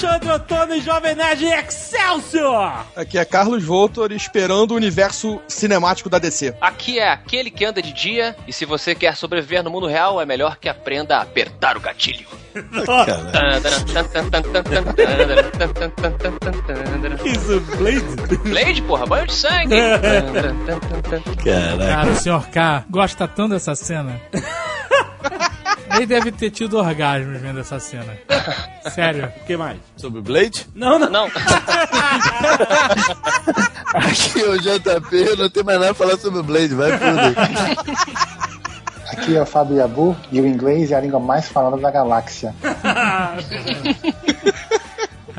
Alexandre 0.00 0.32
Ottoni, 0.32 0.80
Jovem 0.80 1.14
Nerd 1.14 1.44
Excelsior! 1.44 2.86
Aqui 2.96 3.18
é 3.18 3.24
Carlos 3.24 3.62
Voltor 3.62 4.12
esperando 4.12 4.70
o 4.70 4.74
universo 4.74 5.38
cinemático 5.46 6.08
da 6.08 6.18
DC. 6.18 6.54
Aqui 6.58 6.98
é 6.98 7.12
aquele 7.12 7.50
que 7.50 7.66
anda 7.66 7.82
de 7.82 7.92
dia 7.92 8.34
e 8.48 8.52
se 8.52 8.64
você 8.64 8.94
quer 8.94 9.14
sobreviver 9.14 9.62
no 9.62 9.70
mundo 9.70 9.86
real, 9.86 10.18
é 10.18 10.24
melhor 10.24 10.56
que 10.56 10.70
aprenda 10.70 11.18
a 11.18 11.22
apertar 11.22 11.76
o 11.76 11.80
gatilho. 11.80 12.26
Isso, 17.26 17.60
Blade? 17.76 18.38
Blade, 18.48 18.82
porra, 18.82 19.04
banho 19.04 19.26
de 19.26 19.34
sangue. 19.34 19.74
Cara, 21.44 22.10
o 22.10 22.16
senhor 22.16 22.48
K 22.48 22.86
gosta 22.88 23.28
tanto 23.28 23.50
dessa 23.50 23.74
cena. 23.74 24.18
Ele 25.94 26.06
deve 26.06 26.32
ter 26.32 26.50
tido 26.50 26.78
orgasmos 26.78 27.40
vendo 27.40 27.60
essa 27.60 27.78
cena. 27.80 28.16
Sério. 28.90 29.32
O 29.42 29.44
que 29.44 29.56
mais? 29.56 29.78
Sobre 29.96 30.20
o 30.20 30.22
Blade? 30.22 30.66
Não, 30.74 30.98
não. 30.98 31.10
Não, 31.10 31.26
Aqui 33.92 34.40
é 34.40 34.48
o 34.48 34.58
JP, 34.58 35.36
não 35.36 35.50
tem 35.50 35.64
mais 35.64 35.78
nada 35.80 35.90
a 35.92 35.94
falar 35.94 36.16
sobre 36.16 36.40
o 36.40 36.42
Blade, 36.42 36.74
vai 36.74 36.92
fuder. 36.92 37.34
Aqui 39.12 39.36
é 39.36 39.42
o 39.42 39.46
Fábio 39.46 39.76
Yabu 39.78 40.16
e 40.30 40.40
o 40.40 40.46
inglês 40.46 40.92
é 40.92 40.94
a 40.94 41.00
língua 41.00 41.18
mais 41.18 41.48
falada 41.48 41.76
da 41.76 41.90
galáxia. 41.90 42.54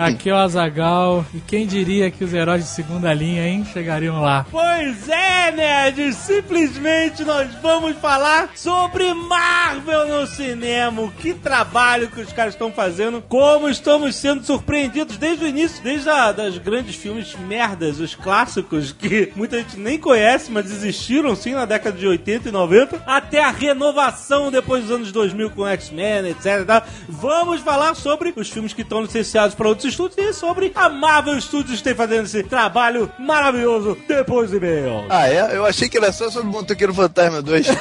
Aqui 0.02 0.32
é 0.32 0.34
o 0.34 0.38
Azagal. 0.38 1.24
E 1.32 1.40
quem 1.40 1.68
diria 1.68 2.10
que 2.10 2.24
os 2.24 2.34
heróis 2.34 2.64
de 2.64 2.70
segunda 2.72 3.14
linha, 3.14 3.48
hein, 3.48 3.64
chegariam 3.72 4.20
lá? 4.20 4.48
Pois 4.50 5.08
é, 5.08 5.52
nerds! 5.52 6.16
Simplesmente 6.16 7.24
nós 7.24 7.54
vamos 7.62 7.96
falar 7.98 8.50
sobre 8.56 9.14
Marvel 9.14 10.08
no 10.08 10.26
cinema. 10.26 11.08
Que 11.20 11.36
trabalho 11.36 12.08
que 12.08 12.20
os 12.20 12.34
caras 12.34 12.56
estão 12.56 12.72
fazendo. 12.72 13.22
Como 13.30 13.70
estamos 13.70 14.16
sendo 14.16 14.44
surpreendidos 14.44 15.18
desde 15.18 15.46
o 15.46 15.48
início, 15.48 15.84
desde 15.84 16.10
a, 16.10 16.32
das 16.32 16.58
grandes 16.58 16.96
filmes 16.96 17.36
merdas, 17.36 18.00
os 18.00 18.16
clássicos 18.16 18.92
que 18.92 19.32
muita 19.36 19.60
gente 19.60 19.78
nem 19.78 20.00
conhece, 20.00 20.52
mas 20.52 20.72
existiram 20.72 21.36
sim 21.36 21.54
na 21.54 21.66
década 21.66 21.96
de 21.96 22.08
80 22.08 22.50
e 22.50 22.52
90, 22.52 23.04
até 23.06 23.44
a 23.44 23.52
renovação 23.52 24.50
depois 24.50 24.82
dos 24.82 24.92
anos 24.92 25.12
2000 25.12 25.52
com 25.52 25.68
X-Men, 25.68 26.30
etc. 26.30 26.84
Vamos 27.08 27.62
falar 27.62 27.94
sobre 27.94 28.34
os 28.36 28.50
filmes 28.50 28.74
que 28.74 28.82
estão 28.82 29.04
licenciados 29.04 29.54
para 29.54 29.68
outros 29.68 29.91
estúdios 29.92 30.28
e 30.30 30.34
sobre 30.34 30.72
a 30.76 30.90
Marvel 30.90 31.40
Studios 31.40 31.78
que 31.78 31.84
tem 31.84 31.94
fazendo 31.94 32.26
esse 32.26 32.44
trabalho 32.44 33.12
maravilhoso 33.20 33.98
depois 34.08 34.50
do 34.50 34.58
e-mail. 34.58 35.06
Ah, 35.10 35.28
é? 35.28 35.56
Eu 35.56 35.66
achei 35.66 35.88
que 35.88 35.98
era 35.98 36.12
só 36.12 36.30
sobre 36.30 36.50
o 36.50 36.52
Motoqueiro 36.52 36.94
Fantasma 36.94 37.42
2. 37.42 37.68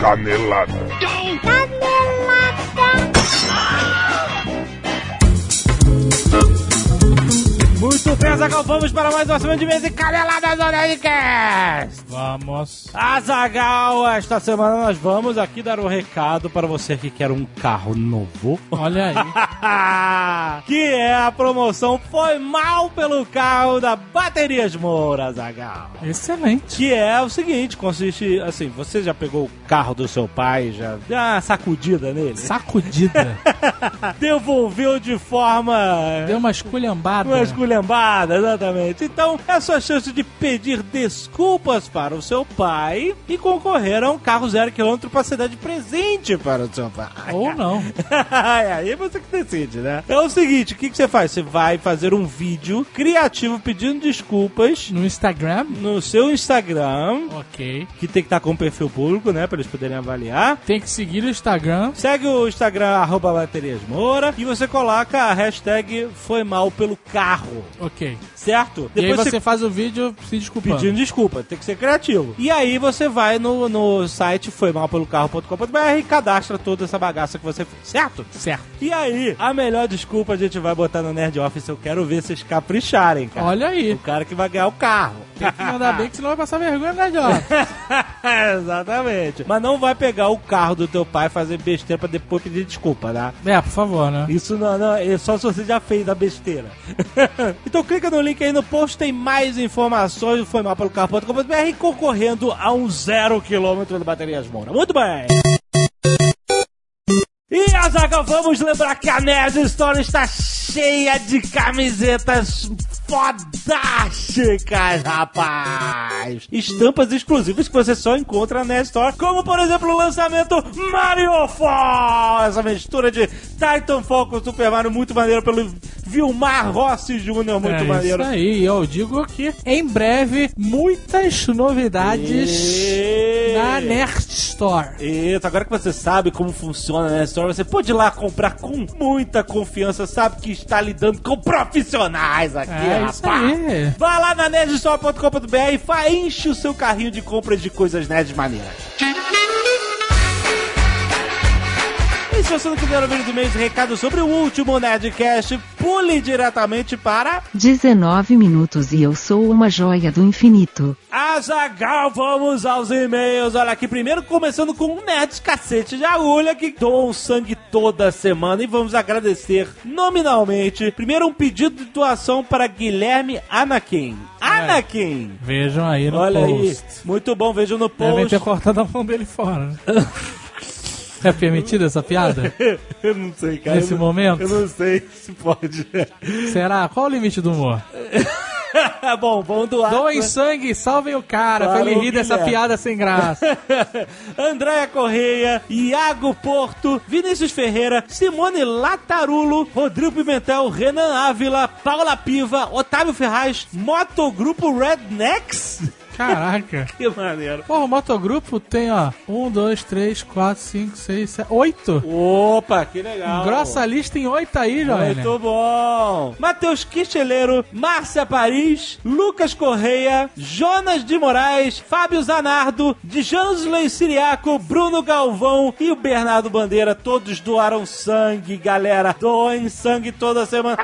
Canelada. 0.00 0.72
Muito 7.98 8.14
bem, 8.14 8.30
Azagal, 8.30 8.62
vamos 8.62 8.92
para 8.92 9.10
mais 9.10 9.28
uma 9.28 9.40
semana 9.40 9.58
de 9.58 9.66
mês 9.66 9.82
e 9.82 9.90
caneladas 9.90 10.56
do 10.56 10.70
Nerdcast. 10.70 12.04
Vamos. 12.06 12.86
Azagal, 12.94 14.08
esta 14.08 14.38
semana 14.38 14.84
nós 14.84 14.96
vamos 14.96 15.36
aqui 15.36 15.64
dar 15.64 15.80
um 15.80 15.88
recado 15.88 16.48
para 16.48 16.64
você 16.64 16.96
que 16.96 17.10
quer 17.10 17.32
um 17.32 17.44
carro 17.60 17.96
novo. 17.96 18.56
Olha 18.70 19.06
aí. 19.08 20.62
que 20.64 20.80
é 20.80 21.12
a 21.12 21.32
promoção 21.32 22.00
Foi 22.08 22.38
Mal 22.38 22.88
pelo 22.90 23.26
Carro 23.26 23.80
da 23.80 23.96
Baterias 23.96 24.76
Moura, 24.76 25.26
Azagal. 25.26 25.90
Excelente. 26.00 26.76
Que 26.76 26.94
é 26.94 27.20
o 27.20 27.28
seguinte, 27.28 27.76
consiste, 27.76 28.38
assim, 28.40 28.68
você 28.68 29.02
já 29.02 29.12
pegou 29.12 29.46
o 29.46 29.50
carro 29.66 29.94
do 29.94 30.06
seu 30.06 30.28
pai, 30.28 30.70
já 30.70 30.96
deu 31.08 31.18
uma 31.18 31.40
sacudida 31.40 32.12
nele? 32.12 32.36
Sacudida. 32.36 33.36
Devolveu 34.20 35.00
de 35.00 35.18
forma... 35.18 35.76
Deu 36.28 36.38
uma 36.38 36.52
esculhambada. 36.52 37.28
Uma 37.28 37.42
esculhambada, 37.42 37.87
exatamente. 37.92 39.04
Então, 39.04 39.38
é 39.46 39.52
a 39.52 39.60
sua 39.60 39.80
chance 39.80 40.12
de 40.12 40.22
pedir 40.22 40.82
desculpas 40.82 41.88
para 41.88 42.14
o 42.14 42.22
seu 42.22 42.44
pai 42.44 43.14
e 43.28 43.38
concorrer 43.38 44.02
a 44.04 44.10
um 44.10 44.18
carro 44.18 44.48
zero 44.48 44.70
quilômetro 44.72 45.08
para 45.10 45.24
ser 45.24 45.36
dar 45.36 45.48
de 45.48 45.56
presente 45.56 46.36
para 46.36 46.62
o 46.64 46.74
seu 46.74 46.90
pai. 46.90 47.08
Ou 47.32 47.54
não. 47.54 47.82
É, 48.30 48.72
Aí 48.72 48.94
você 48.94 49.20
que 49.20 49.30
decide, 49.42 49.78
né? 49.78 50.02
É 50.08 50.18
o 50.18 50.28
seguinte, 50.28 50.72
o 50.74 50.76
que, 50.76 50.90
que 50.90 50.96
você 50.96 51.08
faz? 51.08 51.30
Você 51.32 51.42
vai 51.42 51.78
fazer 51.78 52.12
um 52.14 52.24
vídeo 52.26 52.86
criativo 52.92 53.58
pedindo 53.58 54.00
desculpas 54.00 54.90
No 54.90 55.04
Instagram? 55.04 55.64
no 55.64 56.00
seu 56.02 56.30
Instagram, 56.30 57.28
Ok. 57.34 57.86
que 57.98 58.06
tem 58.08 58.22
que 58.22 58.26
estar 58.26 58.40
com 58.40 58.50
o 58.50 58.56
perfil 58.56 58.88
público, 58.90 59.32
né? 59.32 59.46
Para 59.46 59.56
eles 59.60 59.66
poderem 59.70 59.96
avaliar. 59.96 60.56
Tem 60.66 60.80
que 60.80 60.88
seguir 60.90 61.24
o 61.24 61.28
Instagram. 61.28 61.92
Segue 61.94 62.26
o 62.26 62.46
Instagram, 62.48 62.88
arroba 62.88 63.32
Baterias 63.32 63.80
Moura, 63.88 64.34
e 64.36 64.44
você 64.44 64.66
coloca 64.66 65.22
a 65.22 65.32
hashtag 65.34 66.08
Foi 66.14 66.44
Mal 66.44 66.70
Pelo 66.70 66.96
Carro, 67.12 67.64
Ok. 67.80 68.16
certo? 68.34 68.90
e 68.94 69.04
aí 69.04 69.12
você 69.12 69.40
faz 69.40 69.62
o 69.62 69.70
vídeo 69.70 70.14
se 70.28 70.38
desculpando. 70.38 70.76
pedindo 70.76 70.96
desculpa, 70.96 71.42
tem 71.42 71.58
que 71.58 71.64
ser 71.64 71.76
criativo. 71.76 72.34
E 72.38 72.50
aí 72.50 72.78
você 72.78 73.08
vai 73.08 73.38
no, 73.38 73.68
no 73.68 74.06
site 74.08 74.50
foimalpelocarro.com.br 74.50 75.98
e 75.98 76.02
cadastra 76.02 76.58
toda 76.58 76.84
essa 76.84 76.98
bagaça 76.98 77.38
que 77.38 77.44
você 77.44 77.64
fez, 77.64 77.88
certo? 77.88 78.24
Certo. 78.30 78.64
E 78.80 78.92
aí, 78.92 79.36
a 79.38 79.52
melhor 79.52 79.88
desculpa 79.88 80.34
a 80.34 80.36
gente 80.36 80.58
vai 80.58 80.74
botar 80.74 81.02
no 81.02 81.12
Nerd 81.12 81.38
Office, 81.38 81.68
eu 81.68 81.76
quero 81.76 82.04
ver 82.04 82.22
vocês 82.22 82.42
capricharem, 82.42 83.28
cara. 83.28 83.46
Olha 83.46 83.68
aí. 83.68 83.92
O 83.92 83.98
cara 83.98 84.24
que 84.24 84.34
vai 84.34 84.48
ganhar 84.48 84.66
o 84.66 84.72
carro. 84.72 85.28
Tem 85.38 85.52
que 85.52 85.62
mandar 85.62 85.92
bem 85.92 86.08
que 86.08 86.16
senão 86.16 86.30
vai 86.30 86.36
passar 86.36 86.58
vergonha, 86.58 86.92
né, 86.92 87.12
Jorge? 87.12 87.44
Exatamente. 88.58 89.44
Mas 89.46 89.62
não 89.62 89.78
vai 89.78 89.94
pegar 89.94 90.28
o 90.28 90.38
carro 90.38 90.74
do 90.74 90.88
teu 90.88 91.06
pai 91.06 91.26
e 91.26 91.30
fazer 91.30 91.58
besteira 91.58 91.98
pra 91.98 92.08
depois 92.08 92.42
pedir 92.42 92.64
desculpa, 92.64 93.12
tá? 93.12 93.32
É, 93.44 93.60
por 93.60 93.70
favor, 93.70 94.10
né? 94.10 94.26
Isso 94.28 94.56
não, 94.56 94.76
não, 94.76 94.94
é 94.94 95.16
só 95.16 95.38
se 95.38 95.44
você 95.44 95.64
já 95.64 95.78
fez 95.78 96.08
a 96.08 96.14
besteira. 96.14 96.66
então 97.68 97.84
clica 97.84 98.10
no 98.10 98.20
link 98.20 98.42
aí 98.42 98.50
no 98.50 98.62
post, 98.62 98.96
tem 98.96 99.12
mais 99.12 99.58
informações 99.58 100.38
do 100.38 100.46
Foi 100.46 100.62
Mal 100.62 100.74
pelo 100.74 100.88
Carro.com.br 100.88 101.76
concorrendo 101.78 102.50
a 102.50 102.72
um 102.72 102.88
zero 102.88 103.42
quilômetro 103.42 103.98
de 103.98 104.04
baterias 104.04 104.46
Moura. 104.48 104.72
Muito 104.72 104.94
bem! 104.94 105.26
E 107.50 107.74
Azaga, 107.76 108.22
vamos 108.22 108.60
lembrar 108.60 108.94
que 108.94 109.08
a 109.08 109.20
Nerd 109.20 109.58
Store 109.60 110.00
está 110.00 110.26
cheia 110.26 111.18
de 111.18 111.40
camisetas 111.42 112.70
fodásticas, 113.06 115.02
rapaz! 115.02 116.46
Estampas 116.50 117.12
exclusivas 117.12 117.68
que 117.68 117.74
você 117.74 117.94
só 117.94 118.16
encontra 118.16 118.64
na 118.64 118.80
Store, 118.82 119.16
como 119.16 119.42
por 119.44 119.58
exemplo 119.58 119.88
o 119.88 119.96
lançamento 119.96 120.56
Mario 120.90 121.48
Fall! 121.48 122.44
Essa 122.44 122.62
mistura 122.62 123.10
de 123.10 123.26
Titanfall 123.26 124.28
com 124.28 124.40
Super 124.40 124.70
Mario 124.70 124.90
muito 124.90 125.14
maneiro 125.14 125.42
pelo 125.42 125.70
Vilmar 126.08 126.72
Rossi 126.72 127.18
Jr., 127.18 127.32
muito 127.60 127.68
é 127.68 127.82
maneiro. 127.84 128.22
Isso 128.22 128.30
aí, 128.32 128.64
eu 128.64 128.86
digo 128.86 129.24
que 129.26 129.52
em 129.66 129.86
breve 129.86 130.50
muitas 130.56 131.46
novidades 131.48 132.50
E- 132.50 133.54
na 133.56 133.80
Nerd 133.80 134.18
Store. 134.28 134.88
Isso, 135.00 135.46
agora 135.46 135.64
que 135.64 135.70
você 135.70 135.92
sabe 135.92 136.30
como 136.30 136.52
funciona 136.52 137.08
a 137.08 137.10
Nerd 137.10 137.24
Store, 137.28 137.46
você 137.54 137.64
pode 137.64 137.90
ir 137.90 137.94
lá 137.94 138.10
comprar 138.10 138.56
com 138.56 138.86
muita 138.98 139.44
confiança, 139.44 140.06
sabe 140.06 140.40
que 140.40 140.50
está 140.52 140.80
lidando 140.80 141.20
com 141.20 141.36
profissionais 141.36 142.56
aqui, 142.56 142.70
É 142.72 143.04
isso 143.08 143.22
rapaz. 143.22 143.42
aí. 143.42 143.92
Vai 143.98 144.20
lá 144.20 144.34
na 144.34 144.48
nerdstore.com.br 144.48 146.08
e 146.10 146.16
enche 146.16 146.48
o 146.48 146.54
seu 146.54 146.72
carrinho 146.74 147.10
de 147.10 147.20
compras 147.22 147.60
de 147.60 147.70
coisas 147.70 148.08
nerds 148.08 148.34
maneiras. 148.34 148.68
E 152.38 152.42
se 152.44 152.52
você 152.52 152.68
não 152.68 152.76
quiser 152.76 153.02
ouvir 153.02 153.20
os 153.20 153.28
e-mails 153.28 153.54
e 153.56 153.58
recados 153.58 153.98
sobre 153.98 154.20
o 154.20 154.26
último 154.26 154.78
Nerdcast, 154.78 155.58
pule 155.76 156.20
diretamente 156.20 156.96
para 156.96 157.42
19 157.52 158.36
minutos 158.36 158.92
e 158.92 159.02
eu 159.02 159.12
sou 159.16 159.50
uma 159.50 159.68
joia 159.68 160.12
do 160.12 160.22
infinito. 160.22 160.96
Azagal, 161.10 162.12
vamos 162.12 162.64
aos 162.64 162.92
e-mails. 162.92 163.56
Olha 163.56 163.72
aqui, 163.72 163.88
primeiro 163.88 164.22
começando 164.22 164.72
com 164.72 164.84
um 164.86 165.04
Nerds 165.04 165.40
Cacete 165.40 165.96
de 165.96 166.04
Agulha 166.04 166.54
que 166.54 166.70
doam 166.70 167.12
sangue 167.12 167.56
toda 167.72 168.12
semana 168.12 168.62
e 168.62 168.68
vamos 168.68 168.94
agradecer 168.94 169.68
nominalmente. 169.84 170.92
Primeiro 170.92 171.26
um 171.26 171.32
pedido 171.34 171.84
de 171.84 171.90
doação 171.90 172.44
para 172.44 172.68
Guilherme 172.68 173.40
Anakin. 173.50 174.16
Anakin! 174.40 175.32
Vejam 175.42 175.88
aí 175.88 176.08
no 176.08 176.18
Olha 176.18 176.44
aí, 176.44 176.52
post. 176.68 176.84
muito 177.04 177.34
bom, 177.34 177.52
vejam 177.52 177.76
no 177.78 177.88
Devem 177.88 178.14
post. 178.18 178.28
ter 178.30 178.40
cortado 178.40 178.80
a 178.80 178.84
mão 178.84 179.04
dele 179.04 179.24
fora. 179.24 179.74
É 181.24 181.32
permitido 181.32 181.84
essa 181.84 182.02
piada? 182.02 182.52
eu 183.02 183.14
não 183.14 183.32
sei, 183.32 183.58
cara. 183.58 183.76
Nesse 183.76 183.92
eu 183.92 183.98
não- 183.98 184.06
momento? 184.06 184.42
Eu 184.42 184.48
não 184.48 184.68
sei 184.68 185.00
se 185.12 185.32
pode. 185.32 185.86
Será? 186.52 186.88
Qual 186.88 187.06
o 187.06 187.08
limite 187.08 187.40
do 187.40 187.52
humor? 187.52 187.82
Bom, 189.18 189.42
vamos 189.42 189.68
doar. 189.70 189.90
Doem 189.90 190.20
sangue, 190.20 190.74
salvem 190.74 191.14
o 191.14 191.22
cara, 191.22 191.64
Claro, 191.64 191.82
pra 191.82 191.90
ele 191.90 192.00
rir 192.00 192.12
dessa 192.12 192.36
piada 192.38 192.76
sem 192.76 192.96
graça. 192.96 193.56
Andréia 194.36 194.86
Correia, 194.86 195.62
Iago 195.70 196.34
Porto, 196.34 197.00
Vinícius 197.08 197.50
Ferreira, 197.50 198.04
Simone 198.08 198.62
Latarulo, 198.64 199.66
Rodrigo 199.74 200.12
Pimentel, 200.12 200.68
Renan 200.68 201.14
Ávila, 201.28 201.66
Paula 201.66 202.14
Piva, 202.16 202.68
Otávio 202.70 203.14
Ferraz, 203.14 203.66
Motogrupo 203.72 204.76
Rednecks. 204.78 205.82
Caraca. 206.18 206.86
Que 206.98 207.08
maneiro. 207.08 207.62
Porra, 207.62 207.84
o 207.84 207.88
motogrupo 207.88 208.58
tem, 208.58 208.90
ó, 208.90 209.12
um, 209.28 209.48
dois, 209.48 209.84
três, 209.84 210.20
quatro, 210.22 210.60
cinco, 210.62 210.96
seis, 210.96 211.30
sete, 211.30 211.46
oito. 211.48 212.02
Opa, 212.04 212.84
que 212.84 213.00
legal. 213.00 213.44
Grossa 213.44 213.86
lista 213.86 214.18
em 214.18 214.26
oito 214.26 214.58
aí, 214.58 214.84
Joel. 214.84 215.14
Muito 215.14 215.38
bom. 215.38 216.34
Matheus 216.38 216.82
Quicheleiro, 216.82 217.64
Márcia 217.72 218.26
Paris, 218.26 218.98
Lucas 219.04 219.54
Correia, 219.54 220.28
Jonas 220.36 221.04
de 221.04 221.16
Moraes, 221.16 221.78
Fábio 221.78 222.20
Zanardo, 222.20 222.96
Djanslen 223.04 223.88
Siriaco, 223.88 224.58
Bruno 224.58 225.00
Galvão 225.02 225.72
e 225.78 225.92
o 225.92 225.96
Bernardo 225.96 226.50
Bandeira. 226.50 226.96
Todos 226.96 227.38
doaram 227.38 227.86
sangue, 227.86 228.56
galera. 228.56 229.14
Doem 229.18 229.68
sangue 229.68 230.10
toda 230.10 230.46
semana. 230.46 230.78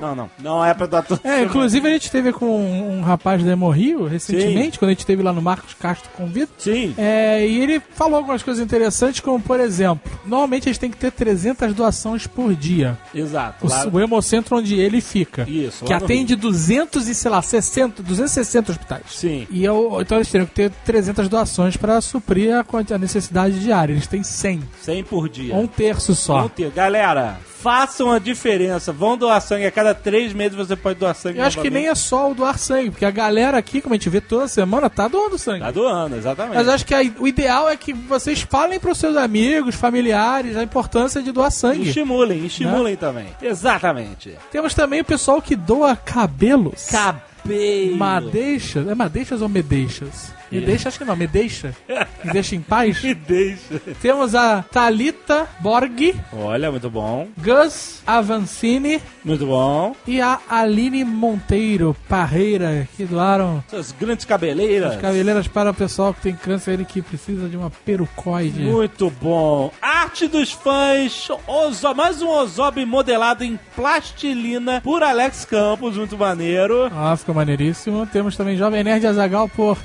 Não, 0.00 0.14
não. 0.14 0.30
Não 0.38 0.64
é 0.64 0.72
pra 0.74 0.86
doar 0.86 1.04
toda 1.04 1.20
É, 1.24 1.42
inclusive 1.42 1.86
a 1.88 1.90
gente 1.92 2.10
teve 2.10 2.32
com 2.32 2.46
um, 2.46 2.98
um 2.98 3.02
rapaz 3.02 3.42
da 3.42 3.52
Hemorrio 3.52 4.06
recentemente, 4.06 4.78
quando 4.78 4.90
a 4.90 4.94
gente 4.94 5.06
teve 5.06 5.22
lá 5.22 5.32
no 5.32 5.42
Marcos 5.42 5.74
Castro 5.74 6.08
Convida. 6.16 6.48
Sim. 6.58 6.94
É, 6.96 7.46
e 7.46 7.60
ele 7.60 7.80
falou 7.94 8.16
algumas 8.16 8.42
coisas 8.42 8.62
interessantes, 8.62 9.20
como 9.20 9.40
por 9.40 9.60
exemplo, 9.60 10.10
normalmente 10.24 10.68
a 10.68 10.72
gente 10.72 10.80
tem 10.80 10.90
que 10.90 10.96
ter 10.96 11.10
300 11.12 11.74
doações 11.74 12.26
por 12.26 12.54
dia. 12.54 12.98
Exato. 13.14 13.66
O, 13.66 13.68
Lá- 13.70 13.86
o 13.92 14.00
Hemocentro 14.00 14.56
onde 14.56 14.78
ele 14.78 15.00
fica. 15.00 15.48
Isso, 15.48 15.84
Que 15.84 15.92
atende 15.92 16.36
200 16.36 17.08
e, 17.08 17.14
sei 17.14 17.30
lá, 17.30 17.42
60, 17.42 18.02
260 18.02 18.72
hospitais. 18.72 19.02
Sim. 19.10 19.46
E 19.50 19.64
eu, 19.64 19.98
então 20.00 20.18
eles 20.18 20.30
teriam 20.30 20.46
que 20.46 20.54
ter 20.54 20.70
300 20.84 21.28
doações 21.28 21.76
para 21.76 22.00
suprir 22.00 22.54
a, 22.54 22.64
a 22.94 22.98
necessidade 22.98 23.58
diária. 23.60 23.92
Eles 23.92 24.06
têm 24.06 24.22
100. 24.22 24.62
100 24.82 25.04
por 25.04 25.28
dia. 25.28 25.54
Um 25.54 25.66
terço 25.66 26.14
só. 26.14 26.40
Vão 26.40 26.48
ter. 26.48 26.70
Galera, 26.70 27.38
façam 27.60 28.10
a 28.10 28.18
diferença. 28.18 28.92
Vão 28.92 29.16
doar 29.16 29.40
sangue. 29.40 29.69
A 29.70 29.72
cada 29.72 29.94
três 29.94 30.32
meses 30.32 30.56
você 30.56 30.74
pode 30.76 30.98
doar 30.98 31.14
sangue. 31.14 31.38
Eu 31.38 31.44
acho 31.44 31.60
que 31.62 31.70
nem 31.70 31.86
é 31.88 31.94
só 31.94 32.30
o 32.30 32.34
doar 32.34 32.58
sangue, 32.58 32.90
porque 32.90 33.04
a 33.04 33.10
galera 33.10 33.56
aqui, 33.56 33.80
como 33.80 33.94
a 33.94 33.96
gente 33.96 34.10
vê 34.10 34.20
toda 34.20 34.46
semana, 34.48 34.90
tá 34.90 35.08
doando 35.08 35.38
sangue. 35.38 35.60
Tá 35.60 35.70
doando, 35.70 36.16
exatamente. 36.16 36.56
Mas 36.56 36.66
eu 36.66 36.72
acho 36.72 36.84
que 36.86 36.94
a- 36.94 37.02
o 37.18 37.26
ideal 37.26 37.68
é 37.68 37.76
que 37.76 37.92
vocês 37.92 38.40
falem 38.42 38.78
pros 38.80 38.98
seus 38.98 39.16
amigos, 39.16 39.74
familiares, 39.74 40.56
a 40.56 40.62
importância 40.62 41.22
de 41.22 41.30
doar 41.32 41.50
sangue. 41.50 41.88
Estimulem, 41.88 42.44
estimulem 42.46 42.96
também. 42.96 43.26
Exatamente. 43.40 44.36
Temos 44.50 44.74
também 44.74 45.00
o 45.00 45.04
pessoal 45.04 45.40
que 45.40 45.54
doa 45.56 45.94
cabelos. 45.96 46.86
Cabelo. 46.90 47.96
Madeixas. 47.96 48.86
É 48.88 48.94
madeixas 48.94 49.40
ou 49.42 49.48
medeixas? 49.48 50.32
Me 50.50 50.60
deixa, 50.60 50.88
acho 50.88 50.98
que 50.98 51.04
não, 51.04 51.14
me 51.16 51.26
deixa. 51.26 51.74
Me 52.24 52.32
deixa 52.32 52.56
em 52.56 52.60
paz. 52.60 53.00
Me 53.04 53.14
deixa. 53.14 53.80
Temos 54.00 54.34
a 54.34 54.62
Thalita 54.62 55.46
Borg, 55.60 56.14
Olha, 56.32 56.70
muito 56.70 56.90
bom. 56.90 57.28
Gus 57.38 58.02
Avancini 58.06 59.00
Muito 59.24 59.46
bom. 59.46 59.94
e 60.06 60.20
a 60.20 60.40
Aline 60.48 61.04
Monteiro 61.04 61.96
Parreira, 62.08 62.88
que 62.96 63.04
doaram 63.04 63.62
Essas 63.68 63.92
grandes 63.92 64.24
cabeleiras. 64.24 64.94
as 64.94 65.00
cabeleiras 65.00 65.46
para 65.48 65.70
o 65.70 65.74
pessoal 65.74 66.12
que 66.12 66.20
tem 66.22 66.34
câncer 66.34 66.80
e 66.80 66.84
que 66.84 67.00
precisa 67.02 67.48
de 67.48 67.56
uma 67.56 67.70
perucoide. 67.70 68.60
Muito 68.60 69.10
bom. 69.10 69.72
Arte 69.80 70.26
dos 70.26 70.50
fãs. 70.52 71.28
Ozo, 71.46 71.94
mais 71.94 72.20
um 72.22 72.28
Ozob 72.28 72.84
modelado 72.84 73.44
em 73.44 73.58
plastilina 73.76 74.80
por 74.80 75.02
Alex 75.02 75.44
Campos. 75.44 75.96
Muito 75.96 76.16
maneiro. 76.18 76.90
Ah, 76.94 77.16
ficou 77.16 77.34
maneiríssimo. 77.34 78.06
Temos 78.06 78.36
também 78.36 78.56
Jovem 78.56 78.82
Nerd 78.84 79.06
Azagal 79.06 79.48
por 79.48 79.78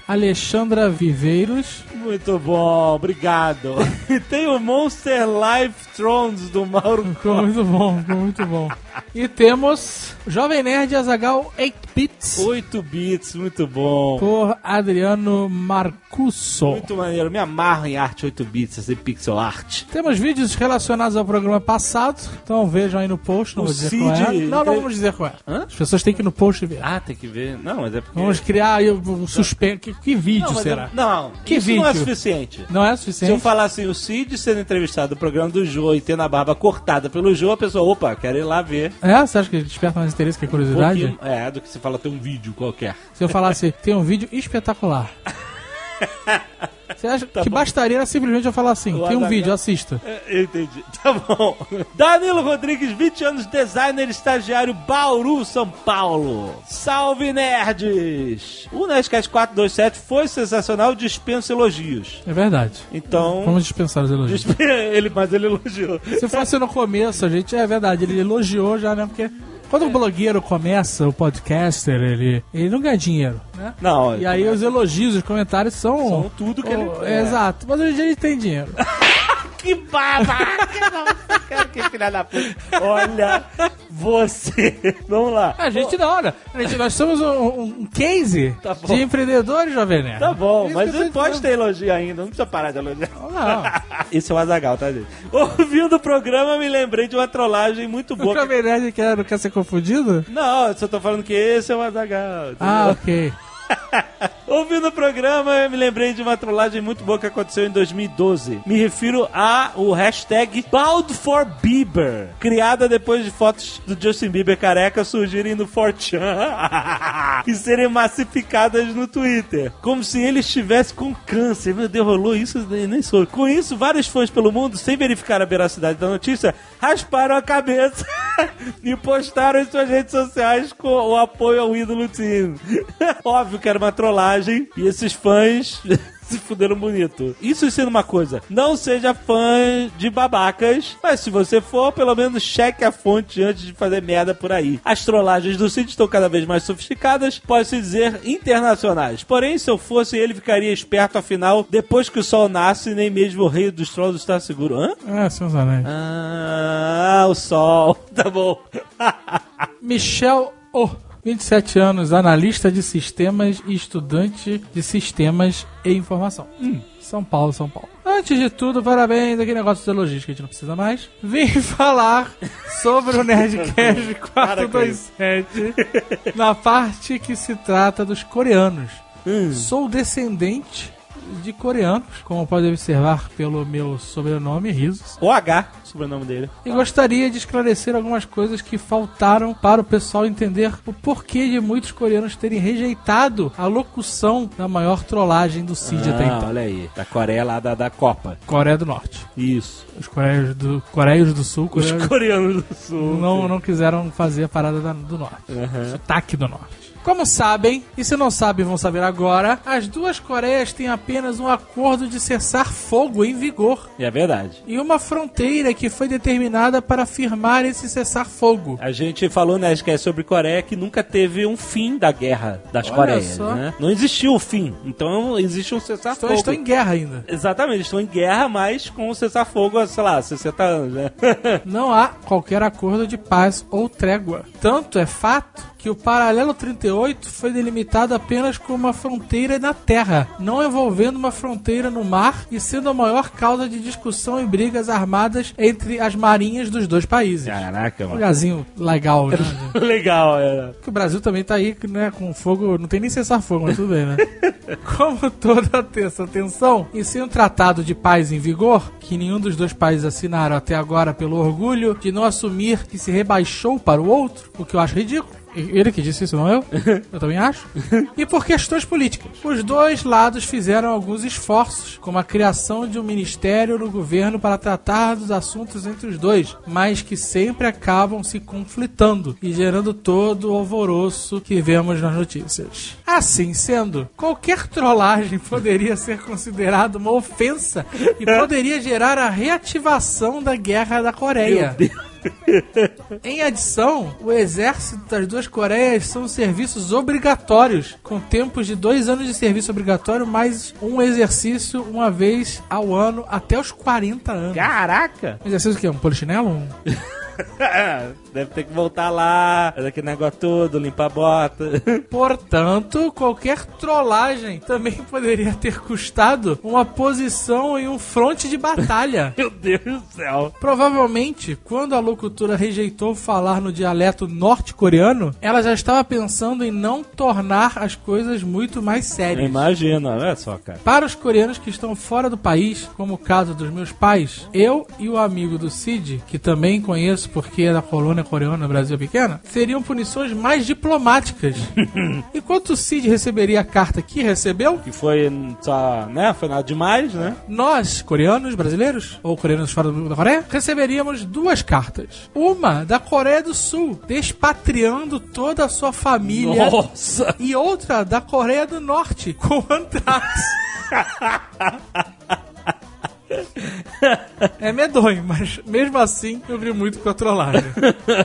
Alexandra 0.56 0.90
Viveiros. 0.90 1.84
Muito 1.94 2.40
bom. 2.40 2.96
Obrigado. 2.96 3.75
E 4.10 4.22
tem 4.24 4.48
o 4.48 4.57
Monster 4.57 5.28
Life 5.28 5.90
Thrones 5.94 6.50
do 6.50 6.66
Mauro 6.66 7.04
Ficou 7.04 7.42
muito 7.42 7.63
bom, 7.66 8.00
ficou 8.00 8.16
muito 8.16 8.46
bom. 8.46 8.69
E 9.13 9.27
temos 9.27 10.13
Jovem 10.27 10.62
Nerd 10.63 10.95
Azagal 10.95 11.53
8 11.57 11.75
Bits 11.95 12.39
8 12.39 12.81
bits. 12.81 13.36
Muito 13.36 13.65
bom. 13.65 14.18
por 14.19 14.57
Adriano 14.63 15.47
Marcusso. 15.50 16.68
Muito 16.68 16.95
maneiro. 16.95 17.31
Me 17.31 17.38
amarro 17.39 17.86
em 17.86 17.95
arte 17.97 18.25
8 18.25 18.44
bits, 18.44 18.77
esse 18.80 18.95
pixel 18.95 19.39
art. 19.39 19.83
Temos 19.92 20.18
vídeos 20.19 20.56
relacionados 20.56 21.15
ao 21.15 21.24
programa 21.24 21.62
passado, 21.62 22.19
então 22.44 22.68
vejam 22.68 23.00
aí 23.00 23.07
no 23.07 23.18
post, 23.18 23.56
não 23.56 23.63
O 23.63 23.68
vou 23.68 23.74
dizer 23.75 23.89
Cid- 23.89 24.01
qual 24.01 24.13
é. 24.13 24.33
Não, 24.33 24.63
não 24.65 24.75
vamos 24.75 24.94
dizer 24.94 25.13
qual 25.13 25.30
é. 25.30 25.33
Hã? 25.47 25.63
As 25.68 25.74
pessoas 25.75 26.03
têm 26.03 26.13
que 26.13 26.21
ir 26.21 26.25
no 26.25 26.31
post 26.31 26.65
ver. 26.65 26.80
Ah, 26.81 27.00
tem 27.00 27.15
que 27.15 27.27
ver. 27.27 27.57
Não, 27.63 27.81
mas 27.81 27.95
é 27.95 28.01
porque... 28.01 28.19
Vamos 28.19 28.39
criar 28.42 28.75
aí 28.75 28.89
o 28.89 29.27
suspense. 29.27 29.77
Que, 29.77 29.94
que 29.94 30.15
vídeo 30.15 30.47
não, 30.51 30.62
será? 30.62 30.83
é- 30.92 30.95
Não, 30.95 31.31
Que 31.45 31.56
isso 31.56 31.71
não 31.74 31.86
é 31.86 31.92
vídeo? 31.94 32.00
suficiente. 32.00 32.65
Não 32.69 32.83
é 32.83 32.88
Se 32.88 32.92
eu 32.94 32.97
suficiente? 33.13 33.42
falar 33.42 33.63
assim, 33.63 33.86
o 33.86 33.94
Cid 33.94 34.38
sendo 34.38 34.59
entrevistado 34.59 35.15
no 35.15 35.19
programa 35.19 35.50
do 35.50 35.65
Jô 35.65 35.94
e 35.94 36.01
tendo 36.01 36.21
a 36.24 36.27
barba 36.27 36.53
cortada 36.56 37.09
pelo 37.09 37.33
Jô, 37.33 37.51
a 37.51 37.57
pessoa, 37.57 37.89
opa, 37.89 38.15
quero 38.15 38.38
ir 38.38 38.44
lá 38.44 38.62
ver. 38.62 38.84
É? 39.01 39.25
Você 39.25 39.37
acha 39.37 39.49
que 39.49 39.61
desperta 39.61 39.99
mais 39.99 40.13
interesse 40.13 40.37
que 40.37 40.45
a 40.45 40.47
Um 40.47 40.51
curiosidade? 40.51 40.99
pouquinho- 41.07 41.19
é, 41.31 41.51
do 41.51 41.61
que 41.61 41.67
se 41.69 41.79
fala 41.79 41.97
ter 41.99 42.09
um 42.09 42.19
vídeo 42.19 42.53
qualquer. 42.53 42.95
Se 43.13 43.23
eu 43.23 43.29
falasse, 43.29 43.71
tem 43.71 43.93
um 43.95 44.03
vídeo 44.03 44.27
espetacular. 44.31 45.11
Você 46.95 47.07
acha 47.07 47.25
que 47.25 47.50
bastaria 47.50 47.97
era 47.97 48.06
simplesmente 48.06 48.45
eu 48.45 48.53
falar 48.53 48.71
assim, 48.71 48.92
tem 49.07 49.18
um 49.18 49.27
vídeo, 49.27 49.51
assista. 49.53 50.01
É, 50.06 50.21
Eu 50.27 50.44
entendi. 50.44 50.83
Tá 51.03 51.13
bom. 51.13 51.56
Danilo 51.94 52.42
Rodrigues, 52.42 52.92
20 52.92 53.24
anos, 53.25 53.45
designer, 53.45 54.09
estagiário, 54.09 54.74
Bauru, 54.74 55.45
São 55.45 55.69
Paulo. 55.69 56.56
Salve, 56.68 57.31
nerds! 57.80 58.68
O 58.71 58.88
Nerdcast 58.88 59.30
427 59.30 60.00
foi 60.00 60.27
sensacional, 60.27 60.95
dispensa 60.95 61.53
elogios. 61.53 62.24
É 62.25 62.33
verdade. 62.33 62.80
Então... 62.92 63.44
Vamos 63.45 63.63
dispensar 63.63 64.03
os 64.03 64.12
elogios. 64.12 64.44
dispe- 64.44 64.63
ele, 64.63 65.12
mas 65.13 65.31
ele 65.33 65.45
elogiou. 65.45 66.00
Se 66.19 66.27
fosse 66.27 66.57
no 66.57 66.68
começo, 66.68 67.25
a 67.25 67.30
gente, 67.30 67.56
é 67.56 67.68
verdade, 67.68 68.03
ele 68.06 68.19
elogiou 68.19 68.80
já, 68.80 68.95
né? 68.95 69.06
Porque 69.06 69.30
quando 69.69 69.85
o 69.85 69.89
blogueiro 69.89 70.41
começa, 70.41 71.07
o 71.07 71.13
podcaster, 71.13 72.01
ele, 72.01 72.44
ele 72.53 72.69
não 72.69 72.79
ganha 72.81 72.97
dinheiro, 72.97 73.39
né? 73.57 73.73
Não, 73.81 74.17
E 74.17 74.25
aí 74.25 74.47
os 74.47 74.62
elogios, 74.62 75.15
os 75.15 75.23
comentários 75.23 75.73
são... 75.73 75.97
São 76.09 76.31
tudo 76.38 76.63
que 76.63 76.71
ele- 76.71 76.83
Oh, 77.00 77.03
é. 77.03 77.21
Exato, 77.21 77.65
mas 77.67 77.79
hoje 77.79 77.91
em 77.91 77.95
dia 77.95 78.06
ele 78.06 78.15
tem 78.15 78.38
dinheiro. 78.38 78.71
Que 79.65 79.73
babaca! 79.75 80.89
Nossa, 80.91 81.39
cara, 81.50 81.65
que 81.65 81.81
filha 81.89 82.12
da 82.12 82.23
puta. 82.23 82.56
Olha, 82.81 83.44
você. 83.89 84.95
Vamos 85.09 85.33
lá. 85.33 85.56
A 85.57 85.69
gente 85.71 85.97
não, 85.97 86.07
olha, 86.07 86.35
a 86.53 86.62
gente, 86.62 86.75
nós 86.77 86.94
somos 86.94 87.19
um, 87.19 87.62
um- 87.62 87.85
case 87.88 88.56
Tá 88.62 88.75
bom. 88.75 88.94
de 88.94 89.01
empreendedores, 89.01 89.73
Jovem 89.73 90.03
Nerd. 90.03 90.19
Tá 90.19 90.33
bom, 90.33 90.65
Isso 90.67 90.73
mas 90.75 90.94
não 90.94 91.12
pode 91.12 91.41
ter 91.41 91.53
elogio 91.53 91.91
ainda, 91.91 92.21
não 92.21 92.27
precisa 92.27 92.45
parar 92.45 92.71
de 92.71 92.77
elogiar. 92.77 93.09
Não. 93.31 93.63
Esse 94.12 94.31
é 94.31 94.35
o 94.35 94.38
Azagal, 94.38 94.77
tá, 94.77 94.91
gente? 94.91 95.07
Ouvindo 95.31 95.95
o 95.95 96.00
programa, 96.00 96.57
me 96.59 96.69
lembrei 96.69 97.07
de 97.07 97.15
uma 97.15 97.27
trollagem 97.27 97.88
muito 97.88 98.13
O 98.13 98.18
boa. 98.18 98.35
Jovem 98.35 98.61
Nerd 98.61 98.91
quer, 98.91 99.18
não 99.18 99.23
quer 99.23 99.39
ser 99.39 99.50
confundido? 99.50 100.23
Não, 100.30 100.68
eu 100.68 100.78
só 100.78 100.87
tô 100.87 100.99
falando 101.01 101.23
que 101.23 101.33
esse 101.33 101.71
é 101.71 101.75
o 101.75 101.81
Azagal. 101.81 102.54
Ah, 102.59 102.90
ok. 102.92 103.33
Ouvindo 104.47 104.90
o 104.90 104.92
programa, 104.92 105.56
eu 105.56 105.71
me 105.71 105.75
lembrei 105.75 106.14
de 106.14 106.21
uma 106.21 106.37
trollagem 106.37 106.80
muito 106.80 107.04
boa 107.04 107.18
que 107.18 107.25
aconteceu 107.25 107.66
em 107.66 107.71
2012. 107.71 108.61
Me 108.64 108.78
refiro 108.78 109.28
a 109.33 109.71
o 109.75 109.92
hashtag 109.92 110.64
Bald 110.71 111.11
for 111.16 111.45
Bieber, 111.64 112.30
criada 112.40 112.87
depois 112.87 113.25
de 113.25 113.31
fotos 113.31 113.81
do 113.87 113.99
Justin 113.99 114.30
Bieber 114.30 114.56
careca 114.56 115.04
surgirem 115.04 115.56
no 115.56 115.68
4chan 115.68 117.42
e 117.47 117.56
serem 117.56 117.87
massificadas 117.87 118.94
no 118.94 119.07
Twitter, 119.07 119.71
como 119.81 120.04
se 120.04 120.21
ele 120.21 120.42
estivesse 120.42 120.94
com 120.94 121.11
câncer. 121.25 121.73
Meu 121.73 121.90
Deus, 121.90 122.06
rolou 122.06 122.35
isso? 122.35 122.59
Nem 122.69 123.02
sou. 123.02 123.25
Com 123.25 123.47
isso, 123.47 123.75
vários 123.75 124.07
fãs 124.07 124.30
pelo 124.30 124.52
mundo, 124.52 124.78
sem 124.78 124.95
verificar 124.95 125.42
a 125.42 125.45
veracidade 125.45 125.97
da 125.97 126.07
notícia, 126.07 126.54
rasparam 126.80 127.35
a 127.35 127.42
cabeça 127.42 128.06
e 128.83 128.95
postaram 128.95 129.59
em 129.59 129.66
suas 129.66 129.90
redes 129.90 130.11
sociais 130.11 130.71
com 130.71 130.87
o 130.87 131.16
apoio 131.16 131.61
ao 131.61 131.75
ídolo 131.75 132.07
teen. 132.07 132.54
Óbvio 133.25 133.57
que 133.57 133.68
era 133.68 133.80
uma 133.80 133.92
trollagem 133.92 134.34
e 134.47 134.68
esses 134.77 135.13
fãs 135.13 135.81
se 136.27 136.37
fuderam 136.39 136.75
bonito. 136.75 137.35
Isso 137.42 137.69
sendo 137.69 137.89
uma 137.89 138.04
coisa, 138.04 138.42
não 138.49 138.75
seja 138.75 139.13
fã 139.13 139.89
de 139.97 140.09
babacas, 140.09 140.97
mas 141.01 141.19
se 141.19 141.30
você 141.30 141.61
for, 141.61 141.92
pelo 141.92 142.15
menos 142.15 142.42
cheque 142.44 142.83
a 142.83 142.92
fonte 142.92 143.42
antes 143.44 143.63
de 143.63 143.73
fazer 143.73 144.01
merda 144.01 144.33
por 144.33 144.51
aí. 144.51 144.80
As 144.83 145.06
trollagens 145.06 145.56
do 145.57 145.69
Cid 145.69 145.89
estão 145.89 146.07
cada 146.07 146.27
vez 146.27 146.45
mais 146.45 146.63
sofisticadas, 146.63 147.37
pode-se 147.39 147.77
dizer 147.77 148.21
internacionais. 148.25 149.23
Porém, 149.23 149.57
se 149.57 149.69
eu 149.69 149.77
fosse 149.77 150.18
ele, 150.18 150.33
ficaria 150.33 150.73
esperto, 150.73 151.18
afinal, 151.18 151.65
depois 151.69 152.09
que 152.09 152.19
o 152.19 152.23
sol 152.23 152.49
nasce, 152.49 152.95
nem 152.95 153.09
mesmo 153.09 153.44
o 153.44 153.47
rei 153.47 153.69
dos 153.69 153.89
trolls 153.89 154.19
está 154.19 154.39
seguro. 154.39 154.80
Hã? 154.80 154.94
É, 155.07 155.30
seus 155.30 155.54
anéis. 155.54 155.85
Ah, 155.87 157.27
o 157.30 157.35
sol. 157.35 157.95
Tá 158.15 158.30
bom. 158.30 158.57
Michel 159.81 160.54
O 160.71 160.89
27 161.25 161.79
anos, 161.79 162.13
analista 162.13 162.71
de 162.71 162.83
sistemas 162.83 163.59
e 163.65 163.73
estudante 163.73 164.63
de 164.71 164.83
sistemas 164.83 165.65
e 165.83 165.91
informação. 165.91 166.47
São 167.01 167.23
Paulo, 167.23 167.51
São 167.51 167.67
Paulo. 167.67 167.89
Antes 168.05 168.37
de 168.37 168.47
tudo, 168.47 168.83
parabéns, 168.83 169.39
aquele 169.39 169.55
negócio 169.55 169.83
de 169.83 169.97
logística 169.97 170.27
que 170.27 170.31
a 170.31 170.33
gente 170.35 170.41
não 170.44 170.49
precisa 170.49 170.75
mais. 170.75 171.09
Vim 171.23 171.47
falar 171.59 172.31
sobre 172.83 173.17
o 173.17 173.23
Nerdcast 173.23 174.13
427 174.33 175.73
na 176.35 176.53
parte 176.53 177.17
que 177.17 177.35
se 177.35 177.55
trata 177.55 178.05
dos 178.05 178.21
coreanos. 178.21 178.91
Sou 179.51 179.89
descendente 179.89 180.94
de 181.44 181.52
coreanos, 181.54 182.07
como 182.24 182.45
pode 182.45 182.68
observar 182.68 183.30
pelo 183.38 183.66
meu 183.66 183.98
sobrenome, 183.98 184.72
Risos. 184.72 185.18
O 185.22 185.31
H, 185.31 185.68
sobrenome 185.84 186.26
dele. 186.26 186.50
E 186.66 186.72
gostaria 186.72 187.30
de 187.30 187.38
esclarecer 187.38 187.95
algumas 187.95 188.26
coisas 188.26 188.62
que 188.62 188.78
faltaram 188.78 189.54
para 189.54 189.81
o 189.81 189.84
pessoal 189.84 190.26
entender 190.26 190.72
o 190.86 190.94
porquê 190.94 191.50
de 191.50 191.60
muitos 191.60 191.92
coreanos 191.92 192.36
terem 192.36 192.60
rejeitado 192.60 193.52
a 193.57 193.66
locução 193.66 194.50
da 194.57 194.68
maior 194.68 195.04
trollagem 195.04 195.64
do 195.66 195.76
Cid 195.76 196.10
até 196.10 196.24
Ah, 196.26 196.38
então. 196.38 196.50
olha 196.50 196.62
aí. 196.62 196.90
Da 196.95 197.06
Coreia 197.06 197.44
lá 197.44 197.60
da, 197.60 197.76
da 197.76 197.90
Copa. 197.90 198.38
Coreia 198.45 198.78
do 198.78 198.86
Norte. 198.86 199.26
Isso. 199.38 199.86
Os 200.00 200.07
coreios 200.07 200.54
do, 200.56 200.84
coreios 200.92 201.34
do 201.34 201.44
Sul 201.44 201.69
Os 201.74 201.92
coreanos 202.07 202.64
do 202.64 202.76
sul. 202.76 203.18
não, 203.18 203.48
não 203.48 203.60
quiseram 203.60 204.12
fazer 204.12 204.44
a 204.44 204.50
parada 204.50 204.80
da- 204.80 204.94
do 204.94 205.18
Norte. 205.18 205.44
Sotaque 205.92 206.36
do 206.38 206.48
Norte. 206.48 206.84
Como 207.06 207.24
sabem, 207.24 207.83
e 207.95 208.04
se 208.04 208.18
não 208.18 208.31
sabem 208.31 208.66
vão 208.66 208.78
saber 208.80 209.04
agora, 209.04 209.59
as 209.64 209.88
duas 209.88 210.19
Coreias 210.19 210.74
têm 210.74 210.88
apenas 210.88 211.40
um 211.40 211.47
acordo 211.47 212.07
de 212.07 212.19
cessar 212.19 212.74
fogo 212.74 213.24
em 213.24 213.35
vigor 213.35 213.88
É 214.00 214.09
verdade. 214.09 214.64
e 214.66 214.80
uma 214.80 214.97
fronteira 214.97 215.71
que 215.71 215.88
foi 215.88 216.07
determinada 216.07 216.81
para 216.81 217.06
firmar 217.06 217.64
esse 217.64 217.88
cessar-fogo. 217.88 218.80
A 218.81 218.92
gente 218.92 219.30
falou, 219.30 219.59
né, 219.59 219.76
que 219.76 219.92
é 219.92 219.97
sobre 219.97 220.24
Coreia 220.24 220.64
que 220.64 220.76
nunca 220.76 221.04
teve 221.04 221.45
um 221.45 221.56
fim 221.56 221.95
da 222.00 222.12
guerra 222.12 222.59
das 222.74 222.88
Olha 222.88 222.95
Coreias, 222.95 223.26
só. 223.35 223.54
né? 223.54 223.71
Não 223.80 223.92
existiu 223.92 224.33
o 224.33 224.40
fim. 224.40 224.74
Então 224.83 225.38
existe 225.38 225.76
um 225.76 225.78
Então 225.78 225.95
cessar-fogo. 225.95 226.31
eles 226.31 226.40
estão 226.40 226.54
em 226.56 226.64
guerra 226.64 226.94
ainda. 226.94 227.24
Exatamente, 227.28 227.81
estão 227.81 228.02
em 228.02 228.07
guerra, 228.07 228.50
mas 228.50 228.90
com 228.90 229.09
o 229.09 229.14
cessar-fogo 229.14 229.78
há, 229.78 229.85
sei 229.85 230.04
lá, 230.04 230.19
60 230.19 230.64
anos, 230.64 230.94
né? 230.94 231.12
Não 231.64 231.94
há 231.94 232.07
qualquer 232.07 232.64
acordo 232.64 233.06
de 233.06 233.16
paz 233.16 233.64
ou 233.69 233.88
trégua. 233.88 234.44
Tanto 234.59 234.97
é 234.97 235.06
fato 235.06 235.74
que 235.85 235.89
o 235.92 235.95
paralelo 235.95 236.51
38 236.51 237.30
foi 237.30 237.51
delimitado 237.54 238.15
apenas 238.15 238.57
com 238.57 238.73
uma 238.73 238.92
fronteira 238.92 239.59
na 239.59 239.71
terra, 239.71 240.27
não 240.39 240.65
envolvendo 240.65 241.15
uma 241.15 241.30
fronteira 241.30 241.92
no 241.92 242.04
mar 242.04 242.47
e 242.49 242.59
sendo 242.59 242.89
a 242.89 242.94
maior 242.94 243.30
causa 243.30 243.69
de 243.69 243.80
discussão 243.80 244.42
e 244.42 244.47
brigas 244.47 244.89
armadas 244.89 245.54
entre 245.59 245.99
as 245.99 246.15
marinhas 246.15 246.71
dos 246.71 246.87
dois 246.87 247.06
países. 247.06 247.45
Caraca, 247.45 248.04
Um 248.04 248.07
mano. 248.07 248.15
lugarzinho 248.19 248.65
legal, 248.75 249.27
né? 249.27 249.37
Legal, 249.80 250.39
é. 250.39 250.71
Porque 250.71 250.89
o 250.89 250.94
Brasil 250.94 251.21
também 251.21 251.44
tá 251.44 251.54
aí, 251.54 251.77
né, 251.87 252.09
com 252.09 252.33
fogo, 252.33 252.80
não 252.80 252.87
tem 252.87 252.99
nem 252.99 253.09
cessar 253.11 253.39
fogo, 253.39 253.65
mas 253.65 253.75
tudo 253.75 253.89
bem, 253.89 254.07
né? 254.07 254.18
Como 254.97 255.30
toda 255.30 255.85
essa 255.97 256.25
tensão, 256.25 256.87
e 256.95 257.04
sem 257.04 257.21
um 257.21 257.27
tratado 257.27 257.83
de 257.83 257.94
paz 257.94 258.31
em 258.31 258.39
vigor, 258.39 258.92
que 258.99 259.19
nenhum 259.19 259.39
dos 259.39 259.56
dois 259.56 259.71
países 259.71 260.04
assinaram 260.04 260.56
até 260.56 260.73
agora 260.73 261.13
pelo 261.13 261.37
orgulho 261.37 261.95
de 262.01 262.11
não 262.11 262.23
assumir 262.23 262.87
que 262.87 262.97
se 262.97 263.11
rebaixou 263.11 263.77
para 263.77 264.01
o 264.01 264.07
outro, 264.07 264.49
o 264.57 264.65
que 264.65 264.73
eu 264.75 264.80
acho 264.80 264.95
ridículo. 264.95 265.44
Ele 265.56 265.92
que 265.92 266.02
disse 266.02 266.24
isso, 266.24 266.35
não 266.35 266.50
eu? 266.50 266.64
Eu 267.12 267.19
também 267.19 267.38
acho. 267.38 267.68
E 268.18 268.26
por 268.26 268.45
questões 268.45 268.83
políticas. 268.83 269.31
Os 269.44 269.64
dois 269.64 270.04
lados 270.04 270.44
fizeram 270.44 270.90
alguns 270.90 271.24
esforços, 271.24 271.97
como 272.02 272.18
a 272.18 272.24
criação 272.24 272.88
de 272.88 273.00
um 273.00 273.04
ministério 273.04 273.80
no 273.80 273.90
governo 273.90 274.40
para 274.40 274.57
tratar 274.57 275.16
dos 275.16 275.31
assuntos 275.31 275.85
entre 275.85 276.07
os 276.07 276.18
dois, 276.18 276.56
mas 276.68 277.02
que 277.02 277.16
sempre 277.16 277.68
acabam 277.68 278.24
se 278.24 278.40
conflitando 278.40 279.38
e 279.42 279.54
gerando 279.54 279.94
todo 279.94 280.52
o 280.52 280.56
alvoroço 280.56 281.42
que 281.42 281.62
vemos 281.62 282.02
nas 282.02 282.14
notícias. 282.16 282.97
Assim 283.06 283.54
sendo, 283.54 284.09
qualquer 284.16 284.68
trollagem 284.68 285.40
poderia 285.40 285.95
ser 285.95 286.19
considerada 286.19 286.97
uma 286.97 287.12
ofensa 287.12 287.85
e 288.19 288.26
poderia 288.26 288.81
gerar 288.81 289.18
a 289.18 289.30
reativação 289.30 290.42
da 290.42 290.56
guerra 290.56 291.02
da 291.02 291.14
Coreia. 291.14 291.76
Em 293.23 293.41
adição, 293.41 294.15
o 294.21 294.31
exército 294.31 295.05
das 295.09 295.27
duas 295.27 295.47
Coreias 295.47 296.07
são 296.07 296.27
serviços 296.27 296.91
obrigatórios, 296.91 297.97
com 298.03 298.19
tempos 298.19 298.67
de 298.67 298.75
dois 298.75 299.09
anos 299.09 299.25
de 299.25 299.33
serviço 299.33 299.71
obrigatório, 299.71 300.25
mais 300.25 300.73
um 300.81 301.01
exercício 301.01 301.81
uma 301.83 302.09
vez 302.09 302.61
ao 302.69 302.94
ano 302.94 303.25
até 303.27 303.59
os 303.59 303.71
40 303.71 304.31
anos. 304.31 304.55
Caraca! 304.55 305.39
Um 305.44 305.47
exercício 305.47 305.77
o 305.77 305.81
quê? 305.81 305.89
Um 305.89 305.97
polichinelo? 305.97 306.49
Um... 306.49 306.67
Deve 308.33 308.51
ter 308.51 308.63
que 308.63 308.73
voltar 308.73 309.09
lá, 309.09 309.71
fazer 309.75 309.87
aquele 309.87 310.07
negócio 310.07 310.39
todo, 310.39 310.80
limpar 310.80 311.06
a 311.06 311.09
bota. 311.09 311.65
Portanto, 312.09 313.11
qualquer 313.13 313.63
trollagem 313.65 314.59
também 314.59 314.94
poderia 314.94 315.54
ter 315.54 315.80
custado 315.80 316.59
uma 316.63 316.83
posição 316.83 317.77
em 317.77 317.87
um 317.87 317.97
fronte 317.97 318.49
de 318.49 318.57
batalha. 318.57 319.33
Meu 319.37 319.49
Deus 319.49 319.81
do 319.83 320.04
céu. 320.15 320.54
Provavelmente, 320.59 321.57
quando 321.63 321.94
a 321.94 321.99
locutora 321.99 322.56
rejeitou 322.56 323.15
falar 323.15 323.61
no 323.61 323.71
dialeto 323.71 324.27
norte-coreano, 324.27 325.33
ela 325.42 325.61
já 325.61 325.73
estava 325.73 326.04
pensando 326.04 326.63
em 326.63 326.71
não 326.71 327.04
tornar 327.04 327.73
as 327.77 327.95
coisas 327.95 328.44
muito 328.44 328.81
mais 328.81 329.06
sérias. 329.06 329.47
imagino, 329.47 330.09
olha 330.09 330.35
só, 330.35 330.57
cara. 330.57 330.80
Para 330.83 331.06
os 331.06 331.15
coreanos 331.15 331.57
que 331.57 331.69
estão 331.69 331.95
fora 331.95 332.30
do 332.30 332.37
país, 332.37 332.89
como 332.97 333.13
o 333.13 333.18
caso 333.18 333.54
dos 333.54 333.69
meus 333.69 333.92
pais, 333.92 334.47
eu 334.54 334.85
e 334.99 335.09
o 335.09 335.18
amigo 335.18 335.57
do 335.57 335.69
Cid, 335.69 336.23
que 336.27 336.37
também 336.37 336.81
conheço 336.81 337.24
porque 337.25 337.63
é 337.63 337.73
da 337.73 337.81
colônia 337.81 338.23
coreana 338.23 338.57
no 338.57 338.67
Brasil 338.67 338.97
pequena, 338.97 339.41
seriam 339.44 339.81
punições 339.81 340.31
mais 340.33 340.65
diplomáticas. 340.65 341.55
Enquanto 342.33 342.71
o 342.71 342.77
Cid 342.77 343.07
receberia 343.09 343.61
a 343.61 343.63
carta 343.63 344.01
que 344.01 344.21
recebeu, 344.21 344.77
Que 344.79 344.91
foi 344.91 345.31
só, 345.61 346.05
né? 346.07 346.33
Foi 346.33 346.47
nada 346.49 346.63
demais, 346.63 347.13
né? 347.13 347.35
nós, 347.47 348.01
coreanos 348.01 348.55
brasileiros, 348.55 349.19
ou 349.23 349.35
coreanos 349.37 349.71
fora 349.71 349.91
do- 349.91 350.09
da 350.09 350.15
Coreia, 350.15 350.45
receberíamos 350.49 351.23
duas 351.25 351.61
cartas. 351.61 352.29
Uma 352.33 352.83
da 352.85 352.99
Coreia 352.99 353.41
do 353.44 353.53
Sul, 353.53 353.99
despatriando 354.07 355.19
toda 355.19 355.65
a 355.65 355.69
sua 355.69 355.91
família. 355.94 356.69
Nossa! 356.69 357.35
E 357.39 357.55
outra 357.55 358.03
da 358.03 358.21
Coreia 358.21 358.65
do 358.67 358.79
Norte, 358.79 359.33
com 359.33 359.63
antrax. 359.69 360.41
É 364.59 364.71
medonho, 364.71 365.23
mas 365.23 365.59
mesmo 365.65 365.97
assim 365.97 366.41
eu 366.47 366.57
vi 366.57 366.71
muito 366.71 366.99
com 366.99 367.09
a 367.09 367.13
trollagem. 367.13 367.63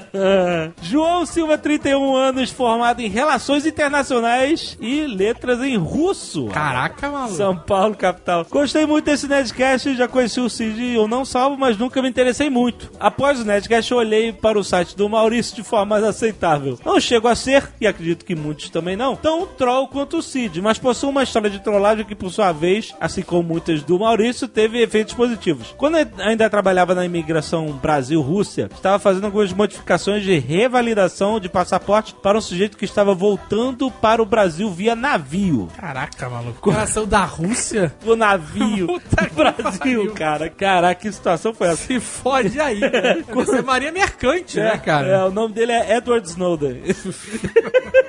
João 0.83 1.25
Silva, 1.25 1.57
31 1.57 2.15
anos, 2.15 2.51
formado 2.51 3.01
em 3.01 3.09
Relações 3.09 3.67
Internacionais 3.67 4.77
e 4.81 5.07
Letras 5.07 5.61
em 5.61 5.77
Russo. 5.77 6.47
Caraca, 6.47 7.11
maluco. 7.11 7.35
São 7.35 7.57
Paulo, 7.57 7.95
capital. 7.95 8.47
Gostei 8.51 8.87
muito 8.87 9.05
desse 9.05 9.29
Nerdcast, 9.29 9.95
já 9.95 10.09
conheci 10.09 10.41
o 10.41 10.49
Cid, 10.49 10.95
eu 10.95 11.07
não 11.07 11.25
salvo, 11.25 11.57
mas 11.57 11.77
nunca 11.79 12.03
me 12.03 12.09
interessei 12.09 12.51
muito. 12.51 12.91
Após 12.99 13.41
o 13.41 13.45
Nerdcast, 13.45 13.91
eu 13.93 13.99
olhei 13.99 14.33
para 14.33 14.59
o 14.59 14.65
site 14.65 14.97
do 14.97 15.09
Maurício 15.09 15.57
de 15.57 15.63
forma 15.63 15.87
mais 15.87 16.05
aceitável. 16.05 16.79
Não 16.85 17.01
chego 17.01 17.29
a 17.29 17.35
ser, 17.35 17.69
e 17.81 17.87
acredito 17.87 18.25
que 18.25 18.35
muitos 18.35 18.71
também 18.71 18.97
não, 18.97 19.17
tão 19.17 19.47
troll 19.47 19.89
quanto 19.89 20.19
o 20.19 20.23
Cid, 20.23 20.61
mas 20.61 20.79
possui 20.79 21.11
uma 21.11 21.23
história 21.23 21.51
de 21.51 21.61
trollagem 21.61 22.05
que, 22.05 22.15
por 22.15 22.31
sua 22.31 22.53
vez, 22.53 22.95
assim 23.01 23.23
como 23.23 23.43
muitas 23.43 23.83
do 23.83 23.99
Maurício, 23.99 24.49
teve 24.49 24.87
efeitos 24.91 25.15
positivos. 25.15 25.73
Quando 25.79 25.97
eu 25.99 26.07
ainda 26.19 26.51
trabalhava 26.51 26.97
na 26.97 27.05
imigração 27.05 27.73
Brasil-Rússia, 27.81 28.69
estava 28.75 28.99
fazendo 28.99 29.27
algumas 29.27 29.53
modificações 29.53 30.25
de 30.25 30.37
revalidação 30.37 31.39
de 31.39 31.49
passaporte 31.49 32.13
para 32.21 32.37
um 32.37 32.41
sujeito 32.41 32.77
que 32.77 32.85
estava 32.85 33.15
voltando 33.15 33.89
para 33.89 34.21
o 34.21 34.27
Brasil 34.27 34.69
via 34.71 34.97
navio. 34.97 35.69
Caraca, 35.79 36.29
maluco. 36.29 36.61
Coração 36.61 37.07
da 37.07 37.25
Rússia? 37.25 37.95
O 38.05 38.17
navio 38.17 38.89
Puta 39.01 39.27
que 39.29 39.35
Brasil, 39.35 39.79
pariu. 39.79 40.13
cara. 40.15 40.51
Caraca, 40.51 41.01
que 41.01 41.13
situação 41.13 41.55
foi 41.55 41.69
essa? 41.69 41.87
Se 41.87 42.01
fode 42.01 42.59
aí, 42.61 42.81
né? 42.81 43.23
Você 43.33 43.59
é 43.59 43.63
Maria 43.63 43.93
Mercante, 43.93 44.59
né, 44.59 44.77
cara? 44.77 45.07
É, 45.07 45.25
o 45.25 45.31
nome 45.31 45.55
dele 45.55 45.71
é 45.73 45.97
Edward 45.99 46.27
Snowden. 46.29 46.83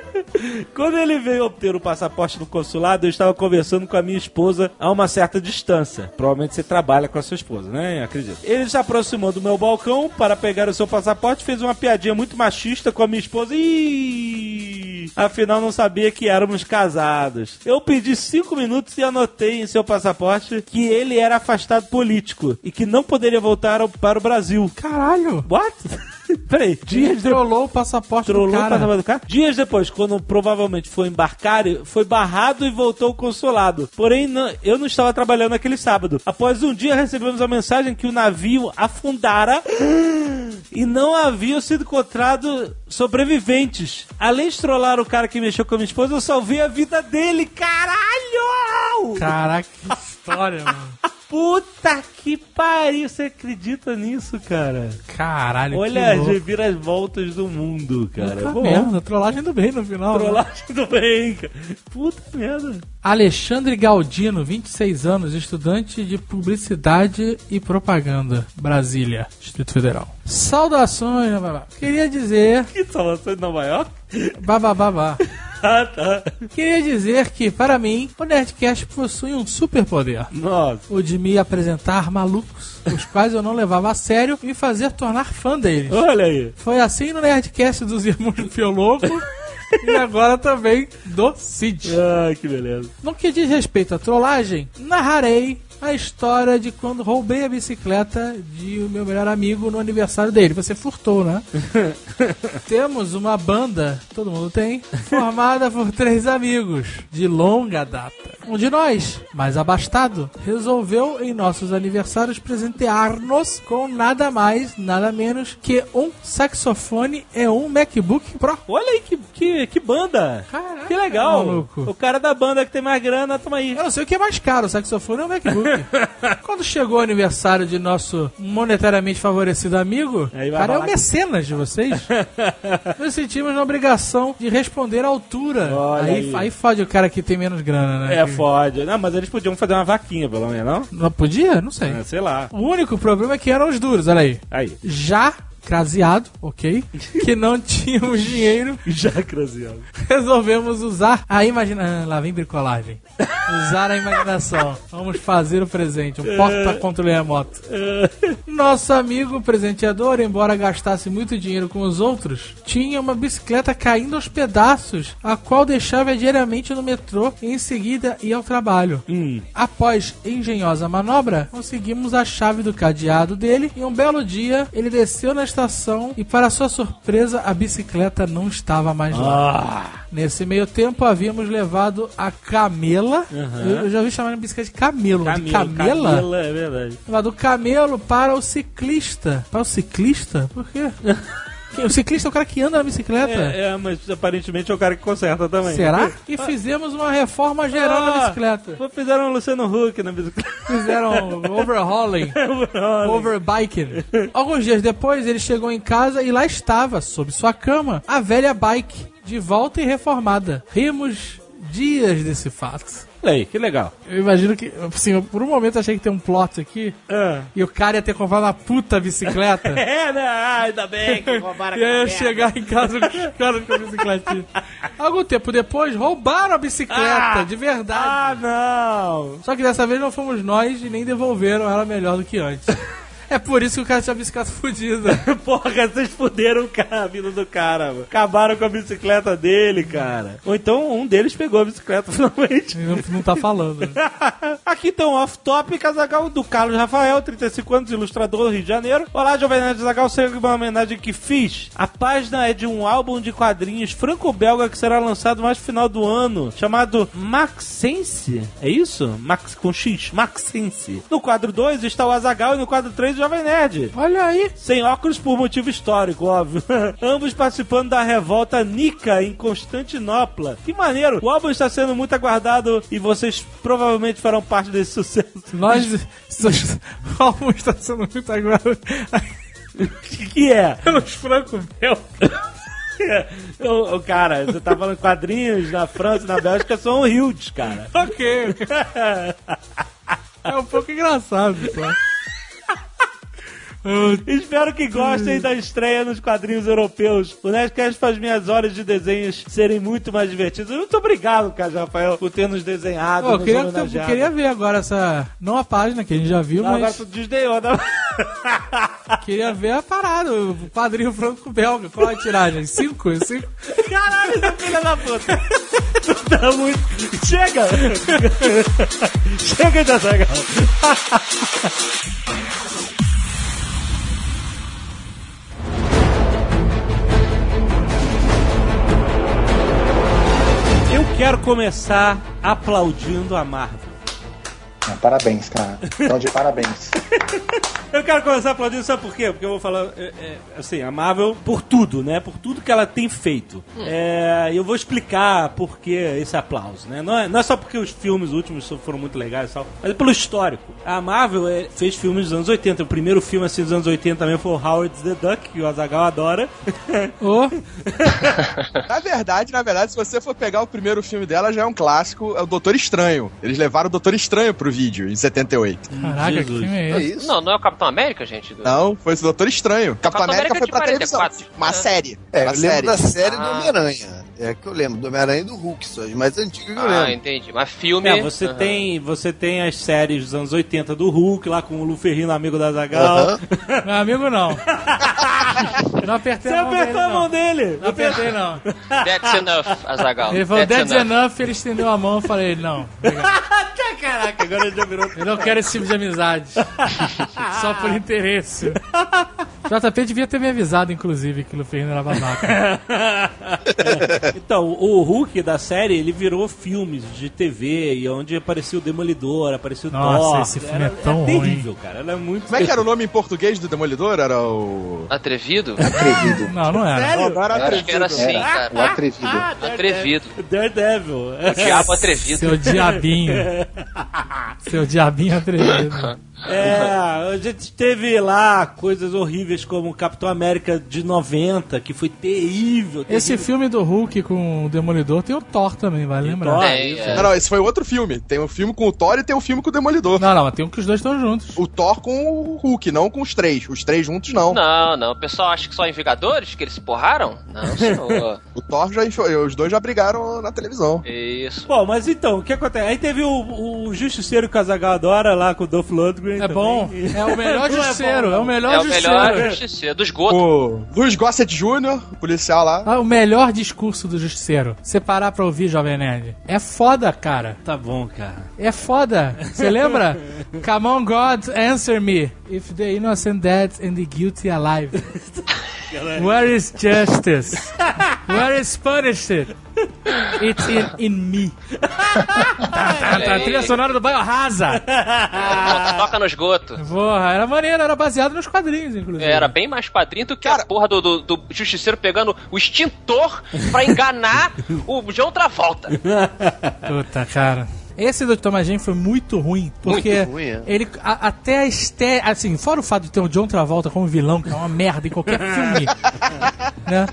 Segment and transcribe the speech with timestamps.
[0.76, 4.72] Quando ele veio obter o passaporte no consulado, eu estava conversando com a minha esposa
[4.80, 6.12] a uma certa distância.
[6.18, 8.04] Provavelmente você trabalha com a sua esposa, né?
[8.04, 8.38] Acredito.
[8.44, 12.36] Ele se aproximou do meu balcão para pegar o seu passaporte, fez uma piadinha muito
[12.38, 17.60] machista com a minha esposa e afinal não sabia que éramos casados.
[17.66, 22.72] Eu pedi cinco minutos e anotei em seu passaporte que ele era afastado político e
[22.72, 24.70] que não poderia voltar ao- para o Brasil.
[24.76, 25.44] Caralho.
[25.50, 25.76] What?
[26.38, 27.24] Peraí, dias depois.
[27.24, 28.70] Trollou o passaporte Trollou do o cara.
[28.76, 29.22] passaporte do cara.
[29.28, 33.90] Dias depois, quando provavelmente foi embarcar, foi barrado e voltou ao consulado.
[33.96, 36.22] Porém, não- eu não estava trabalhando naquele sábado.
[36.26, 39.62] Após um dia, recebemos a mensagem que o navio afundara
[40.72, 44.06] e não haviam sido encontrados sobreviventes.
[44.20, 47.02] Além de trollar o cara que mexeu com a minha esposa, eu salvei a vida
[47.02, 47.46] dele.
[47.46, 49.16] Caralho!
[49.18, 50.88] Caraca, que história, mano.
[51.32, 53.08] Puta que pariu!
[53.08, 54.90] Você acredita nisso, cara?
[55.16, 56.32] Caralho, Olha que as louco.
[56.34, 58.36] reviravoltas do mundo, cara.
[58.36, 60.20] Tá Bom, mesmo, a trollagem do bem no final.
[60.20, 60.26] né?
[60.26, 61.54] Trollagem do bem, cara.
[61.90, 62.82] Puta merda.
[63.02, 70.14] Alexandre Galdino, 26 anos, estudante de publicidade e propaganda, Brasília, Distrito Federal.
[70.26, 71.66] Saudações, babá.
[71.80, 73.92] Queria dizer, Que de Nova York?
[74.42, 75.18] babá, babá.
[75.64, 76.24] Ah, tá.
[76.50, 80.26] Queria dizer que, para mim, o Nerdcast possui um superpoder.
[80.32, 80.82] Nossa.
[80.90, 84.92] O de me apresentar malucos, os quais eu não levava a sério, e me fazer
[84.92, 85.92] tornar fã deles.
[85.92, 86.52] Olha aí.
[86.56, 89.06] Foi assim no Nerdcast dos Irmãos Pioloco
[89.86, 91.92] e agora também do Cid.
[92.26, 92.90] Ai, que beleza.
[93.04, 98.80] No que diz respeito à trollagem, narrarei a história de quando roubei a bicicleta de
[98.80, 100.54] o meu melhor amigo no aniversário dele.
[100.54, 101.42] Você furtou, né?
[102.70, 108.32] Temos uma banda, todo mundo tem, formada por três amigos de longa data.
[108.48, 115.58] Um de nós, mais abastado, resolveu em nossos aniversários presentear-nos com nada mais, nada menos
[115.62, 118.58] que um saxofone e um MacBook Pro.
[118.68, 120.46] Olha aí que, que, que banda.
[120.52, 121.46] Caraca, que legal.
[121.46, 121.82] maluco.
[121.82, 123.72] O cara da banda que tem mais grana, toma aí.
[123.76, 125.71] Eu não sei o que é mais caro, o saxofone ou o MacBook.
[126.44, 130.92] Quando chegou o aniversário de nosso monetariamente favorecido amigo, o cara é o falar que-
[130.92, 132.02] mecenas de vocês,
[133.00, 135.70] nos sentimos na obrigação de responder à altura.
[136.02, 136.32] Aí, aí.
[136.36, 138.20] aí fode o cara que tem menos grana, né?
[138.20, 138.84] É, Que- fode.
[138.86, 140.88] Não, mas eles podiam fazer uma vaquinha, pelo menos, não?
[140.92, 141.62] Não podia?
[141.62, 141.90] Não sei.
[141.92, 142.48] Ah, sei lá.
[142.52, 144.40] O único problema é que eram os duros, olha aí.
[144.50, 144.78] Aí.
[144.84, 145.34] Já
[145.66, 146.84] craseado, ok?
[147.24, 149.82] Que não tínhamos dinheiro Já, Craziano.
[150.10, 152.02] resolvemos usar a imaginação.
[152.04, 153.00] Ah, lá vem bricolagem.
[153.68, 154.78] Usar a imaginação.
[154.92, 156.22] Vamos fazer o presente.
[156.22, 157.62] Um porta-controle remoto.
[158.46, 164.28] Nosso amigo presenteador, embora gastasse muito dinheiro com os outros, tinha uma bicicleta caindo aos
[164.28, 169.04] pedaços, a qual deixava diariamente no metrô e em seguida ia ao trabalho.
[169.10, 169.42] Hum.
[169.54, 175.34] Após engenhosa manobra, conseguimos a chave do cadeado dele e um belo dia ele desceu
[175.34, 179.86] na estação e para sua surpresa a bicicleta não estava mais lá.
[179.86, 180.02] Ah.
[180.12, 183.26] Nesse meio tempo havíamos levado a Camela.
[183.32, 185.24] Eu, eu já ouvi chamar de bicicleta de camelo.
[185.36, 186.10] de camela?
[186.10, 187.00] Camela, é verdade.
[187.08, 189.46] Levado o camelo para o ciclista.
[189.52, 190.50] Para o ciclista?
[190.54, 190.92] Por quê?
[191.84, 193.32] O ciclista é o cara que anda na bicicleta.
[193.34, 195.76] É, é, mas aparentemente é o cara que conserta também.
[195.76, 196.12] Será?
[196.28, 198.72] E fizemos uma reforma geral na Ah, bicicleta.
[198.78, 200.50] pô, Fizeram o Luciano Huck na bicicleta.
[200.68, 202.32] Fizeram overhauling.
[203.10, 204.04] Overbiking.
[204.34, 208.54] Alguns dias depois, ele chegou em casa e lá estava, sob sua cama, a velha
[208.54, 210.64] bike, de volta e reformada.
[210.74, 211.40] Rimos
[211.72, 213.10] dias desse fato.
[213.24, 213.94] Olha aí, que legal.
[214.08, 217.42] Eu imagino que, assim, eu, por um momento achei que tem um plot aqui Ah.
[217.56, 219.70] e o cara ia ter comprado uma puta bicicleta.
[219.78, 220.28] É, né?
[220.28, 223.74] Ah, ainda bem que roubaram E aí eu chegar em casa com os caras com
[223.74, 224.46] a bicicletinha.
[224.98, 227.02] Algum tempo depois, roubaram a bicicleta,
[227.42, 227.44] Ah!
[227.48, 228.02] de verdade.
[228.04, 229.40] Ah, não!
[229.44, 232.66] Só que dessa vez não fomos nós e nem devolveram ela melhor do que antes.
[233.32, 235.16] É por isso que o cara tinha a bicicleta fodida.
[235.46, 238.02] Porra, vocês fuderam a vida do cara, mano.
[238.02, 240.38] Acabaram com a bicicleta dele, cara.
[240.46, 242.78] Ou então um deles pegou a bicicleta finalmente.
[242.78, 243.80] Não, não tá falando.
[243.80, 243.88] né?
[244.66, 249.06] Aqui então, off-top, Casagal do Carlos Rafael, 35 anos, ilustrador do Rio de Janeiro.
[249.14, 251.70] Olá, Jovem Nerd Zagal, segue uma homenagem que fiz.
[251.74, 255.88] A página é de um álbum de quadrinhos franco-belga que será lançado mais no final
[255.88, 258.46] do ano, chamado Maxense.
[258.62, 259.18] É isso?
[259.22, 261.02] Max com X, Maxense.
[261.10, 263.92] No quadro 2 está o Azagal e no quadro 3 o Jovem Nerd.
[263.96, 264.52] Olha aí.
[264.56, 266.64] Sem óculos por motivo histórico, óbvio.
[267.00, 270.58] Ambos participando da revolta Nica em Constantinopla.
[270.66, 271.20] Que maneiro!
[271.22, 275.30] O álbum está sendo muito aguardado e vocês provavelmente farão parte desse sucesso.
[275.54, 276.08] Nós.
[277.20, 278.60] O álbum está sendo muito agora.
[278.66, 279.88] O
[280.34, 280.74] que, é?
[280.84, 281.96] Pelos franco meu.
[283.60, 287.88] o, o cara, você tá falando quadrinhos na França e na Bélgica são huge, cara.
[287.94, 288.56] Ok.
[290.44, 292.11] É um pouco engraçado só.
[294.28, 297.36] Espero que gostem da estreia nos quadrinhos europeus.
[297.42, 300.76] O Nerdcast faz minhas horas de desenhos serem muito mais divertidas.
[300.76, 303.28] Muito obrigado, cara, Rafael, por ter nos desenhado.
[303.28, 305.28] Eu nos queria, eu queria ver agora essa.
[305.40, 307.70] Não a página que a gente já viu, Não, agora mas tu desdenhou, né?
[309.26, 311.90] queria ver a parada, o quadrinho franco-belga.
[311.90, 312.66] Qual a tiragem?
[312.66, 313.14] Cinco?
[313.26, 313.48] Cinco?
[313.90, 315.42] Caralho, essa filha da puta.
[316.02, 316.80] Tu tá muito.
[317.26, 317.68] Chega!
[319.40, 319.92] Chega de
[330.92, 331.18] Azaghal.
[331.18, 333.91] quero começar aplaudindo a Marvel.
[334.92, 335.80] Ah, Parabéns, cara.
[336.00, 336.92] Então, de parabéns.
[337.92, 339.32] Eu quero começar aplaudindo, sabe por quê?
[339.34, 342.22] Porque eu vou falar, é, é, assim, a Marvel por tudo, né?
[342.22, 343.62] Por tudo que ela tem feito.
[343.80, 347.02] É, E eu vou explicar por que esse aplauso, né?
[347.02, 349.92] Não é, não é só porque os filmes últimos foram muito legais e tal, mas
[349.92, 350.74] é pelo histórico.
[350.86, 352.82] A Marvel é, fez filmes dos anos 80.
[352.84, 355.68] O primeiro filme, assim, dos anos 80 também foi o Howard the Duck, que o
[355.68, 356.48] Azaghal adora.
[357.20, 357.50] Ô,
[358.88, 361.74] Na verdade, na verdade, se você for pegar o primeiro filme dela, já é um
[361.74, 363.30] clássico, é o Doutor Estranho.
[363.44, 365.90] Eles levaram o Doutor Estranho pro vídeo, em 78.
[365.90, 366.60] caraca, que Jesus.
[366.62, 367.18] filme é É esse?
[367.18, 367.28] isso?
[367.28, 368.54] Não, não é o Capitão América, gente?
[368.54, 369.96] Do- Não, foi esse Doutor Estranho.
[369.96, 371.20] Capitão Capitão América América foi de pra televisão.
[371.20, 371.56] 44.
[371.58, 371.74] Uma É.
[371.74, 372.20] série.
[372.34, 372.88] É, uma eu lembro série.
[372.88, 373.52] da série do Ah.
[373.52, 374.26] Homem-Aranha.
[374.44, 376.80] É que eu lembro, do Homem-Aranha e do Hulk, são as mais antigas que eu
[376.90, 377.12] Ah, lembro.
[377.12, 377.54] entendi.
[377.54, 378.10] Mas filme.
[378.10, 378.54] É, você Aham.
[378.56, 382.58] tem, você tem as séries dos anos 80 do Hulk, lá com o Luferrino, amigo
[382.58, 383.06] da Zagal.
[383.20, 383.40] Aham.
[383.86, 384.50] Meu amigo, não.
[386.02, 387.30] Eu não apertei Você a mão dele, apertou a mão não.
[387.30, 387.80] dele.
[387.80, 388.60] Não apertei, não.
[389.06, 390.34] That's enough, Azagal.
[390.34, 392.88] Ele falou, that's enough, ele estendeu a mão, eu falei, não.
[394.02, 395.08] Caraca, agora ele já virou.
[395.16, 396.50] Eu não quero esse tipo de amizade.
[397.62, 398.74] Só por interesse.
[399.70, 402.82] JP devia ter me avisado, inclusive, que o Luferrino era babaca.
[404.36, 409.54] Então, o Hulk da série, ele virou filmes de TV, e onde apareceu o Demolidor,
[409.54, 410.42] apareceu o Nossa, Thor.
[410.42, 411.40] esse filme Era- é tão era ruim.
[411.42, 412.00] terrível, cara.
[412.00, 414.20] Era muito Como é que era o nome em português do Demolidor?
[414.20, 415.06] Era o.
[415.10, 415.74] Atrevido?
[415.80, 416.50] Atrevido.
[416.54, 417.08] Não, não era.
[417.10, 417.30] Sério?
[417.30, 418.28] Não, era Eu acho que era atrevido.
[418.30, 418.74] assim, Era cara.
[418.74, 419.28] o atrevido.
[419.28, 420.26] Ah, Atrevido.
[420.50, 421.18] Daredevil.
[421.18, 422.38] O diabo atrevido.
[422.40, 423.34] Seu diabinho.
[424.60, 426.20] Seu diabinho atrevido.
[426.48, 426.82] É,
[427.34, 433.06] a gente teve lá coisas horríveis como Capitão América de 90, que foi terrível.
[433.10, 433.46] Esse terrível.
[433.46, 436.56] filme do Hulk com o Demolidor tem o Thor também, vale Tem lembrar.
[436.56, 436.64] Thor.
[436.64, 437.16] É.
[437.16, 438.20] Não, não, esse foi outro filme.
[438.20, 440.20] Tem um filme com o Thor e tem um filme com o Demolidor.
[440.20, 441.58] Não, não, mas tem um que os dois estão juntos.
[441.58, 443.68] O Thor com o Hulk, não com os três.
[443.70, 444.54] Os três juntos, não.
[444.54, 445.12] Não, não.
[445.12, 447.38] O pessoal acha que só em Vingadores que eles se porraram?
[447.54, 448.42] Não, senhor.
[448.56, 449.02] O Thor já.
[449.46, 451.02] Os dois já brigaram na televisão.
[451.06, 451.68] Isso.
[451.68, 452.88] Bom, mas então, o que acontece?
[452.88, 456.31] Aí teve o, o Justiceiro Azaghal adora lá com o Dolph Lundgren.
[456.36, 456.56] É também.
[456.56, 456.90] bom.
[457.16, 458.30] É o melhor é justiceiro.
[458.30, 459.18] bom, É o melhor É o justiceiro.
[459.36, 460.36] melhor justiceiro do esgoto.
[460.36, 462.84] O Luiz Gossett Jr., o policial lá.
[462.86, 464.76] Ah, o melhor discurso do justiceiro.
[464.82, 466.36] Você parar pra ouvir, Jovem Nerd.
[466.48, 467.58] É foda, cara.
[467.64, 468.46] Tá bom, cara.
[468.58, 469.36] É foda.
[469.54, 470.18] Você lembra?
[470.64, 472.32] Come on, God, answer me.
[472.50, 474.92] If the innocent dead and the guilty alive.
[476.22, 477.54] Where is justice?
[478.28, 479.56] Where is punishment?
[480.42, 481.52] It's in, in me.
[481.80, 483.40] Tá, tá, tá.
[483.40, 484.84] Trilha sonora do Biohazard.
[485.98, 486.78] Toca no esgoto.
[486.88, 489.24] Porra, era maneiro, era baseado nos quadrinhos, inclusive.
[489.30, 492.58] Era bem mais padrinho do que Cara- a porra do, do, do justiceiro pegando o
[492.58, 494.54] extintor pra enganar
[494.88, 495.90] o John Travolta.
[496.88, 497.68] Puta, cara.
[497.98, 500.64] Esse do Thomas Jane foi muito ruim, porque Muito ruim, é.
[500.68, 504.08] ele a- até a estética, assim, fora o fato de ter o John Travolta como
[504.08, 505.86] vilão, que é uma merda em qualquer filme,
[506.88, 507.06] né?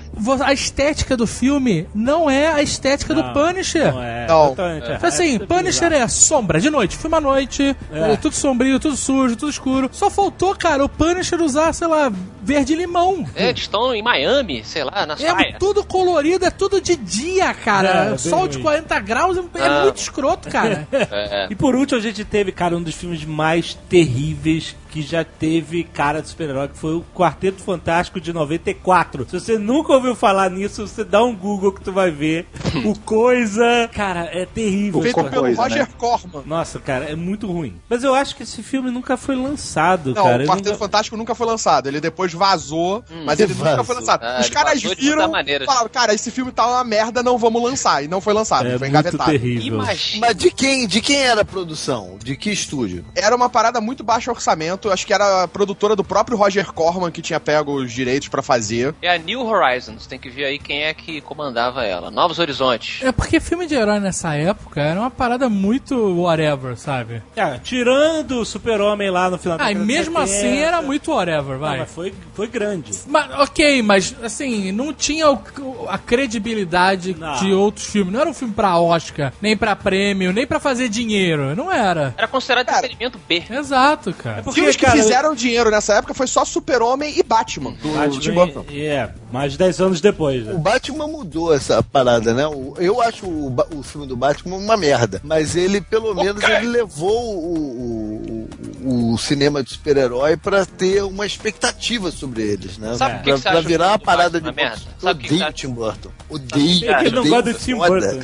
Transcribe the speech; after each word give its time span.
A 0.45 0.53
estética 0.53 1.15
do 1.15 1.25
filme 1.27 1.87
não 1.93 2.29
é 2.29 2.47
a 2.47 2.61
estética 2.61 3.13
do 3.13 3.23
Punisher. 3.33 3.93
Não 3.93 4.03
é. 4.03 4.27
Não. 4.27 4.49
totalmente, 4.49 4.91
é. 4.91 4.99
Assim, 5.01 5.35
É 5.35 5.39
Punisher 5.39 5.91
é 5.93 6.07
sombra 6.07 6.59
de 6.59 6.69
noite, 6.69 6.97
filme 6.97 7.15
à 7.15 7.21
noite, 7.21 7.75
É. 7.91 8.13
é 8.13 8.17
tudo 8.17 8.35
sombrio, 8.35 8.79
tudo 8.79 8.95
sujo, 8.95 9.35
tudo 9.35 9.49
escuro. 9.49 9.89
Só 9.91 10.09
faltou, 10.09 10.55
cara, 10.55 10.83
o 10.83 10.89
Punisher 10.89 11.41
usar, 11.41 11.73
sei 11.73 11.87
lá, 11.87 12.11
verde 12.43 12.73
e 12.73 12.75
limão. 12.75 13.25
É, 13.35 13.49
eles 13.49 13.61
estão 13.61 13.93
em 13.93 14.01
Miami, 14.01 14.63
sei 14.63 14.83
lá, 14.83 15.05
na 15.05 15.13
É 15.13 15.33
praia. 15.33 15.55
tudo 15.59 15.83
colorido, 15.83 16.45
é 16.45 16.49
tudo 16.49 16.81
de 16.81 16.95
dia, 16.95 17.53
cara. 17.53 18.13
É, 18.13 18.17
Sol 18.17 18.47
de 18.47 18.55
ruim. 18.55 18.63
40 18.63 18.99
graus 18.99 19.37
é, 19.37 19.41
é 19.59 19.67
Ah. 19.67 19.81
muito 19.83 19.97
escroto, 19.97 20.49
cara. 20.49 20.68
É. 20.69 21.47
E 21.49 21.55
por 21.55 21.75
último, 21.75 21.99
a 21.99 22.01
gente 22.01 22.23
teve, 22.23 22.51
cara, 22.51 22.75
um 22.75 22.81
dos 22.81 22.95
filmes 22.95 23.25
mais 23.25 23.73
terríveis 23.89 24.75
que 24.89 25.01
já 25.01 25.23
teve 25.23 25.83
cara 25.83 26.21
de 26.21 26.29
super-herói, 26.29 26.67
que 26.67 26.77
foi 26.77 26.95
o 26.95 27.05
Quarteto 27.15 27.61
Fantástico 27.61 28.19
de 28.19 28.33
94. 28.33 29.25
Se 29.29 29.39
você 29.39 29.57
nunca 29.57 29.93
ouviu 29.93 30.15
falar 30.15 30.49
nisso, 30.49 30.87
você 30.87 31.03
dá 31.03 31.23
um 31.23 31.35
Google 31.35 31.71
que 31.73 31.81
tu 31.81 31.91
vai 31.91 32.09
ver. 32.11 32.47
o 32.85 32.97
Coisa. 32.99 33.89
Cara, 33.93 34.29
é 34.31 34.45
terrível. 34.45 35.01
Feito 35.01 35.23
pelo 35.25 35.41
coisa, 35.41 35.61
Roger 35.61 35.79
né? 35.83 35.87
Corman. 35.97 36.43
Nossa, 36.45 36.79
cara, 36.79 37.05
é 37.05 37.15
muito 37.15 37.45
ruim. 37.51 37.75
Mas 37.89 38.03
eu 38.03 38.15
acho 38.15 38.35
que 38.35 38.43
esse 38.43 38.63
filme 38.63 38.89
nunca 38.89 39.17
foi 39.17 39.35
lançado, 39.35 40.13
Não, 40.13 40.23
cara. 40.23 40.43
o 40.43 40.47
Quarteto 40.47 40.69
nunca- 40.69 40.79
Fantástico 40.79 41.17
nunca 41.17 41.35
foi 41.35 41.45
lançado. 41.47 41.87
Ele 41.87 41.99
depois 41.99 42.33
vazou, 42.33 43.03
mas 43.25 43.39
ele 43.39 43.53
nunca 43.53 43.69
Vazou. 43.71 43.83
foi 43.83 43.95
lançado. 43.95 44.23
Ah, 44.23 44.39
Os 44.41 44.49
caras 44.49 44.81
viram 44.81 45.31
e 45.45 45.65
falaram, 45.65 45.89
cara, 45.89 46.13
esse 46.13 46.31
filme 46.31 46.51
tá 46.51 46.65
uma 46.67 46.83
merda, 46.83 47.21
não 47.21 47.37
vamos 47.37 47.61
lançar. 47.61 48.03
E 48.03 48.07
não 48.07 48.21
foi 48.21 48.33
lançado, 48.33 48.67
É 48.67 48.77
foi 48.77 48.87
engavetado. 48.87 49.29
terrível. 49.31 49.75
Imagina. 49.79 50.27
Mas 50.27 50.35
de 50.37 50.49
quem, 50.51 50.87
de 50.87 51.01
quem 51.01 51.17
era 51.17 51.41
a 51.41 51.45
produção? 51.45 52.17
De 52.23 52.35
que 52.35 52.49
estúdio? 52.51 53.03
Era 53.15 53.35
uma 53.35 53.49
parada 53.49 53.81
muito 53.81 54.03
baixo 54.03 54.31
orçamento, 54.31 54.78
acho 54.91 55.05
que 55.05 55.13
era 55.13 55.43
a 55.43 55.47
produtora 55.47 55.95
do 55.95 56.03
próprio 56.03 56.37
Roger 56.37 56.71
Corman 56.71 57.11
que 57.11 57.21
tinha 57.21 57.39
pego 57.39 57.73
os 57.75 57.91
direitos 57.91 58.27
pra 58.27 58.41
fazer. 58.41 58.93
É 59.01 59.13
a 59.13 59.17
New 59.17 59.45
Horizons, 59.45 60.05
tem 60.07 60.19
que 60.19 60.29
ver 60.29 60.45
aí 60.45 60.59
quem 60.59 60.83
é 60.83 60.93
que 60.93 61.21
comandava 61.21 61.83
ela. 61.85 62.09
Novos 62.11 62.39
Horizontes. 62.39 63.01
É 63.03 63.11
porque 63.11 63.39
filme 63.39 63.65
de 63.67 63.75
herói 63.75 63.99
nessa 63.99 64.35
época 64.35 64.79
era 64.81 64.99
uma 64.99 65.09
parada 65.11 65.49
muito 65.49 65.95
whatever, 66.21 66.77
sabe? 66.77 67.21
Ah, 67.35 67.57
tirando 67.61 68.39
o 68.41 68.45
super-homem 68.45 69.09
lá 69.09 69.29
no 69.29 69.37
final 69.37 69.57
da 69.57 69.65
Ah, 69.65 69.71
e 69.71 69.73
década 69.75 69.87
de 69.87 69.93
mesmo 69.93 70.19
70. 70.19 70.23
assim 70.47 70.59
era 70.59 70.81
muito 70.81 71.11
whatever, 71.11 71.53
Não, 71.53 71.59
vai. 71.59 71.77
mas 71.79 71.91
foi, 71.91 72.13
foi 72.33 72.47
grande. 72.47 72.91
Mas, 73.07 73.31
ok, 73.39 73.81
mas 73.81 74.15
assim, 74.23 74.71
não 74.71 74.93
tinha 74.93 75.29
o- 75.31 75.39
a 75.87 75.97
credibilidade 75.97 77.15
Não. 77.17 77.35
de 77.35 77.53
outros 77.53 77.85
filmes. 77.87 78.13
Não 78.13 78.19
era 78.21 78.29
um 78.29 78.33
filme 78.33 78.53
pra 78.53 78.77
Oscar, 78.79 79.33
nem 79.41 79.55
pra 79.57 79.75
prêmio, 79.75 80.31
nem 80.31 80.45
pra 80.47 80.59
fazer 80.59 80.89
dinheiro. 80.89 81.55
Não 81.55 81.71
era. 81.71 82.13
Era 82.17 82.27
considerado 82.27 82.65
Cara. 82.65 82.77
entretenimento 82.79 83.19
B. 83.27 83.43
Exato, 83.49 84.13
cara. 84.13 84.43
Porque, 84.43 84.61
Filmes 84.73 84.75
que 84.77 84.85
cara, 84.85 84.97
fizeram 84.97 85.35
dinheiro 85.35 85.69
nessa 85.69 85.95
época 85.95 86.13
foi 86.13 86.27
só 86.27 86.43
Super-Homem 86.45 87.13
e 87.17 87.23
Batman, 87.23 87.71
do 87.81 87.89
Batman, 87.89 88.19
Tim 88.19 88.31
Burton. 88.31 88.65
É, 88.71 89.09
mais 89.31 89.51
de 89.53 89.57
10 89.57 89.81
anos 89.81 90.01
depois. 90.01 90.43
O 90.47 90.51
Né? 90.53 90.57
Batman 90.59 91.07
mudou 91.07 91.53
essa 91.53 91.81
parada, 91.83 92.33
né? 92.33 92.47
O- 92.47 92.73
Eu 92.77 93.01
acho 93.01 93.25
o, 93.25 93.55
o 93.75 93.83
filme 93.83 94.05
do 94.07 94.15
Batman 94.15 94.57
uma 94.57 94.77
merda. 94.77 95.21
Mas 95.23 95.55
ele, 95.55 95.81
pelo 95.81 96.13
menos, 96.13 96.43
ele 96.43 96.67
levou 96.67 97.35
o, 97.35 97.55
o, 97.55 98.49
o 98.83 99.17
cinema 99.17 99.63
de 99.63 99.71
super-herói 99.71 100.37
pra 100.37 100.65
ter 100.65 101.03
uma 101.03 101.25
expectativa 101.25 102.11
sobre 102.11 102.43
eles, 102.43 102.77
né? 102.77 102.95
Sabe 102.95 103.15
pra, 103.15 103.21
o 103.21 103.23
que 103.23 103.33
que 103.33 103.41
pra 103.41 103.51
acha 103.51 103.61
do 103.61 103.67
virar 103.67 103.87
uma 103.89 103.99
parada 103.99 104.39
de 104.39 104.47
é 104.47 104.51
Batman, 104.51 104.63
merda? 104.63 104.81
Eu 104.85 105.01
Sabe 105.01 105.19
o 105.19 105.21
que 105.21 105.27
que 105.27 105.33
odeio 105.35 105.47
você 105.47 105.53
Tim 105.53 105.69
Burton. 105.69 106.09
Odeio. 106.29 106.99
Ele 106.99 107.11
não 107.11 107.27
gosta 107.27 107.53
do 107.53 107.59
Tim. 107.59 107.75
Burton, 107.75 107.95
entendeu? 107.95 108.21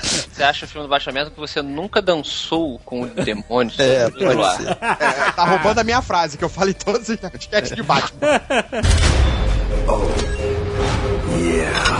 Você 0.32 0.42
acha 0.42 0.64
o 0.64 0.68
filme 0.68 0.86
do 0.86 0.90
Baixamento 0.90 1.30
que 1.30 1.38
você 1.38 1.60
nunca 1.60 2.00
dançou 2.00 2.78
com 2.78 3.02
o 3.02 3.06
demônio? 3.06 3.72
É, 3.78 4.08
pode 4.10 4.34
lá. 4.34 4.56
ser. 4.56 4.68
É, 4.70 5.32
tá 5.32 5.44
roubando 5.44 5.80
a 5.80 5.84
minha 5.84 6.00
frase, 6.00 6.38
que 6.38 6.44
eu 6.44 6.48
falo 6.48 6.70
em 6.70 6.74
todos 6.74 7.08
os 7.08 7.10
sketches 7.10 7.76
de 7.76 7.82
Batman. 7.82 8.20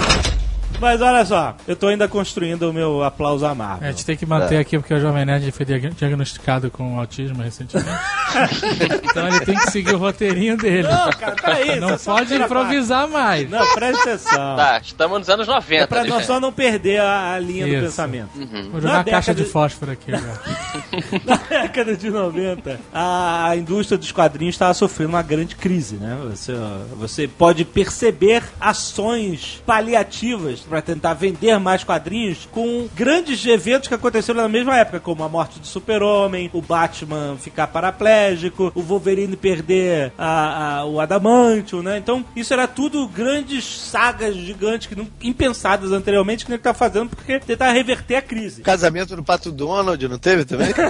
Mas 0.80 1.00
olha 1.02 1.24
só, 1.24 1.54
eu 1.68 1.76
tô 1.76 1.88
ainda 1.88 2.08
construindo 2.08 2.70
o 2.70 2.72
meu 2.72 3.02
aplauso 3.04 3.44
A 3.44 3.50
amargo. 3.50 3.84
gente 3.84 4.04
tem 4.06 4.16
que 4.16 4.24
manter 4.24 4.56
aqui 4.56 4.78
porque 4.78 4.94
o 4.94 5.00
Jovem 5.00 5.24
Nerd 5.26 5.50
foi 5.52 5.66
diag- 5.66 5.90
diagnosticado 5.94 6.70
com 6.70 6.98
autismo 6.98 7.42
recentemente. 7.42 7.90
então 9.10 9.26
ele 9.28 9.40
tem 9.44 9.54
que 9.56 9.70
seguir 9.70 9.94
o 9.94 9.98
roteirinho 9.98 10.56
dele. 10.56 10.88
Não, 10.88 11.10
cara. 11.10 11.36
Não 11.80 11.94
isso 11.94 12.08
é 12.08 12.12
a 12.12 12.16
pode 12.16 12.34
improvisar 12.34 13.08
mais. 13.08 13.48
Não, 13.50 13.74
presta 13.74 14.02
atenção. 14.10 14.56
Tá, 14.56 14.80
estamos 14.82 15.18
nos 15.18 15.28
anos 15.28 15.46
90. 15.46 15.74
É 15.82 15.86
pra 15.86 15.98
nós 16.00 16.06
Alexandre. 16.12 16.26
só 16.26 16.40
não 16.40 16.52
perder 16.52 17.00
a, 17.00 17.34
a 17.34 17.38
linha 17.38 17.66
do 17.66 17.72
Isso. 17.74 17.82
pensamento. 17.84 18.30
Uhum. 18.36 18.68
Vou 18.72 18.80
jogar 18.80 18.94
Na 18.94 19.00
a 19.00 19.04
caixa 19.04 19.32
década 19.34 19.44
de 19.44 19.50
fósforo 19.52 19.92
aqui 19.92 20.12
agora. 20.14 20.40
Na 21.26 21.36
década 21.36 21.96
de 21.96 22.10
90, 22.10 22.80
a, 22.92 23.48
a 23.50 23.56
indústria 23.56 23.98
dos 23.98 24.12
quadrinhos 24.12 24.54
estava 24.54 24.72
sofrendo 24.74 25.10
uma 25.10 25.22
grande 25.22 25.54
crise, 25.56 25.96
né? 25.96 26.16
Você, 26.30 26.54
você 26.96 27.28
pode 27.28 27.64
perceber 27.64 28.42
ações 28.60 29.62
paliativas 29.66 30.60
para 30.70 30.80
tentar 30.80 31.12
vender 31.14 31.58
mais 31.58 31.84
quadrinhos 31.84 32.48
com 32.50 32.88
grandes 32.94 33.44
eventos 33.44 33.88
que 33.88 33.94
aconteceram 33.94 34.40
na 34.40 34.48
mesma 34.48 34.76
época, 34.78 35.00
como 35.00 35.22
a 35.24 35.28
morte 35.28 35.58
do 35.60 35.66
Super-Homem, 35.66 36.48
o 36.52 36.62
Batman 36.62 37.36
ficar 37.38 37.66
paraplégico, 37.66 38.72
o 38.74 38.80
Wolverine 38.80 39.36
perder 39.36 40.12
a- 40.16 40.78
a- 40.78 40.84
o 40.86 41.00
Adamantium, 41.00 41.82
né? 41.82 41.98
Então, 41.98 42.24
isso 42.34 42.52
era 42.54 42.66
tudo 42.66 43.06
grandes 43.08 43.64
sagas 43.64 44.34
gigantes 44.36 44.86
que 44.86 44.94
não, 44.94 45.06
impensadas 45.22 45.92
anteriormente 45.92 46.46
que 46.46 46.52
ele 46.52 46.58
tá 46.58 46.72
fazendo 46.72 47.10
porque 47.10 47.38
tentar 47.40 47.72
reverter 47.72 48.16
a 48.16 48.22
crise. 48.22 48.62
Casamento 48.62 49.14
do 49.16 49.22
Pato 49.22 49.50
Donald, 49.52 50.06
não 50.08 50.18
teve 50.18 50.44
também? 50.44 50.68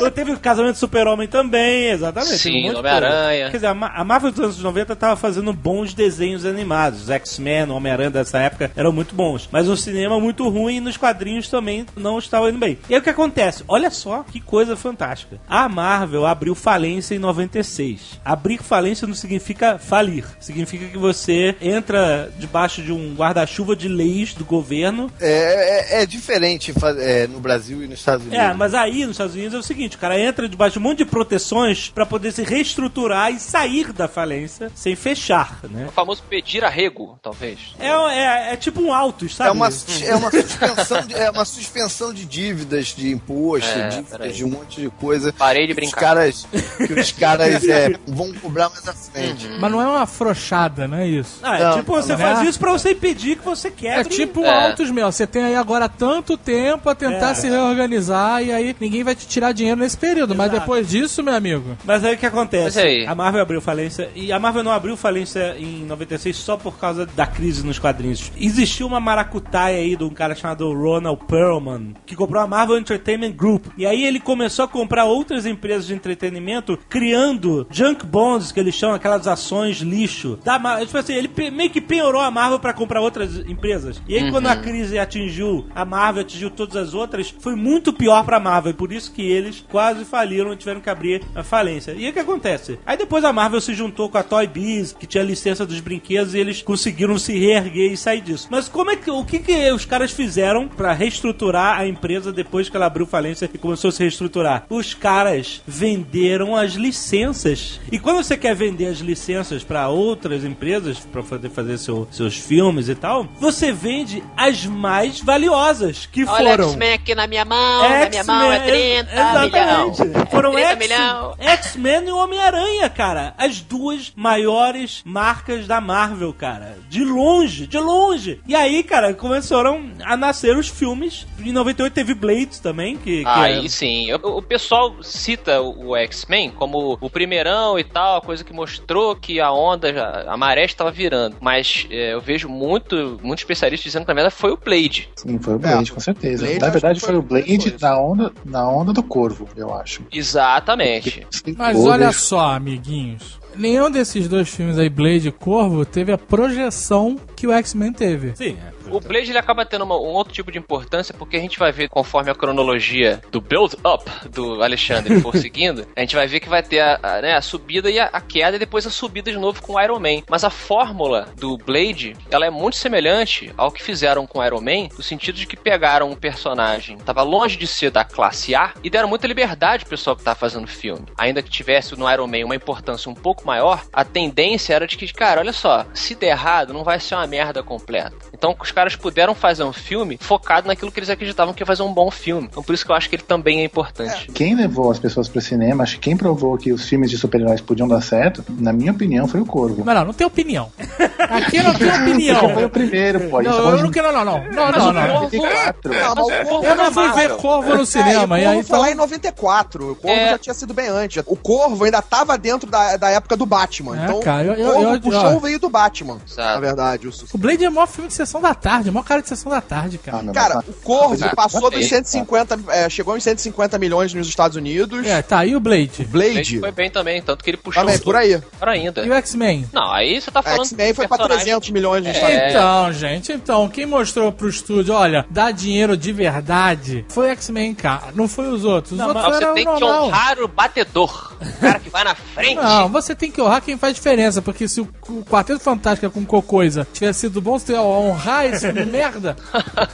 Eu 0.00 0.10
teve 0.10 0.32
o 0.32 0.38
casamento 0.38 0.74
do 0.74 0.78
Super-Homem 0.78 1.26
também, 1.26 1.86
exatamente. 1.90 2.38
Sim, 2.38 2.70
um 2.70 2.78
Homem-Aranha. 2.78 3.50
Quer 3.50 3.56
dizer, 3.56 3.66
a 3.66 3.88
a 3.98 4.04
Marvel 4.04 4.30
dos 4.30 4.40
anos 4.40 4.62
90 4.62 4.94
tava 4.94 5.16
fazendo 5.16 5.52
bons 5.52 5.92
desenhos 5.94 6.44
animados. 6.44 7.02
Os 7.02 7.10
X-Men, 7.10 7.66
Homem-Aranha 7.78 8.10
dessa 8.10 8.38
época 8.38 8.70
eram 8.76 8.92
muito 8.92 9.14
bons. 9.14 9.48
Mas 9.50 9.68
o 9.68 9.76
cinema 9.76 10.20
muito 10.20 10.48
ruim 10.48 10.76
e 10.76 10.80
nos 10.80 10.96
quadrinhos 10.96 11.48
também 11.48 11.86
não 11.96 12.18
estava 12.18 12.48
indo 12.50 12.58
bem. 12.58 12.78
E 12.88 12.94
aí 12.94 13.00
o 13.00 13.02
que 13.02 13.10
acontece? 13.10 13.64
Olha 13.66 13.90
só 13.90 14.22
que 14.22 14.40
coisa 14.40 14.76
fantástica. 14.76 15.40
A 15.48 15.68
Marvel 15.68 16.26
abriu 16.26 16.54
falência 16.54 17.14
em 17.14 17.18
96. 17.18 18.20
Abrir 18.24 18.58
falência 18.62 19.06
não 19.06 19.14
significa 19.14 19.78
falir. 19.78 20.24
Significa 20.40 20.86
que 20.86 20.98
você 20.98 21.56
entra 21.60 22.30
debaixo 22.38 22.82
de 22.82 22.92
um 22.92 23.14
guarda-chuva 23.14 23.74
de 23.74 23.88
leis 23.88 24.34
do 24.34 24.44
governo 24.44 25.10
É, 25.20 25.98
é, 25.98 26.02
é 26.02 26.06
diferente 26.06 26.72
é, 26.98 27.26
no 27.26 27.40
Brasil 27.40 27.82
e 27.82 27.86
nos 27.88 27.98
Estados 27.98 28.26
Unidos. 28.26 28.44
é, 28.44 28.52
mas 28.54 28.74
aí 28.74 29.02
nos 29.02 29.12
Estados 29.12 29.34
Unidos 29.34 29.54
é 29.54 29.58
o 29.58 29.62
seguinte: 29.62 29.96
o 29.96 29.98
cara 29.98 30.18
entra 30.18 30.48
debaixo 30.48 30.74
de 30.74 30.78
um 30.78 30.82
monte 30.82 30.98
de 30.98 31.04
proteções 31.04 31.90
pra 31.90 32.04
poder 32.06 32.32
se 32.32 32.42
reestruturar 32.42 33.32
e 33.32 33.38
sair 33.38 33.92
da 33.92 34.08
falência 34.08 34.70
sem 34.74 34.96
fechar, 34.96 35.60
né? 35.70 35.86
O 35.88 35.92
famoso 35.92 36.22
pedir 36.28 36.64
arrego, 36.64 37.18
talvez. 37.22 37.67
É, 37.78 37.88
é, 37.88 38.52
é 38.52 38.56
tipo 38.56 38.80
um 38.80 38.92
autos, 38.92 39.34
sabe? 39.36 39.50
É 39.50 39.52
uma, 39.52 39.66
é, 39.68 40.14
uma 40.16 40.30
suspensão 40.30 41.02
de, 41.06 41.14
é 41.14 41.30
uma 41.30 41.44
suspensão 41.44 42.12
de 42.14 42.24
dívidas 42.24 42.86
de 42.88 43.10
imposto, 43.10 43.68
É, 43.68 43.88
dívidas 43.88 44.36
de 44.36 44.44
um 44.44 44.48
monte 44.50 44.80
de 44.80 44.90
coisa. 44.90 45.32
Parei 45.32 45.66
de 45.66 45.74
que 45.74 45.80
os 45.80 45.86
brincar. 45.90 46.00
caras, 46.00 46.46
que 46.86 46.92
os 46.92 47.12
caras 47.12 47.64
é, 47.68 47.94
vão 48.06 48.32
cobrar 48.34 48.68
mais 48.70 48.86
à 48.88 48.92
frente. 48.92 49.48
Mas 49.60 49.70
não 49.70 49.80
é 49.80 49.86
uma 49.86 50.02
afrouxada, 50.02 50.86
não 50.88 50.98
é 50.98 51.06
isso? 51.06 51.38
Ah, 51.42 51.58
é 51.58 51.64
Não, 51.64 51.76
tipo, 51.78 51.92
você 51.92 52.12
não 52.12 52.18
faz 52.18 52.40
é. 52.40 52.44
isso 52.44 52.58
pra 52.58 52.72
você 52.72 52.90
impedir 52.92 53.36
que 53.36 53.44
você 53.44 53.68
É 53.68 53.70
quebre. 53.70 54.14
tipo 54.14 54.40
um 54.40 54.44
É. 54.46 54.66
altos, 54.66 54.90
meu. 54.90 55.10
Você 55.10 55.26
tem 55.26 55.42
aí 55.44 55.54
agora 55.56 55.88
tanto 55.88 56.36
tempo 56.36 56.88
a 56.88 56.94
tentar 56.94 57.30
É. 57.30 57.34
se 57.34 57.48
reorganizar 57.48 58.42
e 58.42 58.52
aí 58.52 58.74
ninguém 58.80 59.02
vai 59.04 59.14
te 59.14 59.26
tirar 59.26 59.52
dinheiro 59.52 59.78
nesse 59.80 59.96
período. 59.96 60.34
Mas 60.34 60.48
Exato. 60.48 60.60
depois 60.60 60.88
disso, 60.88 61.22
meu 61.22 61.34
amigo, 61.34 61.76
Mas 61.84 62.04
aí 62.04 62.14
o 62.14 62.18
que 62.18 62.26
acontece? 62.26 62.64
Mas 62.64 62.76
aí? 62.78 63.06
A 63.06 63.14
Marvel 63.14 63.40
abriu 63.42 63.60
falência 63.60 64.10
e 64.14 64.32
a 64.32 64.38
Marvel 64.38 64.62
não 64.64 64.72
abriu 64.72 64.96
falência 64.96 65.56
em 65.58 65.84
96 65.84 66.36
só 66.36 66.56
por 66.56 66.76
causa 66.78 67.06
da 67.06 67.26
crise 67.26 67.47
nos 67.62 67.78
quadrinhos. 67.78 68.30
Existiu 68.38 68.86
uma 68.86 69.00
maracutaia 69.00 69.78
aí 69.78 69.96
de 69.96 70.04
um 70.04 70.10
cara 70.10 70.34
chamado 70.34 70.72
Ronald 70.72 71.20
Perlman 71.26 71.94
que 72.06 72.14
comprou 72.14 72.42
a 72.42 72.46
Marvel 72.46 72.78
Entertainment 72.78 73.32
Group. 73.32 73.66
E 73.76 73.86
aí 73.86 74.04
ele 74.04 74.20
começou 74.20 74.64
a 74.64 74.68
comprar 74.68 75.04
outras 75.04 75.46
empresas 75.46 75.86
de 75.86 75.94
entretenimento 75.94 76.78
criando 76.88 77.66
junk 77.70 78.04
bonds, 78.06 78.52
que 78.52 78.60
eles 78.60 78.74
chamam 78.74 78.96
aquelas 78.96 79.26
ações 79.26 79.78
lixo. 79.78 80.38
Da 80.44 80.58
Mar- 80.58 80.84
tipo 80.84 80.98
assim, 80.98 81.14
ele 81.14 81.30
meio 81.50 81.70
que 81.70 81.80
penhorou 81.80 82.20
a 82.20 82.30
Marvel 82.30 82.58
pra 82.58 82.72
comprar 82.72 83.00
outras 83.00 83.38
empresas. 83.38 84.00
E 84.08 84.16
aí 84.16 84.30
quando 84.30 84.46
a 84.46 84.56
crise 84.56 84.98
atingiu 84.98 85.66
a 85.74 85.84
Marvel, 85.84 86.22
atingiu 86.22 86.50
todas 86.50 86.76
as 86.76 86.94
outras, 86.94 87.34
foi 87.40 87.54
muito 87.54 87.92
pior 87.92 88.24
pra 88.24 88.40
Marvel. 88.40 88.74
Por 88.74 88.92
isso 88.92 89.12
que 89.12 89.22
eles 89.22 89.64
quase 89.70 90.04
faliram 90.04 90.52
e 90.52 90.56
tiveram 90.56 90.80
que 90.80 90.90
abrir 90.90 91.22
a 91.34 91.42
falência. 91.42 91.92
E 91.92 92.08
o 92.08 92.12
que 92.12 92.18
acontece? 92.18 92.78
Aí 92.84 92.96
depois 92.96 93.24
a 93.24 93.32
Marvel 93.32 93.60
se 93.60 93.74
juntou 93.74 94.08
com 94.08 94.18
a 94.18 94.22
Toy 94.22 94.46
Biz, 94.46 94.92
que 94.98 95.06
tinha 95.06 95.22
licença 95.22 95.64
dos 95.64 95.80
brinquedos, 95.80 96.34
e 96.34 96.38
eles 96.38 96.62
conseguiram 96.62 97.18
se 97.18 97.37
reerguer 97.38 97.92
e 97.92 97.96
sair 97.96 98.20
disso. 98.20 98.48
Mas 98.50 98.68
como 98.68 98.90
é 98.90 98.96
que 98.96 99.10
o 99.10 99.24
que, 99.24 99.38
que 99.38 99.70
os 99.72 99.84
caras 99.84 100.10
fizeram 100.10 100.68
pra 100.68 100.92
reestruturar 100.92 101.78
a 101.78 101.86
empresa 101.86 102.32
depois 102.32 102.68
que 102.68 102.76
ela 102.76 102.86
abriu 102.86 103.06
falência 103.06 103.48
e 103.52 103.58
começou 103.58 103.88
a 103.88 103.92
se 103.92 104.00
reestruturar? 104.02 104.64
Os 104.68 104.94
caras 104.94 105.62
venderam 105.66 106.56
as 106.56 106.72
licenças. 106.72 107.80
E 107.90 107.98
quando 107.98 108.22
você 108.22 108.36
quer 108.36 108.54
vender 108.54 108.86
as 108.86 108.98
licenças 108.98 109.64
pra 109.64 109.88
outras 109.88 110.44
empresas 110.44 110.98
pra 110.98 111.22
poder 111.22 111.50
fazer 111.50 111.78
seu- 111.78 112.06
seus 112.10 112.36
filmes 112.36 112.88
e 112.88 112.94
tal, 112.94 113.26
você 113.40 113.72
vende 113.72 114.22
as 114.36 114.64
mais 114.66 115.20
valiosas, 115.20 116.06
que 116.06 116.24
Olha 116.24 116.50
foram 116.52 116.68
X-Men 116.70 116.92
aqui 116.94 117.14
na 117.14 117.26
minha 117.26 117.44
mão, 117.44 117.88
na 117.88 118.08
minha 118.08 118.24
mão 118.24 118.52
é 118.52 118.58
30 118.60 119.12
Exatamente. 119.12 120.00
milhão. 120.02 120.26
Foram 120.30 120.52
30 120.52 120.68
X- 120.70 120.78
milhão. 120.78 121.34
X-Men 121.38 122.08
e 122.08 122.10
Homem-Aranha, 122.10 122.88
cara. 122.90 123.34
As 123.38 123.60
duas 123.60 124.12
maiores 124.14 125.02
marcas 125.04 125.66
da 125.66 125.80
Marvel, 125.80 126.32
cara. 126.32 126.76
De 126.88 127.04
longe, 127.04 127.27
de 127.66 127.78
longe. 127.78 128.40
E 128.46 128.54
aí, 128.54 128.82
cara, 128.82 129.12
começaram 129.14 129.90
a 130.04 130.16
nascer 130.16 130.56
os 130.56 130.68
filmes. 130.68 131.26
Em 131.42 131.52
98 131.52 131.92
teve 131.92 132.14
Blades 132.14 132.58
também, 132.58 132.96
que... 132.96 133.22
que 133.22 133.28
Aí 133.28 133.66
é- 133.66 133.68
sim. 133.68 134.12
O, 134.14 134.38
o 134.38 134.42
pessoal 134.42 135.02
cita 135.02 135.60
o 135.60 135.78
o 135.88 135.96
X-Men 135.96 136.50
como 136.50 136.98
o 137.00 137.08
primeirão 137.08 137.78
e 137.78 137.84
tal, 137.84 138.20
coisa 138.20 138.44
que 138.44 138.52
mostrou 138.52 139.14
que 139.16 139.40
a 139.40 139.50
onda, 139.50 139.92
já, 139.92 140.24
a 140.28 140.36
maré 140.36 140.64
estava 140.64 140.90
virando. 140.90 141.36
Mas 141.40 141.86
é, 141.90 142.12
eu 142.14 142.20
vejo 142.20 142.48
muito, 142.48 143.18
muito 143.22 143.38
especialista 143.38 143.84
dizendo 143.84 144.02
que 144.02 144.08
na 144.08 144.14
verdade 144.14 144.34
foi 144.34 144.50
o 144.50 144.56
Blade. 144.56 145.08
Sim, 145.16 145.38
foi 145.38 145.54
o 145.54 145.58
Blade, 145.58 145.90
É, 145.90 145.94
com 145.94 146.00
certeza. 146.00 146.44
Blade 146.44 146.58
Na 146.60 146.68
verdade, 146.68 147.00
foi 147.00 147.08
foi- 147.10 147.16
o 147.18 147.22
Blade 147.22 147.76
na 147.80 147.98
onda, 147.98 148.32
na 148.44 148.68
onda 148.68 148.92
do 148.92 149.02
corvo, 149.02 149.48
eu 149.56 149.72
acho. 149.74 150.02
Exatamente. 150.12 151.26
Mas 151.56 151.78
olha 151.78 152.12
só, 152.12 152.50
amiguinhos. 152.50 153.37
Nenhum 153.56 153.90
desses 153.90 154.28
dois 154.28 154.48
filmes 154.48 154.78
aí, 154.78 154.88
Blade 154.88 155.28
e 155.28 155.32
Corvo, 155.32 155.84
teve 155.84 156.12
a 156.12 156.18
projeção 156.18 157.18
que 157.38 157.46
o 157.46 157.52
X-Men 157.52 157.92
teve. 157.92 158.34
Sim, 158.36 158.56
é. 158.64 158.78
O 158.90 159.00
Blade 159.00 159.30
ele 159.30 159.38
acaba 159.38 159.66
tendo 159.66 159.84
uma- 159.84 159.96
um 159.96 160.14
outro 160.14 160.32
tipo 160.32 160.50
de 160.50 160.58
importância 160.58 161.14
porque 161.16 161.36
a 161.36 161.40
gente 161.40 161.58
vai 161.58 161.70
ver 161.70 161.88
conforme 161.90 162.30
a 162.30 162.34
cronologia 162.34 163.20
do 163.30 163.40
build-up 163.40 164.10
do 164.30 164.62
Alexandre 164.62 165.20
for 165.20 165.34
seguindo, 165.36 165.86
a 165.94 166.00
gente 166.00 166.16
vai 166.16 166.26
ver 166.26 166.40
que 166.40 166.48
vai 166.48 166.62
ter 166.62 166.80
a, 166.80 166.98
a, 167.02 167.20
né, 167.22 167.34
a 167.34 167.42
subida 167.42 167.90
e 167.90 167.98
a, 167.98 168.06
a 168.06 168.20
queda 168.20 168.56
e 168.56 168.58
depois 168.58 168.86
a 168.86 168.90
subida 168.90 169.30
de 169.30 169.38
novo 169.38 169.60
com 169.62 169.74
o 169.74 169.80
Iron 169.80 169.98
Man. 170.00 170.22
Mas 170.28 170.42
a 170.44 170.50
fórmula 170.50 171.28
do 171.36 171.56
Blade, 171.58 172.16
ela 172.30 172.46
é 172.46 172.50
muito 172.50 172.76
semelhante 172.76 173.52
ao 173.56 173.70
que 173.70 173.82
fizeram 173.82 174.26
com 174.26 174.38
o 174.38 174.44
Iron 174.44 174.60
Man, 174.60 174.88
no 174.96 175.02
sentido 175.02 175.36
de 175.36 175.46
que 175.46 175.56
pegaram 175.56 176.10
um 176.10 176.16
personagem 176.16 176.96
que 176.96 177.02
estava 177.02 177.22
longe 177.22 177.56
de 177.56 177.66
ser 177.66 177.90
da 177.90 178.04
classe 178.04 178.54
A 178.54 178.72
e 178.82 178.88
deram 178.90 179.08
muita 179.08 179.26
liberdade 179.26 179.84
pro 179.84 179.90
pessoal 179.90 180.16
que 180.16 180.22
estava 180.22 180.38
fazendo 180.38 180.64
o 180.64 180.68
filme. 180.68 181.06
Ainda 181.16 181.42
que 181.42 181.50
tivesse 181.50 181.94
no 181.96 182.10
Iron 182.10 182.26
Man 182.26 182.44
uma 182.44 182.56
importância 182.56 183.10
um 183.10 183.14
pouco 183.14 183.46
maior, 183.46 183.84
a 183.92 184.04
tendência 184.04 184.74
era 184.74 184.86
de 184.86 184.96
que, 184.96 185.12
cara, 185.12 185.40
olha 185.40 185.52
só, 185.52 185.86
se 185.92 186.14
der 186.14 186.28
errado, 186.30 186.72
não 186.72 186.82
vai 186.84 186.98
ser 186.98 187.14
uma 187.14 187.26
merda 187.28 187.62
completa. 187.62 188.14
Então 188.32 188.54
os 188.58 188.72
caras 188.72 188.96
puderam 188.96 189.34
fazer 189.34 189.62
um 189.64 189.72
filme 189.72 190.18
focado 190.20 190.66
naquilo 190.66 190.90
que 190.90 190.98
eles 190.98 191.10
acreditavam 191.10 191.54
que 191.54 191.62
ia 191.62 191.66
fazer 191.66 191.82
um 191.82 191.92
bom 191.92 192.10
filme. 192.10 192.48
Então 192.50 192.62
por 192.62 192.74
isso 192.74 192.84
que 192.84 192.90
eu 192.90 192.96
acho 192.96 193.08
que 193.08 193.16
ele 193.16 193.22
também 193.22 193.60
é 193.60 193.64
importante. 193.64 194.30
Quem 194.32 194.54
levou 194.54 194.90
as 194.90 194.98
pessoas 194.98 195.28
pro 195.28 195.40
cinema, 195.40 195.82
acho 195.84 195.94
que 195.94 196.00
quem 196.00 196.16
provou 196.16 196.56
que 196.58 196.72
os 196.72 196.88
filmes 196.88 197.10
de 197.10 197.18
super-heróis 197.18 197.60
podiam 197.60 197.86
dar 197.86 198.00
certo, 198.00 198.44
na 198.48 198.72
minha 198.72 198.92
opinião, 198.92 199.28
foi 199.28 199.40
o 199.40 199.46
Corvo. 199.46 199.82
Mas 199.84 199.94
não, 199.94 200.06
não 200.06 200.12
tem 200.12 200.26
opinião. 200.26 200.70
Aqui 201.18 201.62
não 201.62 201.74
tem 201.74 201.86
Porque 201.88 202.02
foi 202.02 202.10
opinião. 202.12 202.64
o 202.66 202.70
primeiro, 202.70 203.20
pô. 203.28 203.36
tá 203.42 203.42
Não, 203.50 203.56
eu 203.58 203.62
falando 203.64 203.82
não 203.82 203.90
quero, 203.90 204.12
não, 204.12 204.24
não. 204.24 204.38
Não, 204.44 204.72
não, 204.72 204.88
o 204.88 204.92
não. 204.92 205.06
Corvo- 205.08 205.36
94. 205.36 205.92
Não, 205.94 206.14
mas 206.14 206.26
o 206.26 206.48
Corvo 206.48 206.66
Eu 206.66 206.76
não 206.76 206.84
na 206.84 206.90
fui 206.92 207.02
ver 207.08 207.14
Marvel. 207.14 207.36
Corvo 207.36 207.74
no 207.76 207.82
É, 207.82 207.86
cinema, 207.86 208.34
o 208.36 208.38
e 208.38 208.42
Corvo 208.42 208.48
aí 208.48 208.54
foi 208.54 208.60
então... 208.62 208.80
lá 208.80 208.90
em 208.90 208.94
94. 208.94 209.92
O 209.92 209.96
Corvo 209.96 210.16
É. 210.16 210.30
já 210.30 210.38
tinha 210.38 210.54
sido 210.54 210.72
bem 210.74 210.88
antes. 210.88 211.22
O 211.26 211.36
Corvo 211.36 211.84
ainda 211.84 212.00
tava 212.00 212.36
dentro 212.38 212.70
da, 212.70 212.96
da 212.96 213.10
época 213.10 213.36
do 213.36 213.44
Batman. 213.46 213.98
É, 214.00 214.04
então, 214.04 214.20
cara, 214.20 214.44
eu- 214.44 214.52
o 214.54 214.56
eu- 214.56 214.72
Corvo 214.74 214.94
eu- 214.94 215.00
puxou 215.00 215.36
ó. 215.36 215.38
veio 215.38 215.58
do 215.58 215.68
Batman. 215.68 216.18
Na 216.36 216.58
verdade. 216.60 217.06
O, 217.22 217.26
O 217.34 217.38
Blade 217.38 217.64
é 217.64 217.68
o 217.68 217.72
maior 217.72 217.86
filme 217.86 218.08
de 218.08 218.14
sessão 218.14 218.40
da 218.40 218.54
tarde, 218.54 218.88
é 218.88 218.90
o 218.90 218.94
maior 218.94 219.04
cara 219.04 219.22
de 219.22 219.28
sessão 219.28 219.50
da 219.50 219.60
tarde, 219.60 219.98
cara. 219.98 220.18
Ah, 220.18 220.22
não, 220.22 220.32
Cara, 220.32 220.54
mas- 220.56 220.68
o 220.68 220.72
Corvo 220.82 221.24
Ah, 221.24 221.34
passou 221.34 221.62
dos 221.70 221.78
ok. 221.78 221.82
150. 221.88 222.58
é, 222.68 222.88
chegou 222.88 223.16
em 223.16 223.20
150 223.20 223.78
milhões 223.78 224.12
nos 224.14 224.28
Estados 224.28 224.56
Unidos. 224.56 225.06
É, 225.06 225.20
tá, 225.22 225.44
e 225.44 225.54
o 225.56 225.60
Blade? 225.60 226.04
Blade 226.04 226.32
Blade. 226.32 226.60
foi 226.60 226.72
bem 226.72 226.90
também, 226.90 227.22
tanto 227.22 227.42
que 227.44 227.50
ele 227.50 227.56
puxou 227.56 227.82
Também, 227.82 227.96
o 227.96 228.02
por 228.02 228.16
aí. 228.16 228.40
Para 228.58 228.72
ainda. 228.72 229.04
E 229.04 229.10
o 229.10 229.14
X-Men? 229.14 229.68
Não, 229.72 229.90
aí 229.92 230.20
você 230.20 230.30
tá 230.30 230.42
falando. 230.42 230.60
X-Men 230.64 230.94
foi 230.94 231.06
pra 231.08 231.16
personagem- 231.18 231.44
300 231.46 231.70
milhões 231.70 232.04
nos 232.04 232.14
Estados 232.14 232.34
É. 232.34 232.38
Unidos. 232.38 232.54
Então, 232.54 232.92
gente, 232.92 233.32
então, 233.32 233.68
quem 233.68 233.86
mostrou 233.86 234.32
pro 234.32 234.48
estúdio, 234.48 234.94
olha, 234.94 235.24
dá 235.30 235.50
dinheiro 235.50 235.96
de 235.96 236.12
verdade, 236.12 237.04
foi 237.08 237.28
o 237.28 237.30
X-Men, 237.32 237.74
cara. 237.74 238.08
Não 238.14 238.26
foi 238.28 238.48
os 238.48 238.64
outros. 238.64 238.92
Os 238.92 238.98
Não, 238.98 239.08
outros 239.08 239.24
Mas 239.26 239.36
você 239.38 239.46
tem 239.54 239.64
que 239.64 239.70
normal. 239.80 240.06
honrar 240.06 240.38
o 240.40 240.48
batedor. 240.48 241.32
O 241.40 241.60
cara 241.60 241.78
que 241.78 241.88
vai 241.90 242.04
na 242.04 242.14
frente. 242.14 242.56
Não, 242.56 242.88
você 242.88 243.14
tem 243.14 243.30
que 243.30 243.40
honrar 243.40 243.62
quem 243.62 243.76
faz 243.76 243.94
diferença, 243.94 244.42
porque 244.42 244.66
se 244.66 244.80
o, 244.80 244.88
o 245.08 245.24
Quarteto 245.24 245.60
Fantástico 245.60 246.10
com 246.12 246.24
Cocoisa 246.26 246.86
tivesse 247.08 247.20
sido 247.20 247.40
bom, 247.40 247.58
você 247.58 247.72
ia 247.72 247.82
honrar 247.82 248.44
esse 248.46 248.70
merda. 248.84 249.36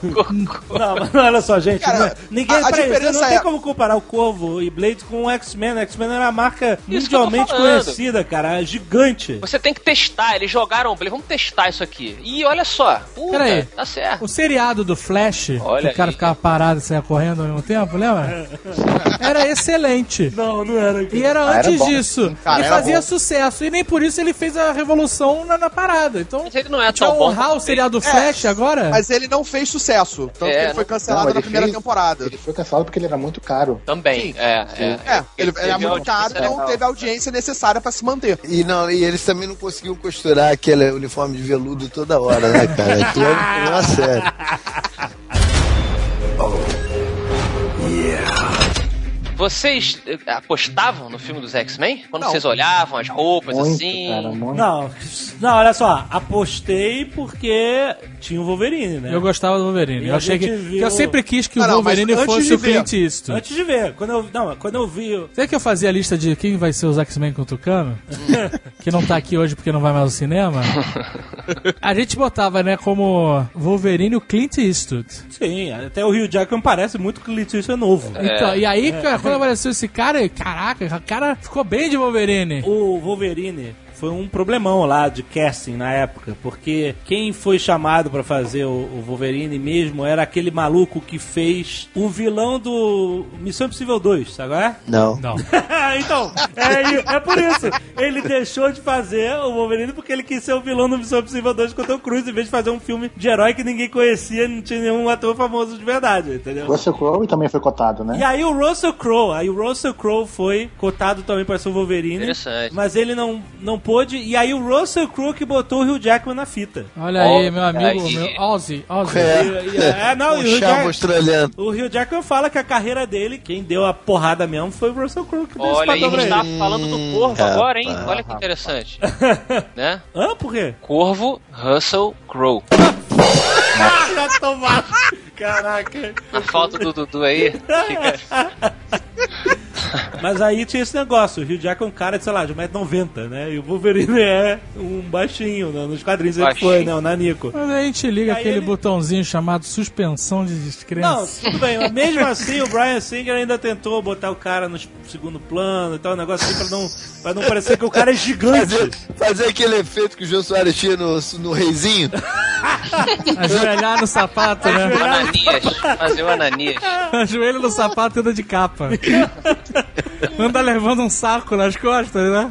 Não, 0.03 0.94
mas 0.96 1.14
olha 1.14 1.40
só, 1.40 1.59
gente. 1.61 1.81
Cara, 1.81 1.98
não- 1.98 2.11
ninguém 2.31 2.57
a- 2.57 2.66
a 2.68 2.70
diferença 2.70 3.12
não 3.12 3.29
tem 3.29 3.37
é- 3.37 3.40
como 3.40 3.61
comparar 3.61 3.96
o 3.96 4.00
Corvo 4.00 4.61
e 4.62 4.70
Blade 4.70 5.05
com 5.05 5.24
o 5.24 5.31
X-Men. 5.31 5.72
O 5.74 5.79
X-Men 5.79 6.11
era 6.12 6.24
uma 6.24 6.33
marca 6.33 6.79
Isso 6.88 7.03
mundialmente 7.07 7.53
conhecida, 7.53 8.24
cara. 8.24 8.62
Gigante. 8.64 9.35
Você 9.40 9.59
tem 9.59 9.72
que 9.74 9.81
testar. 9.81 10.37
Eles 10.37 10.50
jogaram, 10.50 10.96
falei, 10.96 11.11
vamos 11.11 11.27
testar 11.27 11.68
isso 11.68 11.83
aqui. 11.83 12.18
E 12.22 12.44
olha 12.44 12.64
só. 12.64 13.00
Puta, 13.14 13.38
Peraí. 13.38 13.62
tá 13.64 13.85
certo. 13.85 14.24
O 14.24 14.29
seriado 14.29 14.85
do 14.85 14.96
Flash, 14.96 15.50
Olha 15.61 15.88
que 15.88 15.94
o 15.94 15.96
cara 15.96 16.11
aí. 16.11 16.14
ficava 16.14 16.35
parado 16.35 16.79
e 16.81 16.83
saia 16.83 17.03
correndo 17.03 17.42
ao 17.42 17.46
mesmo 17.48 17.62
tempo, 17.62 17.96
lembra? 17.96 18.48
Era 19.20 19.46
excelente. 19.48 20.33
Não, 20.37 20.64
não 20.64 20.79
era. 20.79 21.03
E 21.14 21.22
era 21.22 21.40
Ah, 21.48 21.55
era 21.59 21.68
antes 21.68 21.79
bom. 21.79 21.87
disso. 21.88 22.37
Cara, 22.44 22.61
e 22.61 22.64
era 22.64 22.74
fazia 22.77 22.96
bom. 22.96 23.03
sucesso. 23.03 23.64
E 23.64 23.70
nem 23.70 23.85
por 23.85 24.03
isso 24.03 24.20
ele 24.20 24.33
fez 24.33 24.57
a 24.57 24.72
revolução 24.72 25.44
na, 25.44 25.57
na 25.57 25.70
parada. 25.70 26.20
Então, 26.20 26.42
Mas 26.44 26.55
ele 26.55 26.68
não 26.68 26.81
é 26.81 26.88
deixa 26.92 27.04
eu 27.05 27.11
tão 27.11 27.19
bom. 27.19 27.29
honrar 27.31 27.55
o 27.57 27.61
seriado 27.61 27.99
do 28.01 28.07
É, 28.07 28.11
Flash 28.11 28.45
agora? 28.47 28.90
Mas 28.90 29.11
ele 29.11 29.29
não 29.29 29.45
fez 29.45 29.69
sucesso. 29.69 30.31
Tanto 30.38 30.51
É, 30.51 30.53
que 30.59 30.64
ele 30.67 30.75
foi 30.75 30.85
cancelado 30.85 31.25
Não, 31.25 31.31
ele 31.31 31.38
na 31.38 31.43
primeira 31.43 31.67
fez- 31.67 31.77
temporada. 31.77 32.25
Ele 32.25 32.37
foi 32.38 32.53
cancelado 32.55 32.85
porque 32.87 32.99
ele 32.99 33.07
era 33.07 33.17
muito 33.17 33.40
caro. 33.40 33.81
Também, 33.87 34.35
é, 34.38 34.67
é. 34.79 34.85
É, 35.07 35.25
ele, 35.38 35.53
é 35.57 35.77
muito 35.79 36.05
caro 36.05 36.35
e 36.37 36.40
não 36.40 36.67
teve 36.67 36.83
a 36.83 36.87
audiência 36.87 37.31
necessária 37.31 37.81
pra 37.81 37.93
se 37.93 38.05
manter. 38.05 38.38
E, 38.45 38.64
não, 38.64 38.90
e 38.90 39.05
eles 39.05 39.23
também 39.25 39.47
não 39.49 39.55
conseguiam 39.57 39.95
costurar 39.95 40.53
aquele 40.53 40.90
uniforme 40.90 41.37
de 41.37 41.43
veludo 41.43 41.88
toda 41.88 42.21
hora, 42.21 42.49
né, 42.49 42.67
cara? 42.69 43.07
Aquilo 43.07 43.25
é 43.27 43.69
uma 43.71 43.83
série. 43.83 44.23
Vocês 49.37 49.99
eh, 50.07 50.18
apostavam 50.27 51.11
no 51.11 51.18
filme 51.18 51.40
dos 51.40 51.55
X-Men? 51.55 52.05
Quando 52.11 52.23
Não. 52.23 52.31
vocês 52.31 52.44
olhavam 52.44 52.99
as 52.99 53.09
roupas 53.09 53.57
Muito, 53.57 53.75
assim? 53.75 54.09
cara, 54.09 54.29
muito. 54.29 54.55
Não, 54.55 54.90
não, 55.40 55.55
olha 55.57 55.75
só. 55.75 56.07
Apostei 56.11 57.05
porque 57.05 57.94
tinha 58.20 58.40
o 58.40 58.44
Wolverine, 58.44 58.99
né? 59.01 59.14
Eu 59.14 59.20
gostava 59.20 59.59
do 59.59 59.64
Wolverine. 59.64 60.07
E 60.07 60.09
Eu 60.09 60.14
achei 60.16 60.38
que, 60.38 60.47
gente 60.47 60.57
que 60.59 60.64
eu 60.77 60.88
viu- 60.88 60.90
sempre 60.90 61.23
quis 61.23 61.47
que 61.47 61.59
Não, 61.59 61.64
o 61.64 61.68
não, 61.68 61.75
Wolverine 61.77 62.14
fosse 62.25 62.55
o. 62.55 62.59
Clint 62.59 62.92
Eastwood. 62.92 63.38
Antes 63.38 63.57
de 63.57 63.64
ver. 63.64 63.92
Quando 63.94 64.11
eu, 64.11 64.27
não, 64.33 64.57
quando 64.57 64.77
eu 64.77 64.87
vi... 64.87 65.14
o- 65.16 65.29
Sabe 65.33 65.49
que 65.49 65.55
eu 65.55 65.61
fazia 65.61 65.88
a 65.88 65.92
lista 65.92 66.16
de 66.16 66.35
quem 66.37 66.57
vai 66.57 66.73
ser 66.73 66.87
os 66.87 66.99
X-Men 66.99 67.33
com 67.33 67.42
o 67.42 67.44
Tucano? 67.44 67.99
que 68.83 68.90
não 68.90 69.05
tá 69.05 69.16
aqui 69.16 69.37
hoje 69.37 69.55
porque 69.57 69.73
não 69.73 69.81
vai 69.81 69.92
mais 69.92 70.05
ao 70.05 70.11
cinema. 70.11 70.61
A 71.83 71.92
gente 71.94 72.16
botava, 72.16 72.62
né, 72.62 72.77
como 72.77 73.44
Wolverine 73.55 74.16
o 74.16 74.20
Clint 74.20 74.59
Eastwood. 74.59 75.07
Sim, 75.31 75.73
até 75.73 76.05
o 76.05 76.11
Rio 76.11 76.29
Jackman 76.31 76.61
parece 76.61 76.97
muito 76.99 77.20
que 77.20 77.31
o 77.31 77.35
Clint 77.35 77.53
Eastwood 77.55 77.73
é 77.73 77.77
novo. 77.87 78.12
Então, 78.18 78.57
e 78.57 78.64
aí, 78.64 78.92
cara, 78.92 79.18
quando 79.25 79.37
apareceu 79.37 79.71
esse 79.71 79.89
cara, 79.89 80.29
caraca, 80.29 80.97
o 80.97 81.03
cara 81.03 81.37
ficou 81.37 81.65
bem 81.65 81.89
de 81.89 81.97
Wolverine. 81.97 82.63
O 82.65 83.01
Wolverine 83.01 83.75
foi 84.05 84.11
um 84.11 84.29
problemão 84.29 84.85
lá 84.85 85.09
de 85.09 85.23
casting 85.23 85.77
na 85.77 85.90
época, 85.90 86.37
porque 86.43 86.95
quem 87.07 87.33
foi 87.33 87.59
chamado 87.59 88.11
pra 88.11 88.23
fazer 88.23 88.67
o, 88.67 88.71
o 88.71 89.03
Wolverine 89.07 89.59
mesmo 89.59 90.05
era 90.05 90.23
aquele 90.23 90.51
maluco 90.51 91.01
que 91.01 91.19
fez 91.19 91.88
o 91.95 92.07
vilão 92.07 92.59
do 92.59 93.25
Missão 93.40 93.67
Impossível 93.67 93.99
2, 93.99 94.35
sabe? 94.35 94.55
é? 94.55 94.77
Não. 94.87 95.17
Não. 95.17 95.37
então, 95.99 96.31
é, 96.55 97.14
é 97.17 97.21
por 97.21 97.38
isso. 97.38 97.71
Ele 97.97 98.21
deixou 98.21 98.71
de 98.71 98.83
fazer 98.83 99.35
o 99.38 99.55
Wolverine 99.55 99.95
porque 99.95 100.12
ele 100.12 100.23
quis 100.23 100.45
ser 100.45 100.53
o 100.53 100.61
vilão 100.61 100.87
do 100.87 100.99
Missão 100.99 101.21
Impossível 101.21 101.55
2 101.55 101.73
com 101.73 101.81
o 101.81 101.87
Tom 101.87 101.99
Cruise, 101.99 102.29
em 102.29 102.35
vez 102.35 102.47
de 102.47 102.51
fazer 102.51 102.69
um 102.69 102.81
filme 102.81 103.11
de 103.17 103.27
herói 103.27 103.55
que 103.55 103.64
ninguém 103.64 103.88
conhecia, 103.88 104.47
não 104.47 104.61
tinha 104.61 104.81
nenhum 104.81 105.09
ator 105.09 105.35
famoso 105.35 105.79
de 105.79 105.85
verdade, 105.85 106.35
entendeu? 106.35 106.67
Russell 106.67 106.93
Crowe 106.93 107.27
também 107.27 107.49
foi 107.49 107.61
cotado, 107.61 108.05
né? 108.05 108.19
E 108.19 108.23
aí 108.23 108.45
o 108.45 108.53
Russell 108.53 108.93
Crowe, 108.93 109.35
aí 109.35 109.49
o 109.49 109.55
Russell 109.55 109.95
Crowe 109.95 110.27
foi 110.27 110.71
cotado 110.77 111.23
também 111.23 111.47
para 111.47 111.59
ser 111.59 111.71
o 111.71 111.73
Wolverine. 111.73 112.17
Interessante. 112.17 112.75
Mas 112.75 112.95
ele 112.97 113.14
não, 113.14 113.43
não 113.62 113.79
pôde. 113.79 113.93
E 114.02 114.37
aí 114.37 114.52
o 114.54 114.59
Russell 114.66 115.09
Crowe 115.09 115.33
que 115.35 115.44
botou 115.44 115.83
o 115.83 115.94
Hugh 115.94 116.00
Jackman 116.00 116.35
na 116.35 116.46
fita. 116.46 116.87
Olha 116.96 117.22
aí, 117.22 117.50
meu 117.50 117.62
amigo, 117.62 117.87
aí. 118.07 118.16
meu 118.16 118.40
Ozzy, 118.42 118.85
Ozzy. 118.88 119.18
É. 119.18 119.42
E- 119.42 119.76
e- 119.76 119.83
é, 119.83 120.14
não, 120.14 120.37
o 120.37 120.40
Hugh, 120.40 120.59
Jack- 120.61 120.87
australiano. 120.87 121.50
o 121.57 121.70
Hugh 121.70 121.88
Jackman 121.90 122.22
fala 122.22 122.48
que 122.50 122.59
a 122.59 122.64
carreira 122.64 123.07
dele, 123.07 123.38
quem 123.38 123.62
deu 123.62 123.85
a 123.85 123.94
porrada 123.94 124.46
mesmo 124.46 124.70
foi 124.72 124.90
o 124.90 124.94
Russell 124.94 125.24
Crowe 125.24 125.46
que 125.46 125.57
deu 125.59 125.66
esse 125.70 125.80
Olha, 125.80 125.92
aí 125.92 126.11
pra 126.11 126.20
ele. 126.22 126.28
tava 126.30 126.48
falando 126.59 126.87
do 126.87 127.18
Corvo 127.18 127.42
Hum, 127.42 127.46
agora, 127.46 127.78
hein? 127.80 127.88
rapaz. 127.88 128.09
Olha 128.09 128.22
que 128.22 128.33
interessante. 128.33 129.00
né? 129.76 130.00
Hã? 130.14 130.35
Por 130.37 130.52
quê? 130.52 130.74
Corvo 130.80 131.40
Russell 131.52 132.14
Crowe. 132.28 132.62
Ah, 133.76 134.09
já 134.14 134.40
tomado. 134.40 134.85
Caraca. 135.37 136.14
A 136.33 136.40
falta 136.40 136.78
do 136.78 136.92
Dudu 136.92 137.22
aí 137.24 137.50
fica. 137.50 138.70
Mas 140.22 140.40
aí 140.40 140.64
tinha 140.64 140.83
esse 140.83 140.94
negócio, 140.94 141.42
o 141.42 141.46
Hugh 141.46 141.59
Jackman 141.59 141.88
é 141.88 141.92
um 141.92 141.94
cara 141.94 142.18
de, 142.18 142.24
sei 142.24 142.33
lá, 142.33 142.44
de 142.44 142.54
1,90m, 142.54 143.28
né? 143.28 143.52
E 143.52 143.59
o 143.59 143.62
Wolverine 143.62 144.20
é 144.20 144.59
um 144.76 145.00
baixinho, 145.00 145.70
né? 145.70 145.87
Nos 145.87 146.02
quadrinhos 146.02 146.37
ele 146.37 146.46
Baixinho. 146.46 146.70
foi, 146.70 146.85
né? 146.85 146.94
O 146.94 147.00
Nanico. 147.00 147.50
Mas 147.54 147.70
a 147.70 147.80
gente 147.83 148.11
liga 148.11 148.33
Aí 148.35 148.40
aquele 148.40 148.57
ele- 148.59 148.66
botãozinho 148.66 149.24
chamado 149.24 149.64
suspensão 149.64 150.44
de 150.44 150.52
Não, 150.54 150.64
descrença. 150.64 151.40
tudo 151.42 151.59
bem, 151.59 151.78
mas 151.78 151.92
mesmo 151.92 152.24
assim 152.26 152.61
o 152.61 152.68
Brian 152.68 153.00
Singer 153.00 153.35
ainda 153.35 153.59
tentou 153.59 154.00
botar 154.02 154.30
o 154.30 154.37
cara 154.37 154.68
no 154.68 154.78
segundo 155.09 155.38
plano 155.40 155.96
e 155.96 155.98
tal, 155.98 156.14
um 156.14 156.16
negócio 156.16 156.46
assim 156.48 156.59
pra 156.68 156.76
não, 156.76 156.88
pra 157.22 157.35
não 157.35 157.42
parecer 157.42 157.76
que 157.78 157.85
o 157.85 157.90
cara 157.90 158.11
é 158.11 158.14
gigante. 158.14 158.61
Fazer, 158.74 158.90
fazer 159.16 159.44
aquele 159.46 159.76
efeito 159.76 160.16
que 160.16 160.24
o 160.24 160.26
Jô 160.26 160.42
Soares 160.42 160.74
tinha 160.74 160.96
no, 160.96 161.18
no 161.40 161.52
reizinho. 161.52 162.11
Ajoelhar 163.38 164.00
no 164.00 164.07
sapato, 164.07 164.68
né? 164.68 164.85
Ananias. 164.85 165.78
Fazer 165.98 166.22
o 166.22 166.28
Ananias. 166.28 166.83
Ajoelho 167.12 167.61
no 167.61 167.70
sapato 167.70 168.18
e 168.18 168.20
anda 168.20 168.33
de 168.33 168.42
capa. 168.42 168.90
Anda 170.38 170.61
levando 170.61 171.02
um 171.02 171.11
saco 171.11 171.57
nas 171.57 171.76
costas, 171.76 172.30
né? 172.33 172.50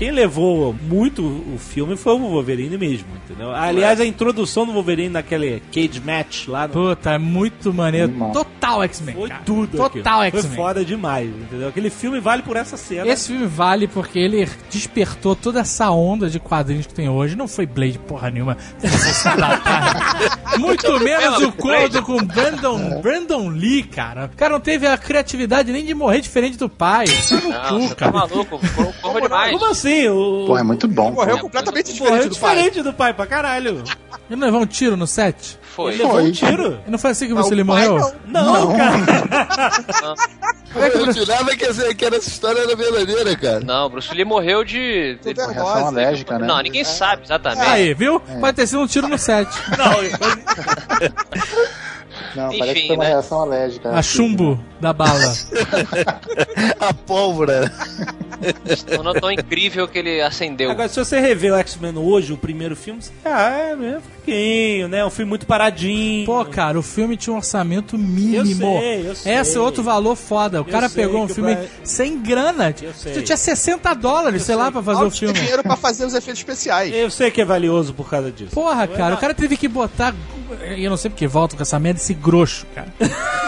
Quem 0.00 0.10
levou 0.12 0.74
muito 0.88 1.22
o 1.22 1.58
filme 1.58 1.94
foi 1.94 2.14
o 2.14 2.18
Wolverine 2.20 2.78
mesmo, 2.78 3.06
entendeu? 3.22 3.54
Aliás, 3.54 4.00
a 4.00 4.06
introdução 4.06 4.64
do 4.64 4.72
Wolverine 4.72 5.10
naquele 5.10 5.62
cage 5.70 6.00
match 6.02 6.48
lá 6.48 6.66
no... 6.66 6.72
Puta, 6.72 7.10
é 7.10 7.18
muito 7.18 7.70
maneiro. 7.70 8.10
Irmão. 8.10 8.32
Total 8.32 8.82
X-Men, 8.84 9.14
Foi 9.14 9.28
cara. 9.28 9.42
tudo 9.44 9.76
Total 9.76 10.22
aquilo. 10.22 10.30
Foi 10.30 10.40
X-Men. 10.40 10.56
foda 10.56 10.82
demais, 10.86 11.28
entendeu? 11.28 11.68
Aquele 11.68 11.90
filme 11.90 12.18
vale 12.18 12.42
por 12.42 12.56
essa 12.56 12.78
cena. 12.78 13.06
Esse 13.06 13.26
filme 13.28 13.46
vale 13.46 13.86
porque 13.86 14.18
ele 14.18 14.48
despertou 14.70 15.36
toda 15.36 15.60
essa 15.60 15.90
onda 15.90 16.30
de 16.30 16.40
quadrinhos 16.40 16.86
que 16.86 16.94
tem 16.94 17.10
hoje. 17.10 17.36
Não 17.36 17.46
foi 17.46 17.66
Blade 17.66 17.98
porra 17.98 18.30
nenhuma. 18.30 18.56
Muito 20.58 20.98
menos 21.00 21.42
o 21.42 21.52
cordo 21.52 22.02
com 22.02 22.24
Brandon, 22.24 23.02
Brandon 23.02 23.48
Lee, 23.50 23.82
cara. 23.82 24.30
O 24.32 24.36
cara 24.36 24.54
não 24.54 24.60
teve 24.60 24.86
a 24.86 24.96
criatividade 24.96 25.70
nem 25.70 25.84
de 25.84 25.92
morrer 25.92 26.22
diferente 26.22 26.56
do 26.56 26.70
pai. 26.70 27.04
Tá 27.06 27.36
no 27.36 27.50
Não, 27.50 27.80
cu, 27.82 27.88
tá 27.90 27.94
cara. 27.96 28.12
maluco. 28.12 28.58
Corvo 28.74 28.94
corvo 29.02 29.20
demais. 29.20 29.52
Como 29.52 29.70
assim? 29.70 29.89
O... 30.08 30.44
Pô, 30.46 30.58
é 30.58 30.62
muito 30.62 30.86
bom. 30.88 31.10
Morreu 31.12 31.36
pô. 31.36 31.42
completamente 31.42 31.90
é 31.90 31.92
diferente 31.94 32.28
do 32.28 32.36
pai. 32.36 32.54
diferente 32.54 32.82
do 32.82 32.92
pai 32.92 33.12
pra 33.14 33.26
caralho. 33.26 33.82
Ele 34.28 34.38
não 34.40 34.46
levou 34.46 34.60
um 34.62 34.66
tiro 34.66 34.96
no 34.96 35.06
set? 35.06 35.58
Foi. 35.62 35.94
Ele 35.94 36.02
levou 36.02 36.18
um 36.18 36.22
Foi. 36.22 36.32
tiro. 36.32 36.80
E 36.86 36.90
não 36.90 36.98
foi 36.98 37.10
assim 37.10 37.26
que 37.28 37.34
Não, 37.34 37.42
você 37.42 37.54
lhe 37.54 37.62
o 37.62 37.66
pai 37.66 37.88
morreu? 37.88 38.12
Não, 38.26 38.44
Não. 38.70 38.76
cara. 38.76 40.14
Eu 40.94 41.12
jurava 41.12 41.56
que 41.56 41.64
essa, 41.64 41.92
que 41.94 42.04
essa 42.04 42.18
história 42.28 42.60
era 42.60 42.76
verdadeira, 42.76 43.36
cara. 43.36 43.60
Não, 43.60 43.88
Bruce 43.90 44.14
Lee 44.14 44.24
morreu 44.24 44.64
de. 44.64 45.18
de- 45.22 45.30
é 45.30 45.34
Reação 45.34 45.64
rosa. 45.64 45.86
alérgica, 45.86 46.38
né? 46.38 46.46
Não, 46.46 46.60
ninguém 46.62 46.84
sabe 46.84 47.22
exatamente. 47.24 47.66
Aí, 47.68 47.92
viu? 47.94 48.20
Pode 48.20 48.56
ter 48.56 48.66
sido 48.68 48.80
um 48.82 48.86
tiro 48.86 49.08
no 49.08 49.18
set. 49.18 49.48
Não, 49.76 49.90
Enfim, 52.48 52.58
parece 52.58 52.80
que 52.80 52.86
foi 52.86 52.96
uma 52.96 53.04
né? 53.04 53.10
reação 53.10 53.40
alérgica. 53.42 53.90
A 53.90 54.02
chumbo 54.02 54.58
da 54.80 54.92
bala. 54.92 55.34
A 56.80 56.94
pólvora. 56.94 57.72
Tornou 58.86 59.14
tão 59.14 59.30
incrível 59.30 59.86
que 59.86 59.98
ele 59.98 60.20
acendeu. 60.22 60.70
Agora, 60.70 60.88
se 60.88 60.98
você 60.98 61.20
rever 61.20 61.52
o 61.52 61.56
X-Men 61.56 61.98
hoje, 61.98 62.32
o 62.32 62.36
primeiro 62.36 62.74
filme, 62.74 63.02
você 63.02 63.12
ah, 63.24 63.50
é 63.50 63.76
meio 63.76 64.00
fraquinho, 64.00 64.88
né? 64.88 65.04
Um 65.04 65.10
filme 65.10 65.28
muito 65.28 65.46
paradinho. 65.46 66.24
Pô, 66.24 66.44
cara, 66.44 66.78
o 66.78 66.82
filme 66.82 67.16
tinha 67.16 67.34
um 67.34 67.36
orçamento 67.36 67.98
mínimo. 67.98 68.76
Eu 68.76 68.80
sei, 68.80 69.08
eu 69.10 69.14
sei. 69.14 69.34
Esse 69.34 69.56
é 69.56 69.60
outro 69.60 69.82
valor 69.82 70.16
foda. 70.16 70.62
O 70.62 70.64
cara 70.64 70.88
sei 70.88 71.04
pegou 71.04 71.22
um 71.22 71.28
filme 71.28 71.56
sem 71.84 72.20
grana. 72.22 72.74
Eu 72.80 72.94
sei. 72.94 73.12
Tu 73.12 73.22
tinha 73.22 73.36
60 73.36 73.92
dólares, 73.94 74.42
sei 74.42 74.54
lá, 74.54 74.72
pra 74.72 74.82
fazer 74.82 75.00
Não 75.00 75.08
o 75.08 75.10
tinha 75.10 75.28
filme. 75.28 75.40
dinheiro 75.40 75.62
pra 75.62 75.76
fazer 75.76 76.06
os 76.06 76.14
efeitos 76.14 76.40
especiais. 76.40 76.94
Eu 76.94 77.10
sei 77.10 77.30
que 77.30 77.42
é 77.42 77.44
valioso 77.44 77.92
por 77.92 78.08
causa 78.08 78.32
disso. 78.32 78.52
Porra, 78.52 78.86
cara, 78.86 79.14
o 79.14 79.18
cara 79.18 79.34
teve 79.34 79.56
que 79.56 79.68
botar. 79.68 80.14
Eu 80.76 80.90
não 80.90 80.96
sei 80.96 81.10
porque 81.10 81.26
volta 81.26 81.56
com 81.56 81.62
essa 81.62 81.78
merda, 81.78 82.00
esse 82.10 82.14
grosso, 82.14 82.66
cara. 82.74 82.88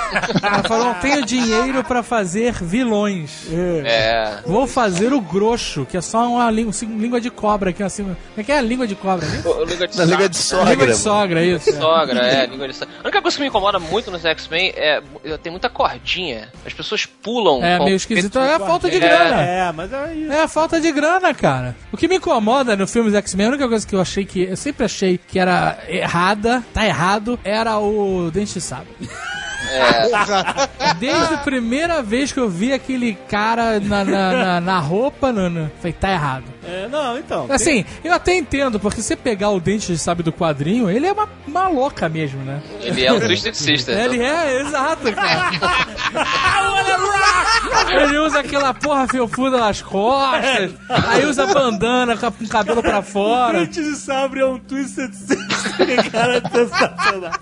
Cara 0.43 0.63
falou: 0.65 0.85
não 0.89 0.95
tenho 0.95 1.25
dinheiro 1.25 1.83
pra 1.85 2.03
fazer 2.03 2.53
vilões. 2.63 3.47
É. 3.51 4.41
Vou 4.47 4.67
fazer 4.67 5.11
o 5.11 5.23
grosso, 5.23 5.87
que 5.87 5.97
é 5.97 6.03
só 6.03 6.29
uma 6.29 6.51
língua, 6.51 6.71
língua 6.83 7.19
de 7.19 7.31
cobra 7.31 7.71
aqui 7.71 7.83
assim. 7.83 8.03
Como 8.05 8.17
é 8.37 8.43
que 8.43 8.53
é 8.53 8.59
a 8.59 8.61
língua 8.61 8.87
de 8.87 8.95
cobra? 8.95 9.27
né? 9.27 9.43
O- 9.43 9.65
Língua 9.65 9.89
de 9.89 9.97
Na 9.97 10.05
Liga 10.05 10.29
de 10.29 10.37
Sogra. 10.37 10.71
Língua 10.71 10.87
de 10.87 10.93
mano. 10.93 11.03
sogra, 11.03 11.43
isso. 11.43 11.73
Sogra, 11.73 12.21
é, 12.27 12.47
língua 12.47 12.69
de 12.69 12.75
sogra. 12.75 12.95
A 12.99 13.03
única 13.05 13.23
coisa 13.23 13.37
que 13.39 13.43
me 13.43 13.49
incomoda 13.49 13.79
muito 13.79 14.11
nos 14.11 14.23
X-Men 14.23 14.73
é. 14.77 15.03
Tem 15.43 15.51
muita 15.51 15.71
cordinha. 15.71 16.49
As 16.67 16.75
pessoas 16.75 17.07
pulam. 17.07 17.65
É 17.65 17.79
meio 17.83 17.97
esquisito. 17.97 18.39
É 18.39 18.55
a 18.57 18.61
falta 18.61 18.91
de 18.91 18.97
É, 18.97 19.01
grana. 19.01 19.41
É, 19.43 19.73
mas 19.73 19.91
é 19.95 20.15
isso. 20.15 20.33
É 20.33 20.43
a 20.43 20.49
falta 20.49 20.79
de 20.79 20.93
grana, 20.93 21.33
cara. 21.33 21.75
O 21.91 21.97
que 21.97 22.07
me 22.07 22.17
incomoda 22.17 22.77
no 22.77 22.87
filme 22.87 23.09
dos 23.09 23.17
X-Men, 23.19 23.47
a 23.47 23.49
única 23.51 23.67
coisa 23.67 23.87
que 23.87 23.95
eu 23.95 24.01
achei 24.01 24.27
que. 24.27 24.43
Eu 24.43 24.57
sempre 24.59 24.85
achei 24.85 25.19
que 25.19 25.39
era 25.39 25.79
errada, 25.89 26.63
tá 26.75 26.85
errado, 26.87 27.41
era 27.43 27.79
o 27.79 28.31
Dente 28.31 28.52
de 28.61 29.09
Sabre. 30.11 30.69
Desde 30.99 31.35
a 31.35 31.39
primeira 31.39 32.03
vez 32.03 32.33
que 32.33 32.39
eu 32.41 32.49
vi 32.49 32.73
aquele 32.73 33.15
cara 33.29 33.79
na, 33.81 34.05
na, 34.05 34.33
na, 34.33 34.61
na 34.61 34.79
roupa, 34.79 35.33
não, 35.33 35.49
não. 35.51 35.71
Falei, 35.79 35.93
tá 35.93 36.11
errado. 36.11 36.45
É, 36.65 36.87
não, 36.89 37.19
então. 37.19 37.47
Assim, 37.51 37.85
eu 38.05 38.13
até 38.13 38.35
entendo, 38.37 38.79
porque 38.79 39.01
se 39.01 39.09
você 39.09 39.17
pegar 39.17 39.51
o 39.51 39.59
dente, 39.59 39.97
sabe, 39.99 40.23
do 40.23 40.33
quadrinho, 40.33 40.89
ele 40.89 41.07
é 41.07 41.13
uma, 41.13 41.69
louca 41.69 42.09
mesmo, 42.09 42.41
né? 42.45 42.63
Ele 42.81 43.05
é 43.05 43.13
um 43.13 43.19
Twisted 43.21 43.55
Sister. 43.55 43.99
Ele 43.99 44.23
é, 44.23 44.61
exato, 44.61 45.13
cara. 45.13 45.51
Ele 47.91 48.19
usa 48.19 48.41
aquela 48.41 48.73
porra 48.73 49.07
felpuda 49.09 49.59
nas 49.59 49.83
costas, 49.83 50.71
aí 50.89 51.25
usa 51.27 51.47
bandana 51.47 52.17
com 52.17 52.27
a- 52.27 52.33
com 52.33 52.45
o 52.45 52.49
cabelo 52.49 52.81
pra 52.83 53.03
fora. 53.03 53.61
Dente 53.61 53.83
de 53.83 53.97
sabre 53.97 54.41
é 54.41 54.47
um 54.47 54.59
Twisted 54.59 55.13
Sister, 55.15 56.11
cara, 56.11 56.37
é 56.37 56.41
sensacional. 56.49 57.33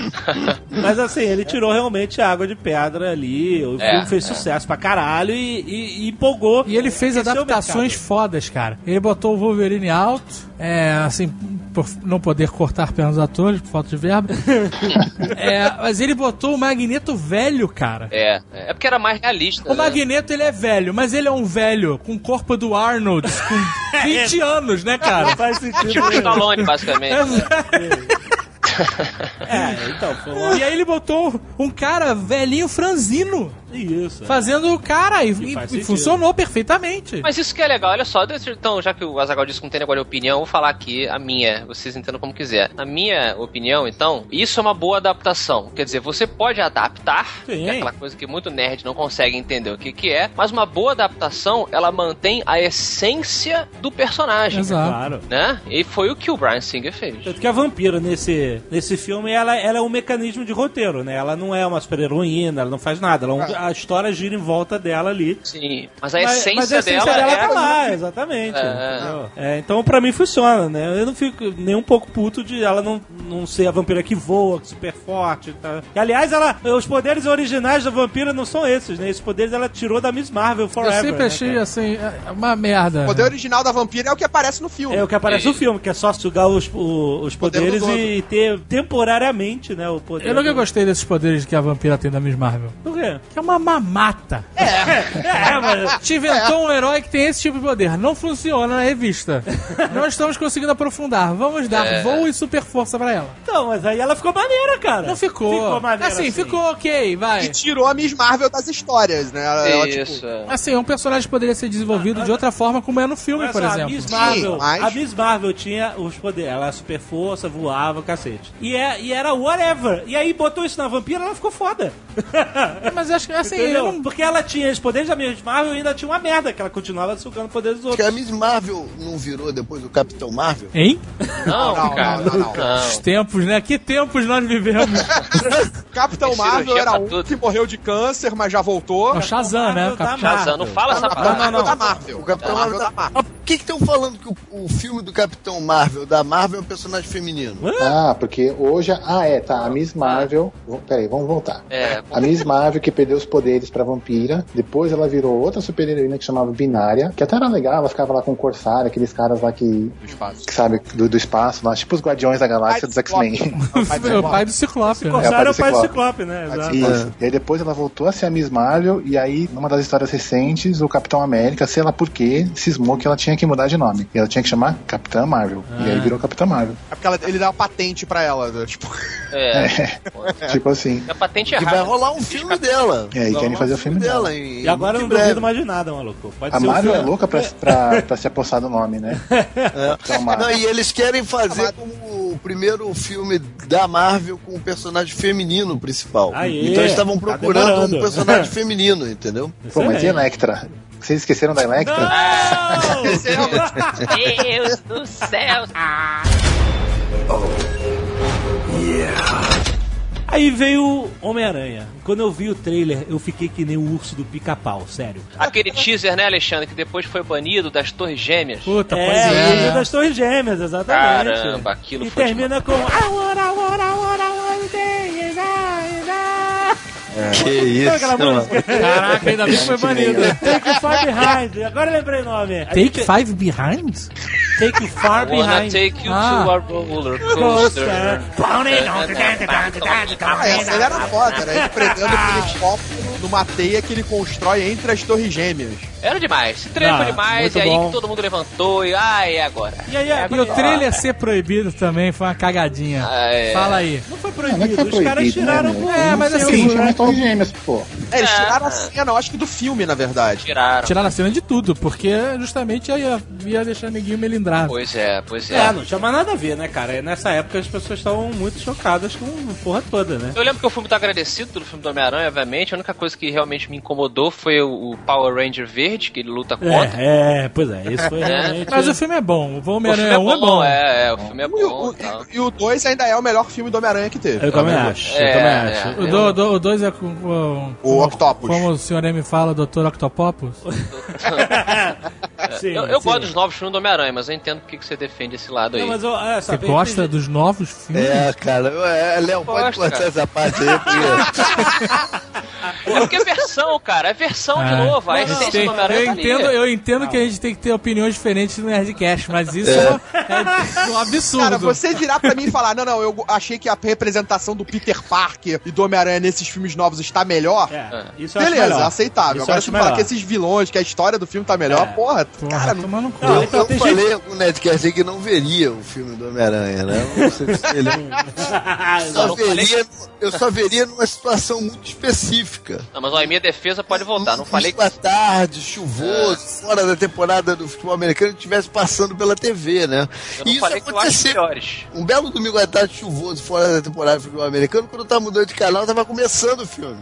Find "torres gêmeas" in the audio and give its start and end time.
217.92-218.62, 219.90-220.60, 245.02-245.72, 257.06-257.52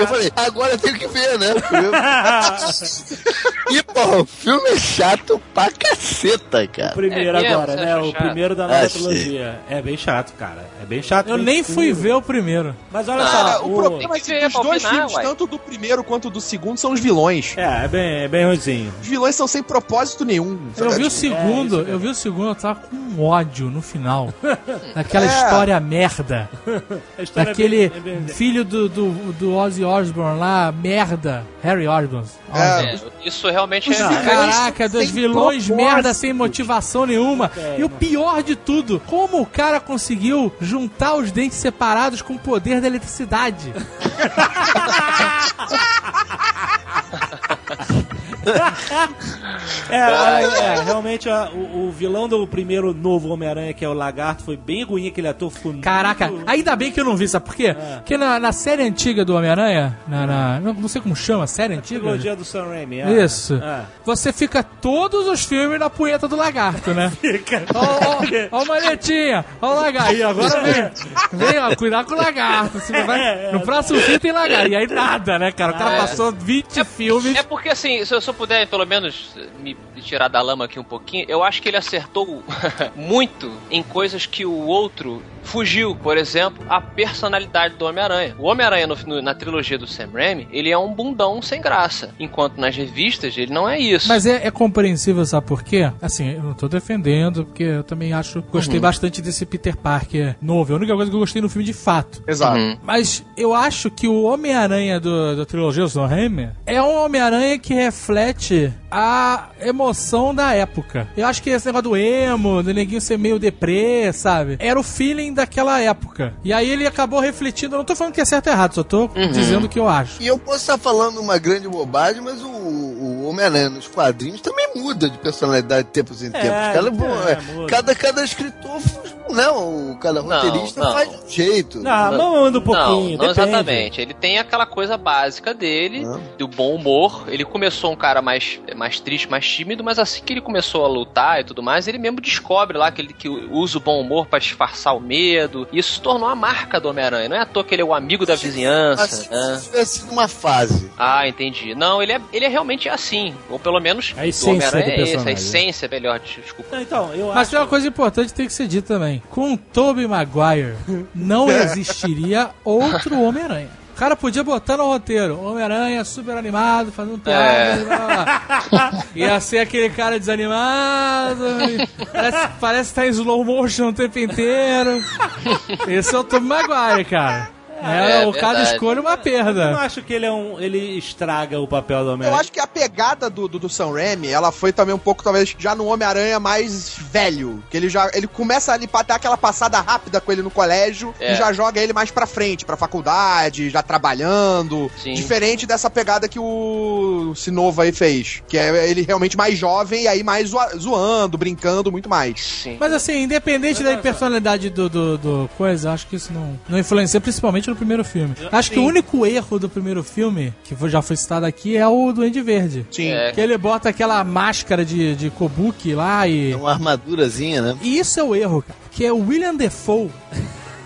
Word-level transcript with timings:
eu 0.00 0.06
falei, 0.06 0.32
agora 0.36 0.72
eu 0.72 0.78
tenho 0.78 0.98
que 0.98 1.06
ver, 1.06 1.38
né? 1.38 1.48
e, 3.70 3.82
pô, 3.82 4.22
o 4.22 4.26
filme 4.26 4.67
é 4.68 4.76
chato 4.76 5.40
pra 5.54 5.70
caceta, 5.70 6.66
cara. 6.66 6.92
Primeiro 6.92 7.36
É 7.38 7.42
mesmo? 7.42 7.56
agora, 7.56 7.76
né? 7.76 7.96
O 7.96 8.10
chato? 8.12 8.22
primeiro 8.22 8.54
da 8.54 8.66
nova 8.68 8.80
Achei. 8.80 8.90
trilogia. 9.02 9.60
É 9.68 9.82
bem 9.82 9.96
chato, 9.96 10.32
cara. 10.34 10.64
É 10.82 10.86
bem 10.86 11.02
chato. 11.02 11.28
Eu 11.28 11.36
bem 11.36 11.44
nem 11.44 11.62
fui 11.62 11.92
ver 11.92 12.14
o 12.14 12.22
primeiro. 12.22 12.74
Mas 12.90 13.08
olha 13.08 13.24
Cara, 13.24 13.52
só, 13.58 13.66
o 13.66 13.74
problema 13.74 14.16
é 14.16 14.20
que 14.20 14.48
pra 14.50 14.62
dois 14.62 14.84
opinar, 14.84 14.92
filmes, 14.94 15.14
uai. 15.14 15.24
tanto 15.24 15.46
do 15.46 15.58
primeiro 15.58 16.04
quanto 16.04 16.30
do 16.30 16.40
segundo, 16.40 16.78
são 16.78 16.92
os 16.92 17.00
vilões. 17.00 17.54
É, 17.56 17.84
é 17.84 17.88
bem, 17.88 18.10
é 18.24 18.28
bem 18.28 18.44
ruimzinho. 18.46 18.92
Os 19.00 19.06
vilões 19.06 19.34
são 19.34 19.46
sem 19.46 19.62
propósito 19.62 20.24
nenhum. 20.24 20.58
Eu 20.76 20.90
vi 20.90 21.04
o 21.04 21.06
É, 21.06 21.10
segundo, 21.10 21.80
isso 21.82 21.90
eu 21.90 21.98
vi 21.98 22.08
o 22.08 22.14
segundo, 22.14 22.48
eu 22.48 22.54
tava 22.54 22.80
com 22.80 23.22
ódio 23.22 23.66
no 23.70 23.80
final. 23.82 24.32
Daquela 24.94 25.24
É. 25.24 25.28
história 25.28 25.78
merda. 25.80 26.48
A 27.18 27.22
história 27.22 27.48
é 27.48 27.52
Daquele 27.52 27.88
bem- 27.88 27.98
é 27.98 28.00
bem- 28.00 28.28
filho 28.28 28.64
do, 28.64 28.88
do, 28.88 29.10
do 29.32 29.54
Ozzy 29.56 29.84
Osbourne 29.84 30.38
lá, 30.38 30.72
merda. 30.72 31.44
Harry 31.62 31.86
Osbourne. 31.88 32.26
É. 32.54 32.58
É, 32.94 32.98
isso 33.24 33.48
realmente 33.50 33.92
é. 33.92 33.98
Não, 33.98 34.08
Caraca, 34.58 34.88
dos 34.88 35.04
sem 35.04 35.12
vilões 35.12 35.66
propósito. 35.66 35.76
merda 35.76 36.14
sem 36.14 36.32
motivação 36.32 37.06
nenhuma. 37.06 37.50
É, 37.56 37.76
e 37.78 37.84
o 37.84 37.88
pior 37.88 38.42
de 38.42 38.56
tudo, 38.56 39.00
como 39.06 39.40
o 39.40 39.46
cara 39.46 39.78
conseguiu 39.80 40.52
juntar 40.60 41.14
os 41.14 41.30
dentes 41.30 41.58
separados 41.58 42.22
com 42.22 42.34
o 42.34 42.38
poder 42.38 42.80
da 42.80 42.86
eletricidade? 42.86 43.72
É, 49.90 49.96
é, 49.96 50.82
realmente 50.84 51.28
a- 51.30 51.50
o, 51.52 51.88
o 51.88 51.90
vilão 51.90 52.28
do 52.28 52.46
primeiro 52.46 52.92
novo 52.92 53.28
Homem-Aranha, 53.30 53.72
que 53.72 53.84
é 53.84 53.88
o 53.88 53.92
Lagarto, 53.92 54.42
foi 54.44 54.56
bem 54.56 54.84
ruim 54.84 55.08
aquele 55.08 55.28
ator. 55.28 55.50
Ficou 55.50 55.74
Caraca, 55.80 56.28
muito- 56.28 56.48
ainda 56.48 56.76
bem 56.76 56.92
que 56.92 57.00
eu 57.00 57.04
não 57.04 57.16
vi, 57.16 57.26
sabe 57.28 57.46
por 57.46 57.54
quê? 57.54 57.68
É. 57.68 57.96
Porque 57.96 58.16
na, 58.16 58.38
na 58.38 58.52
série 58.52 58.82
antiga 58.82 59.24
do 59.24 59.34
Homem-Aranha, 59.34 59.98
na, 60.06 60.26
na- 60.26 60.60
não, 60.60 60.88
sei 60.88 61.00
como 61.00 61.16
chama, 61.16 61.46
série 61.46 61.74
antiga? 61.74 62.00
trilogia 62.00 62.36
do 62.36 62.44
Sam 62.44 62.66
Raimi. 62.68 63.00
é. 63.00 63.24
Isso. 63.24 63.54
É. 63.54 63.82
Você 64.04 64.32
fica 64.32 64.62
todos 64.62 65.26
os 65.26 65.44
filmes 65.44 65.78
na 65.78 65.88
punheta 65.90 66.28
do 66.28 66.36
lagarto, 66.36 66.92
né? 66.92 67.10
Fica. 67.20 67.62
Ó, 67.74 67.80
ó, 67.80 68.60
ó, 68.60 68.64
manetinha, 68.64 69.44
ó 69.60 69.72
o 69.72 69.74
lagarto. 69.80 70.14
E 70.14 70.22
agora 70.22 70.60
vem, 70.62 70.90
vem, 71.32 71.58
ó, 71.58 71.74
cuidar 71.76 72.04
com 72.04 72.14
o 72.14 72.16
lagarto. 72.16 72.78
Você 72.78 73.02
vai, 73.04 73.52
no 73.52 73.60
próximo 73.60 73.98
filme 74.00 74.18
tem 74.18 74.32
lagarto. 74.32 74.68
E 74.68 74.76
aí 74.76 74.86
nada, 74.86 75.38
né, 75.38 75.52
cara? 75.52 75.72
O 75.72 75.78
cara 75.78 75.94
É. 75.94 75.98
passou 76.00 76.32
20 76.32 76.84
filmes. 76.84 77.36
É 77.36 77.42
porque 77.42 77.68
assim, 77.70 78.04
se 78.04 78.14
eu, 78.14 78.20
se 78.20 78.28
eu 78.28 78.34
puder 78.34 78.66
pelo 78.68 78.77
menos 78.86 79.30
me 79.60 79.76
tirar 80.00 80.28
da 80.28 80.40
lama 80.40 80.64
aqui 80.66 80.78
um 80.78 80.84
pouquinho, 80.84 81.24
eu 81.28 81.42
acho 81.42 81.60
que 81.62 81.68
ele 81.68 81.76
acertou 81.76 82.42
muito 82.96 83.50
em 83.70 83.82
coisas 83.82 84.26
que 84.26 84.44
o 84.46 84.66
outro 84.66 85.22
fugiu. 85.42 85.94
Por 85.96 86.16
exemplo, 86.16 86.64
a 86.68 86.80
personalidade 86.80 87.74
do 87.76 87.84
Homem-Aranha. 87.86 88.34
O 88.38 88.44
Homem-Aranha 88.46 88.86
na 89.22 89.34
trilogia 89.34 89.78
do 89.78 89.86
Sam 89.86 90.10
Raimi, 90.12 90.46
ele 90.52 90.70
é 90.70 90.76
um 90.78 90.92
bundão 90.92 91.40
sem 91.40 91.60
graça. 91.60 92.14
Enquanto 92.18 92.58
nas 92.58 92.76
revistas 92.76 93.36
ele 93.36 93.52
não 93.52 93.68
é 93.68 93.78
isso. 93.78 94.08
Mas 94.08 94.26
é, 94.26 94.46
é 94.46 94.50
compreensível, 94.50 95.24
sabe 95.24 95.46
por 95.46 95.62
quê? 95.62 95.90
Assim, 96.02 96.32
eu 96.34 96.42
não 96.42 96.54
tô 96.54 96.68
defendendo, 96.68 97.44
porque 97.44 97.62
eu 97.62 97.82
também 97.84 98.12
acho. 98.12 98.42
Gostei 98.42 98.78
bastante 98.80 99.22
desse 99.22 99.44
Peter 99.46 99.76
Parker 99.76 100.36
novo. 100.40 100.72
É 100.72 100.74
a 100.74 100.76
única 100.78 100.94
coisa 100.94 101.10
que 101.10 101.16
eu 101.16 101.20
gostei 101.20 101.40
no 101.42 101.48
filme 101.48 101.64
de 101.64 101.72
fato. 101.72 102.22
Exato. 102.26 102.58
Uhum. 102.58 102.76
Mas 102.82 103.24
eu 103.36 103.54
acho 103.54 103.90
que 103.90 104.06
o 104.06 104.22
Homem-Aranha 104.24 105.00
do- 105.00 105.36
da 105.36 105.46
trilogia 105.46 105.82
do 105.84 105.88
Sam 105.88 106.06
Raimi 106.06 106.50
é 106.66 106.82
um 106.82 107.04
Homem-Aranha 107.04 107.58
que 107.58 107.72
reflete 107.74 108.67
a 108.90 109.48
emoção 109.60 110.34
da 110.34 110.52
época. 110.54 111.08
Eu 111.16 111.26
acho 111.26 111.42
que 111.42 111.50
esse 111.50 111.66
negócio 111.66 111.90
do 111.90 111.96
emo, 111.96 112.62
do 112.62 112.72
neguinho 112.72 113.00
ser 113.00 113.18
meio 113.18 113.38
deprê, 113.38 114.12
sabe? 114.12 114.56
Era 114.58 114.78
o 114.78 114.82
feeling 114.82 115.32
daquela 115.32 115.80
época. 115.80 116.34
E 116.44 116.52
aí 116.52 116.68
ele 116.68 116.86
acabou 116.86 117.20
refletindo. 117.20 117.74
Eu 117.74 117.78
não 117.78 117.84
tô 117.84 117.94
falando 117.94 118.14
que 118.14 118.20
é 118.20 118.24
certo 118.24 118.46
ou 118.46 118.52
errado, 118.52 118.74
só 118.74 118.82
tô 118.82 119.08
dizendo 119.32 119.66
o 119.66 119.68
que 119.68 119.78
eu 119.78 119.88
acho. 119.88 120.22
E 120.22 120.26
eu 120.26 120.38
posso 120.38 120.58
estar 120.58 120.78
falando 120.78 121.20
uma 121.20 121.38
grande 121.38 121.68
bobagem, 121.68 122.22
mas 122.22 122.42
o, 122.42 122.48
o 122.48 123.28
Homem-Aranha 123.28 123.70
nos 123.70 123.86
quadrinhos 123.86 124.40
também 124.40 124.68
muda 124.74 125.08
de 125.08 125.18
personalidade 125.18 125.88
de 125.88 125.92
tempos 125.92 126.22
em 126.22 126.30
tempos. 126.30 126.48
Cada, 126.48 126.88
é, 126.88 126.90
muda. 126.90 127.66
cada, 127.68 127.94
cada 127.94 128.24
escritor, 128.24 128.80
não, 129.30 129.96
cada 130.00 130.22
Não, 130.22 130.28
roteirista 130.36 130.80
não. 130.80 130.92
faz 130.92 131.10
de 131.10 131.16
um 131.16 131.28
jeito. 131.28 131.80
Não, 131.80 132.12
não 132.12 132.44
anda 132.46 132.58
um 132.58 132.62
pouquinho. 132.62 133.16
Não, 133.18 133.24
não 133.24 133.30
exatamente. 133.30 134.00
Ele 134.00 134.14
tem 134.14 134.38
aquela 134.38 134.66
coisa 134.66 134.96
básica 134.96 135.52
dele, 135.54 136.04
Ah. 136.06 136.18
do 136.38 136.46
bom 136.48 136.74
humor. 136.74 137.24
Ele 137.28 137.44
começou 137.44 137.92
um 137.92 137.96
cara 137.96 138.20
mais, 138.22 138.60
mais 138.76 139.00
triste, 139.00 139.30
mais 139.30 139.46
tímido, 139.46 139.82
mas 139.84 139.98
assim 139.98 140.22
que 140.22 140.32
ele 140.32 140.40
começou 140.40 140.84
a 140.84 140.88
lutar 140.88 141.40
e 141.40 141.44
tudo 141.44 141.62
mais, 141.62 141.86
ele 141.88 141.98
mesmo 141.98 142.20
descobre 142.20 142.76
lá 142.78 142.90
que 142.90 143.00
ele 143.00 143.12
que 143.12 143.28
usa 143.28 143.78
o 143.78 143.80
bom 143.80 144.00
humor 144.00 144.26
pra 144.26 144.38
disfarçar 144.38 144.96
o 144.96 145.00
medo. 145.00 145.66
E 145.72 145.78
isso 145.78 145.94
se 145.94 146.00
tornou 146.00 146.28
a 146.28 146.34
marca 146.34 146.80
do 146.80 146.88
Homem-Aranha. 146.88 147.28
Não 147.28 147.36
é 147.36 147.40
à 147.40 147.46
toa 147.46 147.64
que 147.64 147.74
ele 147.74 147.82
é 147.82 147.84
o 147.84 147.94
amigo 147.94 148.24
da 148.26 148.34
vizinhança. 148.34 149.02
Assim, 149.04 149.28
né? 149.30 149.56
se 149.58 149.66
tivesse 149.70 149.98
sido 150.00 150.12
uma 150.12 150.28
fase. 150.28 150.90
Ah, 150.98 151.26
entendi. 151.28 151.74
Não, 151.74 152.02
ele 152.02 152.12
é, 152.12 152.20
ele 152.32 152.44
é 152.44 152.48
realmente 152.48 152.88
assim. 152.88 153.34
Ou 153.50 153.58
pelo 153.58 153.80
menos 153.80 154.14
A 154.16 154.22
do 154.22 154.26
essência 154.26 154.50
Homem-Aranha 154.52 154.84
do 154.84 154.90
é 154.90 155.02
esse. 155.02 155.28
A 155.28 155.32
essência, 155.32 155.88
melhor, 155.88 156.18
desculpa. 156.20 156.76
Não, 156.76 156.82
Então, 156.82 157.14
eu 157.14 157.26
Mas 157.28 157.36
acho. 157.38 157.50
tem 157.50 157.60
uma 157.60 157.66
coisa 157.66 157.86
importante 157.88 158.28
que 158.28 158.34
tem 158.34 158.46
que 158.46 158.52
ser 158.52 158.66
dita 158.66 158.94
também. 158.94 159.17
Com 159.30 159.54
o 159.54 159.56
Tobey 159.56 160.06
Maguire, 160.06 160.74
não 161.14 161.48
existiria 161.52 162.50
outro 162.64 163.20
Homem-Aranha. 163.20 163.68
O 163.94 163.98
cara 163.98 164.14
podia 164.14 164.44
botar 164.44 164.76
no 164.76 164.86
roteiro 164.86 165.42
Homem-Aranha 165.42 166.04
super 166.04 166.36
animado, 166.36 166.92
fazendo 166.92 167.18
piada, 167.18 167.42
É. 167.44 167.76
blá, 167.84 168.42
blá. 168.70 169.04
Ia 169.14 169.40
ser 169.40 169.58
aquele 169.58 169.90
cara 169.90 170.20
desanimado, 170.20 171.44
parece, 172.12 172.48
parece 172.60 172.88
que 172.90 172.94
tá 172.94 173.06
em 173.06 173.10
slow 173.10 173.44
motion 173.44 173.88
o 173.88 173.92
tempo 173.92 174.16
inteiro. 174.20 175.02
Esse 175.88 176.14
é 176.14 176.18
o 176.18 176.22
Tobey 176.22 176.48
Maguire, 176.48 177.04
cara. 177.06 177.50
É, 177.82 178.22
É 178.22 178.26
o 178.26 178.32
cada 178.32 178.62
escolha 178.62 179.00
uma 179.00 179.10
Eu 179.10 179.16
não 179.16 179.22
perda. 179.22 179.76
acho 179.78 180.02
que 180.02 180.12
ele 180.12 180.26
é 180.26 180.32
um. 180.32 180.58
ele 180.60 180.78
estraga 180.98 181.60
o 181.60 181.66
papel 181.68 182.00
do 182.04 182.10
Eu 182.10 182.14
Homem-Aranha. 182.14 182.40
acho 182.40 182.52
que 182.52 182.60
a 182.60 182.66
pegada 182.66 183.28
do, 183.30 183.46
do, 183.48 183.58
do 183.58 183.68
Sam 183.68 183.92
Raimi, 183.92 184.28
ela 184.28 184.50
foi 184.52 184.72
também 184.72 184.94
um 184.94 184.98
pouco, 184.98 185.22
talvez, 185.22 185.54
já 185.58 185.74
no 185.74 185.86
Homem-Aranha 185.86 186.38
mais 186.40 186.94
velho. 186.98 187.62
Que 187.70 187.76
ele 187.76 187.88
já 187.88 188.10
ele 188.14 188.26
começa 188.26 188.72
ali 188.72 188.86
pra 188.86 189.02
dar 189.02 189.14
aquela 189.16 189.36
passada 189.36 189.80
rápida 189.80 190.20
com 190.20 190.32
ele 190.32 190.42
no 190.42 190.50
colégio 190.50 191.14
É. 191.20 191.32
e 191.32 191.36
já 191.36 191.52
joga 191.52 191.80
ele 191.80 191.92
mais 191.92 192.10
pra 192.10 192.26
frente, 192.26 192.64
pra 192.64 192.76
faculdade, 192.76 193.70
já 193.70 193.82
trabalhando. 193.82 194.90
Sim. 195.02 195.14
Diferente 195.14 195.66
dessa 195.66 195.88
pegada 195.90 196.28
que 196.28 196.38
o 196.38 197.32
Sinova 197.34 197.84
aí 197.84 197.92
fez. 197.92 198.42
Que 198.48 198.58
é 198.58 198.90
ele 198.90 199.02
realmente 199.02 199.36
mais 199.36 199.56
jovem 199.58 200.02
e 200.04 200.08
aí 200.08 200.22
mais 200.22 200.50
zoa- 200.50 200.76
zoando, 200.76 201.38
brincando 201.38 201.90
muito 201.92 202.08
mais. 202.08 202.40
Sim. 202.62 202.76
Mas 202.78 202.92
assim, 202.92 203.22
independente 203.22 203.82
da 203.82 203.96
personalidade 203.98 204.70
do, 204.70 204.88
do, 204.88 205.18
do 205.18 205.50
coisa, 205.56 205.92
acho 205.92 206.06
que 206.06 206.16
isso 206.16 206.32
não, 206.32 206.58
não 206.68 206.78
influencia, 206.78 207.20
principalmente 207.20 207.67
no 207.68 207.76
primeiro 207.76 208.04
filme. 208.04 208.34
Acho 208.50 208.70
que 208.70 208.78
o 208.78 208.84
único 208.84 209.24
erro 209.26 209.58
do 209.58 209.68
primeiro 209.68 210.02
filme, 210.02 210.52
que 210.64 210.76
já 210.88 211.02
foi 211.02 211.16
citado 211.16 211.46
aqui, 211.46 211.76
é 211.76 211.86
o 211.86 212.12
do 212.12 212.22
Andy 212.22 212.40
Verde. 212.40 212.86
Sim. 212.90 213.10
É. 213.10 213.32
Que 213.32 213.40
ele 213.40 213.56
bota 213.58 213.88
aquela 213.88 214.22
máscara 214.24 214.84
de, 214.84 215.14
de 215.14 215.30
Kobuki 215.30 215.94
lá 215.94 216.26
e. 216.26 216.52
É 216.52 216.56
uma 216.56 216.70
armadurazinha, 216.72 217.60
né? 217.62 217.76
E 217.82 217.98
isso 217.98 218.18
é 218.18 218.22
o 218.22 218.34
erro, 218.34 218.62
cara. 218.62 218.78
Que 218.90 219.04
é 219.04 219.12
o 219.12 219.18
William 219.26 219.54
Defoe. 219.54 220.10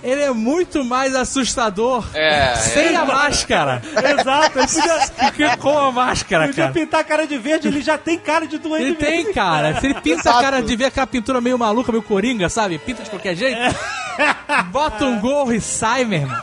Ele 0.02 0.20
é 0.20 0.32
muito 0.32 0.84
mais 0.84 1.14
assustador 1.14 2.04
É, 2.12 2.56
sem 2.56 2.96
a 2.96 3.04
máscara. 3.04 3.80
Exato, 4.20 4.58
ele 4.58 4.66
podia, 4.66 5.30
Que 5.52 5.56
com 5.58 5.78
a 5.78 5.92
máscara, 5.92 6.48
podia 6.48 6.64
cara. 6.64 6.74
pintar 6.74 7.00
a 7.00 7.04
cara 7.04 7.24
de 7.24 7.38
verde, 7.38 7.68
ele 7.68 7.80
já 7.80 7.96
tem 7.96 8.18
cara 8.18 8.44
de 8.46 8.58
doente 8.58 8.82
Ele 8.84 8.94
tem, 8.96 9.18
verde. 9.22 9.32
cara. 9.32 9.78
Se 9.78 9.86
ele 9.86 9.94
pinta 10.00 10.28
a 10.30 10.40
cara 10.42 10.60
de 10.60 10.74
ver 10.74 10.86
aquela 10.86 11.06
pintura 11.06 11.40
meio 11.40 11.56
maluca, 11.56 11.92
meio 11.92 12.02
coringa, 12.02 12.48
sabe? 12.48 12.78
Pinta 12.78 13.04
de 13.04 13.10
qualquer 13.10 13.36
jeito. 13.36 13.60
Bota 14.70 15.04
um 15.04 15.20
gorro 15.20 15.52
e 15.52 15.60
sai, 15.60 16.04
meu 16.04 16.20
irmão. 16.20 16.36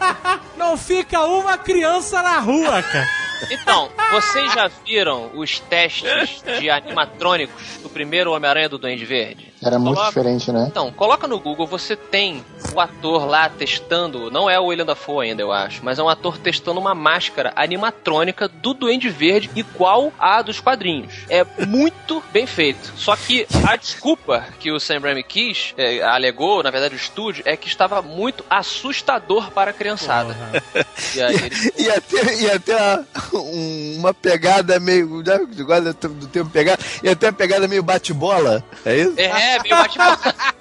Não 0.57 0.77
fica 0.77 1.23
uma 1.25 1.57
criança 1.57 2.21
na 2.21 2.39
rua, 2.39 2.81
cara. 2.83 3.07
Então, 3.51 3.89
vocês 4.11 4.51
já 4.51 4.69
viram 4.85 5.31
os 5.33 5.59
testes 5.61 6.43
de 6.59 6.69
animatrônicos 6.69 7.77
do 7.81 7.87
primeiro 7.89 8.33
Homem-Aranha 8.33 8.67
do 8.67 8.77
Duende 8.77 9.05
Verde? 9.05 9.47
Era 9.63 9.79
muito 9.79 9.95
Coloca- 9.95 10.09
diferente, 10.09 10.51
né? 10.51 10.65
Então, 10.69 10.91
coloca 10.91 11.25
no 11.27 11.39
Google, 11.39 11.65
você 11.65 11.95
tem 11.95 12.43
o 12.73 12.79
ator 12.81 13.25
lá 13.25 13.47
testando, 13.47 14.29
não 14.29 14.49
é 14.49 14.59
o 14.59 14.65
William 14.65 14.85
Dafoe 14.85 15.29
ainda, 15.29 15.41
eu 15.41 15.51
acho, 15.53 15.83
mas 15.83 15.99
é 15.99 16.03
um 16.03 16.09
ator 16.09 16.37
testando 16.37 16.79
uma 16.81 16.93
máscara 16.93 17.51
animatrônica 17.55 18.47
do 18.47 18.73
Duende 18.73 19.09
Verde 19.09 19.49
igual 19.55 20.11
à 20.19 20.41
dos 20.41 20.59
quadrinhos. 20.59 21.25
É 21.29 21.45
muito 21.65 22.21
bem 22.33 22.45
feito. 22.45 22.91
Só 22.97 23.15
que 23.15 23.47
a 23.67 23.75
desculpa 23.77 24.45
que 24.59 24.69
o 24.71 24.79
Sam 24.81 24.99
Raimi 24.99 25.23
quis, 25.23 25.73
é, 25.77 26.01
alegou, 26.03 26.61
na 26.61 26.71
verdade 26.71 26.93
o 26.95 26.97
estúdio, 26.97 27.43
é 27.45 27.55
que 27.59 27.67
estava 27.67 28.01
muito 28.01 28.43
assustador 28.49 29.51
para 29.51 29.71
a 29.71 29.73
criançada. 29.73 30.35
E 31.15 31.21
aí 31.21 31.35
ele 31.35 31.73
Ia 31.77 32.01
ter, 32.01 32.41
ia 32.41 32.59
ter 32.59 32.73
a- 32.75 33.03
um- 33.33 33.95
uma 33.99 34.13
pegada 34.13 34.79
meio. 34.79 35.23
né, 35.23 35.39
Igual 35.57 35.81
do 35.81 35.93
do 35.93 36.27
tempo 36.27 36.49
pegada. 36.49 36.81
Ia 37.03 37.15
ter 37.15 37.27
uma 37.27 37.33
pegada 37.33 37.67
meio 37.67 37.81
bate-bola. 37.81 38.63
É 38.85 38.95
isso? 38.97 39.13
É, 39.17 39.59
meio 39.63 39.75
bate-bola. 39.75 40.19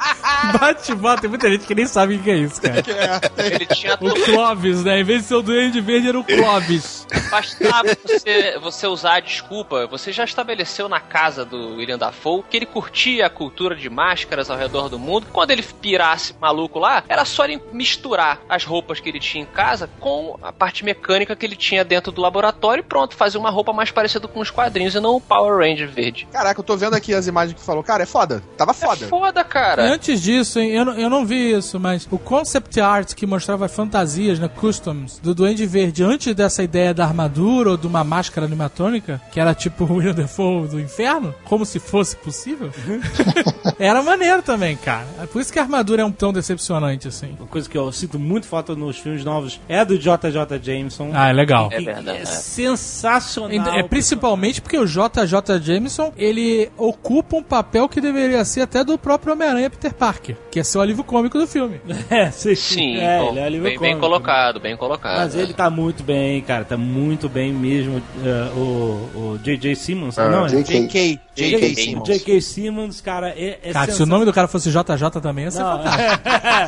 Bate, 0.60 0.94
bate. 0.94 1.20
Tem 1.22 1.30
muita 1.30 1.50
gente 1.50 1.66
que 1.66 1.74
nem 1.74 1.86
sabe 1.86 2.16
o 2.16 2.22
que 2.22 2.30
é 2.30 2.36
isso, 2.36 2.60
cara. 2.62 2.82
Ele 3.38 3.66
tinha 3.66 3.94
O 4.00 4.14
Clóvis, 4.24 4.84
né? 4.84 5.00
Em 5.00 5.04
vez 5.04 5.22
de 5.22 5.28
ser 5.28 5.34
o 5.34 5.42
Duende 5.42 5.80
Verde, 5.80 6.08
era 6.08 6.18
o 6.18 6.24
Clóvis. 6.24 7.06
Bastava 7.30 7.88
você, 8.04 8.58
você 8.60 8.86
usar 8.86 9.14
a 9.16 9.20
desculpa. 9.20 9.86
Você 9.88 10.12
já 10.12 10.24
estabeleceu 10.24 10.88
na 10.88 11.00
casa 11.00 11.44
do 11.44 11.76
William 11.76 11.98
Dafoe 11.98 12.44
que 12.48 12.56
ele 12.56 12.66
curtia 12.66 13.26
a 13.26 13.30
cultura 13.30 13.74
de 13.74 13.90
máscaras 13.90 14.48
ao 14.50 14.56
redor 14.56 14.88
do 14.88 14.98
mundo. 14.98 15.26
Quando 15.32 15.50
ele 15.50 15.62
pirasse 15.62 16.34
maluco 16.40 16.78
lá, 16.78 16.87
era 17.08 17.24
só 17.24 17.44
ele 17.44 17.60
misturar 17.72 18.40
as 18.48 18.64
roupas 18.64 19.00
que 19.00 19.08
ele 19.08 19.20
tinha 19.20 19.42
em 19.42 19.46
casa 19.46 19.88
com 20.00 20.38
a 20.42 20.52
parte 20.52 20.84
mecânica 20.84 21.34
que 21.36 21.44
ele 21.46 21.56
tinha 21.56 21.84
dentro 21.84 22.10
do 22.12 22.20
laboratório 22.20 22.80
e 22.82 22.84
pronto, 22.84 23.14
fazer 23.16 23.38
uma 23.38 23.50
roupa 23.50 23.72
mais 23.72 23.90
parecida 23.90 24.26
com 24.28 24.40
os 24.40 24.50
quadrinhos 24.50 24.94
e 24.94 25.00
não 25.00 25.16
o 25.16 25.20
Power 25.20 25.58
Ranger 25.58 25.88
verde. 25.88 26.26
Caraca, 26.32 26.60
eu 26.60 26.64
tô 26.64 26.76
vendo 26.76 26.94
aqui 26.94 27.14
as 27.14 27.26
imagens 27.26 27.58
que 27.58 27.64
falou. 27.64 27.82
Cara, 27.82 28.02
é 28.02 28.06
foda. 28.06 28.42
Tava 28.56 28.72
foda. 28.74 29.04
É 29.04 29.08
foda, 29.08 29.44
cara. 29.44 29.82
Antes 29.82 30.20
disso, 30.22 30.58
hein, 30.58 30.70
eu, 30.70 30.84
não- 30.84 30.94
eu 30.98 31.10
não 31.10 31.24
vi 31.26 31.52
isso, 31.56 31.78
mas 31.80 32.06
o 32.10 32.18
concept 32.18 32.80
art 32.80 33.14
que 33.14 33.26
mostrava 33.26 33.68
fantasias, 33.68 34.38
né, 34.38 34.48
customs, 34.48 35.18
do 35.18 35.34
Duende 35.34 35.66
Verde, 35.66 36.02
antes 36.02 36.34
dessa 36.34 36.62
ideia 36.62 36.92
da 36.94 37.04
armadura 37.04 37.70
ou 37.70 37.76
de 37.76 37.86
uma 37.86 38.04
máscara 38.04 38.46
animatrônica, 38.46 39.20
que 39.32 39.40
era 39.40 39.54
tipo 39.54 39.84
o 39.84 39.94
William 39.94 40.14
Defoe 40.14 40.68
do 40.68 40.80
inferno, 40.80 41.34
como 41.44 41.64
se 41.64 41.78
fosse 41.78 42.16
possível, 42.16 42.70
era 43.78 44.02
maneiro 44.02 44.42
também, 44.42 44.76
cara. 44.76 45.06
É 45.22 45.26
por 45.26 45.40
isso 45.40 45.52
que 45.52 45.58
a 45.58 45.62
armadura 45.62 46.02
é 46.02 46.04
um 46.04 46.12
tão 46.12 46.32
decepcionante, 46.32 46.77
assim. 47.08 47.36
Uma 47.38 47.48
coisa 47.48 47.68
que 47.68 47.76
eu 47.76 47.90
sinto 47.92 48.18
muito 48.18 48.46
falta 48.46 48.74
nos 48.74 48.98
filmes 48.98 49.24
novos 49.24 49.60
é 49.68 49.84
do 49.84 49.98
JJ 49.98 50.58
Jameson. 50.62 51.10
Ah, 51.12 51.28
é 51.28 51.32
legal. 51.32 51.68
É 51.72 51.80
verdade. 51.80 52.18
É 52.18 52.22
é. 52.22 52.24
sensacional. 52.24 53.74
É, 53.74 53.82
principalmente 53.82 54.60
porque 54.60 54.78
o 54.78 54.86
JJ 54.86 55.60
Jameson, 55.62 56.12
ele 56.16 56.70
ocupa 56.76 57.36
um 57.36 57.42
papel 57.42 57.88
que 57.88 58.00
deveria 58.00 58.44
ser 58.44 58.62
até 58.62 58.84
do 58.84 58.98
próprio 58.98 59.32
Homem-Aranha 59.32 59.70
Peter 59.70 59.92
Parker, 59.92 60.36
que 60.50 60.60
é 60.60 60.64
ser 60.64 60.78
o 60.78 60.80
alívio 60.80 61.04
cômico 61.04 61.38
do 61.38 61.46
filme. 61.46 61.80
É, 62.10 62.30
sim. 62.30 62.54
Sim, 62.54 62.96
é, 62.98 63.18
bom, 63.18 63.30
ele 63.30 63.38
é 63.38 63.44
alívio 63.44 63.64
bem, 63.64 63.78
bem 63.78 63.90
cômico. 63.90 64.00
colocado, 64.00 64.60
bem 64.60 64.76
colocado. 64.76 65.18
Mas 65.18 65.34
ele 65.34 65.52
tá 65.52 65.68
muito 65.68 66.02
bem, 66.02 66.40
cara. 66.40 66.64
Tá 66.64 66.76
muito 66.76 67.28
bem 67.28 67.52
mesmo. 67.52 68.02
É, 68.24 68.50
o, 68.56 69.10
o 69.14 69.38
J.J. 69.42 69.74
Simmons. 69.74 70.18
Ah, 70.18 70.28
não, 70.28 70.46
é 70.46 70.48
J.K. 70.48 71.20
J.K. 71.34 71.74
Simmons. 71.74 72.08
J.K. 72.08 72.40
Simmons, 72.40 73.00
cara, 73.00 73.28
é, 73.30 73.58
é 73.62 73.72
Cara, 73.72 73.92
se 73.92 74.02
o 74.02 74.06
nome 74.06 74.24
do 74.24 74.32
cara 74.32 74.48
fosse 74.48 74.70
JJ 74.70 75.20
também, 75.22 75.44
ia 75.44 75.50
ser 75.50 75.62
Não, 75.62 75.78
fantástico. 75.78 76.22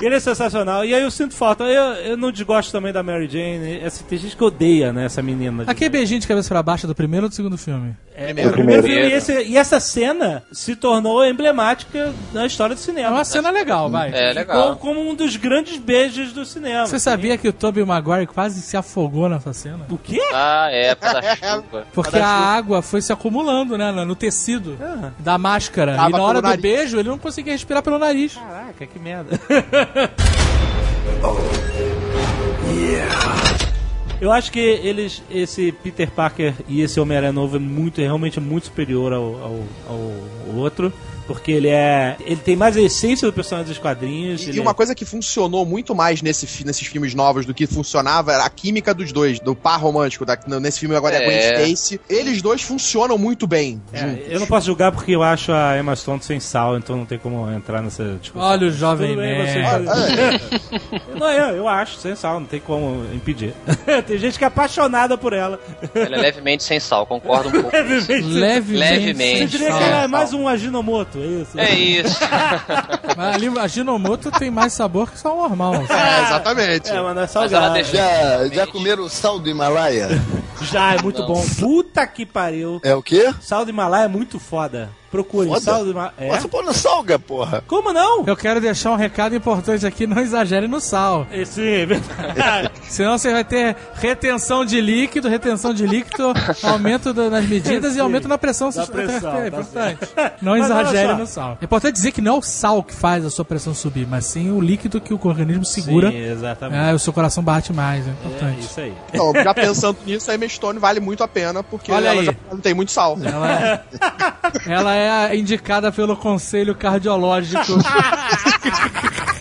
Ele 0.00 0.14
é 0.14 0.20
sensacional. 0.20 0.84
E 0.84 0.94
aí 0.94 1.02
eu 1.02 1.10
sinto 1.10 1.34
falta. 1.34 1.64
Eu, 1.64 1.82
eu 2.04 2.16
não 2.16 2.30
desgosto 2.30 2.70
também 2.72 2.92
da 2.92 3.02
Mary 3.02 3.28
Jane. 3.28 3.80
Essa, 3.82 4.04
tem 4.04 4.18
gente 4.18 4.36
que 4.36 4.44
odeia, 4.44 4.92
né, 4.92 5.04
essa 5.06 5.22
menina. 5.22 5.64
Aquele 5.66 5.90
beijinho 5.90 6.20
de 6.20 6.26
cabeça 6.28 6.48
pra 6.48 6.62
baixo 6.62 6.86
é 6.86 6.88
do 6.88 6.94
primeiro 6.94 7.26
ou 7.26 7.30
do 7.30 7.34
segundo 7.34 7.58
filme? 7.58 7.94
É, 8.14 8.30
É 8.36 8.46
o 8.46 8.48
o 8.48 8.52
primeiro 8.52 8.82
primeiro. 8.82 8.82
filme. 8.82 9.08
E, 9.10 9.12
esse- 9.12 9.42
e 9.44 9.56
essa 9.56 9.78
cena 9.80 10.42
se 10.52 10.74
tornou 10.76 11.24
emblemática 11.24 12.12
na 12.32 12.46
história 12.46 12.74
do 12.74 12.78
É 12.78 12.82
cinema. 12.82 13.10
uma 13.10 13.24
cena 13.24 13.50
legal, 13.50 13.88
vai. 13.90 14.08
É 14.10 14.28
Ficou 14.34 14.56
legal. 14.56 14.76
como 14.76 15.00
um 15.08 15.14
dos 15.14 15.36
grandes 15.36 15.76
beijos 15.78 16.32
do 16.32 16.44
cinema. 16.44 16.86
Você 16.86 16.98
sabia 16.98 17.36
que 17.38 17.48
o 17.48 17.52
Tobey 17.52 17.84
Maguire 17.84 18.26
quase 18.26 18.60
se 18.60 18.76
afogou 18.76 19.28
nessa 19.28 19.52
cena? 19.52 19.86
O 19.90 19.96
quê? 19.98 20.20
Ah, 20.32 20.68
é, 20.70 20.94
por 20.94 21.00
causa 21.02 21.20
da 21.20 21.36
chuva. 21.36 21.86
Porque 21.92 22.18
a 22.18 22.26
água 22.28 22.82
foi 22.82 23.00
se 23.02 23.12
acumulando, 23.12 23.76
né, 23.78 23.90
no 23.92 24.14
tecido 24.16 24.76
Ah. 24.80 25.10
da 25.18 25.38
máscara. 25.38 25.94
Tava 25.96 26.08
e 26.10 26.12
na 26.12 26.22
hora 26.22 26.40
do 26.42 26.48
nariz. 26.48 26.60
beijo, 26.62 26.98
ele 26.98 27.08
não 27.08 27.18
conseguia 27.18 27.52
respirar 27.52 27.82
pelo 27.82 27.98
nariz. 27.98 28.34
Caraca, 28.34 28.86
que 28.86 28.98
merda. 28.98 29.38
Eu 34.20 34.32
acho 34.32 34.50
que 34.50 34.58
eles, 34.58 35.22
esse 35.30 35.70
Peter 35.70 36.10
Parker 36.10 36.52
e 36.66 36.80
esse 36.82 36.98
Homem-Aranha 36.98 37.32
novo 37.32 37.54
é 37.56 37.60
muito, 37.60 38.00
realmente 38.00 38.40
muito 38.40 38.64
superior 38.64 39.12
ao, 39.12 39.22
ao, 39.22 39.64
ao 39.88 40.56
outro. 40.56 40.92
Porque 41.28 41.52
ele 41.52 41.68
é. 41.68 42.16
Ele 42.24 42.40
tem 42.42 42.56
mais 42.56 42.74
a 42.74 42.80
essência 42.80 43.28
do 43.28 43.32
personagem 43.34 43.68
dos 43.68 43.78
quadrinhos. 43.78 44.48
E, 44.48 44.52
e 44.52 44.60
uma 44.60 44.70
é- 44.70 44.74
coisa 44.74 44.94
que 44.94 45.04
funcionou 45.04 45.66
muito 45.66 45.94
mais 45.94 46.22
nesse, 46.22 46.64
nesses 46.64 46.86
filmes 46.88 47.14
novos 47.14 47.44
do 47.44 47.52
que 47.52 47.66
funcionava 47.66 48.32
era 48.32 48.44
a 48.44 48.50
química 48.50 48.94
dos 48.94 49.12
dois, 49.12 49.38
do 49.38 49.54
par 49.54 49.78
romântico. 49.78 50.24
Da, 50.24 50.38
nesse 50.58 50.80
filme 50.80 50.96
agora 50.96 51.16
é, 51.16 51.18
a 51.18 51.22
É. 51.22 51.56
Gwen 51.58 51.72
Stacy. 51.74 52.00
Eles 52.08 52.40
dois 52.40 52.62
funcionam 52.62 53.18
muito 53.18 53.46
bem. 53.46 53.80
É, 53.92 53.98
juntos. 53.98 54.24
eu 54.30 54.40
não 54.40 54.46
posso 54.46 54.66
julgar 54.66 54.90
porque 54.90 55.12
eu 55.12 55.22
acho 55.22 55.52
a 55.52 55.78
Emma 55.78 55.94
Stone 55.94 56.22
sem 56.22 56.40
sal, 56.40 56.78
então 56.78 56.96
não 56.96 57.04
tem 57.04 57.18
como 57.18 57.50
entrar 57.52 57.82
nessa 57.82 58.16
discussão. 58.20 58.48
Olha 58.48 58.66
o 58.66 58.70
jovem 58.72 59.14
bem, 59.14 59.46
você 59.46 59.58
Não, 61.18 61.30
eu, 61.30 61.56
eu 61.56 61.68
acho, 61.68 61.98
sem 61.98 62.16
sal, 62.16 62.40
não 62.40 62.46
tem 62.46 62.60
como 62.60 63.04
impedir. 63.14 63.52
tem 64.06 64.18
gente 64.18 64.38
que 64.38 64.44
é 64.44 64.46
apaixonada 64.46 65.18
por 65.18 65.34
ela. 65.34 65.60
Ela 65.94 66.16
é 66.16 66.20
levemente 66.20 66.64
sem 66.64 66.80
sal, 66.80 67.06
concordo 67.06 67.48
um 67.50 67.52
pouco. 67.52 67.68
Levemente. 67.76 68.28
Levemente. 68.28 68.78
Levemente. 68.78 69.38
Você 69.38 69.46
diria 69.58 69.68
que 69.68 69.82
ela 69.82 70.02
é 70.04 70.06
mais 70.06 70.32
um 70.32 70.48
Aginomoto, 70.48 71.17
é 71.22 71.26
isso? 71.26 71.60
É 71.60 71.74
isso. 71.74 72.20
Mas 73.16 73.34
ali 73.34 73.58
a 73.58 73.66
Ginomoto 73.66 74.30
tem 74.30 74.50
mais 74.50 74.72
sabor 74.72 75.10
que 75.10 75.18
sal 75.18 75.36
normal. 75.36 75.74
É, 75.74 76.22
exatamente. 76.24 76.90
É, 76.90 76.94
mas 77.00 77.02
não 77.02 77.10
é 77.10 77.14
Mas 77.14 77.30
salgado. 77.30 77.74
deixou. 77.74 77.94
Já, 77.96 78.48
já 78.48 78.66
comeram 78.66 79.04
o 79.04 79.08
sal 79.08 79.38
do 79.38 79.48
Himalaia? 79.48 80.08
Já, 80.62 80.94
é 80.94 81.02
muito 81.02 81.20
Não. 81.20 81.26
bom. 81.28 81.44
Puta 81.58 82.06
que 82.06 82.24
pariu. 82.26 82.80
É 82.84 82.94
o 82.94 83.02
quê? 83.02 83.32
Sal 83.40 83.64
do 83.64 83.70
Himalaia 83.70 84.04
é 84.04 84.08
muito 84.08 84.38
foda. 84.38 84.90
Procure, 85.10 85.48
Foda? 85.48 85.60
sal 85.60 85.84
do 85.84 85.90
Himalaia. 85.90 86.12
É? 86.18 86.38
Pôr 86.48 86.62
no 86.64 86.72
salga, 86.72 87.18
porra. 87.18 87.62
Como 87.66 87.92
não? 87.92 88.24
Eu 88.26 88.36
quero 88.36 88.60
deixar 88.60 88.90
um 88.92 88.96
recado 88.96 89.34
importante 89.34 89.86
aqui, 89.86 90.06
não 90.06 90.20
exagere 90.20 90.66
no 90.68 90.80
sal. 90.80 91.26
Esse 91.32 91.66
é 91.66 91.86
verdade. 91.86 92.70
Senão 92.88 93.16
você 93.18 93.32
vai 93.32 93.44
ter 93.44 93.76
retenção 93.94 94.64
de 94.64 94.80
líquido, 94.80 95.28
retenção 95.28 95.72
de 95.74 95.86
líquido, 95.86 96.32
aumento 96.62 97.12
da- 97.12 97.28
nas 97.30 97.44
medidas 97.46 97.96
e 97.96 98.00
aumento 98.00 98.28
na 98.28 98.36
pressão. 98.38 98.70
Da 98.70 98.86
pressão, 98.86 99.36
é 99.38 99.42
tá 99.42 99.48
importante. 99.48 99.98
Não 100.42 100.52
Mas 100.58 100.70
olha 100.70 100.80
exagere 100.82 101.14
no 101.14 101.26
sal. 101.26 101.58
É 101.60 101.64
importante 101.64 101.92
dizer 101.94 102.12
que 102.12 102.20
não 102.20 102.36
é 102.36 102.38
o 102.38 102.42
sal 102.42 102.82
que 102.82 102.94
faz 102.94 103.24
a 103.24 103.30
sua 103.30 103.44
pressão 103.44 103.74
subir, 103.74 104.06
mas 104.06 104.24
sim 104.26 104.50
o 104.50 104.60
líquido 104.60 105.00
que 105.00 105.12
o 105.12 105.20
organismo 105.24 105.64
segura. 105.64 106.10
Sim, 106.10 106.16
exatamente. 106.18 106.90
É, 106.90 106.94
o 106.94 106.98
seu 106.98 107.12
coração 107.12 107.42
bate 107.42 107.72
mais, 107.72 108.06
é 108.06 108.10
É, 108.10 108.12
importante. 108.12 108.60
isso 108.60 108.80
aí. 108.80 108.92
Então, 109.12 109.32
já 109.34 109.52
pensando 109.54 109.98
nisso, 110.06 110.30
a 110.30 110.34
Emma 110.34 110.48
Stone 110.48 110.78
vale 110.78 111.00
muito 111.00 111.22
a 111.24 111.28
pena, 111.28 111.62
porque 111.62 111.90
Olha 111.92 112.08
ela 112.08 112.20
aí. 112.20 112.26
já 112.26 112.34
não 112.50 112.58
tem 112.60 112.74
muito 112.74 112.92
sal. 112.92 113.18
Ela 113.22 113.52
é, 113.52 113.82
ela 114.72 114.94
é 114.94 114.97
indicada 115.34 115.92
pelo 115.92 116.16
Conselho 116.16 116.74
Cardiológico. 116.74 117.78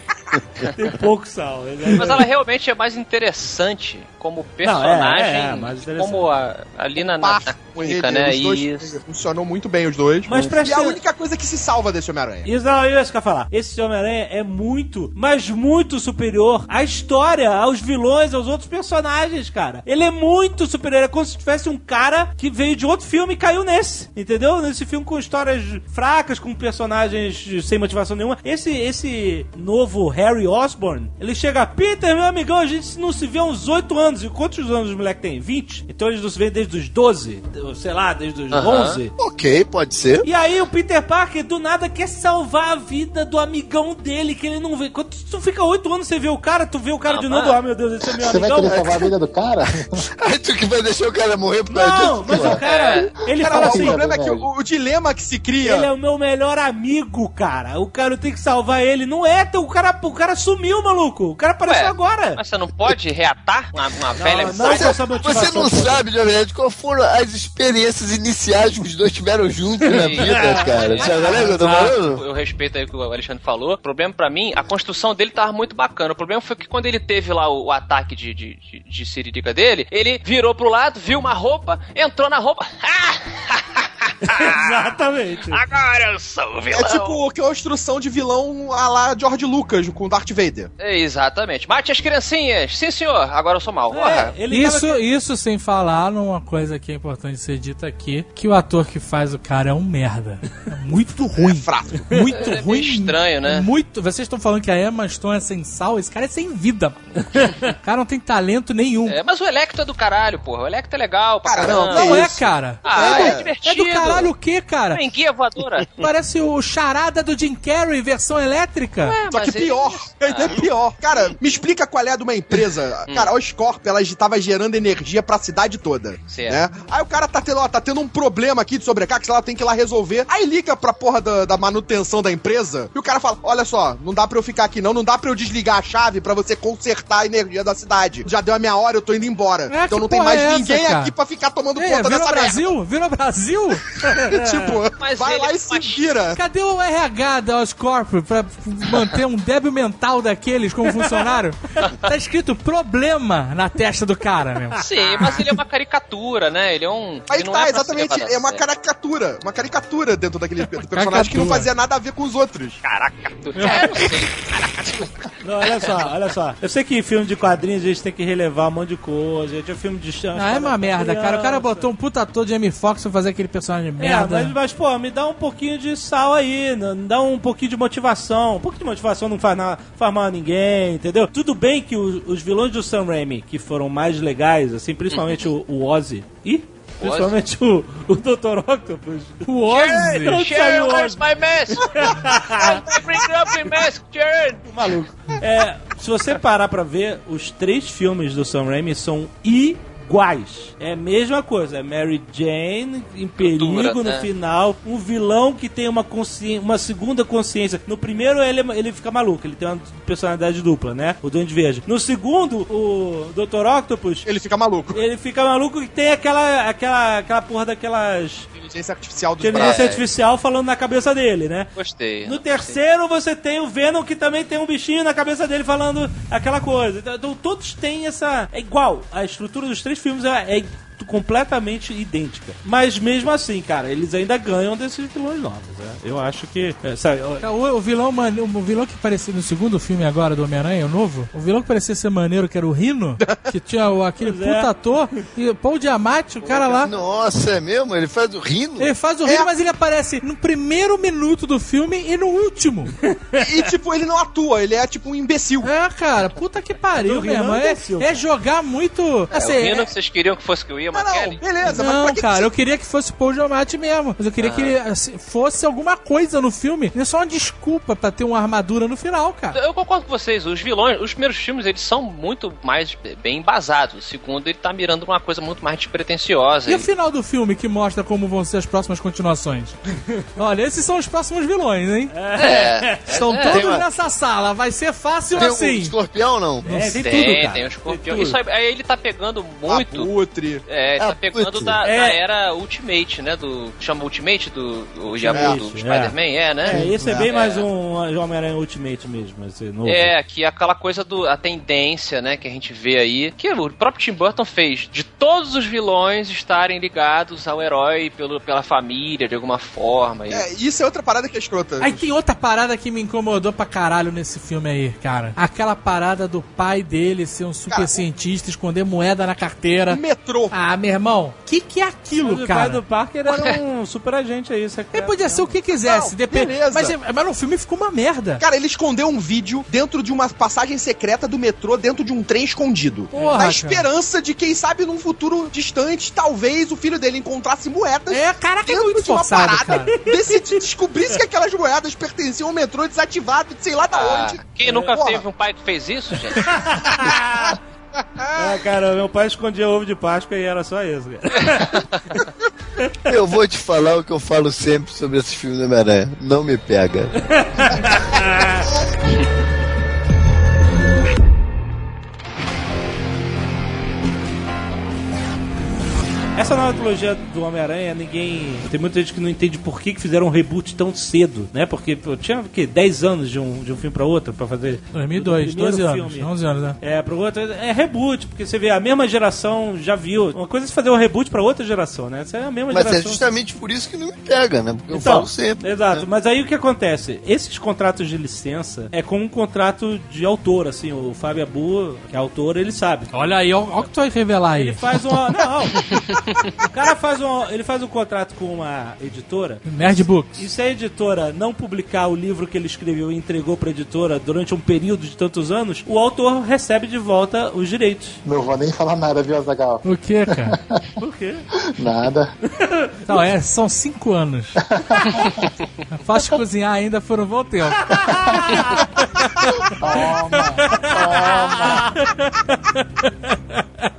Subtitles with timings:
[0.75, 1.63] Tem pouco sal.
[1.97, 6.09] Mas ela realmente é mais interessante como personagem, é, é, mas interessante.
[6.11, 8.29] como a- ali na, na, na química, né?
[8.31, 8.99] os dois Isso.
[9.01, 10.25] funcionou muito bem os dois.
[10.27, 12.43] Mas e presta- é a única coisa que se salva desse Homem-Aranha.
[12.45, 13.47] Isso não, eu ia ficar falar.
[13.51, 19.83] Esse Homem-Aranha é muito, mas muito superior à história, aos vilões, aos outros personagens, cara.
[19.85, 21.03] Ele é muito superior.
[21.03, 24.09] É como se tivesse um cara que veio de outro filme e caiu nesse.
[24.15, 24.61] Entendeu?
[24.61, 25.63] Nesse filme com histórias
[25.93, 28.37] fracas, com personagens sem motivação nenhuma.
[28.43, 33.39] Esse, esse novo Harry Osborn, ele chega, Peter, meu amigão, a gente não se vê
[33.39, 34.23] há uns 8 anos.
[34.23, 35.39] E quantos anos o moleque tem?
[35.39, 35.85] 20?
[35.87, 37.43] Então eles não se vêem desde os 12,
[37.75, 38.83] sei lá, desde os Aham.
[38.91, 39.11] 11.
[39.17, 40.21] Ok, pode ser.
[40.25, 44.47] E aí o Peter Parker do nada quer salvar a vida do amigão dele, que
[44.47, 44.89] ele não vê.
[44.89, 47.29] Quando tu fica oito anos, você vê o cara, tu vê o cara Ah, de
[47.29, 48.69] novo, ah meu Deus, esse é meu Você vai amigão.
[48.69, 49.63] querer salvar a vida do cara?
[50.25, 53.43] Aí tu que vai deixar o cara morrer por causa Não, mas o cara, ele
[53.43, 55.75] Cara, fala o assim, problema é que o, o dilema que se cria.
[55.75, 57.79] ele é o meu melhor amigo, cara.
[57.79, 59.05] O cara tem que salvar ele.
[59.05, 59.67] Não é, teu- o
[60.11, 61.25] cara, o cara sumiu, maluco.
[61.25, 62.35] O cara apareceu Ué, agora.
[62.35, 66.11] Mas você não pode reatar uma, uma velha não, com essa Você motivação não sabe,
[66.11, 70.97] na verdade, qual foram as experiências iniciais que os dois tiveram juntos na vida, cara.
[70.97, 72.25] Sabe qual é que eu tô falando?
[72.25, 73.73] Eu respeito aí o que o Alexandre falou.
[73.73, 76.13] O problema pra mim, a construção dele tava muito bacana.
[76.13, 79.05] O problema foi que quando ele teve lá o, o ataque de, de, de, de
[79.05, 82.65] siririca dele, ele virou pro lado, viu uma roupa, entrou na roupa.
[84.21, 85.51] Exatamente.
[85.51, 86.79] Agora eu sou o vilão.
[86.81, 90.69] É tipo construção de vilão a lá George Lucas com Darth Vader.
[90.77, 91.67] É, Exatamente.
[91.67, 92.77] Mate as criancinhas.
[92.77, 93.15] Sim, senhor.
[93.33, 93.93] Agora eu sou mal.
[94.07, 98.25] É, ele tava- Isso, isso sem falar numa coisa que é importante ser dita aqui,
[98.35, 100.39] que o ator que faz o cara é um merda.
[100.65, 101.55] É muito ruim.
[101.55, 101.87] fraco.
[102.09, 102.79] Muito É ruim.
[102.79, 103.61] estranho, né?
[103.61, 104.01] Muito.
[104.01, 105.99] Vocês estão falando que a Emma Stone é sem sal?
[105.99, 107.27] Esse cara é sem vida, mano.
[107.71, 109.09] O cara não tem talento nenhum.
[109.09, 110.63] É, mas o Electro é do caralho, porra.
[110.63, 111.93] O Electro é legal pra Cara, caramba.
[111.93, 112.39] Não que é, isso?
[112.39, 112.79] cara.
[112.83, 114.95] Ah, é, é do, é do caralho o quê, cara?
[114.97, 115.87] Tem guia voadora.
[116.01, 119.03] Parece o charada do Jim Carrey, versão elétrica.
[119.03, 120.93] É, Só que ele- pior, ainda é pior.
[121.01, 123.05] Cara, me explica qual é de uma empresa.
[123.13, 126.17] Cara, a Oscorp, ela estava gerando energia pra cidade toda.
[126.27, 126.53] Certo.
[126.53, 126.69] Né?
[126.89, 129.41] Aí o cara tá tendo, ó, tá tendo um problema aqui de sobrecarga que ela
[129.41, 130.25] tem que ir lá resolver.
[130.29, 133.97] Aí liga pra porra da, da manutenção da empresa e o cara fala: Olha só,
[134.01, 136.33] não dá pra eu ficar aqui não, não dá pra eu desligar a chave pra
[136.33, 138.23] você consertar a energia da cidade.
[138.27, 139.63] Já deu a minha hora, eu tô indo embora.
[139.63, 140.99] É, então que não tem mais é essa, ninguém cara?
[140.99, 142.83] aqui pra ficar tomando É, conta dessa Brasil?
[142.85, 143.67] Virou Brasil?
[144.01, 144.43] merda.
[144.45, 146.35] tipo, Mas vai lá é e se vira.
[146.35, 148.45] Cadê o RH da Oscorp pra
[148.91, 151.53] manter um débil mental daqueles como funcionário?
[152.01, 154.71] Tá escrito problema na testa do cara, meu.
[154.81, 156.75] Sim, mas ele é uma caricatura, né?
[156.75, 157.21] Ele é um.
[157.29, 158.21] Aí ele não tá, é exatamente.
[158.23, 159.39] a É uma caricatura.
[159.43, 161.43] Uma caricatura dentro daquele personagem que Caricatura.
[161.43, 162.73] não fazia nada a ver com os outros.
[162.81, 163.63] Caricatura.
[163.69, 165.07] É, não sei.
[165.43, 166.55] Não, olha só, olha só.
[166.61, 168.97] Eu sei que em filme de quadrinhos a gente tem que relevar um monte de
[168.97, 169.55] coisa.
[169.55, 170.35] Gente, é filme de chão.
[170.39, 171.37] Ah, é uma merda, cara.
[171.39, 174.09] O cara botou um puta ator de Jamie Foxx pra fazer aquele personagem de É,
[174.09, 174.43] merda.
[174.43, 177.69] mas, mas, pô, me dá um pouquinho de sal aí, não- me dá um pouquinho
[177.71, 178.55] de motivação.
[178.57, 181.27] Um pouquinho de motivação não faz, na, faz mal a ninguém, entendeu?
[181.27, 185.47] Tudo bem que os, os vilões do Sam Raimi, que foram mais legais, assim, principalmente
[185.47, 186.23] o, o Ozzy.
[186.45, 186.63] Ih?
[186.99, 188.57] Principalmente o, o Dr.
[188.67, 189.21] Octopus.
[189.45, 190.45] O Ozzy.
[190.55, 191.17] Saiu where's Ozzy.
[191.19, 191.77] my mask?
[191.95, 194.55] I bring up my mask, Sharon.
[194.75, 195.13] Maluco.
[195.41, 199.27] É, se você parar pra ver, os três filmes do Sam Raimi são
[200.07, 200.75] iguais.
[200.79, 201.77] É a mesma coisa.
[201.77, 204.19] É Mary Jane em perigo Cultura, no né?
[204.19, 204.75] final.
[204.85, 206.57] Um vilão que tem uma, consci...
[206.57, 207.81] uma segunda consciência.
[207.85, 209.45] No primeiro, ele, ele fica maluco.
[209.45, 211.15] Ele tem uma personalidade dupla, né?
[211.21, 211.83] O Duende Verde.
[211.85, 213.65] No segundo, o Dr.
[213.65, 214.23] Octopus...
[214.25, 214.97] Ele fica maluco.
[214.97, 220.37] Ele fica maluco e tem aquela, aquela, aquela porra daquelas Inteligência artificial dos inteligência artificial
[220.37, 221.67] falando na cabeça dele, né?
[221.73, 222.27] Gostei.
[222.27, 226.09] No terceiro você tem o Venom que também tem um bichinho na cabeça dele falando
[226.29, 226.99] aquela coisa.
[226.99, 228.49] Então todos têm essa.
[228.51, 229.03] É igual.
[229.11, 230.65] A estrutura dos três filmes é, é
[231.05, 232.51] completamente idêntica.
[232.65, 235.59] Mas mesmo assim, cara, eles ainda ganham desses vilões novos.
[235.77, 235.85] né?
[236.03, 236.75] Eu acho que.
[236.83, 240.35] é, sabe, eu- O, o vilão mane- o vilão que parecia no segundo filme agora
[240.35, 243.17] do Homem-Aranha, o novo, o vilão que parecia ser maneiro, que era o Rino,
[243.51, 244.55] que tinha o, aquele Pois é.
[244.55, 246.85] puta ator, e o Paul Diamante, o cara lá.
[246.87, 247.95] Nossa, é mesmo?
[247.95, 248.81] Ele faz o rino?
[248.81, 252.85] Ele faz o Rino, mas ele aparece no primeiro minuto do filme e no último.
[253.53, 255.67] E, tipo, ele não atua, ele é tipo um imbecil.
[255.67, 257.53] É, cara, puta que pariu O Rino mesmo.
[258.01, 259.27] é É, é jogar muito.
[259.31, 261.83] É, Assim, o Rino é- que vocês queriam que fosse que o Ian Não, beleza,
[261.83, 264.15] mas Não, que cara, que eu queria que fosse Paul Giamatti mesmo.
[264.17, 266.91] Mas eu queria que ele assim, fosse alguma coisa no filme.
[266.95, 269.59] Não é só uma desculpa pra ter uma armadura no final, cara.
[269.59, 273.95] Eu concordo com vocês, os vilões, os primeiros filmes, eles são muito mais bem embasados.
[273.97, 276.69] O segundo, ele tá mirando numa coisa muito mais despretensiosa.
[276.69, 279.75] E o Ele- final do filme que mostra como vão ser as próximas continuações?
[280.37, 282.11] Olha, esses são os próximos vilões, hein?
[282.15, 284.53] É, Estão é, todos Tem uma- nessa sala.
[284.53, 285.75] Vai ser fácil Tem um assim.
[285.77, 286.63] escorpião, não?
[286.69, 287.53] É, tem, tem, tudo, cara.
[287.53, 288.15] tem o escorpião.
[288.15, 290.01] Tem Isso aí, aí ele tá pegando muito.
[290.01, 290.61] Abutre.
[290.67, 291.63] É, É, tá Ah, pegando putz.
[291.63, 292.17] da, da É.
[292.19, 293.35] era Ultimate, né?
[293.35, 293.73] Do.
[293.79, 295.79] Chama Ultimate do, do, Isso, do é.
[295.79, 296.83] Spider-Man, é, né?
[296.83, 297.31] É, esse é bem É.
[297.31, 299.89] mais um Homem-Aranha Ultimate mesmo, esse novo.
[299.89, 303.49] É, que é aquela coisa do a tendência, né, que a gente vê aí, que
[303.51, 308.61] o próprio Tim Burton fez, de todos os vilões estarem ligados ao herói pelo, pela
[308.61, 310.27] família, de alguma forma.
[310.27, 311.79] e- É, isso é outra parada que é escrota.
[311.83, 315.33] Aí tem outra parada que me incomodou pra caralho nesse filme aí, cara.
[315.35, 319.95] Aquela parada do pai dele ser um super Cara, cientista, esconder moeda na carteira.
[319.95, 320.49] Metrô.
[320.51, 322.69] Ah, meu irmão, que que é Mas aquilo, o pai cara?
[322.69, 324.89] do Parker era um super agente aí, secreto.
[324.95, 326.47] Ele podia ser o que quisesse, Não, depende.
[326.47, 326.71] beleza.
[326.73, 328.37] Mas, é- mas no filme ficou uma merda.
[328.41, 332.23] Cara, ele escondeu um vídeo dentro de uma passagem secreta do metrô, dentro de um
[332.23, 333.07] trem escondido.
[333.11, 333.51] Porra, na cara.
[333.51, 338.15] esperança de, quem sabe, num futuro distante, talvez o filho dele encontrasse moedas.
[338.15, 339.99] É, caraca, é muito de uma forçado, parada, cara.
[340.05, 344.41] decidi- descobrisse que aquelas moedas pertenciam ao metrô desativado de sei lá da Ah, onde.
[344.55, 345.11] quem nunca Porra.
[345.11, 346.33] teve um pai que fez isso, gente?
[348.17, 351.83] É, cara, meu pai escondia ovo de Páscoa e era só isso, cara.
[353.05, 356.11] Eu vou te falar o que eu falo sempre sobre esses filmes do Homem-Aranha.
[356.21, 357.09] Não me pega.
[366.37, 368.53] Essa nova trilogia do Homem-Aranha, ninguém.
[368.69, 371.65] Tem muita gente que não entende por que, que fizeram um reboot tão cedo, né?
[371.65, 372.67] Porque pô, tinha o quê?
[372.67, 374.79] 10 anos de um, de um filme pra outro pra fazer.
[374.93, 376.31] 2002, do primeiro 12 anos, filme.
[376.31, 376.75] 11 anos, né?
[376.79, 377.41] É, pro outro.
[377.41, 380.29] É reboot, porque você vê, a mesma geração já viu.
[380.29, 382.21] Uma coisa é fazer um reboot pra outra geração, né?
[382.21, 383.11] Essa é a mesma Mas é geração.
[383.11, 384.73] justamente por isso que não me pega, né?
[384.73, 385.71] Porque eu Então, falo sempre.
[385.71, 386.05] Exato, né?
[386.07, 387.19] mas aí o que acontece?
[387.27, 392.15] Esses contratos de licença é como um contrato de autor, assim, o Fábio Abu, que
[392.15, 393.07] é autor, ele sabe.
[393.11, 394.61] Olha aí, olha o que tu vai revelar aí.
[394.67, 395.29] Ele faz uma.
[395.31, 395.63] Não,
[396.65, 397.45] o cara faz um.
[397.49, 399.59] Ele faz um contrato com uma editora.
[399.65, 400.41] Nerd Books.
[400.41, 404.19] E se a editora não publicar o livro que ele escreveu e entregou pra editora
[404.19, 408.09] durante um período de tantos anos, o autor recebe de volta os direitos.
[408.25, 409.81] Não vou nem falar nada, viu, Azagal?
[409.83, 410.59] O que, cara?
[410.95, 411.35] Por quê?
[411.79, 412.33] Nada.
[413.07, 414.47] Não, é, são 5 anos.
[416.03, 417.67] Fácil de cozinhar ainda por um bom tempo.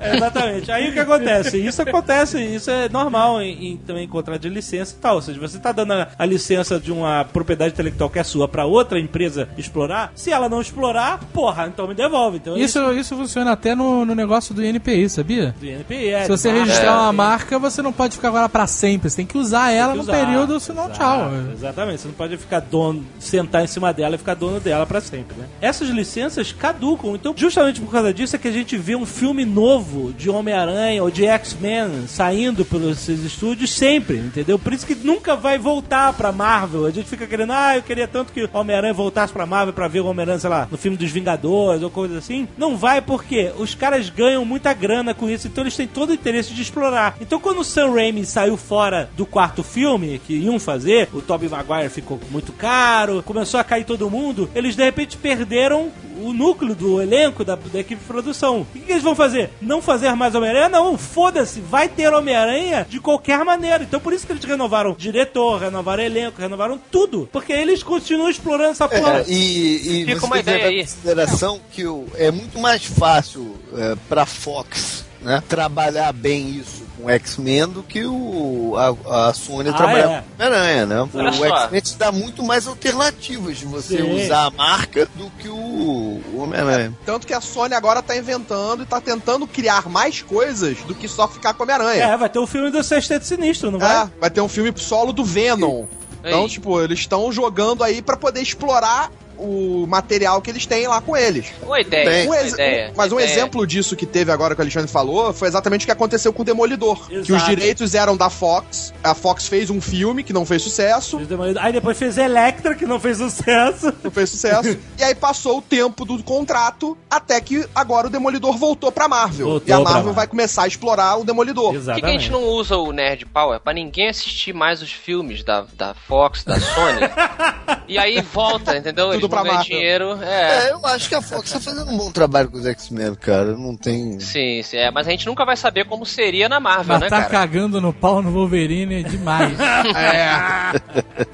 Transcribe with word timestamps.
É, 0.01 0.17
Exatamente. 0.17 0.71
Aí 0.71 0.91
o 0.91 0.93
que 0.93 1.01
acontece? 1.01 1.59
Isso 1.59 1.83
acontece, 1.83 2.18
isso 2.23 2.71
é 2.71 2.89
normal 2.89 3.41
em, 3.43 3.73
em 3.73 3.77
também 3.77 4.05
em 4.05 4.09
contrato 4.09 4.41
de 4.43 4.49
licença 4.49 4.95
e 4.97 5.01
tal. 5.01 5.17
Ou 5.17 5.23
seja, 5.23 5.39
você 5.39 5.59
tá 5.59 5.73
dando 5.73 5.93
a, 5.93 6.09
a 6.19 6.25
licença 6.25 6.79
de 6.79 6.93
uma 6.93 7.25
propriedade 7.25 7.73
intelectual 7.73 8.11
que 8.11 8.19
é 8.19 8.25
sua 8.25 8.49
pra 8.49 8.65
outra 8.65 8.99
empresa 8.99 9.49
explorar. 9.57 10.13
Se 10.15 10.31
ela 10.31 10.49
não 10.49 10.61
explorar, 10.61 11.19
porra, 11.33 11.67
então 11.67 11.87
me 11.87 11.95
devolve. 11.95 12.39
Então 12.39 12.57
Isso, 12.57 12.93
isso 12.93 13.17
funciona 13.17 13.53
até 13.53 13.75
no, 13.75 14.05
no 14.05 14.15
negócio 14.15 14.55
do 14.55 14.65
INPI, 14.65 15.09
sabia? 15.09 15.55
do 15.59 15.67
INPI, 15.67 16.09
é, 16.09 16.23
Se 16.23 16.29
você 16.29 16.51
registrar 16.51 16.87
é, 16.87 16.91
uma 16.91 17.13
marca, 17.13 17.59
você 17.59 17.83
não 17.83 17.93
pode 17.93 18.15
ficar 18.17 18.29
agora 18.29 18.49
pra 18.49 18.67
sempre. 18.67 19.11
Você 19.11 19.17
tem 19.17 19.27
que 19.27 19.39
usar 19.39 19.71
ela 19.71 19.93
que 19.93 19.99
no 19.99 20.03
usar. 20.03 20.13
período, 20.13 20.61
senão 20.61 20.85
Exato, 20.85 20.99
tchau. 20.99 21.31
Exatamente, 21.53 22.01
você 22.01 22.09
não 22.09 22.15
pode 22.15 22.37
ficar 22.37 22.61
dono, 22.61 23.05
sentar 23.19 23.63
em 23.65 23.67
cima 23.67 23.93
dela 23.93 24.15
e 24.15 24.19
ficar 24.19 24.35
dono 24.35 24.61
dela 24.61 24.87
pra 24.87 25.01
sempre, 25.01 25.37
né? 25.37 25.47
Essas 25.61 25.89
licenças 25.89 26.53
caducam, 26.53 27.15
então 27.15 27.35
justamente 27.37 27.81
por 27.81 27.91
causa 27.91 28.13
disso 28.13 28.37
é 28.37 28.39
que 28.39 28.49
a 28.49 28.53
gente 28.53 28.77
vê 28.77 28.95
um 28.97 29.07
filme 29.07 29.45
novo 29.45 30.13
de 30.13 30.31
Homem-Aranha 30.31 31.03
ou 31.03 31.11
de 31.11 31.27
X-Men 31.27 32.07
saindo 32.09 32.65
pelos 32.65 33.09
estúdios 33.09 33.73
sempre, 33.73 34.17
entendeu? 34.17 34.59
Por 34.59 34.73
isso 34.73 34.87
que 34.87 34.95
nunca 34.95 35.37
vai 35.37 35.59
voltar 35.59 36.13
pra 36.13 36.33
Marvel. 36.33 36.87
A 36.87 36.91
gente 36.91 37.09
fica 37.09 37.27
querendo, 37.27 37.53
ah, 37.53 37.77
eu 37.77 37.83
queria 37.83 38.09
tanto 38.09 38.33
que 38.33 38.45
o 38.45 38.51
Homem-Aranha 38.53 38.95
voltasse 38.95 39.33
pra 39.33 39.47
Marvel 39.47 39.73
pra 39.73 39.89
ver 39.89 40.01
o 40.01 40.07
Homem-Aranha, 40.07 40.39
sei 40.39 40.51
lá, 40.51 40.69
no 40.71 40.79
filme 40.79 40.97
dos 40.97 41.11
Vingadores 41.11 41.83
ou 41.83 41.91
coisa 41.91 42.19
assim. 42.19 42.49
Não 42.57 42.77
vai 42.77 43.01
porque 43.01 43.53
os 43.59 43.75
caras 43.75 44.11
ganham 44.11 44.45
muita 44.45 44.73
grana 44.73 45.15
com 45.15 45.29
isso, 45.29 45.47
então 45.47 45.63
eles 45.63 45.77
têm 45.77 45.87
todo 45.87 46.11
o 46.11 46.15
interesse 46.15 46.55
de 46.55 46.63
explorar. 46.63 47.17
Então 47.21 47.39
quando 47.39 47.61
o 47.61 47.65
Sam 47.65 47.93
Raimi 47.93 48.25
saiu 48.25 48.57
fora 48.57 49.11
do 49.17 49.27
quarto 49.27 49.63
filme 49.63 50.21
que 50.27 50.35
iam 50.35 50.59
fazer, 50.59 51.09
o 51.13 51.21
Tobey 51.21 51.49
Maguire 51.49 51.91
ficou 51.91 52.19
muito 52.31 52.53
caro, 52.53 53.23
começou 53.23 53.61
a 53.61 53.65
cair 53.65 53.85
todo 53.85 54.11
mundo, 54.11 54.51
eles 54.55 54.75
de 54.75 54.85
repente 54.85 55.17
perderam 55.17 55.91
o 56.21 56.33
núcleo 56.33 56.75
do 56.75 57.01
elenco 57.01 57.45
da, 57.45 57.55
da 57.55 57.79
equipe 57.79 58.01
de 58.01 58.07
produção. 58.07 58.63
O 58.63 58.65
que, 58.67 58.81
que 58.81 58.93
eles 58.93 59.03
vão 59.03 59.15
fazer? 59.15 59.51
Não 59.61 59.81
fazer 59.81 60.15
mais 60.15 60.35
Homem-Aranha? 60.35 60.69
Não, 60.69 60.99
foda-se, 60.99 61.61
vai 61.61 61.89
ter 61.99 62.13
Homem-Aranha 62.13 62.87
de 62.89 63.01
qualquer 63.01 63.45
maneira. 63.45 63.83
Então 63.83 63.99
por 63.99 64.13
isso 64.13 64.25
que 64.25 64.33
eles 64.33 64.45
renovaram 64.45 64.95
diretor, 64.97 65.61
renovaram 65.61 66.03
elenco, 66.03 66.41
renovaram 66.41 66.79
tudo. 66.91 67.29
Porque 67.33 67.53
eles 67.53 67.83
continuam 67.83 68.31
explorando 68.31 68.71
essa 68.71 68.89
porra. 68.89 69.21
É, 69.21 69.25
e 69.29 70.03
e 70.03 70.05
Fica 70.07 70.21
você 70.21 70.27
uma 70.27 70.43
tem 70.43 70.59
que 70.61 70.81
consideração 70.83 71.61
que 71.73 71.85
o- 71.87 72.07
é 72.15 72.31
muito 72.31 72.59
mais 72.59 72.85
fácil 72.85 73.57
é, 73.77 73.97
pra 74.09 74.25
Fox 74.25 75.05
né, 75.21 75.43
trabalhar 75.49 76.13
bem 76.13 76.51
isso 76.51 76.87
com 77.01 77.09
X-Men 77.11 77.69
do 77.69 77.83
que 77.83 78.05
o, 78.05 78.75
a, 78.77 79.29
a 79.29 79.35
Sony 79.35 79.71
Ah, 79.71 79.73
trabalhar 79.73 80.11
é. 80.11 80.23
com 80.23 80.43
Homem-Aranha, 80.43 80.87
né? 80.87 81.09
Olha 81.15 81.31
o. 81.31 81.45
X-Men 81.45 81.81
te 81.81 81.97
dá 81.97 82.11
muito 82.13 82.43
mais 82.43 82.67
alternativas 82.67 83.59
de 83.59 83.67
você 83.67 83.99
Sim. 83.99 84.25
usar 84.25 84.47
a 84.47 84.51
marca 84.51 85.09
do 85.15 85.31
que 85.39 85.49
o, 85.49 85.55
o 85.55 86.39
Homem-Aranha. 86.41 86.93
Tanto 87.07 87.27
que 87.27 87.33
a 87.35 87.41
Sony 87.41 87.75
agora 87.75 88.03
tá 88.03 88.17
inventando 88.17 88.83
e 88.83 88.87
tá 88.87 89.01
tentando 89.01 89.47
criar 89.47 89.89
mais 89.89 90.23
coisas 90.23 90.79
do 90.83 90.95
que 90.95 91.07
só 91.09 91.29
ficar 91.29 91.55
com 91.55 91.63
Homem-Aranha. 91.63 92.05
É, 92.05 92.17
vai 92.17 92.29
ter 92.29 92.39
o 92.39 92.47
filme 92.47 92.71
do 92.71 92.83
Sexteto 92.83 93.25
Sinistro, 93.25 93.71
não 93.71 93.79
vai? 93.79 94.03
É, 94.05 94.11
vai 94.21 94.31
ter 94.31 94.41
um 94.41 94.49
filme 94.49 94.73
solo 94.77 95.13
do 95.13 95.25
Venom. 95.25 95.87
Então, 96.21 96.43
Ei. 96.43 96.49
tipo, 96.49 96.81
eles 96.81 96.99
estão 96.99 97.31
jogando 97.31 97.85
aí 97.85 98.03
pra 98.03 98.17
poder 98.17 98.43
explorar 98.43 99.11
o 99.39 99.87
material 99.87 100.41
que 100.43 100.51
eles 100.51 100.67
têm 100.67 100.87
lá 100.87 101.01
com 101.01 101.17
eles. 101.17 101.47
Uma 101.63 101.81
ideia, 101.81 102.29
Um 102.29 102.35
ex- 102.35 102.53
ideia. 102.53 102.91
um- 102.91 102.95
mas 102.97 103.13
um 103.13 103.21
ideia. 103.21 103.31
exemplo 103.33 103.67
disso 103.67 103.95
que 103.97 104.05
teve 104.07 104.31
agora 104.33 104.55
que 104.55 104.61
o 104.61 104.63
Alexandre 104.63 104.91
falou 104.91 105.33
foi 105.33 105.49
exatamente 105.49 105.83
o 105.83 105.87
que 105.87 105.93
aconteceu 105.93 106.33
com 106.33 106.43
o 106.43 106.45
Demolidor. 106.45 107.07
Que 107.09 107.19
os 107.19 107.29
Exato. 107.29 107.47
direitos 107.51 107.95
eram 107.95 108.17
da 108.17 108.29
Fox, 108.31 108.93
a 109.03 109.15
Fox 109.15 109.47
fez 109.49 109.71
um 109.71 109.81
filme 109.81 110.23
que 110.23 110.33
não 110.33 110.45
fez 110.45 110.63
sucesso. 110.63 111.19
Aí 111.61 111.73
depois 111.73 111.99
fez 111.99 112.19
Electra, 112.19 112.75
que 112.75 112.85
não 112.87 112.99
fez 113.01 113.19
sucesso. 113.19 113.93
não 114.03 114.11
fez 114.11 114.31
sucesso, 114.31 114.77
e 114.99 115.03
aí 115.03 115.15
passou 115.15 115.59
o 115.59 115.63
tempo 115.63 116.05
do 116.05 116.23
contrato 116.23 116.97
até 117.11 117.41
que 117.41 117.65
agora 117.75 118.07
o 118.07 118.11
Demolidor 118.11 118.57
voltou 118.57 118.91
pra 118.91 119.09
Marvel. 119.09 119.47
Voltou 119.47 119.69
e 119.69 119.73
a 119.73 119.81
Marvel 119.81 120.13
vai 120.13 120.27
começar 120.27 120.65
a 120.65 120.67
explorar 120.67 121.17
o 121.19 121.25
Demolidor. 121.25 121.73
Por 121.73 121.95
que, 121.95 122.01
que 122.01 122.07
a 122.07 122.11
gente 122.11 122.31
não 122.31 122.45
usa 122.45 122.77
o 122.77 122.93
Nerd 122.93 123.25
Power 123.27 123.61
pra 123.61 123.73
ninguém 123.73 124.09
assistir 124.09 124.53
mais 124.53 124.83
os 124.83 124.91
filmes 124.93 125.43
da, 125.45 125.65
da 125.75 125.95
Fox, 125.95 126.45
da 126.45 126.59
Sony? 126.59 127.01
e 127.89 127.99
aí 127.99 128.21
volta, 128.21 128.77
entendeu? 128.77 129.13
Eles 129.13 129.28
Tudo 129.29 129.43
pra 129.43 129.45
Marvel. 129.45 129.65
dinheiro. 129.65 130.19
É, 130.23 130.69
É. 130.69 130.73
eu 130.73 130.85
acho 130.87 131.09
que 131.09 131.15
a 131.15 131.23
Fox 131.23 131.51
tá 131.53 131.61
fazendo 131.61 131.91
um 131.91 131.97
bom 131.97 132.11
trabalho 132.11 132.51
com 132.51 132.59
os 132.59 132.67
X-Men, 132.67 133.15
cara. 133.15 133.57
Não 133.57 133.77
tem. 133.77 134.19
Sim, 134.21 134.63
sim, 134.63 134.77
é, 134.77 134.91
mas 134.91 135.07
a 135.07 135.11
gente 135.11 135.27
nunca 135.27 135.45
vai 135.45 135.57
saber 135.57 135.85
como 135.87 136.05
seria 136.07 136.49
na 136.49 136.59
Marvel, 136.61 136.95
Mas 136.95 137.01
né, 137.03 137.09
tá 137.09 137.19
cara? 137.23 137.31
cagando 137.31 137.81
no 137.81 137.93
pau 137.93 138.23
no 138.23 138.31
Wolverine 138.31 139.03
demais. 139.05 139.57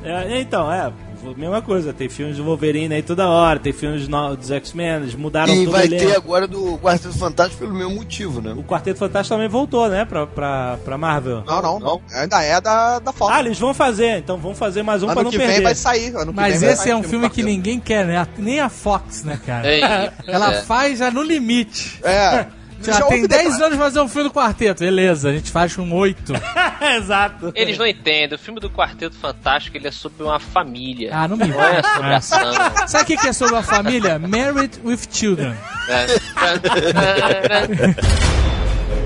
É, 0.05 0.41
então, 0.41 0.71
é. 0.73 0.93
Mesma 1.37 1.63
coisa, 1.63 1.93
tem 1.93 2.09
filmes 2.09 2.37
do 2.37 2.45
Wolverine 2.45 2.95
aí 2.95 3.03
toda 3.03 3.29
hora, 3.29 3.59
tem 3.59 3.73
filmes 3.73 4.07
no- 4.09 4.37
dos 4.37 4.51
X-Men, 4.51 4.87
eles 4.97 5.15
mudaram 5.15 5.53
E 5.55 5.59
todo 5.59 5.69
o 5.69 5.73
vai 5.73 5.89
ter 5.89 6.17
agora 6.17 6.47
do 6.47 6.79
Quarteto 6.79 7.17
Fantástico 7.19 7.61
pelo 7.61 7.75
mesmo 7.75 7.95
motivo, 7.95 8.41
né? 8.41 8.53
O 8.57 8.63
Quarteto 8.63 8.99
Fantástico 8.99 9.35
também 9.35 9.49
voltou, 9.49 9.89
né, 9.89 10.05
pra, 10.05 10.27
pra, 10.27 10.79
pra 10.85 10.99
Marvel. 10.99 11.43
Não, 11.47 11.63
não, 11.63 11.79
Não. 11.79 12.01
Ainda 12.13 12.43
é 12.43 12.61
da, 12.61 12.99
da 12.99 13.13
Fox. 13.13 13.33
Ah, 13.35 13.41
eles 13.41 13.59
vão 13.59 13.73
fazer, 13.73 14.19
então 14.19 14.37
vão 14.39 14.55
fazer 14.55 14.83
mais 14.83 15.03
um 15.03 15.07
pra 15.07 15.15
ano 15.15 15.25
não 15.25 15.31
que 15.31 15.39
perder. 15.39 15.55
vem 15.55 15.63
vai 15.63 15.75
sair. 15.75 16.15
Ano 16.17 16.33
que 16.33 16.37
Mas 16.41 16.53
vem 16.53 16.61
vai 16.61 16.73
esse 16.73 16.83
sair 16.83 16.93
é 16.93 16.97
um 16.97 17.03
filme 17.03 17.31
que 17.31 17.43
ninguém 17.43 17.79
quer, 17.81 18.05
né? 18.05 18.27
Nem 18.39 18.61
a 18.61 18.69
Fox, 18.69 19.23
né, 19.25 19.39
cara? 19.47 19.67
Ei, 19.73 19.81
Ela 20.27 20.55
é. 20.55 20.63
faz 20.63 20.99
já 20.99 21.11
no 21.11 21.23
limite. 21.23 22.01
É. 22.03 22.47
Já 22.85 22.93
Já 22.93 23.03
tem 23.07 23.17
houve 23.17 23.29
10 23.29 23.43
debate. 23.45 23.63
anos 23.63 23.79
fazer 23.79 24.01
um 24.01 24.09
filme 24.09 24.29
do 24.29 24.35
quarteto. 24.35 24.81
Beleza, 24.81 25.31
a 25.31 25.33
gente 25.33 25.51
faz 25.51 25.75
com 25.75 25.91
8. 25.91 26.33
Exato. 26.99 27.51
Eles 27.55 27.79
não 27.79 27.87
entendem. 27.87 28.37
O 28.37 28.39
filme 28.39 28.61
do 28.61 28.69
Quarteto 28.71 29.17
Fantástico 29.17 29.77
ele 29.77 29.89
é 29.89 29.91
sobre 29.91 30.23
uma 30.23 30.39
família. 30.39 31.11
Ah, 31.13 31.27
não 31.27 31.37
me 31.37 31.49
Não 31.49 31.61
é 31.63 31.83
sobre 31.83 32.11
É. 32.11 32.15
ação. 32.15 32.53
Sabe 32.87 33.05
o 33.05 33.07
que 33.07 33.17
que 33.17 33.29
é 33.29 33.33
sobre 33.33 33.57
a 33.57 33.63
família? 33.63 34.19
Married 34.19 34.79
with 34.85 35.01
Children. 35.11 35.55
né? 35.89 36.07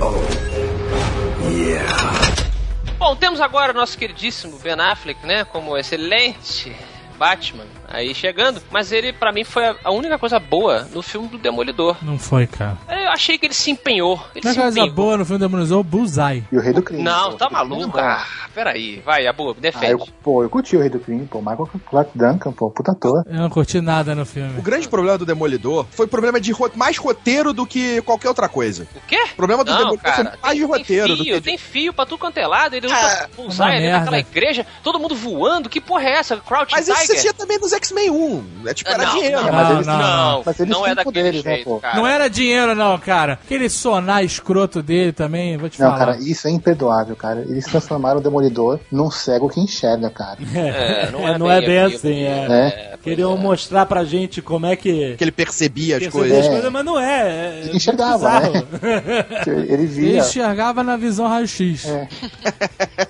Bom, 2.98 3.14
temos 3.16 3.40
agora 3.40 3.72
o 3.72 3.74
nosso 3.74 3.96
queridíssimo 3.96 4.58
Ben 4.58 4.74
Affleck, 4.80 5.24
né? 5.26 5.44
Como 5.44 5.76
excelente 5.76 6.74
Batman 7.16 7.64
aí 7.88 8.14
chegando. 8.14 8.60
Mas 8.70 8.92
ele, 8.92 9.12
pra 9.12 9.32
mim, 9.32 9.44
foi 9.44 9.66
a- 9.66 9.76
a 9.84 9.90
única 9.90 10.18
coisa 10.18 10.38
boa 10.38 10.86
no 10.92 11.02
filme 11.02 11.28
do 11.28 11.38
Demolidor. 11.38 11.96
Não 12.02 12.18
foi, 12.18 12.46
cara. 12.46 12.76
Eu 12.88 13.08
achei 13.10 13.38
que 13.38 13.46
ele 13.46 13.54
se 13.54 13.70
empenhou. 13.70 14.20
Ele 14.34 14.46
Uma 14.46 14.52
se 14.54 14.60
coisa 14.60 14.78
empenhou. 14.78 14.94
boa 14.94 15.16
no 15.16 15.24
filme 15.24 15.40
Demonizou, 15.40 15.82
Bullseye. 15.82 16.44
E 16.52 16.56
o 16.56 16.60
Rei 16.60 16.72
do 16.72 16.82
Crime. 16.82 17.02
Não, 17.02 17.32
pô. 17.32 17.36
tá 17.36 17.46
O 17.46 17.48
do 17.50 17.54
Crime 17.56 17.70
maluco? 17.70 17.98
é 17.98 18.02
bom. 18.02 18.08
Ah, 18.08 18.26
peraí. 18.54 19.00
Vai, 19.04 19.26
Abu, 19.26 19.50
Ah, 19.50 19.54
defende. 19.58 19.92
eu, 19.92 20.06
pô, 20.22 20.42
eu 20.42 20.50
curti 20.50 20.76
o 20.76 20.80
Rei 20.80 20.90
do 20.90 21.00
Crime, 21.00 21.26
pô. 21.26 21.38
Michael 21.40 21.68
Clark 21.88 22.10
Duncan, 22.14 22.52
pô, 22.52 22.70
puta 22.70 22.92
ator. 22.92 23.24
Eu 23.26 23.36
não 23.40 23.50
curti 23.50 23.80
nada 23.80 24.14
no 24.14 24.22
O 24.22 24.26
filme. 24.26 24.60
grande 24.60 24.88
problema 24.88 25.16
do 25.18 25.24
Demolidor 25.26 25.86
foi 25.90 26.06
problema 26.06 26.40
de 26.40 26.52
ro- 26.52 26.70
mais 26.74 26.96
roteiro 26.98 27.52
do 27.52 27.66
que 27.66 28.02
qualquer 28.02 28.28
outra 28.28 28.48
coisa. 28.48 28.86
O 28.94 29.00
quê? 29.06 29.22
O 29.32 29.36
problema 29.36 29.64
do 29.64 29.70
Não, 29.70 29.78
Demolidor 29.78 30.02
cara, 30.04 30.16
foi 30.30 30.38
mais 30.42 30.54
de 30.58 30.60
tem, 30.60 30.66
roteiro 30.66 31.06
tem 31.08 31.16
do 31.16 31.24
fio, 31.24 31.34
que. 31.36 31.40
tem 31.40 31.58
fio 31.58 31.92
pra 31.92 32.04
tudo 32.06 32.18
quanto 32.18 32.38
é 32.38 32.46
lado. 32.46 32.74
Ele 32.74 32.86
Ah, 32.90 33.00
luta 33.02 33.30
com 33.36 33.42
bullseye 33.44 33.68
ali 33.70 33.80
merda. 33.80 33.98
naquela 33.98 34.18
igreja, 34.18 34.66
todo 34.82 34.98
mundo 34.98 35.14
voando. 35.14 35.68
Que 35.68 35.80
porra 35.80 36.04
é 36.04 36.12
essa? 36.12 36.36
Crouch 36.38 36.72
Mas 36.72 36.88
isso 36.88 37.00
Tiger? 37.00 37.16
você 37.16 37.20
tinha 37.22 37.32
também 37.34 37.58
nos 37.58 37.72
X-Men 37.78 38.10
1. 38.10 38.44
É 38.66 38.74
tipo, 38.74 38.90
era 38.90 39.04
não, 39.06 39.14
dinheiro. 39.14 39.36
Não, 39.42 39.52
mas 39.52 39.68
Não, 39.68 39.74
eles, 39.74 39.86
não, 39.86 39.98
não, 39.98 40.42
mas 40.44 40.60
eles 40.60 40.72
não 40.72 40.86
é 40.86 40.94
daquele 40.94 41.32
né, 41.32 41.42
jeito, 41.42 41.64
pô? 41.64 41.78
cara. 41.80 41.96
Não 41.96 42.06
era 42.06 42.28
dinheiro, 42.28 42.74
não, 42.74 42.98
cara. 42.98 43.32
Aquele 43.44 43.68
sonar 43.70 44.22
escroto 44.24 44.82
dele 44.82 45.12
também, 45.12 45.56
vou 45.56 45.68
te 45.68 45.80
Não, 45.80 45.88
falar. 45.90 45.98
cara, 45.98 46.18
isso 46.20 46.46
é 46.46 46.50
imperdoável, 46.50 47.16
cara. 47.16 47.40
Eles 47.48 47.64
transformaram 47.64 48.18
o 48.18 48.22
Demolidor 48.22 48.78
num 48.92 49.10
cego 49.10 49.48
que 49.48 49.60
enxerga, 49.60 50.10
cara. 50.10 50.38
É, 50.54 51.10
não 51.10 51.26
É, 51.28 51.32
é, 51.32 51.38
não 51.38 51.50
é 51.50 51.60
bem 51.60 51.78
assim, 51.78 52.22
é. 52.24 52.46
É. 52.94 52.98
Queriam 53.02 53.36
mostrar 53.36 53.86
pra 53.86 54.04
gente 54.04 54.42
como 54.42 54.66
é 54.66 54.76
que. 54.76 55.14
Que 55.16 55.24
ele 55.24 55.30
percebia 55.32 55.96
as 55.96 56.02
perceber 56.02 56.18
coisas. 56.28 56.38
as 56.40 56.46
É. 56.46 56.50
coisas, 56.50 56.72
mas 56.72 56.84
não 56.84 56.98
é. 56.98 57.28
é 57.28 57.60
Ele 57.64 57.76
enxergava, 57.76 58.40
né? 58.40 58.64
Ele 59.46 59.72
Ele 59.72 59.86
via. 59.86 60.18
enxergava 60.18 60.82
na 60.82 60.96
visão 60.96 61.26
raio-x. 61.28 61.86
É, 61.86 62.08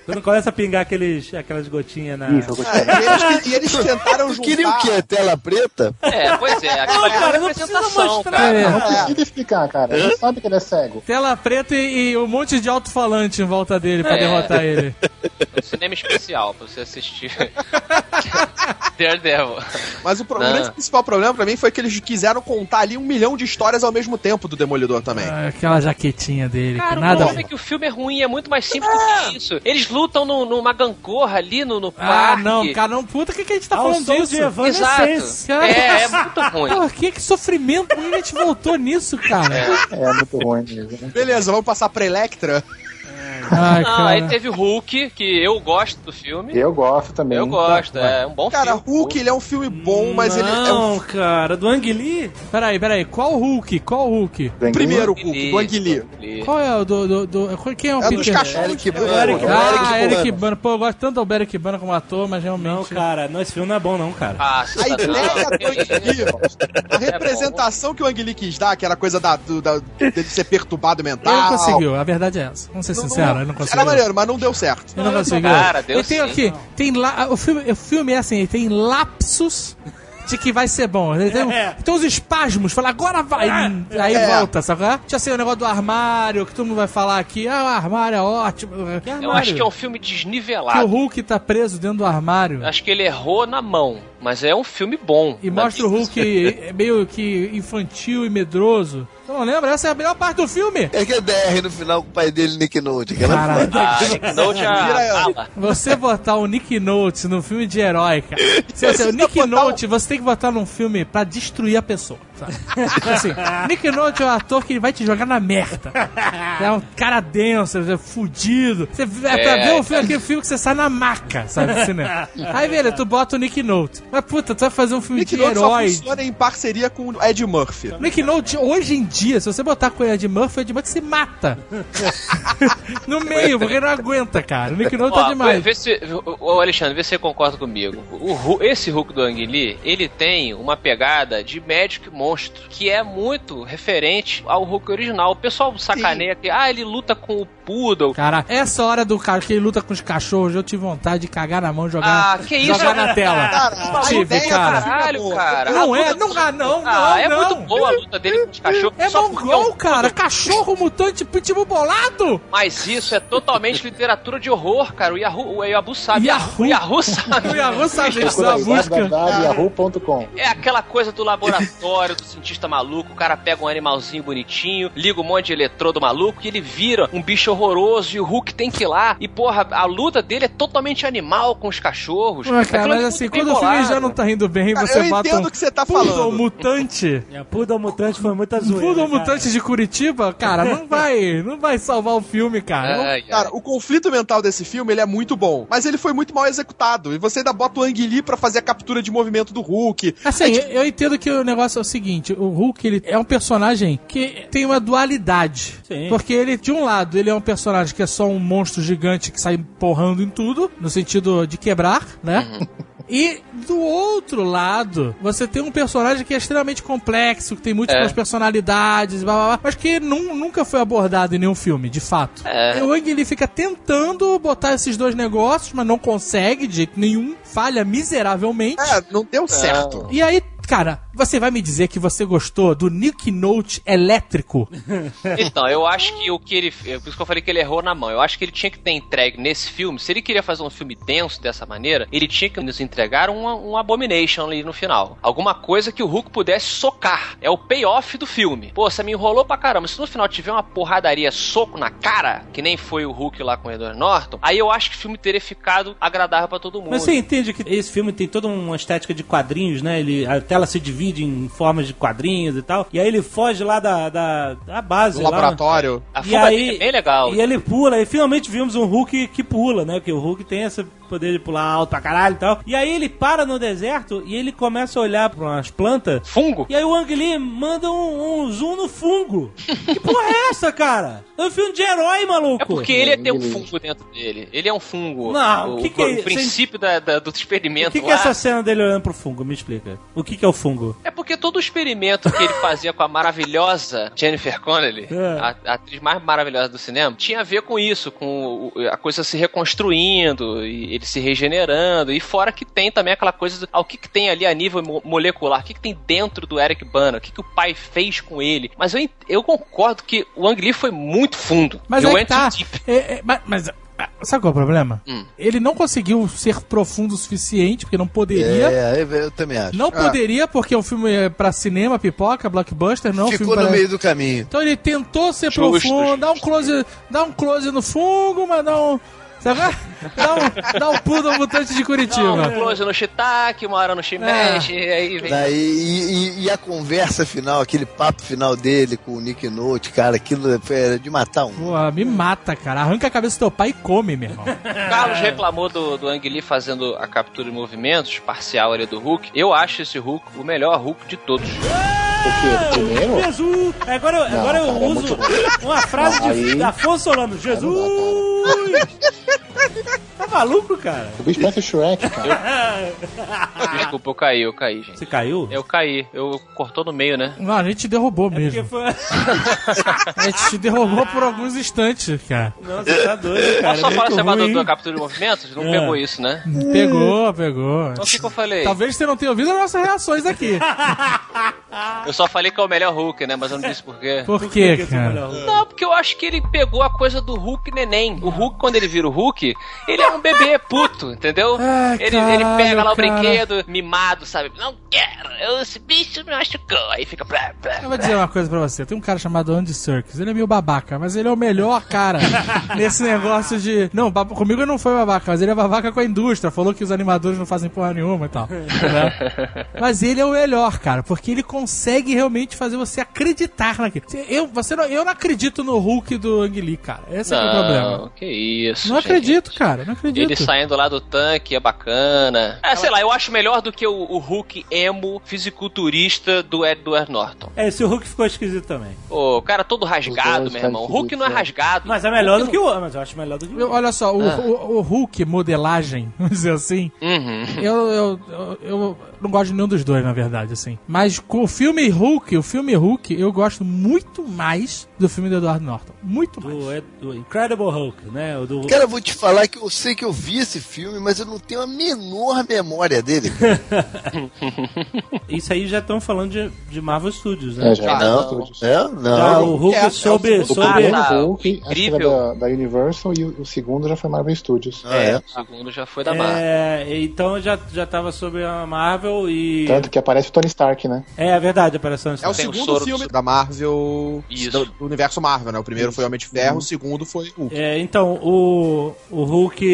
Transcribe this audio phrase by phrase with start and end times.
[0.05, 2.29] Quando começa a pingar aqueles, aquelas gotinhas na.
[2.29, 2.81] isso, eu gostei.
[2.89, 4.43] E, eles, e eles tentaram juntar.
[4.63, 5.01] Queria o quê?
[5.01, 5.93] Tela preta?
[6.01, 6.79] É, pois é.
[6.81, 8.31] Aquilo ali é cara, uma não precisa mostrar.
[8.31, 8.53] cara.
[8.57, 8.69] É.
[8.69, 9.97] Não precisa explicar, cara.
[9.97, 11.01] Ele sabe que ele é cego.
[11.05, 14.19] Tela preta e, e um monte de alto-falante em volta dele pra É.
[14.19, 14.95] derrotar ele.
[15.57, 17.31] Um cinema especial pra você assistir.
[18.97, 19.57] Daredevil.
[20.03, 23.01] Mas o, pro- o principal problema pra mim foi que eles quiseram contar ali um
[23.01, 25.25] milhão de histórias ao mesmo tempo do Demolidor também.
[25.25, 28.21] Ah, Aquela jaquetinha dele, Cara, o nada a problema é que o filme é ruim,
[28.21, 29.59] é muito mais simples do que isso.
[29.63, 32.43] Eles lutam no- numa gangorra ali no, no Ah, parque.
[32.43, 34.35] não, cara, não, puta, o que, que a gente tá Ao falando disso?
[34.35, 35.51] de Evanescence.
[35.51, 35.63] Exato.
[35.63, 36.69] É, é muito ruim.
[36.73, 39.55] Pô, que, que sofrimento, por que a gente voltou nisso, cara?
[39.91, 41.11] É muito ruim mesmo, né?
[41.13, 42.63] Beleza, vamos passar pra Electra.
[43.51, 44.29] Ai, Não, aí cara.
[44.31, 46.55] teve o Hulk, que eu gosto do filme.
[46.57, 47.37] Eu gosto também.
[47.37, 48.83] Eu gosto, é um bom Cara, filme.
[48.87, 52.31] Hulk, ele é um filme bom, mas ele é Não, um cara, do Ang Lee?
[52.51, 53.79] Peraí, peraí, qual Hulk?
[53.79, 54.49] Qual Hulk?
[54.49, 56.43] Do primeiro Hulk, do Ang Lee.
[56.45, 57.07] Qual é o do.
[57.07, 58.33] do, do qual- quem é o É dos Peter?
[58.33, 58.69] cachorros.
[58.69, 59.21] Eric Bana.
[59.23, 60.37] Eric Ah, Eric Bana.
[60.39, 60.55] Bana.
[60.55, 62.59] Pô, eu gosto tanto do Eric Bana como ator, mas realmente.
[62.69, 64.35] Não, cara, não, esse filme não é bom, não, cara.
[64.39, 65.77] Ah, A ideia não, do Ang.
[66.05, 66.25] Lee,
[66.89, 69.79] a representação que o Ang Lee quis dar, que era a coisa da, do, da,
[69.97, 71.31] dele ser perturbado mental.
[71.33, 72.69] Ele não conseguiu, a verdade é essa.
[72.69, 73.81] Vamos ser Não- não- sinceros, não conseguiu.
[73.81, 74.93] Era maneiro, mas não deu certo.
[74.95, 75.49] Ele não conseguiu.
[75.49, 76.23] Cara, deu tem sim.
[76.23, 79.75] aqui, tem lá, o filme, o filme é assim, tem lapsos
[80.27, 81.17] de que vai ser bom.
[81.17, 81.75] Tem, É.
[81.83, 83.49] tem uns espasmos, fala agora vai,
[83.99, 84.27] aí É.
[84.27, 84.83] volta, sabe?
[84.83, 84.99] é?
[85.07, 88.15] Tinha assim o negócio do armário, que todo mundo vai falar aqui, ah, o armário
[88.17, 88.75] é ótimo.
[88.75, 89.31] Eu armário?
[89.31, 90.85] acho que é um filme Que o desnivelado.
[90.85, 92.63] Hulk tá preso dentro do armário.
[92.63, 95.37] Acho que ele errou na mão, mas é um filme bom.
[95.41, 99.07] E mostra o Hulk meio que infantil e medroso.
[99.25, 99.69] Você não lembra?
[99.69, 100.89] Essa é a melhor parte do filme.
[100.91, 103.13] É que é DR no final com o pai dele, Nick Note.
[103.13, 103.69] Caralho.
[103.75, 105.49] Ah, Nick Note bala.
[105.55, 108.41] Você botar o Nick Note no filme de herói, cara.
[108.73, 112.19] Se, assim, o Nick Note, você tem que botar num filme pra destruir a pessoa.
[112.39, 112.53] Sabe?
[113.13, 113.29] Assim,
[113.67, 115.91] Nick Note é um ator que vai te jogar na merda.
[116.59, 118.87] É um cara denso, é fudido.
[118.91, 121.85] Você, é pra É, ver um filme, aquele filme que você sai na maca, sabe?
[121.85, 122.27] cinema.
[122.53, 124.01] Aí, velho, tu bota o Nick Note.
[124.11, 125.89] Mas puta, tu vai fazer um filme Nick de Note só herói.
[125.89, 127.93] funciona em parceria com o Ed Murphy.
[127.99, 130.89] Nick Note, hoje em dia, se você botar com o Ed Murphy, o Ed Murphy
[130.89, 131.57] se mata.
[133.07, 134.73] no meio, porque não aguenta, cara.
[134.73, 135.63] O Nick Note tá demais.
[135.63, 135.99] Vê se,
[136.39, 138.03] ô Alexandre, vê se você concorda comigo.
[138.11, 143.03] O, esse Hulk do Ang Lee, ele tem uma pegada de Magic Monstro, que é
[143.03, 145.31] muito referente ao Hulk original.
[145.31, 148.13] O pessoal sacaneia que, ah, ele luta com o Poodle.
[148.15, 151.27] Cara, essa hora do cara que ele luta com os cachorros, eu tive vontade de
[151.27, 152.73] cagar na mão e jogar, Ah, que isso?
[152.73, 153.47] jogar na tela.
[153.47, 154.81] Cara, a tive, ideia cara.
[154.81, 155.71] Caralho, é cara.
[155.71, 157.37] Não A é, não, ah, não, não, Ah, é não.
[157.37, 158.93] muito boa a luta dele com os cachorros.
[158.97, 160.09] É mongol, um cara.
[160.09, 162.41] Cachorro mutante pitbull bolado.
[162.51, 165.13] Mas isso é totalmente literatura de horror, cara.
[165.13, 166.25] O Yahoo, o Yabu sabe.
[166.25, 166.49] Yahoo.
[166.57, 167.49] O Yahoo sabe.
[167.49, 169.07] O Yahoo sabe isso, a busca.
[169.07, 170.27] www.yahoo.com.
[170.35, 175.21] É aquela coisa do laboratório, do cientista maluco, o cara pega um animalzinho bonitinho, liga
[175.21, 177.58] um monte de eletrodo maluco e ele vira um bicho horroroso
[178.15, 179.15] e o Hulk tem que ir lá.
[179.19, 182.47] E porra, a luta dele é totalmente animal com os cachorros.
[182.47, 183.87] Ué, cara, é mas assim, quando o filme bolado.
[183.87, 186.37] já não tá indo bem, você eu entendo um o que você tá Poodle falando.
[186.37, 187.23] mutante.
[187.31, 188.85] É, Poodle Mutante foi muita zoeira.
[188.85, 192.97] Poodle mutante de Curitiba, cara, não vai, não vai salvar o filme, cara.
[192.97, 193.21] Não- Ai, ai.
[193.23, 196.45] Cara, o conflito mental desse filme, ele é muito bom, mas ele foi muito mal
[196.47, 197.13] executado.
[197.13, 200.15] E você ainda bota o Ang Lee pra fazer a captura de movimento do Hulk.
[200.23, 203.23] Assim, eu, eu entendo que o negócio é o seguinte, o Hulk, ele é um
[203.23, 205.75] personagem que tem uma dualidade.
[205.87, 206.07] Sim.
[206.09, 209.31] Porque ele, de um lado, ele é um personagem que é só um monstro gigante
[209.31, 212.45] que sai porrando em tudo, no sentido de quebrar, né?
[213.11, 218.11] E do outro lado, você tem um personagem que é extremamente complexo, que tem múltiplas
[218.11, 218.13] É.
[218.13, 222.43] personalidades, blá, blá, blá, mas que nun- nunca foi abordado em nenhum filme, de fato.
[222.47, 222.83] É.
[222.83, 227.33] O Ang ele fica tentando botar esses dois negócios, mas não consegue de jeito nenhum,
[227.43, 228.79] falha miseravelmente.
[228.79, 230.07] É, não deu certo.
[230.11, 234.69] E aí, cara, você vai me dizer que você gostou do Nick Note elétrico?
[235.37, 236.71] Então, eu acho que o que ele.
[236.71, 238.09] Por isso que eu falei que ele errou na mão.
[238.09, 239.99] Eu acho que ele tinha que ter entregue nesse filme.
[239.99, 243.71] Se ele queria fazer um filme denso dessa maneira, ele tinha que nos entregar um,
[243.71, 245.17] um Abomination ali no final.
[245.21, 247.37] Alguma coisa que o Hulk pudesse socar.
[247.41, 248.71] É o payoff do filme.
[248.73, 249.87] Pô, você me enrolou pra caramba.
[249.87, 253.57] Se no final tiver uma porradaria soco na cara, que nem foi o Hulk lá
[253.57, 256.79] com o Edward Norton, aí eu acho que o filme teria ficado agradável pra todo
[256.79, 256.91] mundo.
[256.91, 259.99] Mas você entende que esse filme tem toda uma estética de quadrinhos, né?
[259.99, 262.87] Ele, a tela se divide em formas de quadrinhos e tal.
[262.93, 265.17] E aí ele foge lá da, da, da base.
[265.17, 266.03] No lá, laboratório.
[266.13, 267.33] A E aí- é bem legal.
[267.33, 269.95] E ele pula, e finalmente vimos um Hulk que pula, né?
[269.95, 272.59] Porque o Hulk tem esse poder de pular alto pra caralho e tal.
[272.65, 276.27] E aí ele para no deserto e ele começa a olhar pra umas plantas.
[276.27, 276.65] Fungo?
[276.69, 279.51] E aí o Ang Lee manda um, um zoom no fungo.
[279.85, 281.25] que porra é essa, cara?
[281.37, 282.63] É um filme de herói, maluco.
[282.63, 284.47] É porque ele tem um fungo dentro dele.
[284.51, 285.31] Ele é um fungo.
[285.31, 288.13] Não, o, que que é o princípio da, da- do O experimento que, que é
[288.13, 289.43] essa cena dele olhando pro fungo?
[289.45, 289.97] Me explica.
[290.13, 290.95] O que, que é o fungo?
[291.03, 295.39] É porque todo o experimento que ele fazia com a maravilhosa Jennifer Connelly, É.
[295.39, 298.97] a, a atriz mais maravilhosa do cinema, tinha a ver com isso, com o- a
[298.97, 302.11] coisa se reconstruindo e ele se regenerando.
[302.11, 304.53] E fora que tem também aquela coisa do ah, o que, que tem ali a
[304.53, 307.43] nível mo- molecular, o que, que tem dentro do Eric Bana, o que, que o
[307.55, 308.71] pai fez com ele.
[308.77, 311.81] Mas eu, eu concordo que o Ang Lee foi muito fundo.
[311.87, 312.49] Mas Eu entro tá.
[312.49, 312.81] deep.
[312.87, 315.01] É, é, mas, mas, ah, sabe qual é o problema?
[315.07, 315.25] Hum.
[315.37, 318.45] Ele não conseguiu ser profundo o suficiente, porque não poderia.
[318.71, 319.77] É, eu, eu também acho.
[319.77, 323.47] Não poderia, porque é um filme é pra cinema, pipoca, blockbuster, não é um Ficou
[323.47, 323.75] filme no para...
[323.77, 324.41] meio do caminho.
[324.41, 326.17] Então ele tentou ser Justo, profundo, justo.
[326.17, 328.99] dá um close, dá um close no fungo, mas dá um.
[329.41, 329.59] Sabe?
[330.15, 332.31] Dá um, dá um pulo no mutante de Não, Curitiba.
[332.47, 335.29] um close no shiitake, uma hora no shimeshi, e aí vem...
[335.29, 339.89] Daí, e, e- e a conversa final, aquele papo final dele com o Nick Note,
[339.91, 341.53] cara, aquilo era de matar um.
[341.53, 342.81] Porra, me mata, cara.
[342.81, 344.45] Arranca a cabeça do teu pai e come, meu irmão.
[344.89, 349.29] Carlos reclamou do, do Ang Lee fazendo a captura de movimentos parcial ali do Hulk.
[349.35, 351.49] Eu acho esse Hulk o melhor Hulk de todos.
[351.49, 351.51] O
[352.41, 352.73] quê?
[352.73, 353.21] Primeiro?
[353.23, 353.75] Jesus!
[353.87, 355.17] Agora, eu- agora eu cara, é uso muito
[355.65, 357.37] uma frase de Aí- Afonso Solano.
[357.37, 357.89] Jesus!
[360.19, 361.09] Tá maluco, cara?
[361.17, 362.91] O bicho parece o Shrek, cara.
[363.77, 364.99] Desculpa, eu caí, eu caí, gente.
[364.99, 365.47] Você caiu?
[365.49, 367.35] Eu caí, eu cortou no meio, né?
[367.39, 368.65] Não, a gente derrubou Porque mesmo.
[368.65, 368.83] foi...
[368.83, 372.53] A gente derrubou por alguns instantes, cara.
[372.61, 373.67] Não, você tá doido, cara.
[373.69, 374.53] Posso só é falar muito você mandou ruim.
[374.55, 375.55] da captura de movimentos?
[375.55, 375.79] Não É.
[375.79, 376.43] pegou isso, né?
[376.73, 377.91] Pegou, pegou.
[377.91, 378.63] Então o que, que eu falei?
[378.65, 380.59] Talvez você não tenha ouvido as nossas reações aqui.
[382.05, 383.35] Eu só falei que é o melhor Hulk, né?
[383.35, 384.23] Mas eu não disse por quê.
[384.25, 385.09] Por que quê, é o cara?
[385.09, 385.45] melhor Hulk?
[385.45, 388.17] Não, porque eu acho que ele pegou a coisa do Hulk neném.
[388.23, 389.53] O Hulk, quando ele vira o Hulk,
[389.87, 391.57] ele é um bebê puto, entendeu?
[391.59, 393.11] Ai, ele, ele pega lá o cara.
[393.11, 394.51] brinquedo, mimado, sabe?
[394.57, 395.29] Não quero,
[395.61, 396.91] esse bicho me machucou.
[396.91, 397.23] Aí fica.
[397.23, 397.79] Blá, blá.
[397.81, 398.85] Eu vou dizer uma coisa pra você.
[398.85, 400.19] Tem um cara chamado Andy Serkis.
[400.19, 402.19] Ele é meio babaca, mas ele é o melhor cara
[402.75, 403.89] nesse negócio de.
[403.93, 406.51] Não, comigo ele não foi babaca, mas ele é babaca com a indústria.
[406.51, 408.47] Falou que os animadores não fazem porra nenhuma e tal.
[408.49, 409.65] né?
[409.79, 414.05] Mas ele é o melhor, cara, porque ele consegue realmente fazer você acreditar naquilo.
[414.27, 417.03] Eu, você não, eu não acredito no Hulk do Ang Lee, cara.
[417.11, 417.97] Esse é o problema.
[417.97, 418.89] Não, que isso.
[418.89, 419.05] Não gente.
[419.05, 419.85] acredito, cara.
[419.85, 420.27] Não acredito.
[420.31, 422.59] Ele saindo lá do tanque é bacana.
[422.63, 427.11] É, sei lá, eu acho melhor do que o, o Hulk emo fisiculturista do Edward
[427.11, 427.51] Norton.
[427.55, 428.91] É, esse Hulk ficou esquisito também.
[429.09, 430.83] Ô, o cara todo rasgado, meu irmão.
[430.83, 431.87] O Hulk não é esquisitos, rasgado.
[431.87, 432.79] Mas é melhor do que o.
[432.79, 433.69] Mas eu acho melhor do que o.
[433.71, 434.37] Olha só, o, Ah.
[434.39, 437.43] o, o Hulk modelagem, vamos dizer assim, Uhum.
[437.61, 440.77] eu, eu, eu, eu não gosto de nenhum dos dois, na verdade, assim.
[440.87, 445.37] Mas com o filme Hulk, o filme Hulk, eu gosto muito mais do filme do
[445.37, 445.93] Eduardo Norton.
[446.01, 446.55] Muito mais.
[446.57, 448.37] Do, é, do Incredible Hulk, né?
[448.37, 448.67] O do...
[448.67, 451.25] Cara, eu vou te falar que eu sei que eu vi esse filme, mas eu
[451.25, 453.31] não tenho a menor memória dele.
[455.27, 457.71] Isso aí já estão falando de, de Marvel Studios, né?
[457.71, 457.99] É, já.
[457.99, 458.61] não, Estúdios.
[458.63, 459.17] é, não.
[459.17, 462.09] Já o Hulk É, é soube, o O primeiro Ah, Hulk, acho que era incrível.
[462.11, 464.83] da, da Universal e o, o segundo já foi Marvel Studios.
[464.85, 465.17] Ah, é?
[465.17, 466.37] O segundo já foi da Marvel.
[466.37, 469.65] É, então já, já tava sobre a Marvel e.
[469.67, 471.03] Tanto que aparece o Tony Stark, né?
[471.17, 474.23] É, é verdade, apareceu É o Tem o segundo soro filme do- da Marvel.
[474.29, 474.51] Isso.
[474.51, 475.59] Do, do universo Marvel, né?
[475.59, 477.55] O primeiro foi Homem de Ferro, o segundo foi Hulk.
[477.55, 479.68] É, então, o, o Hulk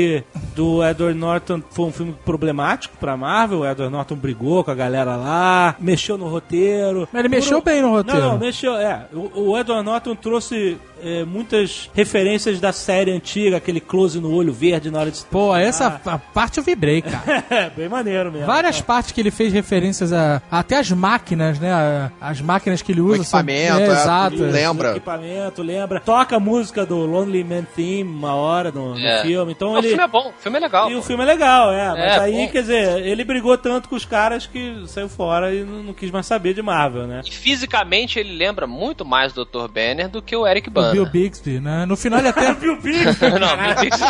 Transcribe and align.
do 0.56 0.84
Edward 0.84 1.18
Norton 1.18 1.62
foi 1.70 1.86
um 1.86 1.92
filme 1.92 2.16
problemático 2.26 2.96
pra 2.98 3.18
Marvel. 3.18 3.60
O 3.60 3.66
Edward 3.66 3.92
Norton 3.92 4.16
brigou 4.16 4.64
com 4.64 4.72
a 4.72 4.76
galera 4.76 5.16
lá, 5.16 5.76
mexeu 5.80 6.18
no 6.18 6.28
roteiro. 6.28 7.08
Mas 7.12 7.20
ele 7.20 7.30
mexeu 7.30 7.62
bem 7.62 7.82
no 7.82 7.90
roteiro. 7.90 8.20
Não, 8.20 8.32
não, 8.32 8.38
mexeu. 8.38 8.76
É, 8.76 9.08
o, 9.14 9.52
o 9.52 9.58
Edward 9.58 9.86
Norton 9.86 10.16
trouxe 10.16 10.78
é, 11.04 11.24
muitas 11.24 11.90
referências 11.94 12.60
da 12.60 12.72
série 12.72 13.12
antiga, 13.12 13.58
aquele 13.58 13.80
close 13.80 14.20
no 14.20 14.34
olho 14.34 14.54
verde 14.54 14.90
na 14.92 15.00
hora 15.00 15.12
de. 15.12 15.24
Pô, 15.26 15.56
essa 15.56 16.02
a 16.06 16.18
parte 16.18 16.58
eu 16.58 16.64
vibrei, 16.64 17.02
cara. 17.02 17.44
É, 17.56 17.70
bem 17.70 17.88
maneiro 17.88 18.32
mesmo. 18.32 18.48
Várias 18.48 18.82
partes 18.82 19.12
que 19.12 19.22
ele 19.22 19.32
fez 19.32 19.52
referências 19.54 20.12
a. 20.12 20.42
Até 20.52 20.78
as 20.80 20.92
máquinas, 20.92 21.60
né? 21.60 22.12
As 22.20 22.42
máquinas 22.42 22.82
que 22.82 22.92
ele 22.92 23.02
O 23.02 23.06
usa. 23.08 23.24
são- 23.24 23.40
equipamento, 23.40 23.80
é, 23.82 23.88
é, 23.88 23.92
exato. 23.92 24.44
lembra. 24.44 24.92
Equipamento, 24.92 25.62
lembra? 25.62 26.00
Toca 26.00 26.36
a 26.36 26.40
música 26.40 26.86
do 26.86 26.98
Lonely 27.06 27.44
Man 27.44 27.64
Theme 27.76 28.04
uma 28.10 28.34
hora 28.36 28.72
no, 28.72 28.96
no 28.96 29.00
É. 29.06 29.22
filme. 29.22 29.52
Então 29.52 29.70
Não, 29.70 29.76
o 29.76 29.80
ele. 29.80 29.90
filme 29.90 30.04
é 30.04 30.08
bom, 30.08 30.30
o 30.30 30.42
filme 30.42 30.58
é 30.58 30.62
legal. 30.62 30.92
E 30.92 30.96
o 30.96 31.02
filme 31.02 31.24
é 31.24 31.26
legal, 31.26 31.72
é. 31.72 31.88
Mas 31.90 32.00
É, 32.00 32.20
aí, 32.20 32.46
bom. 32.46 32.52
quer 32.52 32.62
dizer, 32.62 33.06
ele 33.06 33.24
brigou 33.24 33.58
tanto 33.58 33.88
com 33.90 33.96
os 33.96 34.06
caras 34.06 34.46
que 34.48 34.84
saiu 34.88 35.08
fora 35.10 35.54
e 35.54 35.64
não, 35.64 35.84
não 35.84 35.94
quis 35.94 36.10
mais 36.12 36.26
saber 36.26 36.54
de 36.54 36.62
Marvel, 36.62 37.06
né? 37.08 37.22
E 37.26 37.32
fisicamente 37.32 38.20
ele 38.20 38.36
lembra 38.36 38.66
muito 38.68 39.06
mais 39.06 39.34
do 39.34 39.46
Dr. 39.46 39.68
Banner 39.68 40.10
do 40.10 40.22
que 40.22 40.36
o 40.36 40.46
Eric 40.48 40.70
O 40.70 40.72
Bana. 40.86 40.92
Bill 40.94 41.06
Bixby, 41.06 41.60
né? 41.60 41.86
No 41.86 41.96
final 41.96 42.20
ele 42.20 42.28
até. 42.30 42.54
Bill 42.56 42.76
Bixby? 42.82 43.30
Não, 43.40 43.58
Bill 43.58 43.76
Bixby- 43.82 44.06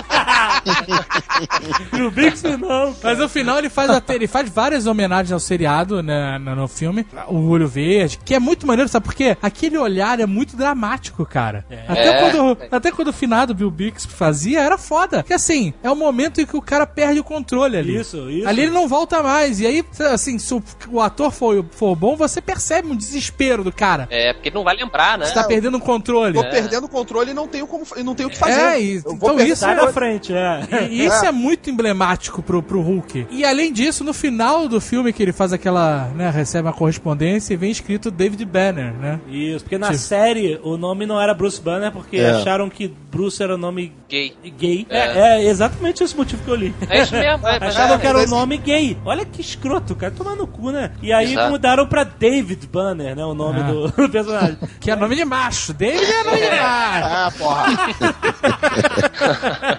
Bill 1.92 2.12
Bixby 2.12 2.58
não. 2.58 2.94
cara. 2.94 2.96
Mas 3.04 3.18
no 3.20 3.30
final 3.30 3.58
ele 3.58 3.70
faz 3.70 3.90
até, 3.90 4.16
ele 4.16 4.28
faz 4.28 4.50
várias 4.50 4.86
homenagens 4.86 5.32
ao 5.32 5.40
seriado 5.40 6.02
né, 6.02 6.38
no, 6.38 6.68
filme. 6.68 7.06
O 7.28 7.50
Olho 7.50 7.68
Verde, 7.68 8.20
que 8.24 8.34
é 8.34 8.40
muito 8.40 8.66
maneiro, 8.68 8.90
sabe 8.90 9.06
por 9.06 9.14
quê? 9.14 9.38
Aquele 9.42 9.78
olhar 9.78 10.20
é 10.20 10.26
muito 10.26 10.56
dramático, 10.56 11.26
cara. 11.26 11.66
Até, 11.88 12.08
É. 12.08 12.20
quando, 12.32 12.58
até 12.72 12.92
quando 12.92 13.08
o 13.10 13.14
finado 13.14 13.54
Bill 13.54 13.72
Bixby 13.72 14.12
fazia, 14.14 14.62
era 14.62 14.78
foda. 14.78 15.18
Porque 15.20 15.34
assim, 15.34 15.74
é 15.84 15.90
o 15.90 15.96
momento 15.96 16.42
em 16.42 16.46
que 16.46 16.56
o 16.58 16.62
cara 16.62 16.86
perde 16.86 17.20
o 17.20 17.24
controle 17.24 17.78
ali. 17.78 17.96
Isso, 18.00 18.30
isso. 18.30 18.48
Ali 18.48 18.62
ele 18.64 18.72
não 18.72 18.88
volta 18.88 19.22
mais. 19.22 19.60
E 19.60 19.68
aí, 19.68 19.84
assim, 20.12 20.38
se 20.38 20.54
o, 20.54 20.64
o 20.90 21.02
ator 21.02 21.32
for, 21.32 21.66
for 21.72 21.96
bom, 21.96 22.16
você 22.16 22.42
percebe 22.42 22.88
um 22.90 22.96
desespero 22.96 23.64
do 23.64 23.72
cara. 23.72 24.08
É, 24.10 24.34
porque 24.34 24.50
ele 24.50 24.56
não 24.56 24.64
vai 24.64 24.76
lembrar, 24.76 25.18
né? 25.18 25.26
Você 25.26 25.34
tá 25.34 25.44
perdendo 25.44 25.78
o 25.78 25.82
controle. 25.82 26.34
Tô 26.34 26.44
perdendo 26.70 26.86
o 26.86 26.90
controle 26.90 27.32
e 27.32 27.34
não 27.34 27.48
tenho, 27.48 27.68
como, 27.68 27.86
e 27.96 28.04
não 28.04 28.16
tenho 28.16 28.30
o 28.30 28.32
que 28.32 28.38
fazer. 28.38 28.60
É, 28.60 28.82
e- 28.82 28.96
Eu 28.98 29.02
vou 29.16 29.34
então 29.34 29.40
isso 29.42 29.66
é- 29.66 29.76
da 29.76 29.88
frente, 29.94 30.34
é. 30.34 30.88
E 30.90 31.06
isso 31.06 31.26
é. 31.26 31.32
muito 31.32 31.70
emblemático 31.70 32.42
pro, 32.42 32.62
pro 32.62 32.82
Hulk. 32.82 33.28
E 33.30 33.46
além 33.46 33.72
disso, 33.72 34.04
no 34.04 34.14
final 34.14 34.68
do 34.68 34.80
filme 34.82 35.12
que 35.14 35.22
ele 35.24 35.34
faz 35.34 35.54
aquela, 35.54 36.10
né, 36.16 36.30
recebe 36.30 36.68
uma 36.68 36.74
correspondência 36.74 37.54
e 37.54 37.58
vem 37.58 37.72
escrito 37.72 38.10
David 38.12 38.44
Banner, 38.46 38.94
né? 38.94 39.20
Isso, 39.30 39.64
porque 39.64 39.78
na 39.78 39.88
Tipo. 39.88 40.00
série 40.00 40.60
o 40.64 40.78
nome 40.78 41.06
não 41.06 41.20
era 41.22 41.34
Bruce 41.34 41.62
Banner 41.62 41.92
porque 41.92 42.18
É. 42.18 42.32
acharam 42.32 42.70
que 42.70 42.88
Bruce 43.12 43.42
era 43.42 43.56
o 43.56 43.58
nome 43.58 43.94
Gay. 44.10 44.34
gay. 44.58 44.86
É, 44.90 44.98
É. 44.98 45.46
é 45.46 45.50
exatamente 45.50 46.04
esse 46.04 46.16
motivo 46.16 46.44
que 46.44 46.50
eu 46.52 46.56
li. 46.56 46.74
É 46.90 47.02
isso 47.02 47.14
mesmo, 47.14 47.48
é, 47.48 47.56
é, 47.96 47.98
que 48.00 48.08
era 48.08 48.20
o 48.24 48.28
nome 48.28 48.58
gay. 48.58 48.98
Olha 49.06 49.26
que 49.26 49.42
escroto, 49.42 49.96
cara. 49.96 50.12
Tomar 50.12 50.36
no 50.36 50.48
cu, 50.48 50.72
né? 50.72 50.92
E 51.02 51.12
aí 51.14 51.34
Exato. 51.34 51.50
mudaram 51.52 51.88
pra 51.88 52.04
David 52.04 52.68
Banner, 52.68 53.16
né? 53.16 53.26
O 53.26 53.34
nome 53.34 53.60
Ah. 53.62 53.64
do, 53.72 53.88
do 53.92 54.10
personagem. 54.10 54.58
Que 54.80 54.92
é 54.92 54.96
nome 54.96 55.16
de 55.16 55.26
macho. 55.26 55.74
David 55.74 56.04
é 56.06 56.24
nome 56.24 56.38
de 56.38 56.50
macho. 56.50 56.55
Ah, 56.62 57.32
porra. 57.38 57.66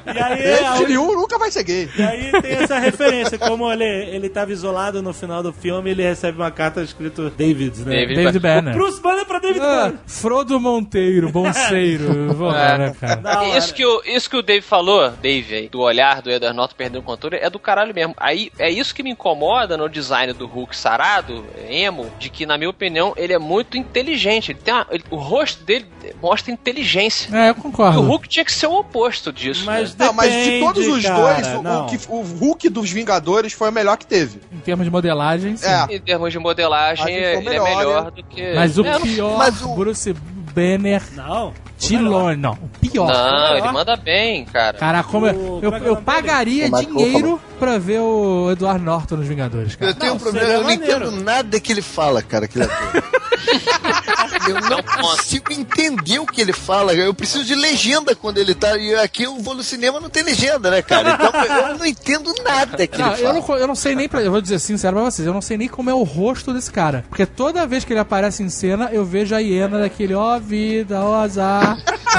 E 0.07 0.19
aí, 0.19 0.65
a 0.65 0.73
David 0.73 0.87
Liu 0.93 1.05
nunca 1.13 1.39
vai 1.39 1.51
ser 1.51 1.63
gay. 1.63 1.89
E 1.97 2.03
aí 2.03 2.33
tem 2.41 2.53
essa 2.53 2.79
referência, 2.79 3.39
como 3.39 3.71
ele, 3.71 3.85
ele 3.85 4.29
tava 4.29 4.53
isolado 4.53 5.03
no 5.03 5.13
final 5.13 5.43
do 5.43 5.53
filme, 5.53 5.91
ele 5.91 6.03
recebe 6.03 6.39
uma 6.39 6.51
carta 6.51 6.83
escrito 6.83 7.29
David, 7.31 7.81
né? 7.81 7.91
David 7.97 8.15
David 8.17 8.39
Banner. 8.39 8.75
Bruce 8.75 9.01
Banner 9.01 9.25
pra 9.27 9.39
David 9.39 9.61
Ah, 9.61 9.65
Banner. 9.85 9.95
Frodo 10.07 10.59
Monteiro, 10.61 11.31
bonceiro. 11.31 12.07
Vamos 12.35 12.55
lá, 12.55 12.79
né, 12.79 12.97
cara? 12.99 13.59
Isso 13.59 13.75
que, 13.75 13.85
o, 13.85 14.03
isso 14.07 14.31
que 14.31 14.37
o 14.37 14.43
Dave 14.43 14.63
falou, 14.63 15.11
Dave 15.11 15.55
aí, 15.55 15.69
do 15.69 15.81
olhar 15.81 16.23
do 16.23 16.31
Edward 16.31 16.57
Norton 16.57 16.75
perdendo 16.77 17.01
o 17.01 17.05
controle, 17.05 17.37
é 17.37 17.51
do 17.51 17.59
caralho 17.59 17.95
mesmo. 17.95 18.15
Aí 18.17 18.51
é 18.59 18.71
isso 18.71 18.95
que 18.95 19.03
me 19.03 19.11
incomoda 19.11 19.77
no 19.77 19.89
design 19.89 20.33
do 20.33 20.47
Hulk 20.47 20.77
sarado, 20.77 21.45
emo, 21.69 22.11
de 22.19 22.31
que, 22.31 22.47
na 22.47 22.57
minha 22.57 22.71
opinião, 22.71 23.13
ele 23.17 23.33
é 23.33 23.39
muito 23.39 23.77
inteligente. 23.77 24.53
Ele 24.53 24.59
tem 24.65 24.73
uma- 24.75 24.87
ele- 24.91 25.05
o 25.11 25.17
rosto 25.17 25.63
dele 25.65 25.87
mostra 26.23 26.53
inteligência. 26.71 27.29
É, 27.37 27.45
eu 27.45 27.49
E 27.49 27.51
o 27.53 27.55
concordo. 27.55 28.01
Hulk 28.01 28.29
tinha 28.29 28.45
que 28.45 28.53
ser 28.53 28.67
o 28.67 28.75
oposto 28.79 29.33
disso. 29.33 29.65
Mas 29.65 29.95
né? 29.95 30.07
Não, 30.07 30.13
mas 30.13 30.33
de 30.33 30.39
depende, 30.39 30.65
todos 30.65 30.87
os 30.89 31.03
cara, 31.03 31.17
dois, 31.35 31.47
o, 31.49 31.59
o 31.61 31.87
que- 31.87 31.99
o 32.09 32.23
Hulk 32.23 32.69
dos 32.69 32.91
Vingadores 32.91 33.53
foi 33.53 33.69
o 33.69 33.73
melhor 33.73 33.97
que 33.97 34.07
teve. 34.07 34.41
Em 34.53 34.59
termos 34.59 34.85
de 34.85 34.91
modelagem, 34.91 35.57
sim. 35.57 35.67
É. 35.67 35.87
Em 35.97 36.01
termos 36.01 36.33
de 36.33 36.39
modelagem, 36.39 37.07
ele 37.15 37.43
foi 37.43 37.47
é 37.47 37.61
melhor, 37.61 37.77
melhor 37.79 38.05
né? 38.07 38.11
do 38.11 38.23
que. 38.25 38.55
Mas 38.55 38.79
o 38.79 38.85
É, 38.85 38.99
pior 38.99 39.39
mas 39.39 39.63
o- 39.63 39.75
Bruce 39.75 40.13
Banner 40.55 41.03
Não. 41.15 41.53
Não, 42.39 42.53
o 42.55 42.69
pior. 42.81 43.07
Não, 43.13 43.57
ele 43.59 43.71
manda 43.73 43.97
bem, 43.97 44.45
cara. 44.47 44.79
Caraca, 44.79 45.09
como 45.09 45.27
eu, 45.27 45.35
O- 45.35 45.61
eu, 45.63 45.75
é 45.75 45.77
é 45.79 45.81
eu 45.83 45.93
nome 45.95 46.03
pagaria 46.03 46.67
O 46.69 46.71
Michael 46.71 46.87
dinheiro 46.97 47.41
pra 47.59 47.79
ver 47.79 48.01
o 48.01 48.51
Eduardo 48.51 48.85
Norton 48.85 49.17
nos 49.17 49.27
Vingadores, 49.27 49.77
cara. 49.77 49.91
Eu 49.91 49.95
tenho 49.95 50.11
Não, 50.13 50.17
um 50.17 50.21
problema, 50.21 50.49
eu 50.53 50.63
não 50.63 50.71
entendo 50.71 51.11
nada 51.11 51.61
que 51.61 51.73
ele 51.73 51.83
fala, 51.83 52.23
cara, 52.23 52.47
aquele 52.47 52.65
ator. 52.65 53.03
eu 54.49 54.61
não 54.61 54.77
Não 54.77 54.83
consigo 54.83 55.53
entender 55.53 56.19
o 56.19 56.27
que 56.27 56.41
ele 56.41 56.53
fala. 56.53 56.93
Eu 56.95 57.13
preciso 57.15 57.45
de 57.45 57.55
legenda 57.55 58.15
quando 58.15 58.39
ele 58.39 58.55
tá. 58.55 58.77
E 58.77 58.95
aqui 58.97 59.23
eu 59.25 59.37
vou 59.39 59.55
no 59.55 59.63
cinema 59.63 60.01
não 60.01 60.09
tem 60.11 60.23
legenda, 60.23 60.71
né, 60.71 60.83
cara? 60.83 61.11
Então 61.13 61.69
eu 61.71 61.79
não 61.79 61.87
entendo 61.87 62.33
nada 62.45 62.87
que 62.87 62.99
Não, 62.99 63.07
ele 63.13 63.15
eu 63.15 63.23
fala. 63.23 63.33
não, 63.35 63.43
co- 63.43 63.57
eu 63.57 63.67
não 63.67 63.75
sei 63.75 63.95
nem 63.95 64.09
pra. 64.09 64.21
Eu 64.23 64.31
vou 64.31 64.41
dizer 64.41 64.59
sincero 64.59 64.97
pra 64.97 65.05
vocês, 65.05 65.27
eu 65.27 65.33
não 65.35 65.41
sei 65.43 65.57
nem 65.57 65.69
como 65.69 65.89
é 65.91 65.95
o 65.95 66.03
rosto 66.03 66.53
desse 66.53 66.71
cara. 66.71 67.05
Porque 67.09 67.25
toda 67.27 67.67
vez 67.67 67.85
que 67.85 67.93
ele 67.93 68.01
aparece 68.01 68.43
em 68.43 68.49
cena, 68.49 68.91
eu 68.93 69.05
vejo 69.05 69.35
a 69.35 69.39
hiena 69.39 69.79
daquele, 69.81 70.15
ó 70.15 70.39
vida, 70.39 71.01
ó 71.03 71.15
azar. 71.23 71.66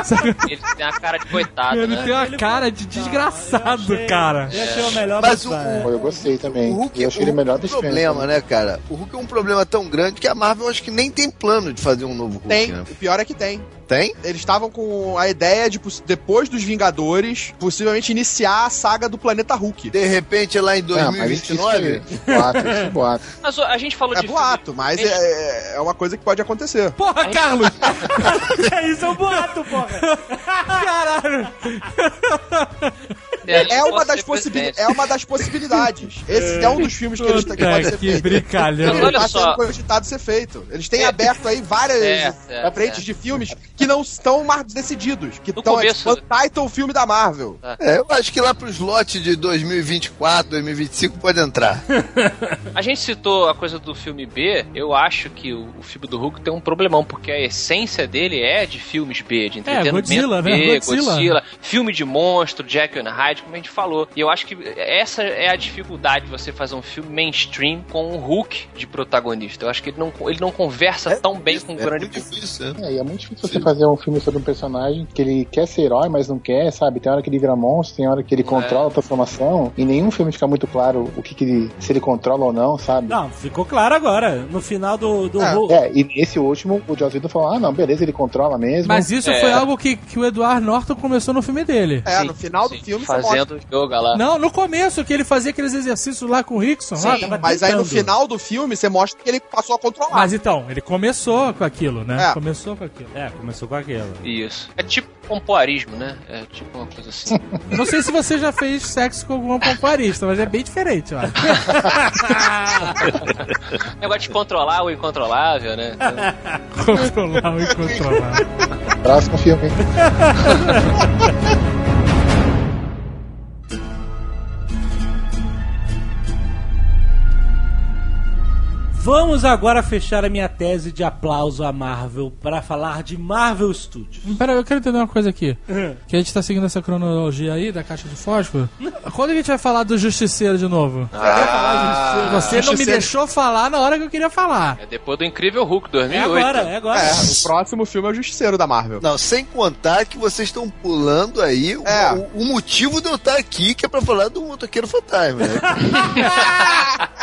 Sabe? 0.04 0.36
Ele 0.50 0.62
tem 0.76 0.86
a 0.86 0.92
cara 0.92 1.18
de 1.18 1.26
coitado, 1.28 1.78
ele 1.80 1.96
né? 1.96 2.04
tem 2.04 2.14
uma 2.14 2.28
cara 2.38 2.72
de 2.72 2.86
desgraçado, 2.86 3.94
Eu 3.94 3.96
achei- 3.96 4.08
cara. 4.08 4.50
Eu 4.52 4.64
achei 4.64 4.84
o 4.84 4.92
melhor 4.92 5.22
Mas 5.22 5.46
o-. 5.46 5.50
Pô, 5.50 5.90
eu 5.90 6.00
gostei 6.00 6.38
também. 6.38 6.72
O 6.72 6.76
Hulk, 6.76 7.02
eu 7.02 7.08
achei 7.08 7.22
o 7.22 7.24
ele 7.24 7.32
melhor 7.32 7.54
Hulk 7.60 7.66
é 7.66 7.78
um 7.78 7.82
problema, 7.82 8.14
filmes. 8.22 8.36
né, 8.36 8.42
cara? 8.42 8.80
O 8.90 8.96
Hulk 8.96 9.16
é 9.16 9.20
um 9.20 9.26
problema 9.26 9.66
tão 9.66 9.88
grande 9.90 10.22
que 10.22 10.28
a 10.28 10.36
Marvel 10.36 10.70
acho 10.70 10.84
que 10.84 10.92
nem 10.92 11.10
tem 11.12 11.30
plano 11.32 11.74
de 11.74 11.82
fazer 11.82 12.06
um 12.06 12.14
novo 12.14 12.34
Hulk. 12.34 12.48
Tem. 12.48 12.72
Né? 12.72 12.84
O 12.90 12.96
pior 12.96 13.20
é 13.20 13.26
que 13.26 13.34
tem. 13.34 13.62
Tem? 13.88 14.14
Eles 14.24 14.38
estavam 14.42 14.70
com 14.70 15.18
a 15.18 15.30
ideia 15.30 15.70
de, 15.70 15.80
depois 16.06 16.50
dos 16.50 16.62
Vingadores, 16.64 17.54
possivelmente 17.60 18.12
iniciar 18.12 18.66
a 18.66 18.70
saga 18.70 19.08
do 19.08 19.18
planeta 19.18 19.56
Hulk. 19.56 19.90
De 19.90 20.06
repente 20.06 20.60
lá 20.60 20.78
em 20.78 20.82
Ah, 21.00 21.12
mas 21.12 21.32
isso 21.32 21.56
2029. 21.56 22.04
isso 22.14 22.22
é 22.28 22.36
boato, 22.36 22.58
isso 22.60 22.68
é 22.68 22.90
boato. 22.90 23.26
Mas 23.42 23.60
a 23.60 23.78
gente 23.78 23.96
falou 23.96 24.16
É 24.16 24.22
de. 24.22 24.28
boato, 24.28 24.74
mas 24.74 25.00
é, 25.00 25.76
é 25.76 25.82
uma 25.82 25.94
coisa 25.94 26.18
que 26.18 26.24
pode 26.24 26.42
acontecer. 26.42 26.92
Porra, 26.92 27.30
Carlos! 27.30 27.70
Isso 28.92 29.06
é 29.06 29.10
um 29.10 29.16
boato, 29.16 29.64
porra. 29.64 29.88
Caralho! 30.46 31.48
É 33.48 33.84
uma, 33.84 34.04
das 34.06 34.22
presidente. 34.22 34.80
é 34.80 34.88
uma 34.88 35.08
das 35.08 35.24
possibilidades. 35.26 36.24
Esse 36.28 36.64
é 36.64 36.70
um 36.70 36.78
dos 36.82 36.94
filmes 36.94 37.20
que 37.20 37.28
eles 37.28 37.44
que 37.46 37.56
pode 37.58 37.86
ser 37.86 37.92
que 37.98 38.08
feito. 38.12 38.22
brincalhão. 38.22 38.94
Mas 38.94 39.04
olha 39.04 39.28
só. 39.28 39.56
cogitado 39.56 40.06
ser 40.06 40.20
feito. 40.20 40.66
Eles 40.70 40.88
têm 40.90 41.02
É. 41.02 41.06
aberto 41.06 41.48
aí 41.48 41.62
várias 41.62 42.00
Certo, 42.00 42.48
certo, 42.48 42.74
frentes 42.74 42.96
certo. 42.96 43.06
de 43.06 43.14
filmes 43.14 43.54
que 43.76 43.86
não 43.88 44.02
estão 44.02 44.44
mais 44.44 44.64
decididos. 44.74 45.40
Que 45.40 45.54
No 45.54 45.60
estão 45.60 45.76
começo- 45.76 46.10
é, 46.10 46.16
tipo, 46.16 46.28
title 46.44 46.70
filme 46.70 46.94
da 46.94 47.06
Marvel. 47.06 47.60
É, 47.80 47.98
eu 48.00 48.06
acho 48.10 48.32
que 48.34 48.42
lá 48.42 48.54
pros 48.54 48.80
lotes 48.80 49.22
de 49.24 49.36
2024, 49.36 50.50
2025 50.52 51.18
pode 51.20 51.40
entrar. 51.40 51.84
A 52.76 52.82
gente 52.82 53.00
citou 53.00 53.50
a 53.50 53.56
coisa 53.56 53.80
do 53.80 53.94
filme 53.96 54.26
B, 54.26 54.66
eu 54.76 54.94
acho 54.94 55.30
que 55.30 55.54
o, 55.54 55.70
o 55.80 55.84
filme 55.84 56.08
do 56.08 56.18
Hulk 56.18 56.42
tem 56.42 56.54
um 56.54 56.60
problemão, 56.60 57.04
porque 57.04 57.32
a 57.32 57.40
essência 57.40 58.08
dele 58.08 58.42
é 58.42 58.66
de 58.66 58.80
filmes 58.80 59.22
B, 59.22 59.50
de 59.50 59.60
entretenimento 59.60 59.96
Godzilla, 59.96 60.42
né? 60.42 60.52
B, 60.52 60.80
Godzilla. 60.80 61.44
filme 61.62 61.94
de 61.94 62.04
monstro, 62.06 62.66
Jack 62.66 62.98
and 63.00 63.10
Hyde, 63.10 63.37
como 63.44 63.54
a 63.56 63.58
gente 63.58 63.70
falou. 63.70 64.08
E 64.16 64.20
eu 64.20 64.30
acho 64.30 64.46
que 64.46 64.58
essa 64.78 65.22
é 65.24 65.50
a 65.50 65.56
dificuldade 65.56 66.26
de 66.26 66.32
você 66.32 66.52
fazer 66.52 66.76
um 66.76 66.82
filme 66.82 67.10
mainstream 67.10 67.82
com 67.92 68.06
um 68.14 68.18
Hulk 68.18 68.70
de 68.76 68.88
protagonista. 68.88 69.66
Eu 69.66 69.70
acho 69.70 69.82
que 69.84 69.90
ele 69.90 69.98
não, 70.00 70.12
ele 70.30 70.40
não 70.40 70.52
conversa 70.52 71.16
tão 71.18 71.40
bem 71.40 71.60
com 71.60 71.74
o 71.74 71.80
é 71.80 71.84
grande 71.86 72.06
muito 72.06 72.14
público. 72.20 72.36
difícil, 72.36 72.74
né? 72.74 72.88
É, 72.90 72.94
e 72.94 73.00
é 73.00 73.04
muito 73.04 73.20
difícil 73.22 73.48
você 73.48 73.60
fazer 73.60 73.86
um 73.86 73.98
filme 73.98 74.20
sobre 74.20 74.40
um 74.40 74.44
personagem 74.44 75.08
que 75.14 75.22
ele 75.22 75.46
quer 75.52 75.66
ser 75.68 75.84
herói, 75.84 76.10
mas 76.10 76.28
não 76.28 76.40
quer, 76.40 76.72
sabe? 76.72 77.00
Tem 77.00 77.12
hora 77.12 77.22
que 77.22 77.30
ele 77.30 77.40
vira 77.40 77.56
monstro, 77.56 77.98
tem 77.98 78.08
hora 78.08 78.24
que 78.24 78.34
ele 78.34 78.44
controla 78.44 78.88
a 78.88 78.92
transformação. 78.92 79.72
E 79.78 79.86
nenhum 79.86 80.12
filme 80.12 80.32
fica 80.32 80.48
muito 80.48 80.68
claro 80.68 81.12
o 81.16 81.22
que, 81.22 81.34
que 81.36 81.44
ele. 81.44 81.72
se 81.80 81.92
ele 81.92 82.00
controla 82.00 82.46
ou 82.46 82.54
não, 82.54 82.78
sabe? 82.78 83.08
Não, 83.08 83.30
ficou 83.30 83.66
claro 83.66 83.96
agora. 83.96 84.36
No 84.50 84.62
final 84.62 84.98
do, 84.98 85.30
do 85.30 85.42
É, 85.42 85.52
Hulk. 85.54 85.74
É, 85.74 85.92
e 85.94 86.04
nesse 86.04 86.40
último, 86.40 86.82
o 86.88 86.96
Joss 86.98 87.16
Whedon 87.16 87.30
falou: 87.30 87.54
ah, 87.54 87.60
não, 87.60 87.74
beleza, 87.74 88.04
ele 88.04 88.14
controla 88.14 88.58
mesmo. 88.58 88.88
Mas 88.88 89.12
isso 89.12 89.30
É. 89.30 89.40
foi 89.40 89.52
algo 89.52 89.78
que, 89.78 89.96
que 89.96 90.18
o 90.20 90.26
Eduardo 90.26 90.66
Norton 90.66 90.96
começou 90.96 91.34
no 91.34 91.42
filme 91.42 91.64
dele. 91.64 92.02
É, 92.06 92.20
Sim, 92.22 92.28
no 92.28 92.34
final 92.34 92.68
do 92.70 92.76
sim, 92.76 92.84
filme 92.84 93.06
você 93.06 93.27
Fazendo 93.30 93.60
yoga 93.72 94.00
lá. 94.00 94.18
Não, 94.18 94.40
no 94.40 94.52
começo, 94.52 95.04
que 95.04 95.14
ele 95.14 95.24
fazia 95.24 95.52
aqueles 95.52 95.74
exercícios 95.74 96.30
lá 96.30 96.44
com 96.44 96.56
o 96.56 96.60
Rickson. 96.60 96.96
lá, 96.96 97.16
Sim, 97.16 97.22
tava 97.22 97.38
mas 97.38 97.64
aí 97.64 97.76
no 97.76 97.86
final 97.86 98.28
do 98.28 98.38
filme 98.40 98.76
você 98.76 98.90
mostra 98.90 99.22
que 99.22 99.30
ele 99.30 99.40
passou 99.40 99.76
a 99.76 99.80
controlar. 99.80 100.16
Mas 100.16 100.34
então, 100.34 100.66
ele 100.70 100.82
começou 100.82 101.54
com 101.54 101.64
aquilo, 101.64 102.04
né? 102.04 102.30
É. 102.30 102.34
Começou 102.34 102.76
com 102.76 102.84
aquilo. 102.84 103.10
É, 103.16 103.30
começou 103.30 103.68
com 103.68 103.76
aquilo. 103.76 104.14
Isso. 104.24 104.70
É 104.78 104.84
tipo 104.84 105.08
pompoarismo, 105.28 105.96
né? 105.98 106.18
É 106.30 106.44
tipo 106.52 106.78
uma 106.78 106.88
coisa 106.88 107.10
assim. 107.10 107.38
Não 107.70 107.86
sei 107.86 108.02
se 108.02 108.12
você 108.12 108.38
já 108.40 108.52
fez 108.52 108.84
sexo 108.84 109.26
com 109.26 109.34
algum 109.34 109.60
pomparista, 109.60 110.26
mas 110.26 110.40
é 110.40 110.46
bem 110.46 110.64
diferente, 110.64 111.14
ó. 111.14 111.20
Negócio 114.00 114.22
de 114.22 114.30
controlar 114.30 114.84
o 114.84 114.92
incontrolável, 114.92 115.76
né? 115.76 115.96
Então, 115.96 116.86
Controlar 116.86 117.54
o 117.54 117.62
incontrolável. 117.62 118.48
Próximo 119.04 119.38
filme. 119.38 119.64
Vamos 129.08 129.46
agora 129.46 129.82
fechar 129.82 130.26
a 130.26 130.30
minha 130.30 130.50
tese 130.50 130.92
de 130.92 131.02
aplauso 131.02 131.64
à 131.64 131.72
Marvel 131.72 132.30
para 132.44 132.62
falar 132.62 133.02
de 133.04 133.18
Marvel 133.18 133.74
Studios. 133.74 134.20
Pera, 134.38 134.52
eu 134.52 134.66
quero 134.66 134.82
entender 134.82 134.98
uma 134.98 135.08
coisa 135.08 135.30
aqui. 135.30 135.58
Que 136.10 136.18
a 136.18 136.20
gente 136.20 136.34
tá 136.34 136.42
seguindo 136.42 136.66
essa 136.66 136.82
cronologia 136.82 137.54
aí 137.54 137.72
da 137.72 137.86
caixa 137.86 138.06
de 138.10 138.18
fósforo. 138.18 138.70
Quando 139.14 139.30
a 139.30 139.34
gente 139.34 139.48
vai 139.48 139.58
falar 139.58 139.84
do 139.84 139.98
Justiceiro 139.98 140.58
de 140.58 140.68
novo? 140.68 141.10
Ah, 141.14 142.32
Você 142.34 142.56
não 142.58 142.62
me 142.64 142.68
Justiceiro- 142.68 142.92
deixou 142.92 143.26
falar 143.26 143.70
na 143.72 143.80
hora 143.80 143.98
que 143.98 144.04
eu 144.04 144.10
queria 144.10 144.30
falar. 144.30 144.78
É 144.82 144.86
depois 144.86 145.18
do 145.18 145.24
Incrível 145.24 145.64
Hulk, 145.64 145.88
É 145.88 145.92
2008. 145.92 146.36
agora, 146.38 146.60
é 146.70 146.76
agora. 146.76 147.00
É, 147.00 147.14
o 147.14 147.44
próximo 147.44 147.86
filme 147.86 148.10
é 148.10 148.12
o 148.12 148.14
Justiceiro 148.14 148.58
da 148.58 148.68
Marvel. 148.68 149.00
Não, 149.02 149.18
sem 149.18 149.46
contar 149.46 150.04
que 150.06 150.18
vocês 150.18 150.50
estão 150.50 150.70
pulando 150.70 151.42
aí 151.42 151.78
o- 151.78 151.88
É. 151.88 152.12
o, 152.36 152.42
o 152.42 152.46
motivo 152.46 153.00
de 153.00 153.08
eu 153.08 153.16
estar 153.16 153.38
aqui, 153.38 153.74
que 153.74 153.86
é 153.86 153.90
pra 153.90 154.02
falar 154.02 154.28
do 154.28 154.42
motoqueiro 154.42 154.86
fantasma, 154.86 155.40
né? 155.48 155.62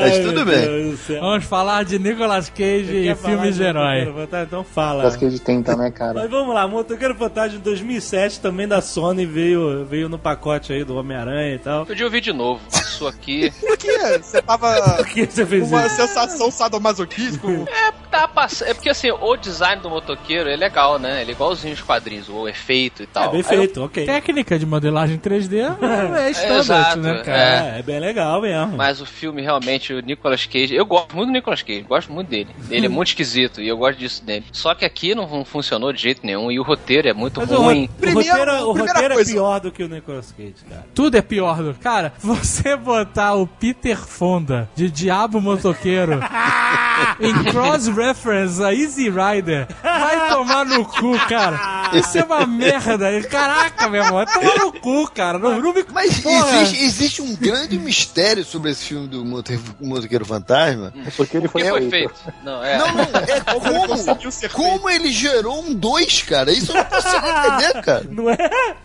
Mas 0.00 0.18
tudo 0.18 0.44
bem. 0.44 0.96
Vamos 1.20 1.44
falar 1.44 1.84
de 1.84 1.98
Nicolas 1.98 2.48
Cage 2.48 3.08
e 3.08 3.14
filmes 3.14 3.56
de 3.56 3.62
herói. 3.62 4.06
Fantasma? 4.06 4.42
Então 4.42 4.64
fala. 4.64 5.06
A 5.06 5.10
gente 5.10 5.40
tenta, 5.40 5.76
né, 5.76 5.90
cara? 5.90 6.14
Mas 6.14 6.30
vamos 6.30 6.54
lá, 6.54 6.66
Motoqueiro 6.66 7.14
Fantasma 7.14 7.58
em 7.58 7.60
2007 7.60 8.40
também 8.40 8.66
da 8.66 8.80
Sony 8.80 9.26
veio, 9.26 9.84
veio 9.84 10.08
no 10.08 10.18
pacote 10.18 10.72
aí 10.72 10.84
do 10.84 10.96
Homem-Aranha 10.96 11.54
e 11.54 11.58
tal. 11.58 11.86
Podia 11.86 12.04
ouvir 12.04 12.20
de 12.20 12.32
novo. 12.32 12.60
Passou 12.70 13.08
aqui. 13.08 13.50
Por 13.60 13.76
que 13.76 14.18
você 14.18 14.42
tava 14.42 14.96
Por 14.96 15.06
que 15.06 15.26
você 15.26 15.42
com 15.44 15.50
fez 15.50 15.70
uma 15.70 15.86
isso? 15.86 15.96
sensação 15.96 16.50
sadomasoquista? 16.50 17.46
É, 17.48 17.92
tá 18.10 18.26
pass... 18.28 18.62
é 18.62 18.74
porque 18.74 18.88
assim, 18.90 19.10
o 19.10 19.36
design 19.36 19.80
do 19.82 19.90
motoqueiro 19.90 20.48
é 20.48 20.56
legal, 20.56 20.98
né? 20.98 21.20
Ele 21.22 21.30
é 21.30 21.34
igualzinho 21.34 21.74
os 21.74 21.80
quadrinhos, 21.80 22.28
o 22.28 22.48
efeito 22.48 23.02
e 23.02 23.06
tal. 23.06 23.24
É 23.24 23.28
bem 23.28 23.42
feito, 23.42 23.82
ok. 23.82 24.04
Técnica 24.06 24.58
de 24.58 24.66
modelagem 24.66 25.18
3D 25.18 25.76
é 26.16 26.30
standard, 26.30 26.60
exato, 26.60 26.98
né, 26.98 27.22
cara? 27.24 27.76
É, 27.76 27.78
é 27.78 27.82
bem 27.82 28.00
legal 28.00 28.40
mesmo. 28.42 28.76
Mas 28.76 29.00
o 29.00 29.06
filme 29.06 29.42
realmente, 29.50 29.92
o 29.92 30.00
Nicolas 30.00 30.46
Cage, 30.46 30.74
eu 30.74 30.86
gosto 30.86 31.14
muito 31.16 31.28
do 31.28 31.32
Nicolas 31.32 31.62
Cage, 31.62 31.82
gosto 31.82 32.12
muito 32.12 32.28
dele. 32.28 32.48
Ele 32.70 32.86
é 32.86 32.88
muito 32.88 33.08
esquisito 33.08 33.60
e 33.60 33.68
eu 33.68 33.76
gosto 33.76 33.98
disso 33.98 34.24
dele. 34.24 34.44
Só 34.52 34.74
que 34.74 34.84
aqui 34.84 35.14
não, 35.14 35.28
não 35.28 35.44
funcionou 35.44 35.92
de 35.92 36.00
jeito 36.00 36.24
nenhum 36.24 36.50
e 36.50 36.58
o 36.58 36.62
roteiro 36.62 37.08
é 37.08 37.12
muito 37.12 37.40
Mas 37.40 37.50
o, 37.50 37.56
ruim. 37.56 37.84
o 37.84 37.88
Primeiro- 38.00 38.28
roteiro, 38.38 38.70
o 38.70 38.74
primeira 38.74 38.92
roteiro 38.94 39.20
é 39.20 39.24
pior 39.24 39.60
do 39.60 39.72
que 39.72 39.82
o 39.82 39.88
Nicolas 39.88 40.32
Cage, 40.32 40.54
cara. 40.68 40.86
Tudo 40.94 41.16
é 41.16 41.22
pior, 41.22 41.62
do... 41.62 41.74
cara. 41.74 42.12
Você 42.20 42.76
botar 42.76 43.34
o 43.34 43.46
Peter 43.46 43.98
Fonda 43.98 44.68
de 44.74 44.90
Diabo 44.90 45.40
Motoqueiro 45.40 46.20
em 47.20 47.44
cross-reference 47.50 48.62
a 48.62 48.72
Easy 48.74 49.08
Rider, 49.10 49.66
vai 49.82 50.28
tomar 50.30 50.64
no 50.64 50.84
cu, 50.84 51.18
cara. 51.28 51.90
Isso 51.94 52.18
é 52.18 52.24
uma 52.24 52.46
merda. 52.46 53.20
Caraca, 53.28 53.88
meu 53.88 54.02
irmão, 54.02 54.24
vai 54.24 54.26
tomar 54.26 54.64
no 54.64 54.72
cu, 54.72 55.10
cara. 55.10 55.38
Não, 55.38 55.60
não 55.60 55.72
me... 55.72 55.84
Mas 55.92 56.24
existe, 56.24 56.84
existe 56.84 57.22
um 57.22 57.34
grande 57.34 57.78
mistério 57.78 58.44
sobre 58.44 58.70
esse 58.70 58.84
filme 58.86 59.08
do 59.08 59.24
Moto- 59.40 59.74
Motoqueiro 59.80 60.24
Fantasma. 60.24 60.92
É 61.06 61.10
porque 61.16 61.36
ele 61.36 61.46
O 61.46 61.50
foi 61.50 61.64
foi 61.64 61.90
feito. 61.90 62.14
Não, 62.44 62.62
é. 62.64 62.78
Não, 62.78 62.86
não, 62.94 63.02
é 63.04 63.40
como, 63.52 63.88
conseguiu 63.88 64.30
ser 64.30 64.50
como 64.50 64.88
ele 64.90 65.10
gerou 65.12 65.60
um 65.62 65.74
2, 65.74 66.22
cara. 66.22 66.50
Isso 66.52 66.72
eu 66.72 66.76
não 66.76 66.84
consigo 66.84 67.26
entender, 67.26 67.80
cara. 67.82 68.06
Não 68.10 68.30
é? 68.30 68.36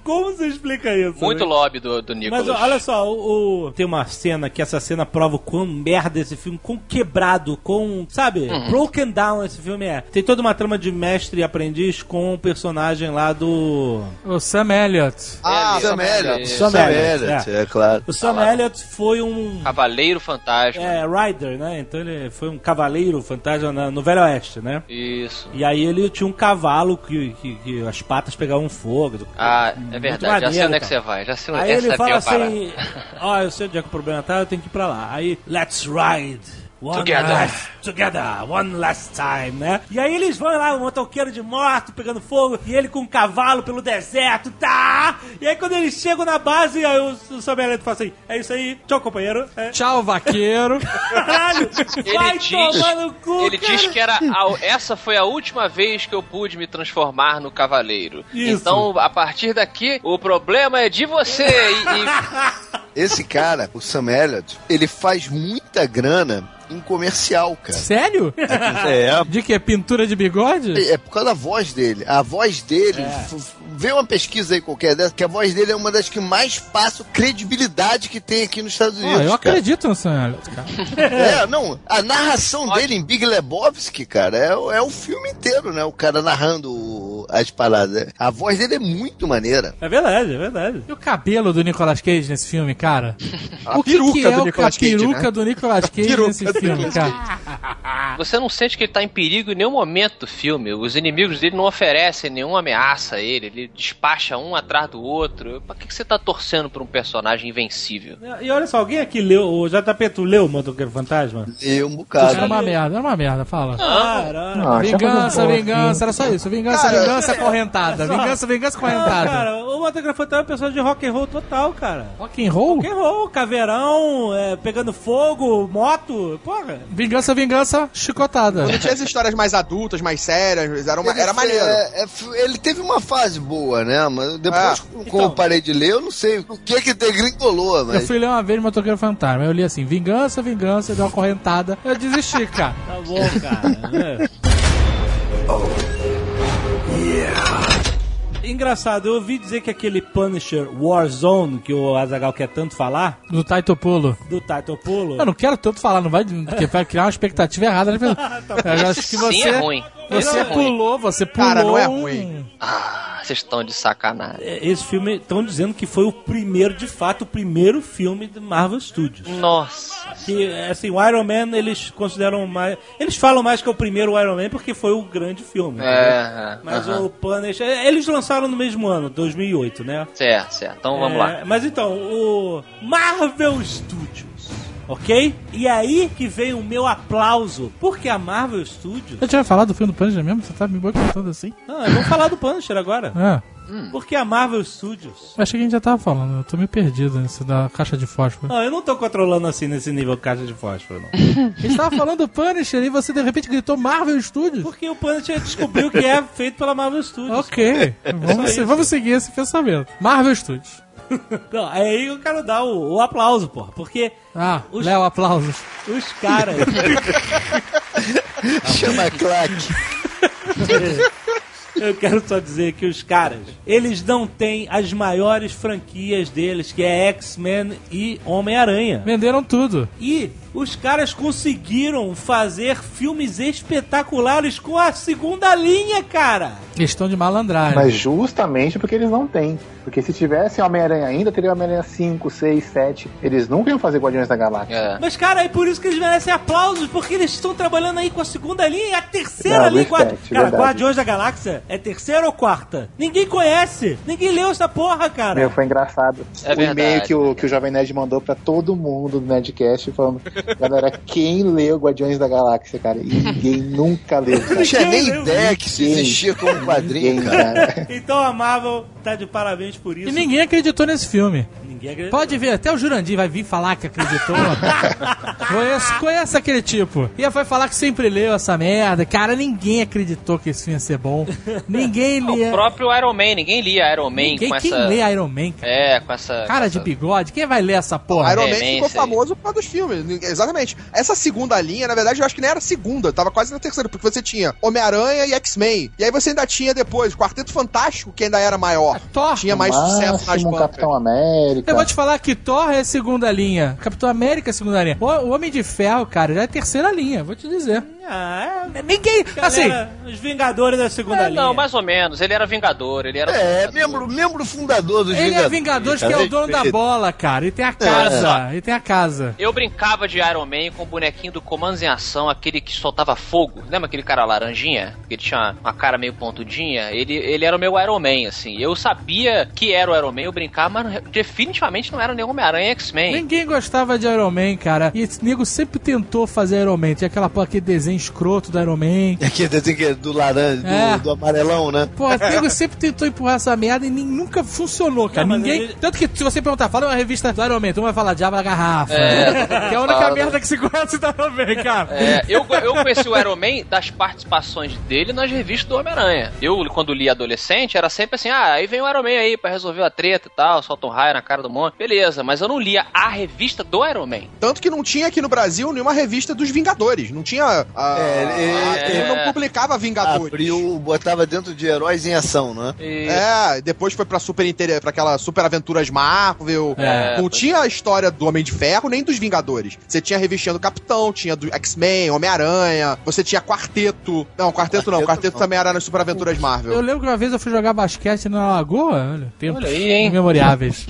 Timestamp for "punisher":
150.01-150.67, 177.09-177.67, 189.95-190.23, 192.37-192.77, 202.27-202.83, 204.95-205.39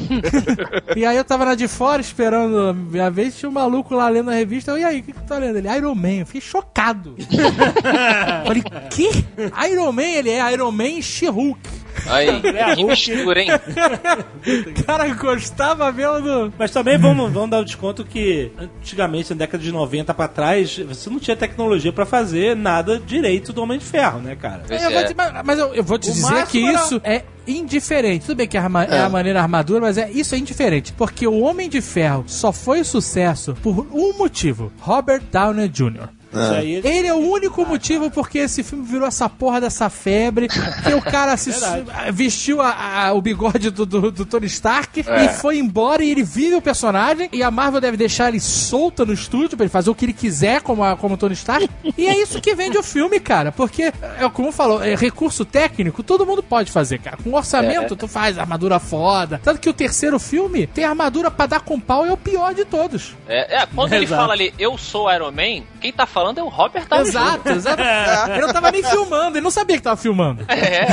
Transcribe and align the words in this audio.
e 0.97 1.05
aí 1.05 1.15
eu 1.15 1.23
tava 1.23 1.45
lá 1.45 1.53
de 1.53 1.67
fora 1.67 2.01
esperando 2.01 2.57
a 2.69 2.73
minha 2.73 3.11
vez, 3.11 3.37
tinha 3.37 3.47
um 3.47 3.53
maluco 3.53 3.93
lá 3.93 4.09
lendo 4.09 4.31
a 4.31 4.33
revista. 4.33 4.71
Eu, 4.71 4.79
e 4.79 4.83
aí, 4.83 5.01
o 5.01 5.03
que, 5.03 5.13
que 5.13 5.19
tu 5.19 5.27
tá 5.27 5.37
lendo? 5.37 5.55
Ele, 5.59 5.69
Iron 5.69 5.93
Man. 5.93 6.21
Eu 6.21 6.25
fiquei 6.25 6.41
chocado. 6.41 7.15
Falei, 8.43 8.63
que? 8.89 9.23
Iron 9.71 9.91
Man? 9.91 10.01
Ele 10.01 10.31
é 10.31 10.51
Iron 10.51 10.71
Man 10.71 10.87
e 10.87 11.03
She-Hulk. 11.03 11.84
Aí, 12.07 12.41
que 12.75 12.83
mistura, 12.83 13.41
hein? 13.41 13.49
O 13.53 14.83
cara 14.85 15.07
gostava 15.13 15.91
mesmo 15.91 16.21
do... 16.21 16.53
Mas 16.57 16.71
também 16.71 16.97
vamos, 16.97 17.31
vamos 17.31 17.49
dar 17.49 17.59
o 17.59 17.65
desconto 17.65 18.03
que 18.03 18.51
antigamente, 18.57 19.29
na 19.31 19.37
década 19.37 19.63
de 19.63 19.71
90 19.71 20.13
pra 20.13 20.27
trás, 20.27 20.77
você 20.77 21.09
não 21.09 21.19
tinha 21.19 21.35
tecnologia 21.35 21.91
pra 21.91 22.05
fazer 22.05 22.55
nada 22.55 22.99
direito 22.99 23.51
do 23.53 23.61
Homem 23.61 23.79
de 23.79 23.85
Ferro, 23.85 24.19
né, 24.19 24.35
cara? 24.35 24.63
Pois 24.67 24.81
Eu 24.83 24.91
vou 24.91 24.99
é. 24.99 25.03
te- 25.03 25.13
mas 25.15 25.33
mas 25.45 25.59
eu, 25.59 25.73
eu 25.73 25.83
vou 25.83 25.97
te 25.97 26.09
O 26.09 26.13
dizer 26.13 26.45
que 26.47 26.63
era- 26.67 26.73
isso 26.83 27.01
é 27.03 27.23
indiferente. 27.47 28.25
Tudo 28.25 28.37
bem 28.37 28.47
que 28.47 28.57
a 28.57 28.63
arma- 28.63 28.83
é. 28.85 28.99
a 29.01 29.09
maneira 29.09 29.41
armadura, 29.41 29.79
mas 29.81 29.97
é, 29.97 30.09
isso 30.11 30.33
é 30.35 30.37
indiferente. 30.37 30.93
Porque 30.93 31.27
o 31.27 31.39
Homem 31.41 31.69
de 31.69 31.81
Ferro 31.81 32.23
só 32.27 32.51
foi 32.51 32.83
sucesso 32.83 33.53
por 33.61 33.87
um 33.91 34.17
motivo: 34.17 34.71
Robert 34.79 35.21
Downey 35.31 35.67
Jr. 35.67 36.09
Aí 36.39 36.75
Ele 36.83 37.07
é 37.07 37.13
o 37.13 37.17
único 37.17 37.65
motivo 37.65 38.09
porque 38.11 38.39
esse 38.39 38.63
filme 38.63 38.85
virou 38.85 39.07
essa 39.07 39.27
porra 39.29 39.61
dessa 39.61 39.89
febre. 39.89 40.47
Que 40.47 40.93
o 40.93 41.01
cara 41.01 41.35
se 41.37 41.51
vestiu 42.11 42.61
a- 42.61 43.05
a- 43.07 43.13
o 43.13 43.21
bigode 43.21 43.69
do, 43.69 43.85
do- 43.85 44.11
do 44.11 44.25
Tony 44.25 44.47
Stark 44.47 44.99
e 45.01 45.29
foi 45.39 45.57
embora 45.57 46.03
e 46.03 46.09
ele 46.11 46.23
vive 46.23 46.55
o 46.55 46.61
personagem. 46.61 47.29
E 47.31 47.41
a 47.43 47.51
Marvel 47.51 47.81
deve 47.81 47.97
deixar 47.97 48.29
ele 48.29 48.39
solto 48.39 49.05
no 49.05 49.13
estúdio 49.13 49.57
pra 49.57 49.63
ele 49.65 49.71
fazer 49.71 49.89
o 49.89 49.95
que 49.95 50.05
ele 50.05 50.13
quiser 50.13 50.61
como, 50.61 50.83
a, 50.83 50.95
como 50.95 51.15
o 51.15 51.17
Tony 51.17 51.33
Stark. 51.33 51.69
e 51.97 52.07
é 52.07 52.21
isso 52.21 52.41
que 52.41 52.53
vende 52.55 52.77
o 52.77 52.83
filme, 52.83 53.19
cara. 53.19 53.51
Porque, 53.51 53.83
é 53.83 54.29
como 54.33 54.51
falou, 54.51 54.83
é 54.83 54.95
recurso 54.95 55.45
técnico, 55.45 56.03
todo 56.03 56.25
mundo 56.25 56.41
pode 56.43 56.71
fazer, 56.71 56.99
cara. 56.99 57.17
Com 57.23 57.33
orçamento, 57.33 57.95
tu 57.95 58.07
faz 58.07 58.37
armadura 58.37 58.79
foda. 58.79 59.39
Tanto 59.43 59.59
que 59.59 59.69
o 59.69 59.73
terceiro 59.73 60.19
filme 60.19 60.67
tem 60.67 60.83
armadura 60.83 61.29
pra 61.31 61.45
dar 61.45 61.61
com 61.61 61.79
pau 61.79 62.05
é 62.05 62.11
o 62.11 62.17
pior 62.17 62.53
de 62.53 62.65
todos. 62.65 63.13
É, 63.27 63.61
é, 63.61 63.65
quando 63.73 63.93
ele 63.93 64.05
Exato. 64.05 64.21
fala 64.21 64.33
ali, 64.33 64.53
eu 64.57 64.77
sou 64.77 65.11
Iron 65.13 65.31
Man, 65.31 65.63
quem 65.79 65.91
tá 65.93 66.05
falando 66.05 66.24
é 66.33 66.43
o 66.43 66.47
Robert 66.49 66.87
Downey 66.87 67.05
Jr. 67.05 67.09
Exato, 67.17 67.49
exato. 67.49 67.81
Ele 68.31 68.41
não 68.41 68.53
tava 68.53 68.71
nem 68.71 68.83
filmando, 68.83 69.37
ele 69.37 69.43
não 69.43 69.51
sabia 69.51 69.77
que 69.77 69.83
tava 69.83 69.97
filmando. 69.97 70.45
É. 70.47 70.85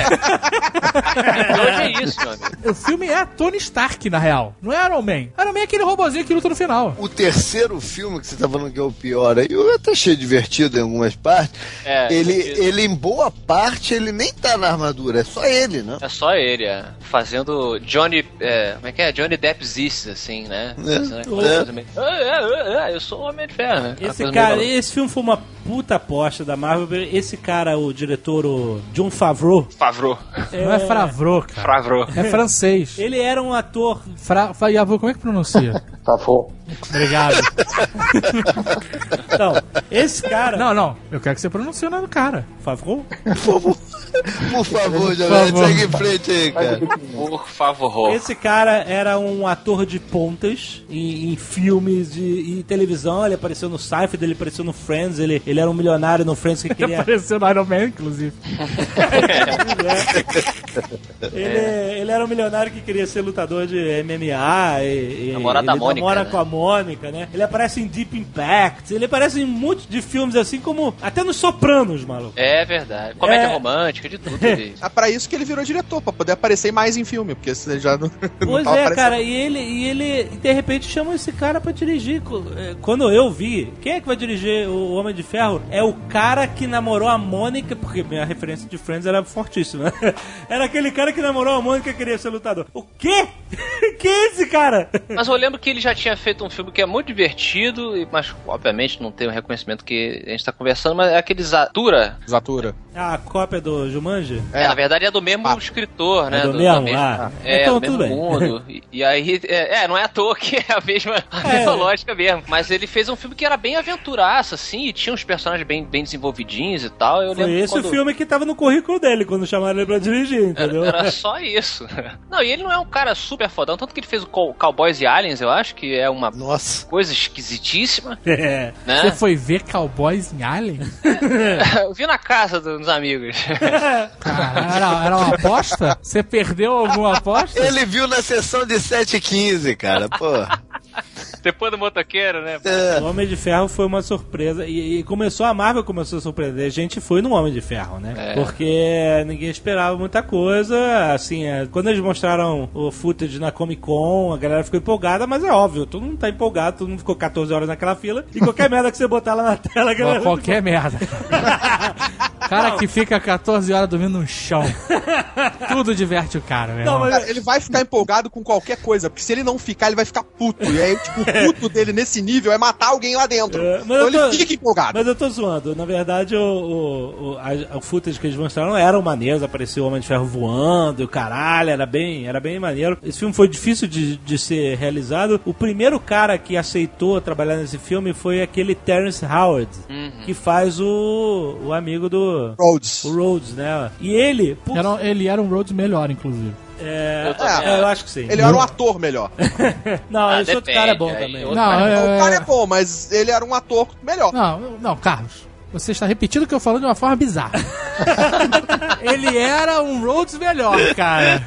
Hoje 1.61 1.83
é 1.83 2.03
isso, 2.05 2.21
meu 2.21 2.31
amigo. 2.33 2.71
O 2.71 2.75
filme 2.75 3.07
é 3.09 3.25
Tony 3.25 3.57
Stark, 3.59 4.09
na 4.11 4.19
real. 4.19 4.55
Não 4.61 4.73
é 4.73 4.85
Iron 4.87 5.03
Man. 5.03 5.29
Iron 5.39 5.53
Man 5.53 5.61
é 5.61 5.63
aquele 5.63 5.85
robozinho 5.85 6.25
que 6.25 6.35
luta 6.35 6.49
no 6.49 6.57
final. 6.57 6.95
O 6.99 7.09
terceiro 7.09 7.81
filme 7.81 8.21
que 8.21 8.27
você 8.27 8.37
tá 8.37 8.49
falando 8.49 8.73
que 8.73 8.79
é 8.79 8.83
o 8.83 8.93
pior 8.93 9.39
aí, 9.39 9.47
eu 9.51 9.75
até 9.75 9.93
achei 9.93 10.15
divertido 10.17 10.79
em 10.79 10.83
algumas 10.83 11.15
partes. 11.15 11.53
É, 11.85 12.13
ele, 12.13 12.33
divertido. 12.35 12.63
ele, 12.67 12.83
em 12.85 12.95
boa 12.95 13.31
parte, 13.31 13.95
ele 13.95 14.13
nem 14.13 14.33
tá 14.33 14.57
na 14.57 14.69
armadura, 14.69 15.21
é 15.21 15.25
só 15.25 15.45
ele, 15.45 15.83
né? 15.83 15.99
É 16.01 16.09
só 16.09 16.35
ele, 16.35 16.65
é. 16.65 16.85
Fazendo 17.01 17.79
Johnny. 17.81 18.25
É, 18.41 18.73
como 18.77 18.87
é 18.89 18.93
que 18.93 19.03
é? 19.03 19.13
Johnny 19.13 19.37
Depp 19.37 19.65
Ziz, 19.65 20.07
assim, 20.09 20.45
né? 20.49 20.75
Fazendo 20.77 21.21
É. 21.21 21.25
coisa 21.25 21.73
meio, 21.73 21.87
"Ah, 21.97 22.17
é, 22.17 22.89
é, 22.89 22.91
é, 22.91 22.95
eu 22.95 23.01
sou 23.01 23.21
o 23.21 23.23
Homem 23.23 23.47
de 23.47 23.55
Ferro. 23.55 23.81
né? 23.83 23.97
Esse 24.01 24.31
cara, 24.33 24.63
esse 24.63 24.93
filme 24.93 25.09
foi 25.09 25.22
uma 25.23 25.39
puta 25.65 25.95
aposta 25.95 26.45
da 26.45 26.57
Marvel. 26.57 27.03
Esse 27.05 27.37
cara, 27.37 27.79
o 27.79 27.93
diretor, 27.93 28.45
o 28.45 28.81
John 28.93 29.11
Favreau, 29.11 29.67
Favreau. 29.79 30.19
Não 30.53 30.73
é 30.73 30.79
Favreau, 30.81 31.43
cara. 31.43 31.83
Favreau. 31.83 32.09
É 32.15 32.25
francês. 32.25 32.99
ele 32.99 33.19
era 33.21 33.43
um 33.43 33.53
ator. 33.55 34.01
Fra... 34.17 34.53
Fa- 34.53 34.69
Yavô, 34.69 34.99
como 34.99 35.11
é 35.11 35.15
que 35.15 35.21
pronuncia? 35.21 35.83
Favor. 36.05 36.51
Obrigado. 36.89 37.37
Não, 39.39 39.55
esse 39.91 40.23
cara. 40.23 40.57
Não, 40.57 40.75
não. 40.75 40.97
Eu 41.11 41.21
quero 41.21 41.35
que 41.35 41.41
você 41.41 41.51
pronuncie 41.51 41.87
o 41.87 41.91
nome 41.91 42.03
do 42.03 42.09
cara. 42.09 42.45
Favreau? 42.61 43.05
Por 43.25 43.37
favor, 43.37 43.77
por 44.51 44.65
favor, 44.65 45.15
Jovem, 45.15 45.47
favor. 45.53 45.67
segue 45.67 45.85
em 45.85 45.89
frente 45.91 46.31
aí, 46.31 46.53
cara. 46.53 46.81
Por 47.13 47.49
favor. 47.49 48.13
Esse 48.15 48.35
cara 48.35 48.85
era 48.87 49.19
um 49.19 49.47
ator 49.47 49.85
de 49.87 49.99
pontas 49.99 50.83
em, 50.91 51.33
em 51.33 51.37
filmes 51.37 52.13
de, 52.13 52.21
e 52.23 52.63
televisão. 52.67 53.25
Ele 53.25 53.35
apareceu 53.35 53.69
no 53.69 53.79
Seinfeld, 53.79 54.25
ele 54.25 54.35
apareceu 54.35 54.65
no 54.65 54.73
Friends. 54.73 55.19
Ele, 55.19 55.43
ele 55.47 55.61
era 55.61 55.71
um 55.71 55.75
milionário 55.75 56.25
no 56.25 56.35
Friends 56.35 56.63
que 56.63 56.69
Ele 56.69 56.75
queria. 56.75 57.01
apareceu 57.01 57.39
no 57.39 57.49
Iron 57.51 57.65
Man, 57.65 57.85
inclusive. 57.85 58.33
Ele, 61.33 62.01
ele 62.01 62.11
era 62.11 62.25
um 62.25 62.29
milionário 62.29 62.73
que 62.73 62.81
queria 62.81 63.07
ser 63.07 63.21
lutador 63.21 63.67
de 63.67 63.77
MMA 64.03 64.83
e, 64.83 65.29
e 65.29 65.33
Namorado 65.33 65.67
da 65.67 65.73
ele 65.73 65.81
Mônica, 65.81 66.01
namora 66.01 66.25
né? 66.25 66.31
com 66.31 66.37
a 66.39 66.45
Mônica, 66.45 67.11
né? 67.11 67.29
Ele 67.33 67.43
aparece 67.43 67.81
em 67.81 67.87
Deep 67.87 68.17
Impact, 68.19 68.93
ele 68.95 69.05
aparece 69.05 69.41
em 69.41 69.45
muitos 69.45 69.87
de 69.87 70.01
filmes 70.03 70.35
assim 70.35 70.61
como 70.61 70.95
até 71.01 71.23
nos 71.23 71.37
Sopranos, 71.37 72.05
maluco. 72.05 72.33
É 72.37 72.65
verdade. 72.65 73.15
Comédia 73.19 73.45
É. 73.47 73.53
romântica, 73.53 74.02
de 74.09 74.19
tudo. 74.19 74.39
ele- 74.45 74.75
É 74.81 74.89
pra 74.89 75.09
isso 75.11 75.29
que 75.29 75.35
ele 75.35 75.45
virou 75.45 75.65
diretor, 75.65 76.01
pra 76.01 76.13
poder 76.13 76.33
aparecer 76.33 76.73
mais 76.73 76.97
em 76.97 77.05
filme, 77.05 77.35
porque 77.35 77.51
ele 77.51 77.81
já 77.81 77.97
não. 77.97 78.11
não 78.41 78.49
Pois 78.49 78.65
tava 78.65 78.77
é, 78.79 78.81
aparecendo. 78.87 78.95
cara, 78.97 79.21
e 79.21 79.33
ele, 79.33 79.59
e 79.59 79.85
ele 79.89 80.25
de 80.25 80.53
repente 80.53 80.87
chamam 80.89 81.15
esse 81.15 81.33
cara 81.33 81.61
pra 81.61 81.73
dirigir. 81.73 82.23
É, 82.57 82.75
Quando 82.81 83.11
eu 83.11 83.31
vi, 83.31 83.73
quem 83.81 83.93
é 83.95 84.01
que 84.01 84.07
vai 84.07 84.17
dirigir 84.17 84.69
o 84.69 84.93
Homem 84.93 85.15
de 85.15 85.23
Ferro? 85.23 85.63
É 85.71 85.83
o 85.83 85.93
cara 86.09 86.47
que 86.47 86.67
namorou 86.67 87.09
a 87.09 87.17
Mônica, 87.19 87.75
porque 87.77 88.03
minha 88.03 88.25
referência 88.25 88.69
de 88.69 88.77
Friends 88.79 89.07
era 89.07 89.23
fortíssima. 89.25 89.93
Era 90.49 90.65
aquele 90.67 90.91
cara 90.91 91.13
que 91.13 91.21
namorou 91.23 91.55
a 91.55 91.63
Mônica 91.63 91.91
e 91.91 91.95
queria 91.95 92.19
ser 92.19 92.29
lutador. 92.31 92.67
O 92.75 92.83
quê? 92.83 93.27
Quem 93.99 94.11
é 94.11 94.27
esse 94.29 94.47
cara? 94.47 94.91
Mas 95.09 95.29
eu 95.29 95.35
lembro 95.35 95.59
que 95.59 95.71
ele 95.71 95.81
já 95.81 95.95
tinha 95.95 96.17
feito 96.17 96.45
um 96.45 96.51
filme 96.51 96.71
que 96.73 96.81
é 96.83 96.87
muito 96.87 97.07
divertido, 97.07 97.97
e- 97.97 98.07
mas 98.11 98.35
obviamente 98.47 99.03
não 99.03 99.11
tem 99.11 99.27
o 99.27 99.31
reconhecimento 99.31 99.85
que 99.85 100.23
a 100.27 100.31
gente 100.31 100.45
tá 100.45 100.53
conversando, 100.53 100.95
mas 100.95 101.11
é 101.13 101.17
aquele 101.17 101.43
Zatura. 101.43 102.19
Zatura. 102.29 102.75
A 102.95 103.17
cópia 103.19 103.61
do 103.61 103.89
Jumanji? 103.93 104.43
É, 104.53 104.67
na 104.67 104.75
verdade 104.75 105.05
é 105.05 105.11
do 105.11 105.21
mesmo 105.23 105.47
Ah. 105.47 105.55
escritor, 105.59 106.31
né? 106.31 106.41
É 106.41 106.43
do 106.43 106.53
da 106.53 106.59
mesmo? 106.59 106.81
mesma- 106.83 107.01
Ah, 107.27 107.31
é, 107.45 107.63
então 107.63 107.75
do 107.79 107.87
tudo 107.87 107.99
mesmo 107.99 108.15
bem. 108.39 108.41
mundo. 108.49 108.63
E, 108.73 108.83
e 108.93 109.05
aí, 109.05 109.41
é, 109.49 109.85
é, 109.85 109.89
não 109.89 109.97
é 109.99 110.05
à 110.05 110.09
toa 110.09 110.35
que 110.35 110.57
é 110.57 110.65
a 110.69 110.81
mesma, 110.81 111.23
a 111.31 111.41
É. 111.49 111.53
mesma 111.59 111.75
lógica 111.75 112.15
mesmo. 112.15 112.43
Mas 112.49 112.71
ele 112.71 112.87
fez 112.87 113.09
um 113.09 113.17
filme 113.17 113.35
que 113.37 113.45
era 113.45 113.57
bem 113.57 113.77
aventuraço, 113.77 114.55
assim, 114.55 114.87
e 114.87 114.93
tinha 114.93 115.13
uns 115.13 115.25
personagens 115.25 115.67
bem, 115.67 115.85
bem 115.85 116.03
desenvolvidinhos 116.03 116.85
e 116.85 116.91
tal. 116.91 117.23
Eu 117.23 117.35
Foi 117.35 117.51
esse 117.53 117.73
quando... 117.75 117.85
o 117.87 117.91
filme 117.91 118.15
que 118.15 118.25
tava 118.25 118.45
no 118.45 118.55
currículo 118.55 118.99
dele 118.99 119.25
quando 119.25 119.47
chamaram 119.47 119.79
ele 119.81 119.87
pra 119.87 119.99
dirigir, 119.99 120.43
entendeu? 120.43 120.85
Era, 120.85 120.99
era 121.01 121.11
só 121.13 121.39
isso. 121.39 121.87
Não, 122.31 122.43
e 122.43 122.51
ele 122.51 122.63
não 122.63 122.73
é 122.73 122.79
um 122.79 122.87
cara 122.87 123.15
super 123.15 123.49
fodão, 123.49 123.77
tanto 123.77 123.93
que 123.93 124.01
ele 124.01 124.07
fez 124.07 124.23
o 124.23 124.27
Cow- 124.27 124.55
Cowboys 124.55 125.01
e 125.01 125.07
Aliens, 125.07 125.41
eu 125.41 125.51
acho, 125.51 125.75
que 125.75 125.95
é 125.99 126.09
uma 126.09 126.31
Nossa. 126.31 126.87
coisa 126.87 127.13
esquisitíssima, 127.13 128.19
É. 128.25 128.73
né? 128.87 129.03
Você 129.03 129.13
foi 129.13 129.35
ver 129.37 129.63
Cowboys 129.65 130.33
em 130.33 130.43
Alien? 130.43 130.81
Eu 131.83 131.93
vi 131.93 132.07
na 132.07 132.19
casa 132.19 132.61
dos 132.61 132.89
amigos. 132.89 133.37
Era, 133.83 135.05
era 135.05 135.17
uma 135.17 135.35
aposta? 135.35 135.99
Você 136.03 136.23
perdeu 136.23 136.73
alguma 136.73 137.17
aposta? 137.17 137.61
Ele 137.65 137.85
viu 137.85 138.07
na 138.07 138.23
sessão 138.23 138.67
de 138.67 138.75
7h15, 138.75 139.77
cara. 139.77 140.09
Pô. 140.09 140.27
Depois 141.43 141.73
do 141.73 141.79
motoqueiro, 141.79 142.43
né? 142.43 142.59
É. 142.65 143.01
O 143.01 143.07
Homem 143.07 143.27
de 143.27 143.37
Ferro 143.37 143.67
foi 143.67 143.85
uma 143.87 144.01
surpresa. 144.01 144.65
E, 144.65 144.99
e 144.99 145.03
começou, 145.03 145.45
a 145.45 145.53
Marvel 145.53 145.83
começou 145.83 146.19
a 146.19 146.23
surpreender. 146.23 146.67
A 146.67 146.71
gente 146.71 147.01
foi 147.01 147.21
no 147.21 147.33
Homem 147.33 147.53
de 147.53 147.61
Ferro, 147.61 147.99
né? 147.99 148.15
É. 148.17 148.35
Porque 148.35 149.25
ninguém 149.27 149.51
esperava 149.51 149.97
muita 149.97 150.23
coisa. 150.23 151.13
Assim, 151.13 151.45
é, 151.45 151.67
quando 151.67 151.89
eles 151.89 152.01
mostraram 152.01 152.69
o 152.73 152.91
footage 152.93 153.41
na 153.41 153.51
Comic 153.51 153.83
Con, 153.83 154.33
a 154.33 154.39
galera 154.39 154.63
ficou 154.63 154.79
empolgada, 154.79 155.27
mas 155.27 155.43
é 155.43 155.51
óbvio, 155.51 155.85
todo 155.85 156.03
mundo 156.03 156.19
tá 156.19 156.29
empolgado, 156.29 156.79
todo 156.79 156.89
mundo 156.89 157.01
ficou 157.01 157.17
14 157.17 157.53
horas 157.53 157.69
naquela 157.69 157.97
fila. 157.97 158.25
E 158.35 158.39
qualquer 158.39 158.69
merda 158.71 158.91
que 158.93 158.97
você 158.97 159.07
botar 159.09 159.35
lá 159.35 159.43
na 159.43 159.57
tela, 159.57 159.91
a 159.91 159.95
galera. 159.95 160.21
Qualquer 160.21 160.63
merda. 160.63 160.99
Cara 162.53 162.77
que 162.77 162.87
fica 162.87 163.19
14 163.21 163.73
horas 163.73 163.89
dormindo 163.89 164.19
no 164.19 164.27
chão. 164.27 164.63
Tudo 165.69 165.95
diverte 165.95 166.39
o 166.39 166.41
cara, 166.43 166.75
meu 166.75 166.85
Não, 166.85 166.93
irmão. 166.95 167.01
mas- 167.11 167.19
Cara, 167.19 167.31
ele 167.31 167.41
vai 167.41 167.61
ficar 167.61 167.81
empolgado 167.81 168.31
com 168.31 168.43
qualquer 168.43 168.77
coisa, 168.81 169.09
porque 169.11 169.23
se 169.23 169.33
ele 169.33 169.43
não 169.43 169.59
ficar, 169.59 169.87
ele 169.87 169.97
vai 169.97 170.05
ficar 170.05 170.23
puto. 170.23 170.65
E 170.71 170.81
aí, 170.81 170.97
tipo, 170.97 171.21
o 171.21 171.53
puto 171.55 171.69
dele 171.69 171.93
nesse 171.93 172.21
nível 172.23 172.53
é 172.53 172.59
matar 172.59 172.89
alguém 172.89 173.17
lá 173.17 173.27
dentro. 173.27 173.61
É, 173.63 173.79
mas 173.79 173.85
então 173.85 174.07
ele 174.09 174.19
tô- 174.19 174.31
fica 174.33 174.55
empolgado. 174.55 174.99
Mas 174.99 175.07
eu 175.07 175.15
tô 175.15 175.29
zoando. 175.29 175.75
Na 175.77 175.85
verdade, 175.85 176.35
o, 176.37 176.41
o, 176.41 177.31
o, 177.33 177.39
a- 177.39 177.77
o 177.77 177.81
footage 177.81 178.19
que 178.19 178.27
eles 178.27 178.37
mostraram 178.37 178.77
eram 178.77 179.03
maneiros. 179.03 179.43
Apareceu 179.43 179.85
o 179.85 179.87
Homem 179.89 180.01
de 180.01 180.07
Ferro 180.07 180.25
voando 180.25 181.03
e 181.03 181.05
o 181.05 181.09
caralho. 181.09 181.71
Era 181.71 181.87
bem, 181.87 182.27
era 182.27 182.41
bem 182.41 182.59
maneiro. 182.59 182.99
Esse 183.03 183.19
filme 183.19 183.35
foi 183.35 183.49
difícil 183.49 183.87
de, 183.89 184.17
de 184.17 184.39
ser 184.39 184.77
realizado. 184.77 185.41
O 185.45 185.53
primeiro 185.55 185.99
cara 186.01 186.37
que 186.39 186.57
aceitou 186.57 187.21
trabalhar 187.21 187.57
nesse 187.57 187.79
filme 187.79 188.13
foi 188.13 188.43
aquele 188.43 188.75
Terrence 188.75 189.25
Howard, 189.25 189.69
que 190.25 190.35
faz 190.35 190.81
o, 190.81 191.59
o 191.65 191.73
amigo 191.73 192.09
do... 192.09 192.42
Rhodes. 192.59 193.05
O 193.05 193.15
Rhodes, 193.17 193.53
né? 193.55 193.91
E 194.01 194.11
ele... 194.13 194.55
putz, 194.65 194.79
Era- 194.79 195.03
ele 195.03 195.29
era 195.29 195.41
um 195.43 195.49
Rhodes 195.49 195.73
melhor, 195.73 196.11
inclusive. 196.11 196.53
é, 196.81 197.35
Eu 197.39 197.47
é, 197.47 197.81
eu 197.81 197.87
acho 197.87 198.05
que 198.05 198.11
sim. 198.11 198.27
Ele 198.31 198.43
era 198.43 198.55
um 198.57 198.61
ator 198.61 198.99
melhor. 198.99 199.31
Não, 200.11 200.29
Ah, 200.29 200.43
esse 200.43 200.55
outro 200.55 200.67
depende, 200.73 200.79
cara 200.79 200.91
é 200.93 200.95
bom 200.95 201.09
aí 201.09 201.17
também. 201.17 201.45
outro 201.45 201.57
Não, 201.57 201.71
cara 201.71 201.89
é 201.91 201.95
é- 201.95 202.17
O 202.17 202.21
cara 202.21 202.35
é 202.37 202.41
bom, 202.41 202.67
mas 202.67 203.13
ele 203.13 203.31
era 203.31 203.45
um 203.45 203.55
ator 203.55 203.89
melhor. 204.03 204.33
Não, 204.33 204.61
não, 204.81 204.97
Carlos. 204.97 205.47
Você 205.73 205.93
está 205.93 206.05
repetindo 206.07 206.43
o 206.43 206.47
que 206.47 206.55
eu 206.55 206.61
falo 206.61 206.79
de 206.79 206.85
uma 206.85 206.95
forma 206.95 207.17
bizarra. 207.17 207.53
ele 209.01 209.37
era 209.39 209.83
um 209.83 210.05
Rhodes 210.05 210.39
melhor, 210.39 210.77
cara. 210.95 211.43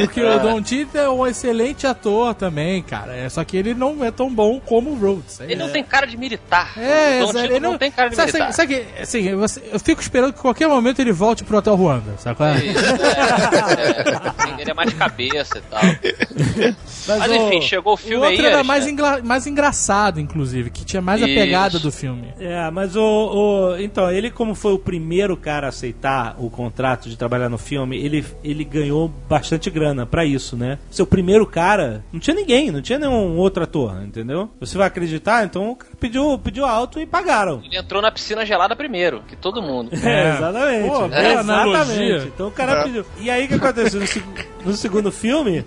Porque 0.00 0.22
o 0.22 0.38
Don 0.38 0.60
Tito 0.62 0.96
é 0.98 1.08
um 1.08 1.26
excelente 1.26 1.86
ator 1.86 2.34
também, 2.34 2.82
cara. 2.82 3.16
É, 3.16 3.28
só 3.28 3.42
que 3.44 3.56
ele 3.56 3.74
não 3.74 4.04
é 4.04 4.10
tão 4.10 4.32
bom 4.32 4.60
como 4.60 4.90
o 4.90 4.94
Rhodes. 4.98 5.40
É, 5.40 5.44
Ele 5.44 5.56
não 5.56 5.70
tem 5.70 5.82
cara 5.82 6.06
de 6.06 6.16
militar. 6.16 6.72
É, 6.78 7.16
o 7.22 7.24
Don 7.26 7.30
exato, 7.30 7.38
Tito 7.42 7.52
ele 7.52 7.60
não, 7.60 7.78
tem 7.78 7.90
cara 7.90 8.08
de 8.10 8.16
sabe, 8.16 8.32
militar. 8.32 8.52
sabe, 8.52 8.74
sabe 8.74 8.84
que, 8.96 9.02
assim, 9.02 9.22
eu, 9.28 9.40
eu 9.72 9.80
fico 9.80 10.00
esperando 10.00 10.32
que 10.32 10.38
a 10.38 10.42
qualquer 10.42 10.68
momento 10.68 11.00
ele 11.00 11.12
volte 11.12 11.42
pro 11.44 11.56
Hotel 11.58 11.74
Ruanda, 11.74 12.14
sabe 12.18 12.36
qual 12.36 12.48
é? 12.50 12.58
Isso, 12.64 12.78
é, 12.78 14.50
é, 14.58 14.60
ele 14.62 14.70
é 14.70 14.74
mais 14.74 14.90
de 14.90 14.96
cabeça 14.96 15.58
e 15.58 15.62
tal. 15.62 15.80
Mas 17.06 17.30
o- 17.30 17.34
enfim, 17.34 17.60
chegou 17.62 17.92
o 17.92 17.94
O 17.94 17.98
filme 17.98 18.26
outro 18.26 18.40
aí. 18.46 18.52
era 18.52 18.64
mais, 18.64 18.86
engra- 18.86 19.20
mais 19.22 19.46
engraçado, 19.46 20.20
inclusive, 20.20 20.70
que 20.70 20.84
tinha 20.84 21.02
mais 21.02 21.22
a 21.22 21.26
Isso. 21.28 21.34
pegada 21.38 21.78
do 21.78 21.92
filme. 21.92 22.32
É, 22.38 22.70
mas 22.70 22.96
o, 22.96 23.02
o- 23.02 23.53
Então, 23.78 24.10
ele, 24.10 24.30
como 24.30 24.54
foi 24.54 24.72
o 24.72 24.78
primeiro 24.78 25.36
cara 25.36 25.66
a 25.66 25.68
aceitar 25.68 26.36
o 26.38 26.50
contrato 26.50 27.08
de 27.08 27.16
trabalhar 27.16 27.48
no 27.48 27.58
filme, 27.58 27.96
ele, 27.96 28.24
ele 28.42 28.64
ganhou 28.64 29.08
bastante 29.28 29.70
grana 29.70 30.06
pra 30.06 30.24
isso, 30.24 30.56
né? 30.56 30.78
Seu 30.90 31.06
primeiro 31.06 31.46
cara, 31.46 32.04
não 32.12 32.20
tinha 32.20 32.34
ninguém, 32.34 32.70
não 32.70 32.82
tinha 32.82 32.98
nenhum 32.98 33.36
outro 33.36 33.62
ator, 33.62 34.02
entendeu? 34.02 34.50
Você 34.60 34.76
vai 34.78 34.86
acreditar? 34.86 35.44
Então 35.44 35.70
o 35.70 35.76
cara 35.76 35.93
pediu, 36.04 36.38
pediu 36.38 36.64
alto 36.66 37.00
e 37.00 37.06
pagaram. 37.06 37.62
Ele 37.64 37.76
entrou 37.78 38.02
na 38.02 38.10
piscina 38.10 38.44
gelada 38.44 38.76
primeiro, 38.76 39.22
que 39.26 39.34
todo 39.36 39.62
mundo. 39.62 39.90
É, 39.94 40.34
exatamente. 40.34 40.88
Pô, 40.88 41.04
É, 41.14 41.32
exatamente. 41.34 42.26
Então 42.26 42.48
o 42.48 42.50
cara 42.50 42.82
pediu. 42.82 43.04
E 43.18 43.30
aí 43.30 43.44
o 43.46 43.48
que 43.48 43.54
aconteceu? 43.54 44.00
No, 44.00 44.06
seg- 44.06 44.46
no 44.64 44.72
segundo 44.74 45.10
filme, 45.12 45.64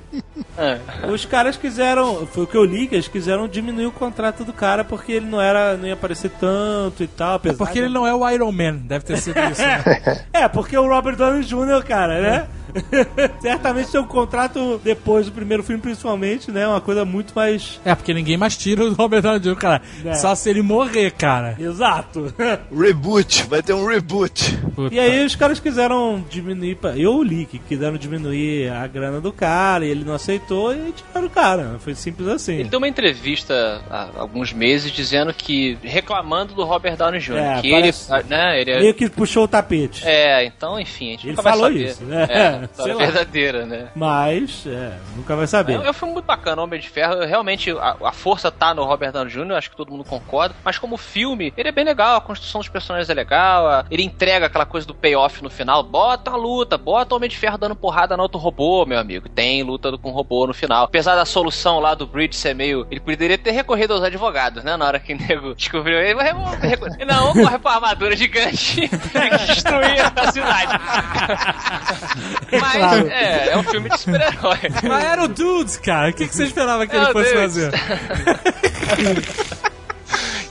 É. 0.57 0.77
os 1.11 1.25
caras 1.25 1.57
quiseram, 1.57 2.25
foi 2.27 2.43
o 2.43 2.47
que 2.47 2.55
eu 2.57 2.63
li, 2.65 2.87
que 2.87 2.95
eles 2.95 3.07
quiseram 3.07 3.47
diminuir 3.47 3.87
o 3.87 3.91
contrato 3.91 4.43
do 4.43 4.53
cara 4.53 4.83
porque 4.83 5.11
ele 5.11 5.25
não 5.25 5.41
era, 5.41 5.75
não 5.77 5.87
ia 5.87 5.93
aparecer 5.93 6.29
tanto 6.39 7.03
e 7.03 7.07
tal. 7.07 7.35
apesar 7.35 7.57
Porque 7.57 7.73
de- 7.79 7.85
ele 7.85 7.93
não 7.93 8.05
é 8.05 8.13
o 8.13 8.27
Iron 8.29 8.51
Man, 8.51 8.75
deve 8.83 9.05
ter 9.05 9.17
sido 9.17 9.39
isso. 9.51 9.61
Né? 9.61 10.25
É, 10.33 10.47
porque 10.47 10.77
o 10.77 10.87
Robert 10.87 11.15
Downey 11.15 11.43
Jr., 11.43 11.83
cara, 11.87 12.21
né? 12.21 12.47
Certamente 13.41 13.91
tem 13.91 14.01
um 14.01 14.05
contrato 14.07 14.79
depois 14.83 15.25
do 15.27 15.31
primeiro 15.31 15.63
filme, 15.63 15.81
principalmente, 15.81 16.51
né? 16.51 16.67
Uma 16.67 16.81
coisa 16.81 17.05
muito 17.05 17.33
mais. 17.35 17.79
É, 17.85 17.93
porque 17.95 18.13
ninguém 18.13 18.37
mais 18.37 18.55
tira 18.57 18.83
o 18.83 18.93
Robert 18.93 19.21
Downey 19.21 19.39
Jr., 19.39 19.55
cara. 19.55 19.81
É. 20.05 20.13
Só 20.15 20.33
se 20.35 20.49
ele 20.49 20.61
morrer, 20.61 21.11
cara. 21.11 21.55
Exato. 21.59 22.33
Reboot, 22.75 23.43
vai 23.43 23.61
ter 23.61 23.73
um 23.73 23.85
reboot. 23.85 24.57
Puta. 24.75 24.93
E 24.93 24.99
aí 24.99 25.25
os 25.25 25.35
caras 25.35 25.59
quiseram 25.59 26.23
diminuir. 26.29 26.75
pra- 26.75 26.97
Eu 26.97 27.21
li 27.23 27.45
que 27.45 27.59
quiseram 27.59 27.97
diminuir 27.97 28.69
a 28.69 28.85
grana 28.87 29.19
do 29.21 29.31
cara 29.31 29.85
e 29.85 29.89
ele 29.89 30.03
não 30.03 30.13
aceitou 30.13 30.73
e 30.73 30.91
tiraram 30.91 31.27
o 31.27 31.29
cara. 31.29 31.75
Foi 31.79 31.95
simples 31.95 32.27
assim. 32.27 32.55
Ele 32.55 32.69
deu 32.69 32.77
uma 32.79 32.87
entrevista 32.87 33.81
há 33.89 34.09
alguns 34.17 34.53
meses 34.53 34.91
dizendo 34.91 35.33
que. 35.33 35.77
reclamando 35.83 36.53
do 36.53 36.63
Robert 36.63 36.95
Downey 36.97 37.19
Jr. 37.19 37.37
É, 37.37 37.61
que 37.61 37.71
parece- 37.71 38.13
ele. 38.13 38.23
Né, 38.27 38.61
ele 38.61 38.71
é- 38.71 38.79
Meio 38.79 38.93
que 38.93 39.09
puxou 39.09 39.43
o 39.43 39.47
tapete. 39.47 40.03
É, 40.05 40.45
então, 40.45 40.79
enfim, 40.79 41.07
a 41.07 41.11
gente 41.11 41.23
Ele 41.27 41.31
nunca 41.31 41.41
vai 41.41 41.53
falou 41.53 41.67
saber. 41.67 41.85
isso, 41.85 42.03
né? 42.03 42.27
É. 42.29 42.56
É, 42.63 42.83
sei 42.83 42.93
lá. 42.93 43.03
verdadeira, 43.05 43.65
né? 43.65 43.89
Mas, 43.95 44.65
é, 44.67 44.93
nunca 45.15 45.35
vai 45.35 45.47
saber. 45.47 45.73
É 45.83 45.89
um 45.89 45.93
filme 45.93 46.13
muito 46.13 46.25
bacana, 46.25 46.61
Homem 46.61 46.79
de 46.79 46.89
Ferro. 46.89 47.25
Realmente, 47.25 47.71
a, 47.71 47.95
a 48.05 48.11
força 48.11 48.51
tá 48.51 48.73
no 48.73 48.83
Robert 48.83 49.11
Downey 49.11 49.31
Jr., 49.31 49.53
acho 49.55 49.69
que 49.71 49.75
todo 49.77 49.91
mundo 49.91 50.03
concorda. 50.03 50.55
Mas 50.63 50.77
como 50.77 50.97
filme, 50.97 51.53
ele 51.57 51.69
é 51.69 51.71
bem 51.71 51.85
legal, 51.85 52.17
a 52.17 52.21
construção 52.21 52.59
dos 52.61 52.69
personagens 52.69 53.09
é 53.09 53.13
legal, 53.13 53.67
a- 53.67 53.85
ele 53.91 54.03
entrega 54.03 54.45
aquela 54.47 54.65
coisa 54.65 54.85
do 54.87 54.93
payoff 54.95 55.43
no 55.43 55.49
final. 55.49 55.83
Bota 55.83 56.31
a 56.31 56.35
luta, 56.35 56.77
bota 56.77 57.13
o 57.13 57.17
Homem 57.17 57.29
de 57.29 57.37
Ferro 57.37 57.57
dando 57.57 57.75
porrada 57.75 58.15
no 58.17 58.23
outro 58.23 58.39
robô, 58.39 58.85
meu 58.85 58.99
amigo. 58.99 59.27
Tem 59.29 59.63
luta 59.63 59.97
com 59.97 60.11
robô 60.11 60.47
no 60.47 60.53
final. 60.53 60.85
Apesar 60.85 61.15
da 61.15 61.25
solução 61.25 61.79
lá 61.79 61.93
do 61.93 62.05
Bridge 62.07 62.35
ser 62.35 62.53
meio... 62.55 62.85
Ele 62.89 62.99
poderia 62.99 63.37
ter 63.37 63.51
recorrido 63.51 63.93
aos 63.93 64.03
advogados, 64.03 64.63
né? 64.63 64.75
Na 64.77 64.85
hora 64.85 64.99
que 64.99 65.13
o 65.13 65.17
nego 65.17 65.53
descobriu 65.55 65.97
ele. 65.99 66.21
Recorrer- 66.21 67.05
Não, 67.05 67.33
correr 67.33 67.59
pra 67.59 67.71
armadura 67.73 68.15
gigante 68.15 68.85
e 68.85 68.87
destruir 69.47 70.01
a 70.15 70.31
cidade. 70.31 70.73
Mas, 72.51 72.71
Claro. 72.77 73.07
é, 73.09 73.49
é 73.49 73.57
um 73.57 73.63
filme 73.63 73.89
de 73.89 73.99
super-herói. 73.99 74.57
Mas 74.83 75.03
era 75.03 75.23
o 75.23 75.27
Dudes, 75.27 75.77
cara. 75.77 76.09
O 76.09 76.13
que, 76.13 76.27
que 76.27 76.35
você 76.35 76.45
esperava 76.45 76.85
que 76.87 76.95
ele 76.95 77.03
Meu 77.05 77.13
fosse 77.13 77.33
Deus. 77.33 77.41
fazer? 77.41 77.71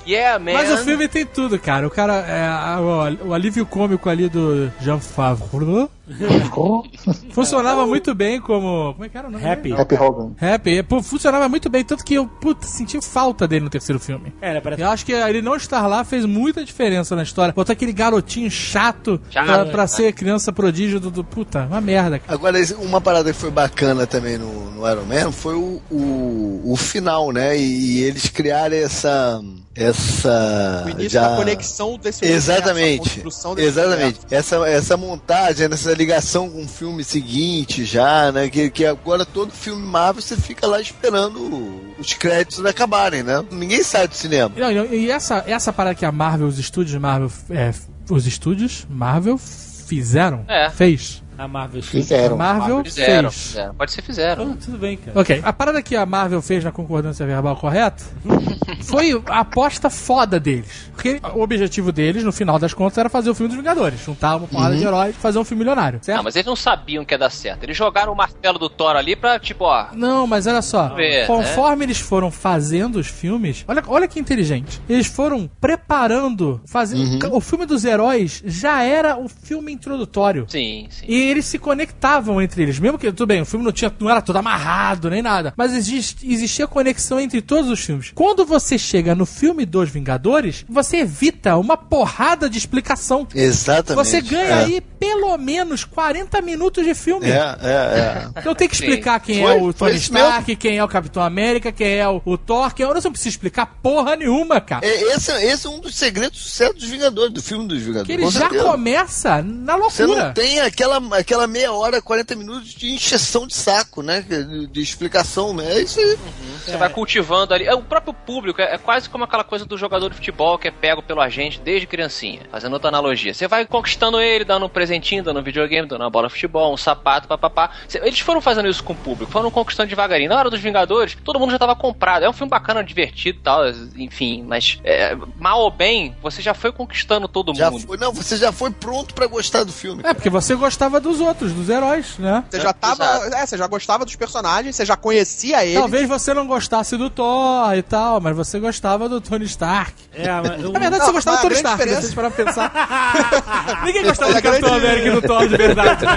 Yeah, 0.07 0.39
man. 0.39 0.53
Mas 0.53 0.71
o 0.71 0.85
filme 0.85 1.09
tem 1.09 1.27
tudo, 1.27 1.59
cara. 1.59 1.85
O 1.85 1.91
cara, 1.91 2.15
é, 2.15 2.79
o, 2.79 3.29
o 3.31 3.35
alívio 3.35 3.67
cômico 3.67 4.09
ali 4.09 4.29
do 4.29 4.71
Jean 4.81 5.01
Favreau 5.01 5.91
funcionava 7.33 7.87
muito 7.87 8.15
bem 8.15 8.41
como. 8.41 8.93
Como 8.95 9.05
é 9.05 9.09
que 9.09 9.19
era 9.19 9.29
o 9.29 9.31
nome? 9.31 9.45
Happy. 9.45 9.71
dele? 9.71 9.81
Happy 9.81 9.95
Hogan. 9.97 10.33
Happy. 10.41 10.83
Pô, 10.83 11.03
funcionava 11.03 11.49
muito 11.49 11.69
bem, 11.69 11.85
tanto 11.85 12.05
que 12.05 12.15
eu, 12.15 12.27
puta, 12.27 12.67
senti 12.67 13.01
falta 13.01 13.47
dele 13.49 13.65
no 13.65 13.71
terceiro 13.71 13.99
filme. 13.99 14.33
É, 14.41 14.61
parece 14.61 14.83
Eu 14.83 14.89
acho 14.89 15.05
que 15.05 15.13
ele 15.13 15.43
não 15.43 15.57
estar 15.57 15.87
lá 15.87 16.05
fez 16.05 16.25
muita 16.25 16.65
diferença 16.65 17.15
na 17.17 17.23
história. 17.23 17.53
Botar 17.53 17.73
aquele 17.73 17.93
garotinho 17.93 18.51
chato, 18.51 19.21
Chato, 19.31 19.47
pra, 19.47 19.65
pra 19.67 19.87
ser 19.87 20.13
criança 20.13 20.53
prodígio 20.53 21.01
do, 21.01 21.11
do- 21.11 21.25
Puta, 21.25 21.67
uma 21.67 21.81
merda. 21.81 22.19
cara. 22.19 22.33
Agora, 22.35 22.59
uma 22.79 23.01
parada 23.01 23.33
que 23.33 23.39
foi 23.39 23.51
bacana 23.51 24.07
também 24.07 24.39
no, 24.39 24.71
no 24.71 24.89
Iron 24.91 25.05
Man 25.05 25.33
foi 25.33 25.55
o, 25.55 25.81
o, 25.91 26.63
o 26.73 26.77
final, 26.77 27.33
né? 27.33 27.57
E, 27.59 27.99
e 27.99 28.03
eles 28.05 28.29
criarem 28.29 28.79
essa. 28.81 29.41
Essa. 29.75 30.85
O 30.87 30.89
início 30.91 31.11
já- 31.11 31.29
da 31.29 31.37
conexão 31.37 31.99
desse 31.99 32.25
universo, 32.25 32.51
a 32.51 32.55
Exatamente. 32.55 32.99
construção 33.11 33.55
desse 33.55 33.69
Exatamente. 33.69 34.19
Essa, 34.31 34.57
essa 34.69 34.97
montagem, 34.97 35.67
essa 35.71 35.93
ligação 35.97 36.49
com 36.51 36.63
o 36.63 36.69
filme 36.69 37.03
seguinte 37.03 37.85
já, 37.85 38.31
né? 38.31 38.49
Que, 38.49 38.71
que 38.71 38.85
agora 38.85 39.25
todo 39.25 39.53
filme 39.53 39.83
Marvel 39.83 40.23
você 40.23 40.37
fica 40.37 40.67
lá 40.67 40.81
esperando 40.81 41.95
os 41.99 42.13
créditos 42.13 42.65
acabarem, 42.65 43.23
né? 43.23 43.45
Ninguém 43.51 43.83
sai 43.83 44.07
do 44.07 44.15
cinema. 44.15 44.53
Não, 44.57 44.71
e 44.71 45.07
e 45.07 45.11
essa, 45.11 45.45
essa 45.47 45.73
parada 45.73 45.95
que 45.95 46.05
a 46.05 46.13
Marvel, 46.13 46.47
os 46.47 46.59
estúdios 46.59 47.01
Marvel. 47.01 47.31
é, 47.51 47.73
os 48.11 48.27
estúdios 48.27 48.87
Marvel 48.89 49.39
fizeram? 49.39 50.45
É. 50.49 50.71
Fez. 50.71 51.23
A 51.39 51.49
Marvel. 51.49 51.81
A 51.81 51.83
Fizeram. 51.83 52.37
Marvel 52.37 52.85
Fizeram, 52.85 53.31
fez. 53.31 53.43
fizeram. 53.49 53.75
Pode 53.75 53.93
ser 53.93 54.03
fizeram. 54.03 54.53
Ah, 54.53 54.57
tudo 54.65 54.79
bem, 54.79 54.97
cara. 54.97 55.21
Ok, 55.21 55.41
a 55.43 55.53
parada 55.53 55.83
que 55.83 55.97
a 55.97 56.07
Marvel 56.07 56.41
fez 56.43 56.65
na 56.65 56.73
concordância 56.73 57.27
verbal 57.27 57.57
correta 57.57 58.03
foi 58.85 59.21
a 59.27 59.41
aposta 59.41 59.91
foda 59.91 60.39
deles. 60.41 60.91
Porque 60.93 61.21
o 61.35 61.43
objetivo 61.43 61.93
deles, 61.93 62.25
no 62.25 62.33
final 62.33 62.59
das 62.59 62.73
contas, 62.73 62.99
era 62.99 63.09
fazer 63.09 63.31
o 63.31 63.35
filme 63.35 63.49
dos 63.49 63.57
Vingadores. 63.59 64.01
Juntar 64.01 64.37
uma 64.37 64.47
porrada 64.47 64.77
de 64.77 64.85
heróis 64.85 65.15
e 65.15 65.19
fazer 65.19 65.39
um 65.39 65.45
filme 65.45 65.61
milionário, 65.61 65.99
certo? 66.03 66.17
Não, 66.17 66.25
mas 66.25 66.37
eles 66.37 66.47
não 66.47 66.57
sabiam 66.57 67.05
que 67.05 67.15
ia 67.15 67.19
dar 67.19 67.31
certo. 67.31 67.63
Eles 67.63 67.77
jogaram 67.77 68.13
o 68.13 68.17
martelo 68.17 68.59
do 68.59 68.69
Thor 68.69 68.97
ali 68.97 69.15
pra, 69.15 69.39
tipo, 69.39 69.65
ó. 69.65 69.89
Não, 69.93 70.27
mas 70.27 70.47
olha 70.47 70.63
só. 70.63 70.89
Ver, 70.95 71.27
conforme 71.27 71.85
eles 71.85 71.99
foram 71.99 72.31
fazendo 72.31 72.97
os 72.97 73.07
filmes, 73.09 73.65
olha, 73.69 73.83
olha 73.87 74.09
que 74.09 74.19
inteligente. 74.19 74.81
Eles 74.89 75.07
foram 75.07 75.49
preparando, 75.61 76.61
fazendo. 76.67 77.35
O 77.35 77.41
filme 77.41 77.67
dos 77.67 77.85
heróis 77.85 78.43
já 78.45 78.83
era 78.83 79.19
o 79.19 79.29
filme 79.29 79.73
introdutório. 79.73 80.47
Sim, 80.49 80.87
sim. 80.91 81.05
E 81.09 81.26
eles 81.27 81.47
se 81.47 81.59
conectavam 81.59 82.41
entre 82.41 82.63
eles. 82.63 82.79
Mesmo 82.79 82.99
que, 82.99 83.07
tudo 83.13 83.27
bem, 83.27 83.41
o 83.43 83.47
filme 83.47 83.65
não, 83.65 83.73
tinha, 83.73 83.93
não 83.99 84.11
era 84.11 84.21
todo 84.23 84.37
amarrado 84.37 85.11
nem 85.11 85.23
nada. 85.23 85.53
Mas 85.57 85.75
exist, 85.75 86.19
existia 86.25 86.67
conexão 86.67 87.19
entre 87.21 87.41
todos 87.41 87.71
os 87.71 87.81
filmes. 87.81 88.13
Quando 88.15 88.45
você 88.45 88.79
chega 88.79 89.15
no 89.15 89.27
filme 89.27 89.65
dos 89.67 89.91
Vingadores, 89.91 90.65
você 90.69 90.99
evita 90.99 91.57
uma 91.57 91.77
porrada 91.77 92.49
de 92.49 92.59
explicação. 92.59 93.27
Exatamente. 93.35 94.05
Você 94.05 94.21
ganha 94.21 94.43
é. 94.45 94.65
aí 94.65 94.81
pelo 94.81 95.37
menos 95.37 95.85
40 95.85 96.41
minutos 96.43 96.85
de 96.85 96.95
filme. 96.95 97.31
É, 97.31 97.57
é, 97.63 97.71
é. 97.71 98.29
Então 98.39 98.55
tem 98.55 98.69
que 98.69 98.77
Sim. 98.77 98.85
explicar 98.85 99.21
quem 99.21 99.43
Foi- 99.43 99.53
é 99.53 99.63
o 99.63 99.73
Tony 99.73 99.97
Stark, 99.97 100.57
quem 100.57 100.79
é 100.79 100.85
o 100.85 100.89
Capitão 100.89 101.23
América, 101.23 101.71
quem 101.73 101.99
é 101.99 102.09
o, 102.09 102.21
o 102.25 102.39
Thor, 102.39 102.75
quem 102.75 102.85
é 102.85 102.89
o... 102.89 102.95
Não 102.95 103.13
precisa 103.13 103.29
explicar 103.29 103.67
porra 103.83 104.17
nenhuma, 104.17 104.61
cara. 104.61 104.85
É, 104.87 105.15
Esse, 105.15 105.31
esse 105.33 105.67
é 105.67 105.71
um 105.71 105.79
dos 105.79 105.95
segredos 105.95 106.39
do 106.39 106.43
sucesso 106.43 106.75
dos 106.75 106.85
Vingadores, 106.89 107.33
do 107.33 107.43
filme 107.43 107.67
dos 107.69 107.79
Vingadores. 107.79 108.07
que 108.07 108.13
ele 108.13 108.31
já 108.31 108.49
começa 108.49 109.43
na 109.43 109.77
Você 109.77 110.05
loucura. 110.05 110.27
não 110.27 110.35
tem 110.35 110.61
aquela, 110.61 111.01
aquela 111.19 111.47
meia 111.47 111.73
hora, 111.73 112.01
40 112.03 112.35
minutos 112.37 112.71
de 112.75 112.93
encheção 112.93 113.47
de 113.47 113.55
saco, 113.55 114.03
né? 114.03 114.21
De, 114.21 114.67
de 114.67 114.81
explicação, 114.81 115.53
né? 115.55 115.75
É 115.77 115.81
isso 115.83 115.99
aí. 116.01 116.19
Você 116.65 116.77
vai 116.77 116.89
cultivando 116.89 117.55
ali. 117.55 117.65
É, 117.67 117.75
O 117.75 117.83
próprio 117.83 118.13
público 118.15 118.61
é, 118.61 118.75
é 118.75 118.79
quase 118.79 119.09
como 119.09 119.25
aquela 119.25 119.45
coisa 119.45 119.65
do 119.65 119.77
jogador 119.79 120.09
de 120.11 120.17
futebol 120.17 120.59
que 120.59 120.69
é 120.69 120.71
pego 120.71 121.03
pelo 121.03 121.21
agente 121.21 121.61
desde 121.61 121.87
criancinha. 121.87 122.41
Fazendo 122.51 122.73
outra 122.73 122.89
analogia. 122.89 123.33
Você 123.35 123.47
vai 123.47 123.67
conquistando 123.67 124.21
ele, 124.21 124.45
dando 124.45 124.67
um 124.67 124.69
presentinho, 124.69 125.23
dando 125.23 125.41
um 125.41 125.43
videogame, 125.43 125.87
dando 125.89 126.01
uma 126.03 126.11
bola 126.11 126.29
de 126.29 126.35
futebol, 126.35 126.73
um 126.73 126.77
sapato, 126.77 127.29
papapá. 127.29 127.71
Eles 127.95 128.21
foram 128.21 128.41
fazendo 128.41 128.69
isso 128.69 128.83
com 128.83 128.93
o 128.93 128.97
público, 128.97 129.31
foram 129.31 129.51
conquistando 129.51 129.89
devagarinho. 129.89 130.31
Na 130.31 130.39
hora 130.39 130.51
dos 130.51 130.61
Vingadores, 130.61 131.17
todo 131.25 131.39
mundo 131.39 131.51
já 131.53 131.59
tava 131.59 131.77
comprado. 131.77 132.25
É 132.25 132.29
um 132.29 132.33
filme 132.33 132.51
bacana, 132.51 132.83
divertido 132.83 133.39
e 133.39 133.43
tal, 133.43 133.63
enfim. 133.97 134.45
Mas 134.47 134.79
é, 134.85 135.17
mal 135.39 135.61
ou 135.61 135.71
bem, 135.71 136.17
você 136.23 136.43
já 136.43 136.55
foi 136.55 136.73
conquistando 136.73 137.29
todo 137.29 137.55
Já 137.55 137.71
mundo. 137.71 137.87
foi, 137.87 137.97
não, 137.97 138.13
você 138.13 138.37
já 138.37 138.51
foi 138.53 138.71
pronto 138.71 139.15
pra 139.15 139.27
gostar 139.27 139.65
do 139.65 139.73
filme. 139.73 140.03
É, 140.05 140.13
porque 140.15 140.31
você 140.31 140.55
gostava 140.55 141.01
dos 141.07 141.21
outros, 141.21 141.53
dos 141.53 141.69
heróis, 141.69 142.17
né? 142.19 142.43
Você 142.51 142.61
já 142.61 142.73
tava. 142.73 143.05
Exato. 143.05 143.35
É, 143.35 143.47
você 143.47 143.57
já 143.57 143.67
gostava 143.67 144.05
dos 144.05 144.17
personagens, 144.17 144.75
você 144.75 144.85
já 144.85 144.97
conhecia 144.97 145.65
ele. 145.65 145.79
Talvez 145.79 146.09
você 146.09 146.35
não 146.35 146.47
gostasse 146.47 146.97
do 146.97 147.09
Thor 147.09 147.75
e 147.77 147.83
tal, 147.83 148.21
mas 148.21 148.37
você 148.37 148.59
gostava 148.59 149.09
do 149.09 149.21
Tony 149.21 149.45
Stark. 149.45 149.93
É, 150.13 150.29
mas 150.41 150.47
eu- 150.63 150.73
Na 150.73 150.79
verdade, 150.79 150.99
Não, 150.99 151.07
você 151.07 151.13
gostava 151.13 151.37
do 151.39 151.43
Tony 151.43 151.55
Stark, 151.55 151.79
né? 151.79 151.85
diferença- 151.87 152.15
parar 152.15 152.31
pra 152.31 152.45
pensar. 152.45 153.83
Ninguém 153.85 154.05
gostava 154.05 154.33
Mas 154.33 154.43
do 154.43 154.49
Capitão 154.49 154.71
grande- 154.71 154.87
América 154.87 155.09
e 155.09 155.13
do 155.13 155.23
Thor 155.23 155.49
de 155.49 155.57
verdade. 155.57 156.05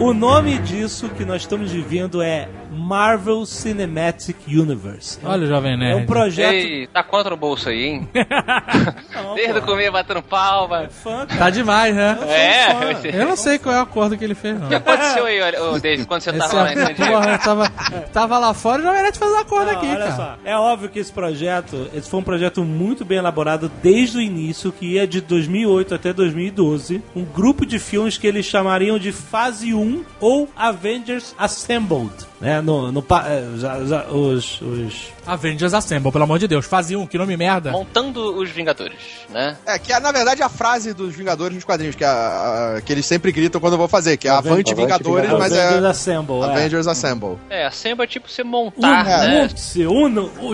O 0.00 0.12
nome 0.14 0.58
disso 0.58 1.08
que 1.08 1.24
nós 1.24 1.42
estamos 1.42 1.72
vivendo 1.72 2.22
é 2.22 2.48
Marvel 2.78 3.44
Cinematic 3.44 4.36
Universe. 4.46 5.18
Olha 5.24 5.44
o 5.44 5.46
Jovem 5.48 5.72
É 5.72 5.76
Nerd. 5.76 6.02
um 6.02 6.06
projeto. 6.06 6.52
Ei, 6.54 6.86
tá 6.86 7.02
quanto 7.02 7.30
no 7.30 7.36
bolso 7.36 7.68
aí, 7.68 7.84
hein? 7.84 8.08
Não, 9.14 9.34
Desde 9.34 9.58
o 9.58 9.62
começo 9.62 9.92
batendo 9.92 10.22
palma. 10.22 10.88
fã, 10.88 11.26
cara. 11.26 11.38
Tá 11.38 11.50
demais, 11.50 11.94
né? 11.94 12.18
É, 12.28 12.68
Eu 13.20 13.26
não 13.26 13.36
sei 13.36 13.58
qual 13.58 13.74
é 13.74 13.78
o 13.78 13.82
acordo 13.82 14.16
que 14.16 14.24
ele 14.24 14.34
fez, 14.34 14.58
não. 14.58 14.66
O 14.66 14.68
que 14.68 14.74
aconteceu 14.76 15.24
aí, 15.26 15.40
olha, 15.40 15.62
ô, 15.62 15.78
David, 15.78 16.06
quando 16.06 16.20
você 16.22 16.30
Esse 16.30 16.38
tava 16.38 16.54
lá 16.54 16.70
é, 16.70 16.74
Diego? 16.92 17.12
porra, 17.12 17.32
eu 17.32 17.38
tava, 17.38 17.70
tava 18.12 18.38
lá 18.38 18.54
fora 18.54 18.78
e 18.82 18.84
o 18.84 18.86
Jovem 18.88 19.02
Nerd 19.02 19.18
fez 19.18 19.30
um 19.30 19.36
acordo 19.38 19.72
Não, 19.72 19.78
aqui, 19.78 19.86
olha 19.88 19.98
cara. 19.98 20.16
só. 20.16 20.36
É 20.44 20.56
óbvio 20.56 20.88
que 20.88 20.98
esse 20.98 21.12
projeto, 21.12 21.88
esse 21.94 22.08
foi 22.08 22.20
um 22.20 22.24
projeto 22.24 22.64
muito 22.64 23.04
bem 23.04 23.18
elaborado 23.18 23.70
desde 23.82 24.18
o 24.18 24.20
início, 24.20 24.70
que 24.72 24.94
ia 24.94 25.06
de 25.06 25.20
2008 25.20 25.94
até 25.94 26.12
2012. 26.12 27.02
Um 27.16 27.24
grupo 27.24 27.64
de 27.66 27.78
filmes 27.78 28.16
que 28.18 28.26
eles 28.26 28.46
chamariam 28.46 28.98
de 28.98 29.12
Fase 29.12 29.74
1 29.74 30.04
ou 30.20 30.48
Avengers 30.56 31.34
Assembled. 31.38 32.12
Né? 32.40 32.60
No, 32.60 32.92
no, 32.92 33.02
pa- 33.02 33.26
é, 33.28 33.44
já- 33.56 33.84
já- 33.84 34.04
os, 34.06 34.60
os 34.62 35.08
Avengers 35.26 35.74
Assemble, 35.74 36.12
pelo 36.12 36.22
amor 36.22 36.38
de 36.38 36.46
Deus. 36.46 36.66
Fazia 36.66 36.96
um, 36.96 37.04
que 37.04 37.18
nome 37.18 37.36
merda. 37.36 37.72
Montando 37.72 38.36
os 38.38 38.48
Vingadores, 38.48 38.96
né? 39.28 39.56
É, 39.66 39.76
que 39.76 39.92
é, 39.92 39.98
na 39.98 40.12
verdade, 40.12 40.40
a 40.40 40.48
frase 40.48 40.94
dos 40.94 41.16
Vingadores 41.16 41.54
nos 41.56 41.64
quadrinhos, 41.64 41.96
que, 41.96 42.04
é 42.04 42.06
a- 42.06 42.80
que 42.86 42.92
eles 42.92 43.04
sempre 43.04 43.32
gritam 43.32 43.60
quando 43.60 43.72
eu 43.72 43.78
vou 43.78 43.88
fazer, 43.88 44.16
que 44.16 44.28
é 44.28 44.30
Avante 44.30 44.70
Avante 44.72 44.74
Vingadores, 44.74 45.30
mas 45.32 45.52
Avengers 45.52 45.84
é 45.84 45.88
Assemble. 45.88 46.40
é. 46.40 46.44
Avengers 46.44 46.86
Assemble. 46.86 47.38
É, 47.50 47.66
a 47.66 47.70
Semba 47.72 48.04
é 48.04 48.06
tipo 48.06 48.30
você 48.30 48.44
montar, 48.44 48.78
Una- 49.04 49.18
né? 49.26 49.40
Junte-se, 49.48 49.84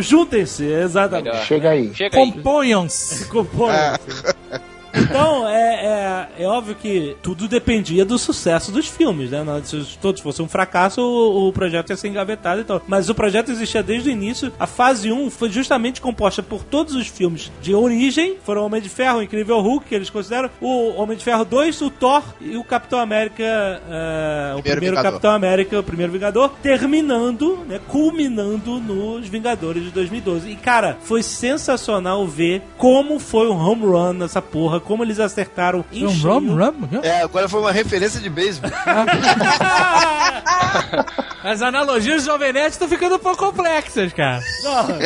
juntem-se, 0.02 0.64
exatamente. 0.64 1.28
Melhor. 1.28 1.44
Chega 1.44 1.68
aí. 1.70 1.94
Chega 1.94 2.18
aí. 2.18 2.32
Componham-se. 2.32 3.28
Então, 4.94 5.48
é, 5.48 6.28
é, 6.38 6.44
é 6.44 6.46
óbvio 6.46 6.74
que 6.74 7.16
tudo 7.22 7.48
dependia 7.48 8.04
do 8.04 8.18
sucesso 8.18 8.70
dos 8.70 8.86
filmes, 8.86 9.30
né? 9.30 9.44
Se 9.64 9.98
todos 9.98 10.20
fossem 10.20 10.44
um 10.44 10.48
fracasso, 10.48 11.00
o, 11.00 11.48
o 11.48 11.52
projeto 11.52 11.90
ia 11.90 11.96
ser 11.96 12.08
engavetado 12.08 12.60
e 12.60 12.64
tal. 12.64 12.82
Mas 12.86 13.08
o 13.08 13.14
projeto 13.14 13.50
existia 13.50 13.82
desde 13.82 14.08
o 14.08 14.12
início. 14.12 14.52
A 14.58 14.66
fase 14.66 15.10
1 15.10 15.30
foi 15.30 15.50
justamente 15.50 16.00
composta 16.00 16.42
por 16.42 16.62
todos 16.62 16.94
os 16.94 17.08
filmes 17.08 17.50
de 17.60 17.74
origem. 17.74 18.36
Foram 18.44 18.64
Homem 18.64 18.80
de 18.80 18.88
Ferro, 18.88 19.18
o 19.18 19.22
Incrível 19.22 19.60
Hulk, 19.60 19.86
que 19.86 19.94
eles 19.94 20.10
consideram, 20.10 20.50
o 20.60 20.94
Homem 21.00 21.16
de 21.16 21.24
Ferro 21.24 21.44
2, 21.44 21.80
o 21.82 21.90
Thor 21.90 22.22
e 22.40 22.56
o 22.56 22.64
Capitão 22.64 22.98
América, 22.98 23.42
é, 23.44 24.54
o 24.56 24.62
Primeiro 24.62 24.62
primeiro 24.62 24.96
Vingador. 24.96 25.12
Capitão 25.12 25.30
América, 25.30 25.80
o 25.80 25.82
primeiro 25.82 26.12
Vingador, 26.12 26.50
terminando, 26.62 27.58
né, 27.66 27.80
culminando 27.88 28.78
nos 28.80 29.28
Vingadores 29.28 29.84
de 29.84 29.90
2012. 29.90 30.50
E, 30.50 30.56
cara, 30.56 30.96
foi 31.02 31.22
sensacional 31.22 32.26
ver 32.26 32.62
como 32.78 33.18
foi 33.18 33.48
um 33.48 33.56
home 33.56 33.84
run 33.84 34.12
nessa 34.14 34.40
porra, 34.40 34.80
como 34.84 35.02
eles 35.02 35.18
acertaram 35.18 35.84
em 35.92 36.04
Um 36.06 36.10
cheio. 36.10 36.32
rum, 36.32 36.54
rum? 36.56 37.00
É, 37.02 37.22
agora 37.22 37.48
foi 37.48 37.60
uma 37.60 37.72
referência 37.72 38.20
de 38.20 38.28
beisebol. 38.30 38.70
As 41.42 41.60
analogias 41.60 42.22
do 42.22 42.26
Jovem 42.26 42.52
Nerd 42.52 42.70
estão 42.72 42.88
ficando 42.88 43.16
um 43.16 43.18
pouco 43.18 43.36
complexas, 43.38 44.12
cara. 44.12 44.40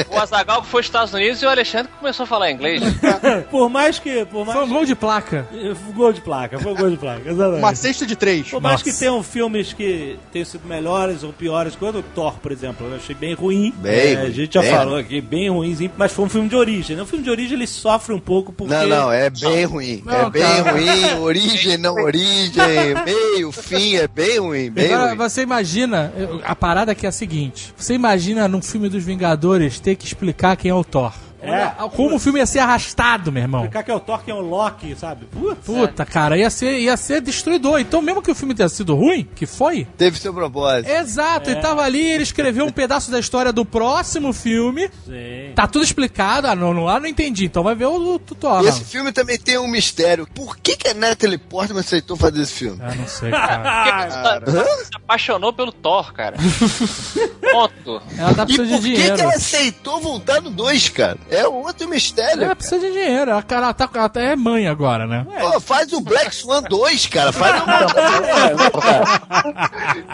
O 0.09 0.19
Azagal 0.19 0.63
foi 0.63 0.79
aos 0.81 0.87
Estados 0.87 1.13
Unidos 1.13 1.43
e 1.43 1.47
o 1.47 1.49
Alexandre 1.49 1.91
começou 1.99 2.25
a 2.25 2.27
falar 2.27 2.51
inglês. 2.53 2.81
Por 3.51 3.69
mais 3.69 3.99
que. 3.99 4.25
Por 4.27 4.47
mais 4.47 4.57
Foi 4.59 4.67
um 4.67 4.71
gol 4.71 4.85
de 4.85 4.95
placa. 4.95 5.47
Foi 5.51 5.93
gol 5.95 6.13
de 6.13 6.21
placa, 6.21 6.59
foi 6.59 6.73
um 6.73 6.77
gol 6.77 6.91
de 6.91 6.97
placa, 6.97 7.29
exatamente. 7.29 7.59
Uma 7.59 7.75
cesta 7.75 8.07
de 8.07 8.15
três. 8.15 8.49
Por 8.51 8.61
mais 8.61 8.75
Nossa. 8.75 8.85
que 8.85 8.93
tenham 8.97 9.23
filmes 9.23 9.73
que 9.73 10.17
tenham 10.33 10.47
sido 10.47 10.67
melhores 10.67 11.23
ou 11.25 11.33
piores, 11.33 11.75
quando 11.75 11.99
o 11.99 12.03
Thor, 12.03 12.35
por 12.35 12.53
exemplo, 12.53 12.87
eu 12.89 12.97
achei 12.97 13.15
bem 13.15 13.35
ruim. 13.35 13.73
Bem 13.77 14.15
É, 14.15 14.21
a 14.23 14.31
gente 14.31 14.55
já 14.55 14.61
bem 14.61 14.71
falou 14.71 14.97
aqui, 14.97 15.21
bem 15.21 15.51
ruimzinho, 15.51 15.91
mas 15.97 16.13
foi 16.13 16.25
um 16.25 16.29
filme 16.29 16.49
de 16.49 16.57
origem. 16.57 16.97
né? 16.97 17.03
O 17.03 17.07
filme 17.07 17.25
de 17.25 17.31
origem 17.31 17.57
ele 17.57 17.67
sofre 17.67 18.15
um 18.15 18.21
pouco 18.21 18.53
porque. 18.53 18.73
Não, 18.73 18.87
não, 18.87 19.13
é 19.13 19.29
bem 19.29 19.65
ruim. 19.69 20.03
Não, 20.05 20.27
é 20.27 20.31
bem 20.31 20.43
cara. 20.43 20.73
ruim. 20.73 21.21
Origem, 21.21 21.79
não 21.79 21.95
origem, 22.03 22.95
meio, 23.05 23.53
fim, 23.53 23.97
é 23.97 24.09
bem 24.09 24.39
ruim, 24.39 24.71
bem 24.71 24.93
Agora, 24.93 25.09
ruim. 25.09 25.17
você 25.17 25.43
imagina, 25.43 26.13
a 26.45 26.57
parada 26.57 26.93
aqui 26.93 27.07
é 27.07 27.09
a 27.09 27.13
seguinte: 27.13 27.73
você 27.77 27.95
imagina 27.95 28.49
num 28.49 28.63
filme 28.63 28.89
dos 28.89 29.05
Vingadores 29.05 29.79
ter 29.79 29.95
que 29.95 30.07
explicar 30.07 30.57
quem 30.57 30.71
é 30.71 30.75
o 30.75 30.83
Thor. 30.85 31.13
É. 31.41 31.51
Olha 31.79 31.91
como 31.91 32.17
o 32.17 32.19
filme 32.19 32.39
ia 32.41 32.47
ser 32.47 32.59
arrastado, 32.59 33.31
meu 33.31 33.43
irmão. 33.43 33.61
Explicar 33.63 33.83
que 33.85 33.91
é 33.91 33.95
o 33.95 34.01
Thor, 34.01 34.23
que 34.25 34.31
é 34.31 34.35
o 34.35 34.41
Loki, 34.41 34.95
sabe? 34.99 35.27
Putz. 35.27 35.65
Puta, 35.65 36.05
cara, 36.05 36.37
ia 36.37 36.51
ser, 36.51 36.79
ia 36.81 36.97
ser 36.97 37.21
destruidor. 37.21 37.79
Então, 37.81 38.03
mesmo 38.03 38.21
que 38.23 38.31
o 38.31 38.35
filme 38.35 38.55
tenha 38.55 38.69
sido 38.69 38.95
ruim, 38.95 39.29
que 39.35 39.47
foi, 39.47 39.87
Teve 39.97 40.19
seu 40.19 40.33
propósito. 40.35 40.91
Exato, 40.91 41.51
ele 41.51 41.61
tava 41.61 41.83
ali, 41.83 42.01
ele 42.01 42.23
escreveu 42.23 42.65
um 42.67 42.73
pedaço 42.73 43.11
da 43.11 43.19
história 43.21 43.53
do 43.53 43.65
próximo 43.65 44.33
filme. 44.33 44.91
Sim. 45.07 45.53
Tá 45.55 45.67
tudo 45.67 45.85
explicado. 45.85 46.47
Ah, 46.49 46.55
não, 46.57 46.75
não, 46.75 46.89
ah, 46.89 46.99
não 47.01 47.07
entendi. 47.07 47.45
Então 47.47 47.63
vai 47.63 47.75
ver 47.75 47.87
o, 47.87 48.15
o 48.15 48.19
tutorial. 48.19 48.65
E 48.65 48.69
esse 48.69 48.85
filme 48.85 49.13
também 49.13 49.39
tem 49.39 49.59
um 49.59 49.69
mistério. 49.69 50.27
Por 50.35 50.57
que, 50.57 50.77
que 50.77 50.89
a 50.89 50.95
Natalie 50.95 51.39
Portman 51.39 51.81
aceitou 51.81 52.17
fazer 52.17 52.43
esse 52.43 52.53
filme? 52.55 52.79
Ah, 52.83 52.95
não 52.95 53.07
sei, 53.07 53.31
cara. 53.31 54.41
Porque 54.45 54.59
tá- 54.59 54.77
se 54.85 54.91
apaixonou 54.97 55.53
pelo 55.53 55.73
Thor, 55.73 56.13
cara. 56.13 56.37
Ponto. 57.53 58.03
Ela 58.17 58.35
tá 58.35 58.43
E 58.45 58.47
precisando 58.47 58.69
por 58.71 58.81
de 58.81 58.89
que, 58.91 58.95
dinheiro. 58.97 59.15
que 59.17 59.21
ela 59.23 59.35
aceitou 59.35 60.01
voltar 60.01 60.41
no 60.41 60.51
2, 60.51 60.89
cara? 60.91 61.19
É 61.31 61.47
outro 61.47 61.89
mistério. 61.89 62.45
Ela 62.45 62.57
precisa 62.57 62.79
de 62.81 62.93
dinheiro. 62.93 63.31
Ela, 63.31 63.43
cara, 63.43 63.67
ela, 63.67 63.75
tá, 63.75 63.89
ela 63.95 64.09
tá- 64.09 64.21
é 64.21 64.35
mãe 64.37 64.67
agora, 64.67 65.07
né? 65.07 65.27
Pô, 65.41 65.61
faz 65.61 65.93
o 65.93 66.01
Black 66.01 66.35
Swan 66.35 66.63
2, 66.63 67.07
cara. 67.07 67.33
Faz 67.33 67.63
um... 67.63 67.67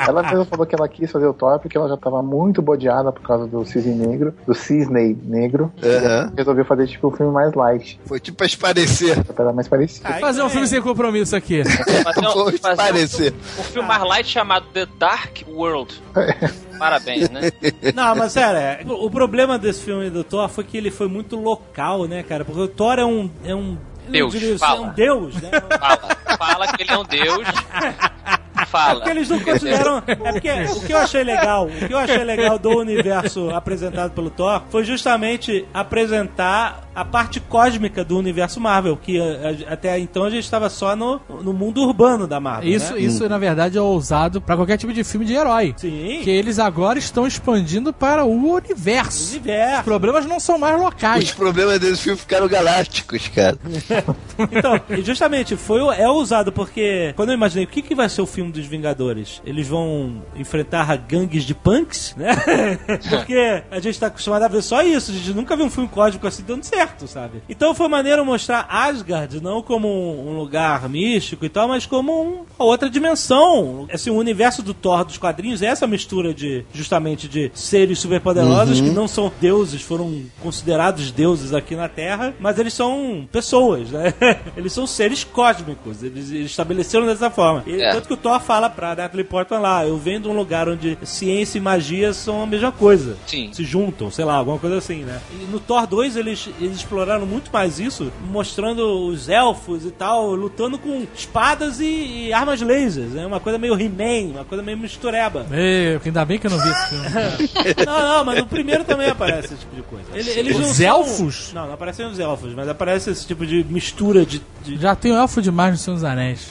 Ela 0.09 0.23
mesma 0.23 0.45
falou 0.45 0.67
que 0.67 0.75
ela 0.75 0.89
quis 0.89 1.11
fazer 1.11 1.27
o 1.27 1.35
Thor 1.35 1.59
porque 1.61 1.77
ela 1.77 1.89
já 1.89 1.97
tava 1.97 2.23
muito 2.23 2.61
bodeada 2.63 3.13
por 3.13 3.23
causa 3.23 3.47
do 3.47 3.65
cisne 3.65 3.95
negro, 3.95 4.35
do 4.47 4.55
cisne 4.55 5.17
negro. 5.25 5.73
Aham. 5.83 6.33
Resolveu 6.37 6.65
fazer 6.65 6.87
tipo 6.87 7.09
um 7.09 7.11
filme 7.13 7.33
mais 7.33 7.55
light, 7.55 8.01
Foi 8.07 8.21
tipo 8.21 8.37
pra 8.39 8.47
esparecer. 8.47 9.23
pra 9.25 9.45
dar 9.45 9.53
mais 9.53 9.69
parecido. 9.69 10.07
Aí 10.09 10.21
Fazer 10.21 10.41
um 10.41 10.45
também. 10.45 10.53
filme 10.53 10.67
sem 10.69 10.83
compromisso 10.83 11.37
aqui. 11.37 11.63
Fazer 12.05 12.27
um, 12.27 12.33
Foi 12.33 12.59
fazer 12.59 13.33
um, 13.33 13.61
um 13.61 13.65
filme 13.65 13.89
mais 13.89 14.03
light 14.03 14.29
chamado 14.29 14.67
The 14.73 14.87
Dark 14.99 15.39
World. 15.49 16.03
Parabéns, 16.79 17.31
né? 17.31 17.51
Não, 17.95 18.15
mas 18.15 18.33
sério, 18.33 18.59
é, 18.59 18.81
o 18.87 19.11
problema 19.11 19.59
desse 19.59 19.83
filme 19.83 20.11
do 20.11 20.25
Thor 20.25 20.49
foi 20.49 20.65
que 20.65 20.77
ele 20.77 20.91
foi 20.91 21.09
muito 21.09 21.37
local, 21.37 22.07
né, 22.07 22.23
cara? 22.23 22.45
Porque 22.45 22.61
o 22.61 22.69
Thor 22.69 22.99
é 22.99 23.05
um. 23.05 23.31
É 23.45 23.55
um 23.55 23.77
Deus, 24.09 24.33
diria, 24.33 24.59
fala. 24.59 24.87
É 24.87 24.91
um 24.91 24.93
deus, 24.93 25.35
né? 25.41 25.51
Fala. 25.79 26.37
Fala 26.39 26.69
que 26.69 26.83
ele 26.83 26.93
é 26.93 26.99
um 26.99 27.05
deus. 27.05 27.49
É 28.61 28.65
Fala. 28.65 28.95
porque 28.97 29.11
eles 29.11 29.29
não 29.29 29.41
consideram. 29.41 30.03
É 30.07 30.15
porque 30.15 30.51
o 30.77 30.81
que 30.81 30.93
eu 30.93 30.99
achei 30.99 31.25
legal, 31.25 31.67
o 31.67 31.87
que 31.89 31.93
eu 31.93 31.99
achei 31.99 32.23
legal 32.25 32.59
do 32.59 32.71
universo 32.79 33.51
apresentado 33.51 34.13
pelo 34.13 34.31
Thor 34.31 34.63
foi 34.71 34.85
justamente 34.85 35.65
apresentar 35.75 36.89
a 36.95 37.05
parte 37.05 37.41
cósmica 37.41 38.05
do 38.05 38.17
universo 38.17 38.61
Marvel, 38.61 38.97
que 38.97 39.21
a- 39.21 39.25
a- 39.71 39.73
até 39.73 39.99
então 39.99 40.23
a 40.25 40.31
gente 40.31 40.45
estava 40.45 40.71
só 40.71 40.95
no, 40.95 41.21
no 41.43 41.53
mundo 41.53 41.83
urbano 41.83 42.27
da 42.27 42.39
Marvel. 42.39 42.71
Isso, 42.71 42.93
né? 42.95 43.01
isso 43.01 43.29
na 43.29 43.37
verdade, 43.39 43.77
é 43.77 43.81
ousado 43.81 44.41
pra 44.41 44.55
qualquer 44.55 44.77
tipo 44.77 44.93
de 44.93 45.03
filme 45.03 45.27
de 45.27 45.35
herói. 45.35 45.75
Sim. 45.77 46.21
Que 46.23 46.31
eles 46.31 46.61
agora 46.61 46.97
estão 46.99 47.27
expandindo 47.27 47.93
para 47.93 48.25
o 48.25 48.31
universo. 48.31 49.19
Os 49.25 49.31
Universo. 49.33 49.83
problemas 49.85 50.25
não 50.27 50.39
são 50.39 50.57
mais 50.59 50.77
Os 50.77 50.83
locais. 50.83 51.33
problemas 51.33 51.81
desse 51.81 52.03
filme 52.03 52.19
ficaram 52.19 52.47
galácticos, 52.49 53.27
cara. 53.29 53.59
Então, 54.39 54.81
e 54.91 55.03
justamente, 55.03 55.57
foi, 55.57 55.81
o- 55.81 55.93
é 55.93 56.09
ousado, 56.09 56.53
porque 56.53 57.13
quando 57.17 57.31
eu 57.31 57.35
imaginei 57.35 57.65
o 57.65 57.69
que, 57.69 57.83
que 57.83 57.95
vai 57.95 58.09
ser 58.09 58.21
o 58.23 58.27
filme 58.27 58.44
dos 58.51 58.67
Vingadores, 58.67 59.41
eles 59.45 59.67
vão 59.69 60.23
enfrentar 60.37 60.97
gangues 60.97 61.45
de 61.45 61.55
punks, 61.55 62.15
né? 62.17 62.35
porque 63.11 63.63
a 63.71 63.81
gente 63.81 63.99
tá 63.99 64.07
acostumado 64.09 64.43
a 64.43 64.49
ver 64.49 64.63
só 64.63 64.83
isso, 64.83 65.11
a 65.11 65.15
gente 65.15 65.33
nunca 65.33 65.57
viu 65.57 65.67
um 65.67 65.71
filme 65.71 65.89
cósmico 65.89 66.27
assim 66.27 66.43
dando 66.47 66.65
certo, 66.65 67.07
sabe? 67.07 67.43
Então 67.49 67.75
foi 67.75 67.89
maneiro 67.89 68.25
mostrar 68.25 68.67
Asgard 68.69 69.41
não 69.43 69.63
como 69.63 69.89
um, 69.89 70.37
lugar 70.37 70.89
místico 70.89 71.45
e 71.45 71.49
tal, 71.49 71.69
mas 71.69 71.87
como 71.87 72.13
um- 72.23 72.45
uma 72.59 72.67
outra 72.69 72.89
dimensão. 72.91 73.87
Assim, 73.93 74.11
o 74.11 74.15
universo 74.17 74.63
do 74.63 74.75
Thor 74.75 75.05
dos 75.05 75.19
quadrinhos 75.19 75.63
é 75.63 75.67
essa 75.67 75.87
mistura 75.87 76.33
de, 76.35 76.65
justamente, 76.73 77.29
de 77.29 77.51
seres 77.55 77.99
superpoderosos 77.99 78.81
que 78.81 78.91
não 78.91 79.07
são 79.09 79.33
deuses, 79.41 79.83
foram 79.83 80.23
considerados 80.43 81.11
deuses 81.11 81.53
aqui 81.55 81.75
na 81.77 81.89
Terra, 81.89 82.35
mas 82.41 82.59
eles 82.59 82.73
são 82.75 83.27
pessoas, 83.31 83.91
né? 83.91 84.13
Eles 84.57 84.73
são 84.73 84.87
seres 84.87 85.25
cósmicos, 85.25 86.03
eles 86.03 86.31
eles 86.31 86.51
estabeleceram 86.51 87.07
dessa 87.07 87.31
forma. 87.31 87.63
E, 87.67 87.81
É. 87.81 87.93
Tanto 87.93 88.09
que 88.09 88.15
o 88.15 88.17
Thor 88.17 88.34
fala 88.41 88.69
pra 88.71 88.95
Natalie 88.95 89.25
Portman 89.25 89.59
lá, 89.61 89.87
eu 89.87 89.97
venho 89.99 90.21
de 90.21 90.29
um 90.29 90.33
lugar 90.37 90.69
onde 90.69 90.99
ciência 91.03 91.59
e 91.59 91.61
magia 91.61 92.13
são 92.13 92.43
a 92.43 92.47
mesma 92.47 92.71
coisa. 92.73 93.17
Sim. 93.27 93.51
Se 93.53 93.65
juntam, 93.65 94.11
sei 94.11 94.25
lá, 94.25 94.35
alguma 94.37 94.59
coisa 94.59 94.79
assim, 94.79 95.05
né? 95.05 95.21
E 95.41 95.45
no 95.51 95.59
Thor 95.61 95.87
2 95.87 96.17
eles, 96.17 96.49
eles 96.61 96.77
exploraram 96.77 97.27
muito 97.27 97.51
mais 97.53 97.79
isso, 97.79 98.13
mostrando 98.31 99.07
os 99.09 99.29
elfos 99.29 99.85
e 99.85 99.91
tal, 99.91 100.35
lutando 100.35 100.79
com 100.79 101.07
espadas 101.15 101.81
e, 101.81 102.27
e 102.29 102.33
armas 102.33 102.61
lasers, 102.61 103.11
né? 103.13 103.27
Uma 103.27 103.41
coisa 103.41 103.59
meio 103.59 103.75
He-Man, 103.81 104.33
uma 104.35 104.45
coisa 104.45 104.63
meio 104.63 104.77
mistureba. 104.79 105.45
Meu, 105.49 106.01
ainda 106.05 106.25
bem 106.25 106.39
que 106.39 106.47
eu 106.47 106.51
não 106.51 106.59
vi 106.59 106.69
esse 106.69 106.89
filme. 106.89 107.75
não, 107.87 108.01
não, 108.01 108.25
mas 108.25 108.39
no 108.39 108.47
primeiro 108.47 108.85
também 108.85 109.09
aparece 109.09 109.55
esse 109.55 109.57
tipo 109.59 109.77
de 109.77 109.83
coisa. 109.83 110.05
Ele- 110.15 110.31
Eles 110.31 110.59
não 110.59 110.71
Os 110.71 110.77
são- 110.77 110.87
elfos? 110.87 111.53
Não, 111.53 111.67
não 111.67 111.75
aparecem 111.75 112.07
os 112.07 112.19
elfos, 112.19 112.53
mas 112.55 112.69
aparece 112.69 113.11
esse 113.11 113.27
tipo 113.27 113.47
de 113.47 113.65
mistura 113.65 114.25
de. 114.27 114.43
de- 114.63 114.77
Já 114.79 114.95
tem 114.95 115.13
o 115.13 115.17
elfo 115.17 115.41
demais 115.41 115.73
no 115.73 115.79
Senhor 115.79 115.95
dos 115.95 116.05
Anéis. 116.05 116.49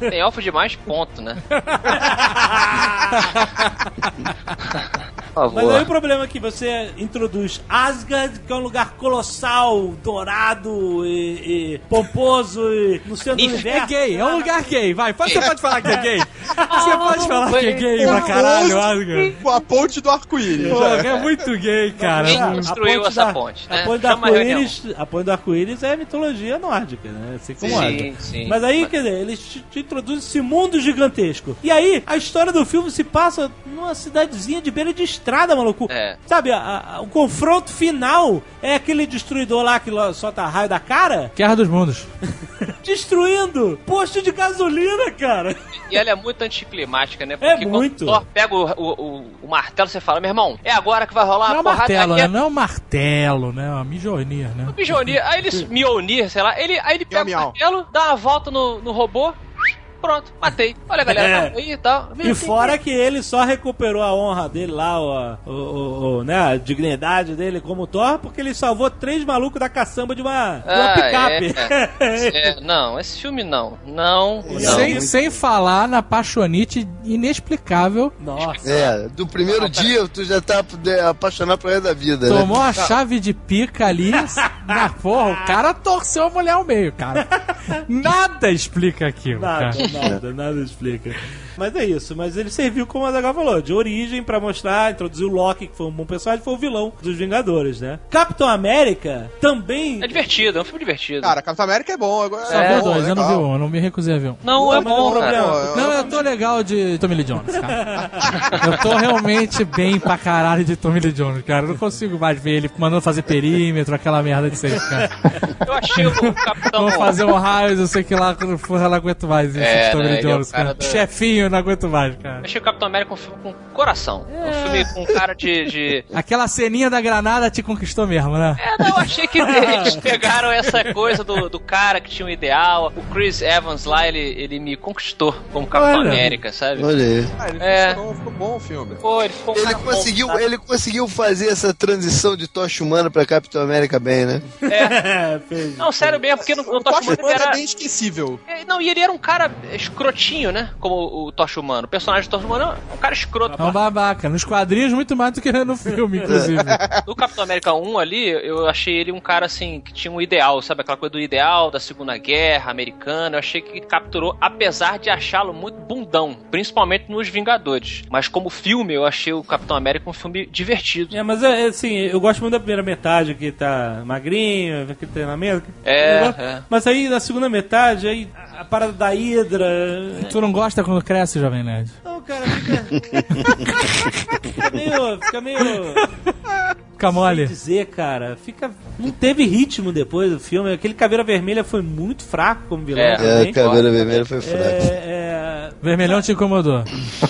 Tem 0.00 0.18
elfo 0.20 0.40
demais, 0.40 0.74
ponto, 0.76 1.20
né? 1.26 1.42
Mas 5.54 5.68
aí 5.68 5.82
o 5.82 5.86
problema 5.86 6.24
é 6.24 6.26
que 6.26 6.40
você 6.40 6.90
introduz 6.96 7.60
Asgard, 7.68 8.40
que 8.40 8.52
é 8.52 8.56
um 8.56 8.60
lugar 8.60 8.92
colossal, 8.92 9.88
dourado 10.02 11.04
e, 11.04 11.74
e 11.74 11.78
pomposo 11.90 12.60
e 12.72 13.00
no 13.06 13.16
centro 13.16 13.36
do 13.36 13.42
É 13.42 13.44
É 13.46 13.48
universo. 13.54 13.86
gay, 13.88 14.16
é 14.16 14.24
um 14.24 14.36
lugar 14.38 14.62
gay. 14.62 14.94
Vai, 14.94 15.12
você 15.12 15.40
pode 15.40 15.60
falar 15.60 15.82
que 15.82 15.88
é 15.88 15.96
gay. 15.98 16.18
Você 16.56 16.96
pode 16.96 17.26
falar 17.26 17.50
que 17.50 17.66
é 17.66 17.72
gay 17.72 18.06
pra 18.06 18.20
caralho, 18.22 18.80
Asgard. 18.80 19.36
Com 19.42 19.50
a 19.50 19.60
ponte 19.60 20.00
do 20.00 20.08
arco-íris. 20.10 20.72
É 21.04 21.18
muito 21.20 21.50
gay, 21.58 21.90
cara. 21.92 22.26
Quem 22.26 22.40
A 22.40 22.52
construiu 22.52 22.94
ponte 23.02 23.08
essa 23.08 23.24
da- 23.26 23.32
ponte, 23.32 23.66
A 23.68 23.74
né? 23.74 23.84
ponte 23.84 24.00
do 24.00 24.08
Chama 24.08 24.26
a 24.26 24.30
arco-íris, 24.30 24.82
ponte 25.10 25.24
do 25.24 25.32
arco-íris 25.32 25.82
é 25.82 25.96
mitologia 25.96 26.58
nórdica, 26.58 27.08
né? 27.10 27.36
Assim 27.36 27.54
como 27.54 27.72
Sim, 27.78 28.14
sim. 28.18 28.46
Mas 28.48 28.64
aí, 28.64 28.86
quer 28.86 28.98
dizer, 28.98 29.20
eles 29.20 29.38
te, 29.40 29.64
te 29.70 29.80
introduzem 29.80 30.18
esse 30.18 30.40
mundo 30.40 30.80
gigantesco. 30.80 31.56
E 31.62 31.70
aí, 31.70 32.02
a 32.06 32.16
história 32.16 32.52
do 32.52 32.64
filme 32.64 32.90
se 32.90 33.04
passa 33.04 33.50
numa 33.66 33.94
cidadezinha 33.94 34.62
de 34.62 34.70
beira 34.70 34.94
de 34.94 35.02
estrada, 35.02 35.25
maluco. 35.56 35.86
É. 35.90 36.16
Sabe, 36.26 36.52
a- 36.52 36.84
a- 36.96 37.00
o 37.00 37.06
confronto 37.08 37.72
final 37.72 38.42
é 38.62 38.74
aquele 38.76 39.06
destruidor 39.06 39.62
lá 39.62 39.78
que 39.80 39.90
solta 40.14 40.46
raio 40.46 40.68
da 40.68 40.78
cara, 40.80 41.30
Guerra 41.36 41.56
dos 41.56 41.68
Mundos. 41.68 42.04
destruindo 42.82 43.78
posto 43.86 44.22
de 44.22 44.30
gasolina, 44.32 45.10
cara. 45.12 45.56
E 45.90 45.96
ela 45.96 46.10
é 46.10 46.14
muito 46.14 46.42
anticlimática, 46.42 47.24
né? 47.26 47.34
É 47.40 47.56
quando 47.56 47.68
muito. 47.68 48.02
o 48.04 48.06
Thor 48.06 48.24
pega 48.32 48.54
o, 48.54 48.64
o, 48.64 48.92
o, 48.92 49.30
o 49.42 49.48
martelo, 49.48 49.88
você 49.88 50.00
fala, 50.00 50.20
meu 50.20 50.30
irmão, 50.30 50.58
é 50.64 50.72
agora 50.72 51.06
que 51.06 51.14
vai 51.14 51.24
rolar 51.24 51.48
Não 51.50 51.56
é 51.56 51.60
a 51.60 51.62
porrada 51.62 51.78
martelo, 51.80 52.12
aqui 52.12 52.22
né? 52.22 52.26
é 52.26 52.28
Não 52.28 52.40
é 52.40 52.44
um 52.44 52.50
martelo, 52.50 53.52
né? 53.52 53.66
É 53.66 53.70
uma 53.70 53.84
mijonir, 53.84 54.48
né? 54.56 54.66
Mijonir. 54.76 55.22
Aí 55.24 55.38
ele, 55.44 55.50
Mionir, 55.68 56.30
sei 56.30 56.42
lá, 56.42 56.60
ele, 56.60 56.78
aí 56.80 56.96
ele 56.96 57.04
pega 57.04 57.24
miau. 57.24 57.40
o 57.40 57.44
martelo, 57.46 57.86
dá 57.92 58.06
uma 58.06 58.16
volta 58.16 58.50
no, 58.50 58.80
no 58.80 58.92
robô, 58.92 59.32
pronto, 60.06 60.32
matei. 60.40 60.76
Olha, 60.88 61.04
galera, 61.04 61.52
É. 61.54 61.58
aí 61.58 61.72
e 61.72 61.76
tal. 61.76 62.10
E 62.18 62.34
fora 62.34 62.78
que 62.78 62.90
ele 62.90 63.22
só 63.22 63.44
recuperou 63.44 64.02
a 64.02 64.14
honra 64.14 64.48
dele 64.48 64.72
lá, 64.72 65.00
o, 65.00 65.36
o, 65.46 65.52
o- 65.52 66.18
o- 66.18 66.24
né, 66.24 66.36
a 66.52 66.56
dignidade 66.56 67.34
dele 67.34 67.60
como 67.60 67.86
Thor, 67.86 68.18
porque 68.18 68.40
ele 68.40 68.54
salvou 68.54 68.88
três 68.90 69.24
malucos 69.24 69.58
da 69.60 69.68
caçamba 69.68 70.14
de 70.14 70.22
uma, 70.22 70.58
de 70.58 70.68
uma 70.68 70.84
Ah, 70.84 70.94
picape. 70.94 71.54
é. 71.58 71.90
É, 72.00 72.60
não, 72.62 72.98
esse 73.00 73.20
filme 73.20 73.42
não. 73.42 73.78
Não, 73.86 74.42
não. 74.42 74.60
Sem, 74.60 75.00
sem 75.00 75.30
falar 75.30 75.88
na 75.88 76.02
paixonite 76.02 76.86
inexplicável. 77.04 78.12
Nossa. 78.20 78.70
É, 78.70 79.08
do 79.08 79.26
primeiro 79.26 79.68
dia 79.68 80.06
tu 80.08 80.24
já 80.24 80.40
tá 80.40 80.64
é, 80.86 81.00
apaixonado 81.02 81.58
pro 81.58 81.68
resto 81.68 81.84
da 81.84 81.94
vida, 81.94 82.28
né? 82.28 82.38
Tomou 82.40 82.60
a 82.60 82.72
chave 82.72 83.18
de 83.20 83.32
pica 83.34 83.86
ali. 83.86 84.10
na 84.66 84.88
porra, 84.88 85.32
o 85.32 85.46
cara 85.46 85.74
torceu 85.74 86.24
a 86.26 86.30
mulher 86.30 86.52
ao 86.52 86.64
meio, 86.64 86.92
cara. 86.92 87.26
Nada 87.88 88.50
explica 88.50 89.06
aquilo, 89.06 89.40
Nada, 89.40 89.70
cara. 89.76 89.88
Nada, 89.96 90.32
nada 90.32 90.60
explica. 90.62 91.14
Mas 91.58 91.74
é 91.76 91.84
isso, 91.84 92.14
mas 92.16 92.36
ele 92.36 92.50
serviu, 92.50 92.86
como 92.86 93.06
a 93.06 93.12
Zagal 93.12 93.34
falou, 93.34 93.60
de 93.62 93.72
origem 93.72 94.22
pra 94.22 94.38
mostrar, 94.40 94.92
introduzir 94.92 95.26
o 95.26 95.30
Loki, 95.30 95.66
que 95.68 95.76
foi 95.76 95.86
um 95.86 95.90
bom 95.90 96.04
personagem, 96.04 96.44
foi 96.44 96.54
o 96.54 96.58
vilão 96.58 96.92
dos 97.02 97.16
Vingadores, 97.16 97.80
né? 97.80 97.98
Capitão 98.10 98.48
América 98.48 99.30
também. 99.40 100.02
É 100.02 100.06
divertido, 100.06 100.58
é 100.58 100.62
um 100.62 100.64
filme 100.64 100.80
divertido. 100.80 101.22
Cara, 101.22 101.40
Capitão 101.42 101.64
América 101.64 101.92
é 101.92 101.96
bom. 101.96 102.22
Agora, 102.22 102.46
Só 102.46 102.54
é 102.60 102.78
bom, 102.78 102.84
dois, 102.92 103.08
eu 103.08 103.14
não 103.14 103.28
vi 103.28 103.34
um, 103.34 103.52
eu 103.54 103.58
não 103.58 103.68
me 103.68 103.78
recusei 103.80 104.14
a 104.14 104.18
ver 104.18 104.30
um. 104.30 104.36
não, 104.44 104.72
é 104.72 104.76
mas 104.80 104.84
bom, 104.84 105.14
não, 105.14 105.20
cara. 105.20 105.76
Não, 105.76 105.92
eu 105.92 106.04
tô 106.04 106.20
legal 106.20 106.62
de 106.62 106.98
Tommy 106.98 107.14
Lee 107.14 107.24
Jones, 107.24 107.56
cara. 107.58 108.10
Eu 108.66 108.78
tô 108.78 108.96
realmente 108.96 109.64
bem 109.64 109.98
pra 109.98 110.16
caralho 110.18 110.64
de 110.64 110.76
Tommy 110.76 111.00
Lee 111.00 111.12
Jones, 111.12 111.42
cara. 111.44 111.64
Eu 111.64 111.68
não 111.70 111.76
consigo 111.76 112.18
mais 112.18 112.40
ver 112.40 112.52
ele 112.52 112.70
mandando 112.78 113.00
fazer 113.02 113.22
perímetro, 113.22 113.94
aquela 113.94 114.22
merda 114.22 114.50
de 114.50 114.56
sempre, 114.56 114.80
cara. 114.88 115.10
Eu 115.66 115.72
achei 115.74 116.06
o 116.06 116.32
Capitão... 116.34 116.80
Vamos 116.82 116.94
fazer 116.94 117.24
um 117.24 117.32
raio, 117.32 117.78
eu 117.78 117.86
sei 117.86 118.02
que 118.04 118.14
lá, 118.14 118.34
quando 118.34 118.58
for, 118.58 118.80
eu 118.80 118.88
não 118.88 118.96
aguento 118.96 119.26
mais 119.26 119.50
isso 119.54 119.64
É, 119.64 119.86
de 119.86 119.92
Tommy 119.92 120.04
né, 120.04 120.10
Lee 120.10 120.18
é 120.18 120.22
Jones, 120.22 120.52
cara 120.52 120.64
cara. 120.64 120.74
do- 120.74 120.84
Chefinho, 120.84 121.45
eu 121.46 121.50
não 121.50 121.58
aguento 121.58 121.88
mais, 121.88 122.14
cara. 122.16 122.38
Eu 122.40 122.44
achei 122.44 122.60
o 122.60 122.64
Capitão 122.64 122.88
América 122.88 123.14
um 123.14 123.16
filme 123.16 123.38
com 123.42 123.52
coração. 123.72 124.26
Um 124.30 124.52
filme 124.62 124.84
com 124.94 125.14
cara 125.14 125.34
de... 125.34 125.64
de... 125.66 126.04
Aquela 126.14 126.48
ceninha 126.48 126.88
da 126.90 127.00
granada 127.00 127.50
te 127.50 127.62
conquistou 127.62 128.06
mesmo, 128.06 128.36
né? 128.36 128.56
É, 128.58 128.82
não, 128.82 128.88
eu 128.90 128.96
achei 128.98 129.26
que 129.26 129.38
eles 129.40 129.96
pegaram 130.02 130.50
essa 130.50 130.92
coisa 130.92 131.22
do, 131.24 131.48
do 131.48 131.60
cara 131.60 132.00
que 132.00 132.10
tinha 132.10 132.26
um 132.26 132.30
ideal. 132.30 132.92
O 132.96 133.02
Chris 133.12 133.42
Evans 133.42 133.84
lá, 133.84 134.06
ele, 134.06 134.18
ele 134.18 134.58
me 134.58 134.76
conquistou 134.76 135.34
como 135.52 135.66
Capitão 135.66 136.00
Olha. 136.00 136.10
América, 136.10 136.52
sabe? 136.52 136.84
Olha 136.84 137.04
aí. 137.04 137.26
Ah, 137.38 137.48
ele 137.48 137.58
É. 137.62 137.88
ficou 137.90 138.14
bom 138.14 138.56
o 138.56 138.60
filme. 138.60 138.94
Pô, 138.96 139.22
ele 139.22 139.32
ficou 139.32 139.56
Ele 139.56 139.74
bom, 139.74 139.80
conseguiu, 139.82 140.26
sabe? 140.28 140.42
ele 140.42 140.58
conseguiu 140.58 141.08
fazer 141.08 141.48
essa 141.48 141.72
transição 141.72 142.36
de 142.36 142.46
tocha 142.48 142.82
humana 142.84 143.10
pra 143.10 143.24
Capitão 143.24 143.62
América 143.62 143.98
bem, 143.98 144.26
né? 144.26 144.42
É, 144.62 145.38
fez. 145.48 145.76
Não, 145.76 145.90
sério 145.92 146.18
mesmo, 146.20 146.38
porque 146.38 146.54
no, 146.54 146.62
no 146.62 146.76
O 146.76 146.82
Tocha 146.82 147.00
Humano 147.12 147.28
era... 147.28 147.44
é 147.44 147.52
bem 147.52 147.64
esquecível. 147.64 148.38
É, 148.46 148.64
Não, 148.64 148.80
e 148.80 148.88
ele 148.88 149.00
era 149.00 149.12
um 149.12 149.18
cara 149.18 149.50
escrotinho, 149.72 150.50
né? 150.52 150.70
Como 150.80 150.94
o 151.26 151.32
Tocha 151.36 151.60
Humano. 151.60 151.86
O 151.86 151.88
personagem 151.88 152.28
do 152.28 152.32
Tocha 152.32 152.46
Humano 152.46 152.64
é 152.64 152.94
um 152.94 152.96
cara 152.96 153.14
escroto. 153.14 153.60
É 153.60 153.64
um 153.64 153.70
babaca. 153.70 154.28
Nos 154.28 154.44
quadrinhos, 154.44 154.92
muito 154.92 155.14
mais 155.14 155.32
do 155.34 155.40
que 155.40 155.52
no 155.52 155.76
filme, 155.76 156.18
inclusive. 156.18 156.56
No 157.06 157.14
Capitão 157.14 157.44
América 157.44 157.72
1 157.72 157.98
ali, 157.98 158.28
eu 158.28 158.66
achei 158.66 158.94
ele 158.94 159.12
um 159.12 159.20
cara 159.20 159.46
assim, 159.46 159.80
que 159.80 159.92
tinha 159.92 160.10
um 160.10 160.20
ideal, 160.20 160.60
sabe? 160.62 160.80
Aquela 160.80 160.96
coisa 160.96 161.12
do 161.12 161.20
ideal 161.20 161.70
da 161.70 161.78
Segunda 161.78 162.16
Guerra 162.16 162.70
americana. 162.70 163.36
Eu 163.36 163.38
achei 163.38 163.60
que 163.60 163.80
capturou, 163.80 164.36
apesar 164.40 164.98
de 164.98 165.10
achá-lo 165.10 165.52
muito 165.52 165.76
bundão, 165.78 166.36
principalmente 166.50 167.10
nos 167.10 167.28
Vingadores. 167.28 168.04
Mas 168.10 168.28
como 168.28 168.48
filme, 168.50 168.94
eu 168.94 169.04
achei 169.04 169.32
o 169.32 169.42
Capitão 169.44 169.76
América 169.76 170.08
um 170.08 170.12
filme 170.12 170.46
divertido. 170.46 171.16
É, 171.16 171.22
mas 171.22 171.42
é, 171.42 171.62
é, 171.62 171.66
assim, 171.66 171.94
eu 171.94 172.20
gosto 172.20 172.40
muito 172.40 172.52
da 172.52 172.58
primeira 172.58 172.82
metade, 172.82 173.34
que 173.34 173.52
tá 173.52 174.02
magrinho, 174.04 174.90
aquele 174.90 175.10
treinamento. 175.12 175.66
É, 175.84 176.26
é. 176.26 176.62
Mas 176.68 176.86
aí 176.86 177.08
na 177.08 177.20
segunda 177.20 177.48
metade, 177.48 178.08
aí 178.08 178.28
a 178.58 178.64
parada 178.64 178.92
da 178.92 179.08
Hydra. 179.10 179.68
Tu 180.30 180.40
não 180.40 180.50
gosta 180.52 180.82
quando 180.82 181.04
cresce, 181.04 181.38
Jovem 181.38 181.62
Nerd? 181.62 181.90
Não, 182.04 182.20
cara, 182.22 182.46
fica. 182.46 182.84
fica 184.42 184.70
meio. 184.70 185.20
Fica 185.20 185.40
meio. 185.40 185.94
Fica 186.96 187.12
mole. 187.12 187.46
dizer, 187.46 187.86
cara. 187.86 188.36
Fica. 188.42 188.70
Não 188.98 189.10
teve 189.10 189.44
ritmo 189.44 189.92
depois 189.92 190.30
do 190.30 190.40
filme. 190.40 190.72
Aquele 190.72 190.94
Caveira 190.94 191.22
Vermelha 191.22 191.62
foi 191.62 191.82
muito 191.82 192.24
fraco 192.24 192.62
como 192.68 192.84
vilão 192.84 193.02
É. 193.02 193.12
É, 193.12 193.16
também. 193.16 193.50
a 193.50 193.52
caveira 193.52 193.90
vermelha 193.90 194.24
foi 194.24 194.40
fraca. 194.40 194.58
É, 194.64 195.02
é, 195.04 195.70
Vermelhão 195.82 196.22
te 196.22 196.32
incomodou. 196.32 196.82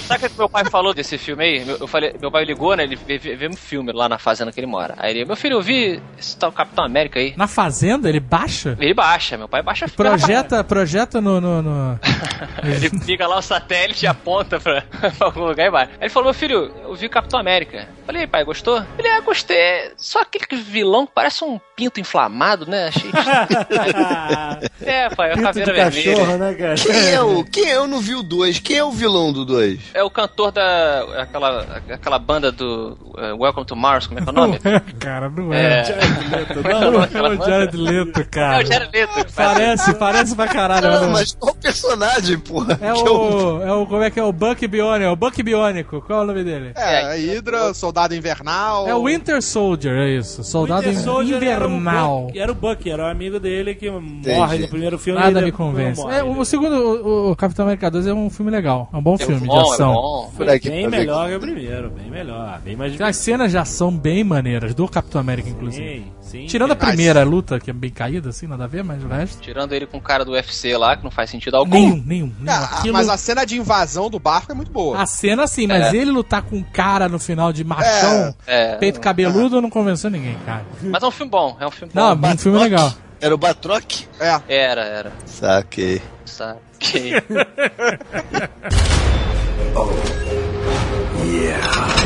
Sabe 0.07 0.27
o 0.27 0.31
que 0.31 0.39
meu 0.39 0.49
pai 0.49 0.65
falou 0.71 0.95
desse 0.95 1.19
filme 1.19 1.43
aí? 1.45 1.65
Meu, 1.65 1.77
eu 1.79 1.87
falei, 1.87 2.15
meu 2.21 2.31
pai 2.31 2.45
ligou, 2.45 2.77
né? 2.77 2.85
Ele 2.85 2.97
ver 2.97 3.51
um 3.51 3.57
filme 3.57 3.93
lá 3.93 4.09
na 4.09 4.19
fazenda 4.19 4.53
que 4.53 4.61
ele 4.61 4.67
mora. 4.69 4.95
Aí 4.99 5.11
ele, 5.11 5.25
meu 5.25 5.35
filho, 5.37 5.55
eu 5.55 5.63
vi 5.63 6.01
esse 6.19 6.37
tal 6.37 6.53
Capitão 6.53 6.85
América 6.85 7.19
aí. 7.19 7.35
Na 7.37 7.49
fazenda, 7.49 8.09
ele 8.09 8.21
baixa? 8.21 8.77
Ele 8.81 8.95
baixa, 8.95 9.37
meu 9.37 9.49
pai 9.49 9.63
baixa 9.63 9.89
filme. 9.89 10.11
Projeta, 10.11 10.63
projeta 10.63 11.21
no, 11.21 11.41
no, 11.41 11.61
no- 11.63 11.99
Ele 12.63 12.89
liga 13.05 13.27
lá 13.27 13.39
o 13.39 13.43
satélite 13.43 14.05
e 14.05 14.09
aponta 14.09 14.61
pra, 14.61 14.83
pra 15.19 15.27
algum 15.27 15.45
lugar 15.45 15.67
e 15.67 15.71
vai. 15.71 15.85
Aí 15.85 15.91
ele 16.03 16.11
falou, 16.11 16.27
meu 16.29 16.35
filho, 16.35 16.71
eu 16.85 16.95
vi 16.95 17.07
o 17.07 17.11
Capitão 17.11 17.41
América. 17.41 17.89
Falei, 18.07 18.23
"E 18.23 18.25
aí, 18.25 18.31
pai, 18.31 18.45
gostou? 18.45 18.83
Ele, 18.99 19.09
é, 19.09 19.21
gostei. 19.21 19.56
Só 19.97 20.21
aquele 20.23 20.63
vilão 20.63 21.07
que 21.07 21.13
parece 21.15 21.45
um 21.45 21.61
pinto 21.77 22.01
inflamado, 22.01 22.67
né? 22.69 22.89
Achei... 22.89 23.11
é, 24.83 25.09
pai, 25.11 25.31
é 25.31 25.33
a 25.33 25.37
Pinto 25.37 25.47
caveira 25.47 25.73
de 25.73 25.77
vermelha. 25.81 26.17
cachorro, 26.17 26.39
né, 26.39 26.55
cara? 26.55 26.75
Quem 26.75 27.11
é 27.11 27.21
o. 27.21 27.45
Quem 27.45 27.71
é? 27.71 27.77
Eu 27.77 27.87
não 27.87 28.01
vi 28.01 28.15
o 28.15 28.23
2. 28.23 28.59
Quem 28.61 28.77
é 28.79 28.85
o 28.85 28.91
vilão 28.91 29.33
do 29.33 29.45
2? 29.45 29.81
É 29.95 30.03
o 30.03 30.11
cantor 30.11 30.51
da... 30.53 31.23
aquela, 31.23 31.83
aquela 31.91 32.19
banda 32.19 32.51
do 32.51 32.97
eh, 33.19 33.33
Welcome 33.35 33.67
to 33.67 33.77
Mars, 33.77 34.07
como 34.07 34.19
é 34.21 34.23
que 34.23 34.29
é 34.29 34.33
o 34.33 34.35
nome? 34.35 34.59
Não 34.63 34.73
é, 34.73 34.81
cara, 34.99 35.29
não 35.29 35.53
É, 35.53 35.83
é. 35.83 36.73
Não, 36.73 36.93
Não 36.93 37.03
aquela 37.03 37.29
é 37.29 37.35
o 37.35 37.39
banda? 37.39 37.51
Jared 37.51 37.77
Leto, 37.77 38.21
é 38.21 38.25
cara. 38.25 38.63
o 38.63 38.67
Jared 38.67 38.91
Leto. 38.93 39.33
Parece, 39.35 39.95
parece 39.95 40.35
pra 40.35 40.49
caralho. 40.49 40.91
Não, 40.91 41.01
né? 41.03 41.13
mas 41.13 41.33
qual 41.33 41.55
personagem, 41.55 42.39
porra? 42.39 42.79
É 42.81 42.93
o, 42.93 43.63
é 43.63 43.73
o. 43.73 43.87
Como 43.87 44.03
é 44.03 44.11
que 44.11 44.19
é? 44.19 44.23
O 44.23 44.33
Buck 44.33 44.67
Bionic. 44.67 45.05
É 45.05 45.11
o 45.11 45.17
Buck 45.17 45.43
Biônico. 45.43 46.01
Qual 46.03 46.21
é 46.21 46.23
o 46.23 46.27
nome 46.27 46.43
dele? 46.45 46.73
É, 46.75 47.13
a 47.13 47.15
Hydra, 47.15 47.75
Soldado 47.75 48.15
Invernal. 48.15 48.89
É 48.89 48.95
o 48.95 49.05
Winter 49.05 49.43
Soldier, 49.47 49.95
é 49.97 50.11
isso. 50.17 50.43
Soldado 50.45 50.87
Winter 50.89 51.03
Soldier 51.03 51.43
Invernal. 51.43 51.57
Era 51.57 51.67
o, 51.67 52.27
Buck, 52.27 52.39
era 52.39 52.53
o 52.53 52.55
Buck, 52.55 52.91
era 52.91 53.03
o 53.05 53.07
amigo 53.07 53.41
dele 53.41 53.75
que 53.75 53.91
morre 53.91 54.59
no 54.59 54.69
primeiro 54.69 54.99
filme. 54.99 55.19
Nada 55.21 55.41
me 55.41 55.53
convence. 55.53 56.01
morre. 56.01 56.19
É, 56.19 56.25
o 56.25 56.45
segundo, 56.45 56.75
o, 56.75 57.31
o 57.33 57.37
Capitão 57.37 57.65
América 57.65 57.91
2 57.91 58.07
é 58.07 58.15
um 58.15 58.29
filme 58.29 58.51
legal. 58.51 58.89
É 58.93 58.97
um 58.97 59.03
bom 59.03 59.15
É 59.15 59.19
filme 59.19 59.47
bom, 59.47 59.63
de 59.63 59.71
ação. 59.71 59.91
É 59.91 59.95
bom. 59.95 60.33
um 60.41 60.51
aqui 60.51 60.71
bem 60.71 60.89
melhor 60.89 61.29
que 61.29 61.35
o 61.37 61.41
primeiro, 61.41 61.91
bem 61.91 62.11
melhor, 62.11 62.61
bem 62.65 62.77
mais 62.77 62.97
Tem 62.97 63.07
as 63.07 63.17
cenas 63.17 63.51
de 63.51 63.59
ação 63.59 63.91
bem 63.97 64.23
maneiras, 64.25 64.75
do 64.75 64.87
Capitão 64.89 65.21
América, 65.21 65.49
inclusive. 65.49 66.05
Sim. 66.27 66.47
Tirando 66.47 66.73
a 66.73 66.75
Mas- 66.75 66.89
primeira 66.89 67.23
luta, 67.23 67.61
que 67.61 67.71
é 67.71 67.73
bem 67.73 67.91
caída, 67.91 68.31
assim, 68.31 68.49
nada 68.49 68.65
a 68.65 68.67
ver, 68.67 68.83
mas 68.83 69.03
o 69.03 69.07
resto. 69.07 69.41
Tirando 69.41 69.73
ele 69.73 69.87
com 69.87 69.99
o 69.99 70.01
cara 70.01 70.25
do 70.25 70.33
UFC 70.33 70.77
lá, 70.77 70.97
que 70.97 71.05
não 71.05 71.11
faz 71.11 71.31
sentido 71.31 71.57
algum. 71.57 71.71
Nenhum, 71.71 72.03
nenhum. 72.05 72.33
nenhum. 72.41 72.49
Ah, 72.49 72.79
Aquilo- 72.79 72.95
Mas 72.95 73.09
a 73.09 73.17
cena 73.17 73.45
de 73.45 73.57
invasão 73.57 74.11
do 74.11 74.19
barco 74.19 74.51
é 74.51 74.55
muito 74.55 74.73
boa. 74.73 75.01
A 75.01 75.07
cena 75.07 75.47
sim, 75.47 75.69
mas 75.69 75.95
ele 75.95 76.11
lutar 76.11 76.43
com 76.43 76.57
um 76.57 76.63
cara 76.65 77.09
no 77.09 77.19
final 77.21 77.53
de 77.53 77.63
machão, 77.63 78.35
É, 78.47 78.75
peito 78.77 79.01
cabeludo, 79.01 79.61
não 79.63 79.71
convenceu 79.71 80.11
ninguém, 80.11 80.37
cara. 80.45 80.65
mas 80.83 81.01
é 81.03 81.07
um 81.07 81.11
filme 81.13 81.31
bom, 81.31 81.57
é 81.61 81.67
um 81.67 81.71
filme 81.71 81.93
Não, 81.95 82.17
bom. 82.17 82.29
um 82.29 82.37
filme 82.39 82.59
legal. 82.59 82.93
Era 83.21 83.35
o 83.35 83.39
Batroc? 83.39 83.85
É. 84.21 84.41
Era, 84.49 84.85
era. 84.85 85.13
Saquei. 85.25 86.03
Sabe? 86.25 86.59
Mas 86.79 87.23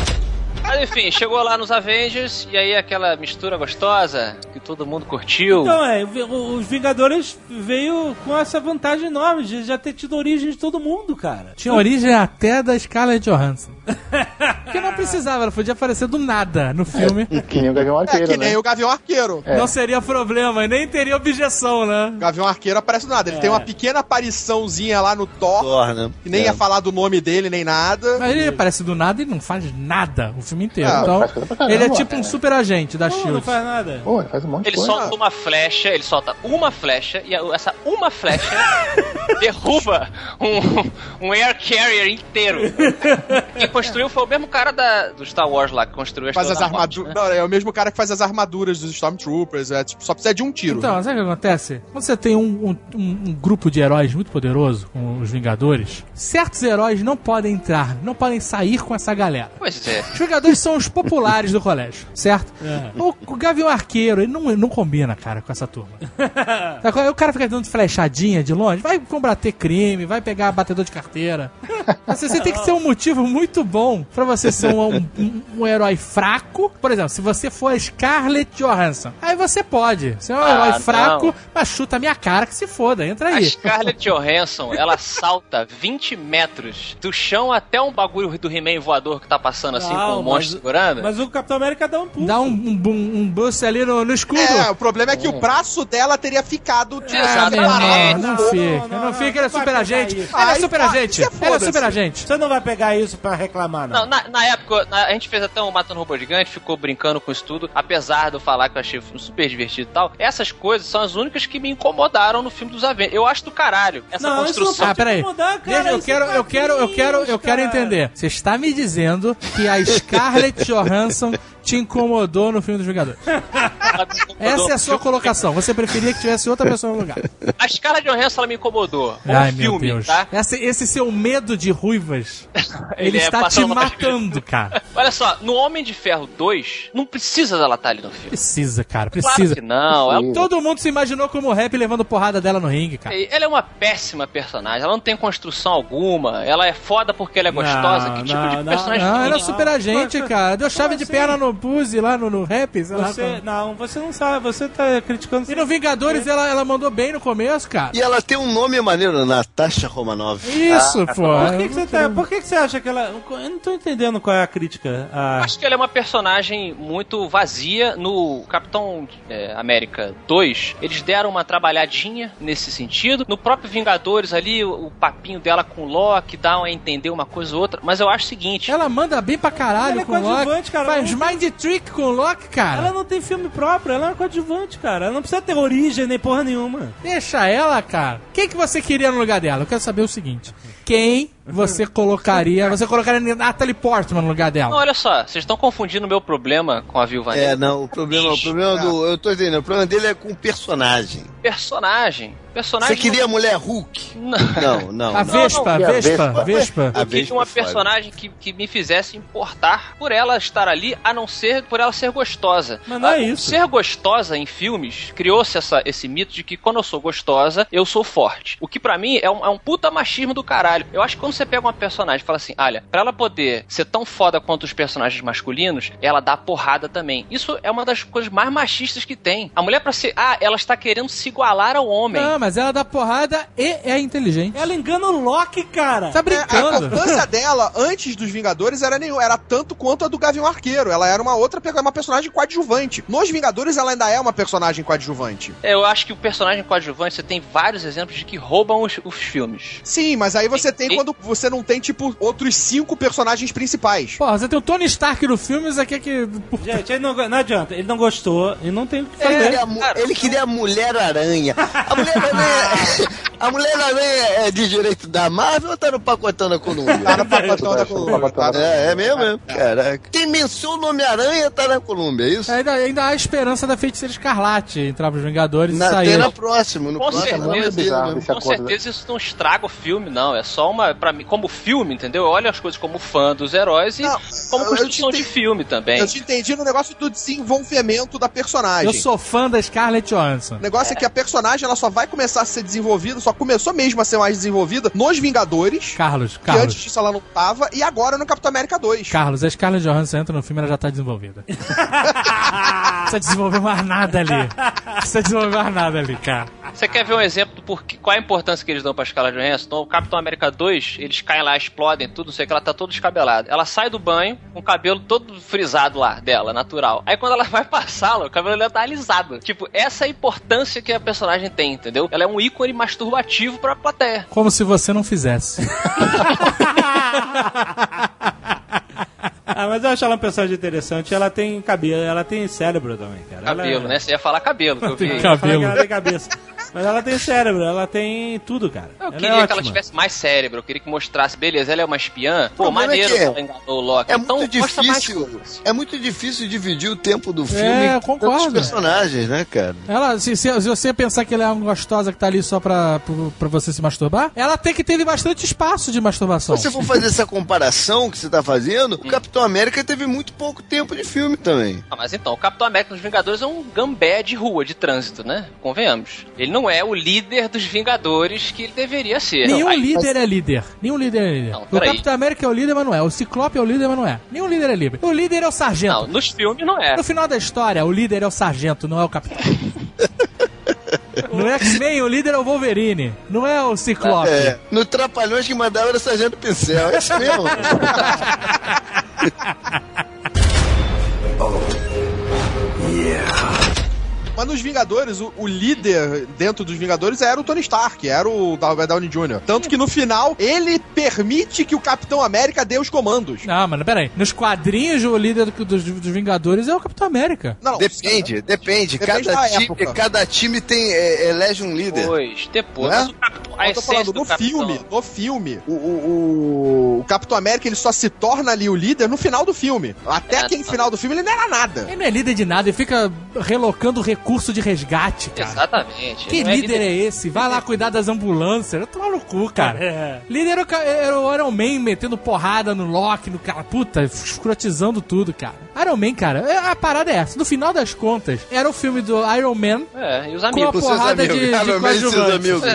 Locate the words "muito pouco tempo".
360.05-360.95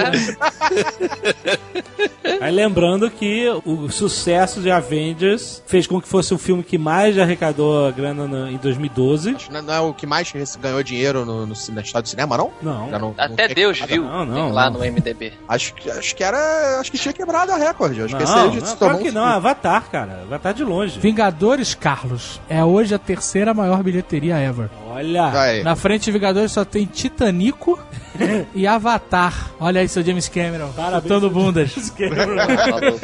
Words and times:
Aí 2.40 2.52
lembrando 2.52 3.10
que 3.10 3.46
o 3.64 3.88
sucesso 3.90 4.60
de 4.60 4.70
Avengers 4.70 5.62
fez 5.66 5.86
com 5.86 6.00
que 6.00 6.08
fosse 6.08 6.34
o 6.34 6.38
filme 6.38 6.62
que 6.62 6.76
mais 6.76 7.18
arrecadou 7.18 7.86
a 7.86 7.90
grana 7.90 8.26
no- 8.26 8.48
em 8.50 8.56
2012. 8.56 9.36
Não, 9.50 9.62
não 9.62 9.74
é 9.74 9.80
o 9.80 9.94
que 9.94 10.06
mais 10.06 10.32
ganhou 10.60 10.82
dinheiro 10.82 11.24
no, 11.24 11.35
no, 11.44 11.54
na 11.74 11.80
história 11.82 12.02
do 12.02 12.08
cinema, 12.08 12.36
não? 12.38 12.50
Não. 12.62 12.86
Não- 12.90 13.14
Até 13.18 13.48
não- 13.48 13.54
Deus 13.54 13.80
viu 13.80 14.04
não, 14.04 14.24
não, 14.24 14.52
lá 14.52 14.70
não. 14.70 14.78
no 14.78 14.84
MDB. 14.84 15.32
Acho, 15.48 15.74
que- 15.74 15.90
acho 15.90 16.14
que 16.16 16.22
era. 16.24 16.78
Acho 16.80 16.90
que 16.90 16.98
tinha 16.98 17.12
quebrado 17.12 17.50
a 17.52 17.56
recorde. 17.56 18.00
Acho 18.02 18.16
que 18.16 18.22
esse 18.22 18.32
Não, 18.32 18.50
aí 18.50 18.56
não, 18.60 18.66
se 18.66 18.76
claro 18.76 18.98
que 18.98 19.10
não. 19.10 19.24
Avatar, 19.24 19.90
cara. 19.90 20.22
Avatar 20.22 20.54
de 20.54 20.64
longe. 20.64 20.98
Vingadores, 20.98 21.74
Carlos, 21.74 22.40
é 22.48 22.64
hoje 22.64 22.94
a 22.94 22.98
terceira 22.98 23.52
maior 23.52 23.82
bilheteria 23.82 24.38
ever. 24.38 24.70
Olha. 24.96 25.28
Vai. 25.28 25.62
Na 25.62 25.76
frente 25.76 26.04
de 26.04 26.12
Vingadores 26.12 26.52
só 26.52 26.64
tem 26.64 26.86
Titanico 26.86 27.78
e 28.54 28.66
Avatar. 28.66 29.50
Olha 29.60 29.82
aí, 29.82 29.88
seu 29.88 30.02
James 30.02 30.26
Cameron. 30.26 30.72
Parabéns, 30.72 31.22
bundas. 31.30 31.70
Falou. 31.92 32.98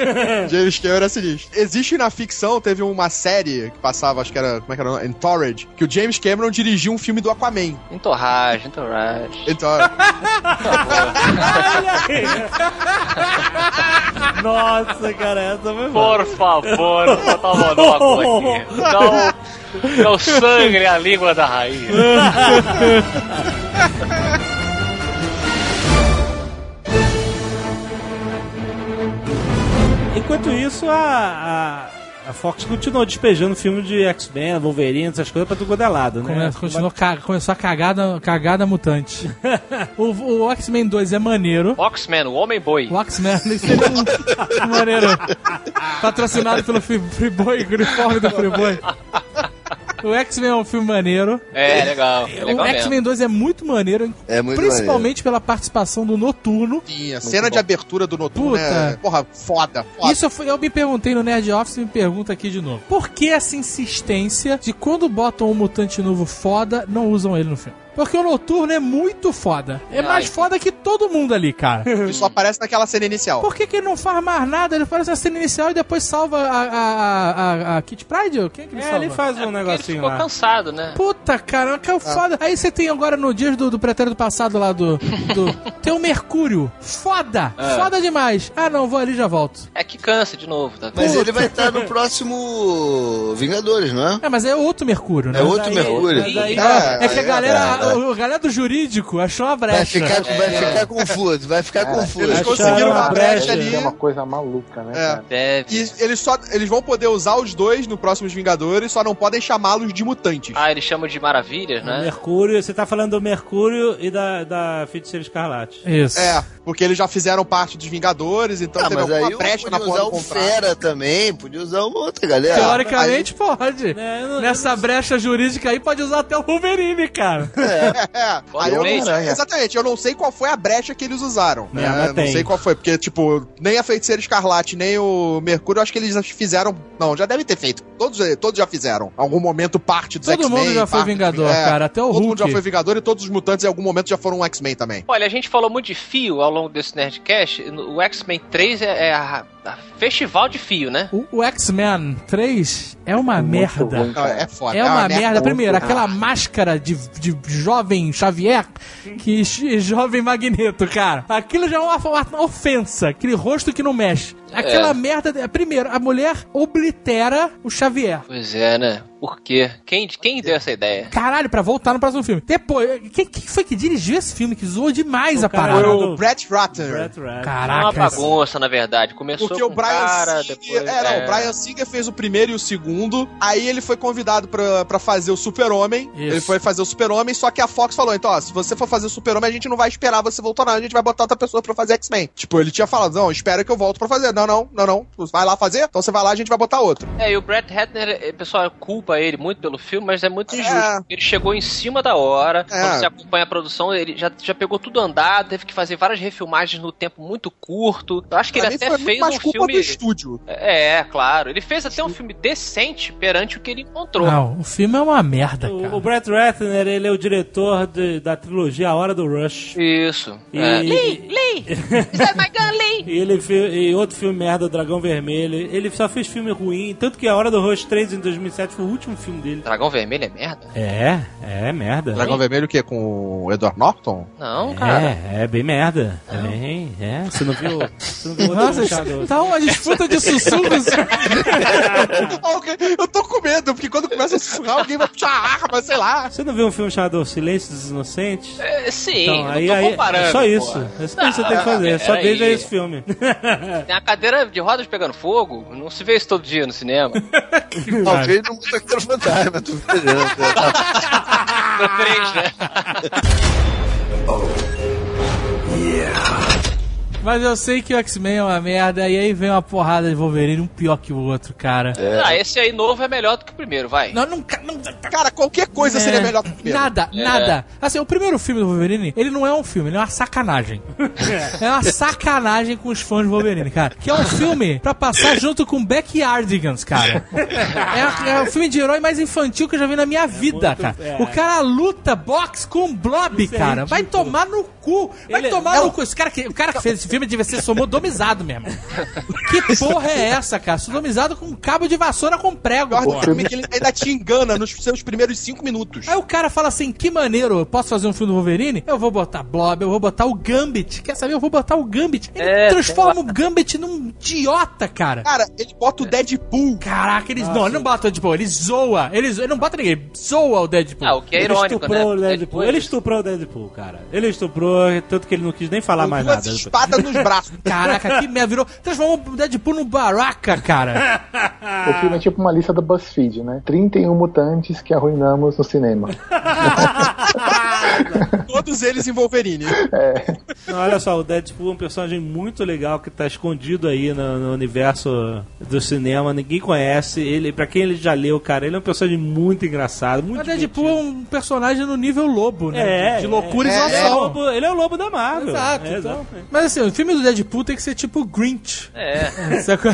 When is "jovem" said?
157.47-158.13, 159.45-160.21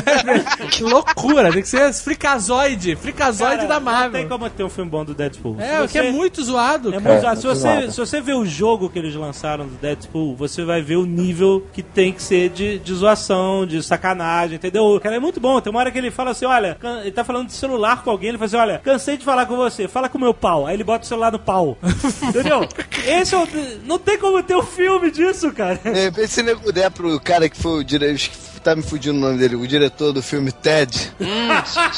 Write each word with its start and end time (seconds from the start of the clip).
que 0.71 0.83
loucura, 0.83 1.51
tem 1.51 1.61
que 1.61 1.67
ser 1.69 1.91
fricazoide, 1.93 2.95
fricazoide 2.95 3.57
Cara, 3.57 3.67
da 3.67 3.75
Não 3.75 3.81
Marvel. 3.85 4.11
tem 4.11 4.27
como 4.27 4.49
ter 4.49 4.63
um 4.63 4.69
filme 4.69 4.89
bom 4.89 5.05
do 5.05 5.13
Deadpool. 5.13 5.55
É, 5.59 5.77
Se 5.79 5.83
o 5.85 5.87
que 5.87 5.97
é 5.97 6.11
muito 6.11 6.43
zoado. 6.43 6.89
É 6.93 6.99
muito, 6.99 7.07
É, 7.25 7.35
se, 7.35 7.47
muito 7.47 7.88
você, 7.89 8.05
se 8.05 8.11
você 8.11 8.21
vê 8.21 8.33
o 8.33 8.45
jogo 8.45 8.89
que 8.89 8.99
eles 8.99 9.15
lançaram 9.15 9.67
do 9.67 9.75
Deadpool, 9.75 10.35
você 10.35 10.63
vai 10.63 10.81
ver 10.81 10.97
o 10.97 11.05
nível 11.05 11.65
que 11.73 11.81
tem 11.81 12.13
que 12.13 12.21
ser 12.21 12.49
de, 12.49 12.79
de 12.79 12.93
zoação, 12.93 13.65
de 13.65 13.81
sacanagem, 13.83 14.55
entendeu? 14.55 14.99
Cara, 15.01 15.15
é 15.15 15.19
muito 15.19 15.39
bom. 15.39 15.59
Tem 15.61 15.71
uma 15.71 15.79
hora 15.79 15.91
que 15.91 15.97
ele 15.97 16.11
fala 16.11 16.31
assim: 16.31 16.45
olha, 16.45 16.77
ele 17.01 17.11
tá 17.11 17.23
falando 17.23 17.47
de 17.47 17.53
celular 17.53 18.03
com 18.03 18.09
alguém, 18.09 18.29
ele 18.29 18.37
fala 18.37 18.47
assim: 18.47 18.57
olha, 18.57 18.79
cansei 18.79 19.17
de 19.17 19.25
falar 19.25 19.45
com 19.45 19.55
você, 19.55 19.87
fala 19.87 20.09
com 20.09 20.17
o 20.17 20.21
meu 20.21 20.33
pau. 20.33 20.65
Aí 20.65 20.75
ele 20.75 20.83
bota 20.83 21.05
o 21.05 21.07
celular 21.07 21.31
no 21.31 21.39
pau. 21.39 21.77
entendeu? 22.27 22.67
Esse 23.05 23.35
é 23.35 23.37
o. 23.37 23.47
Não 23.85 23.99
tem 23.99 24.17
como 24.17 24.41
ter 24.43 24.55
um 24.55 24.63
filme 24.63 25.11
disso, 25.11 25.51
cara. 25.51 25.79
É, 25.83 26.09
vê 26.09 26.27
se 26.27 26.43
nego 26.43 26.71
der 26.71 26.91
pro 26.91 27.19
cara 27.19 27.49
que 27.49 27.57
foi 27.57 27.79
o 27.79 27.83
diretor. 27.83 28.48
Tá 28.63 28.75
me 28.75 28.83
fugindo 28.83 29.17
o 29.17 29.19
nome 29.19 29.37
dele, 29.37 29.55
o 29.55 29.65
diretor 29.67 30.11
do 30.11 30.21
filme 30.21 30.51
Ted. 30.51 31.11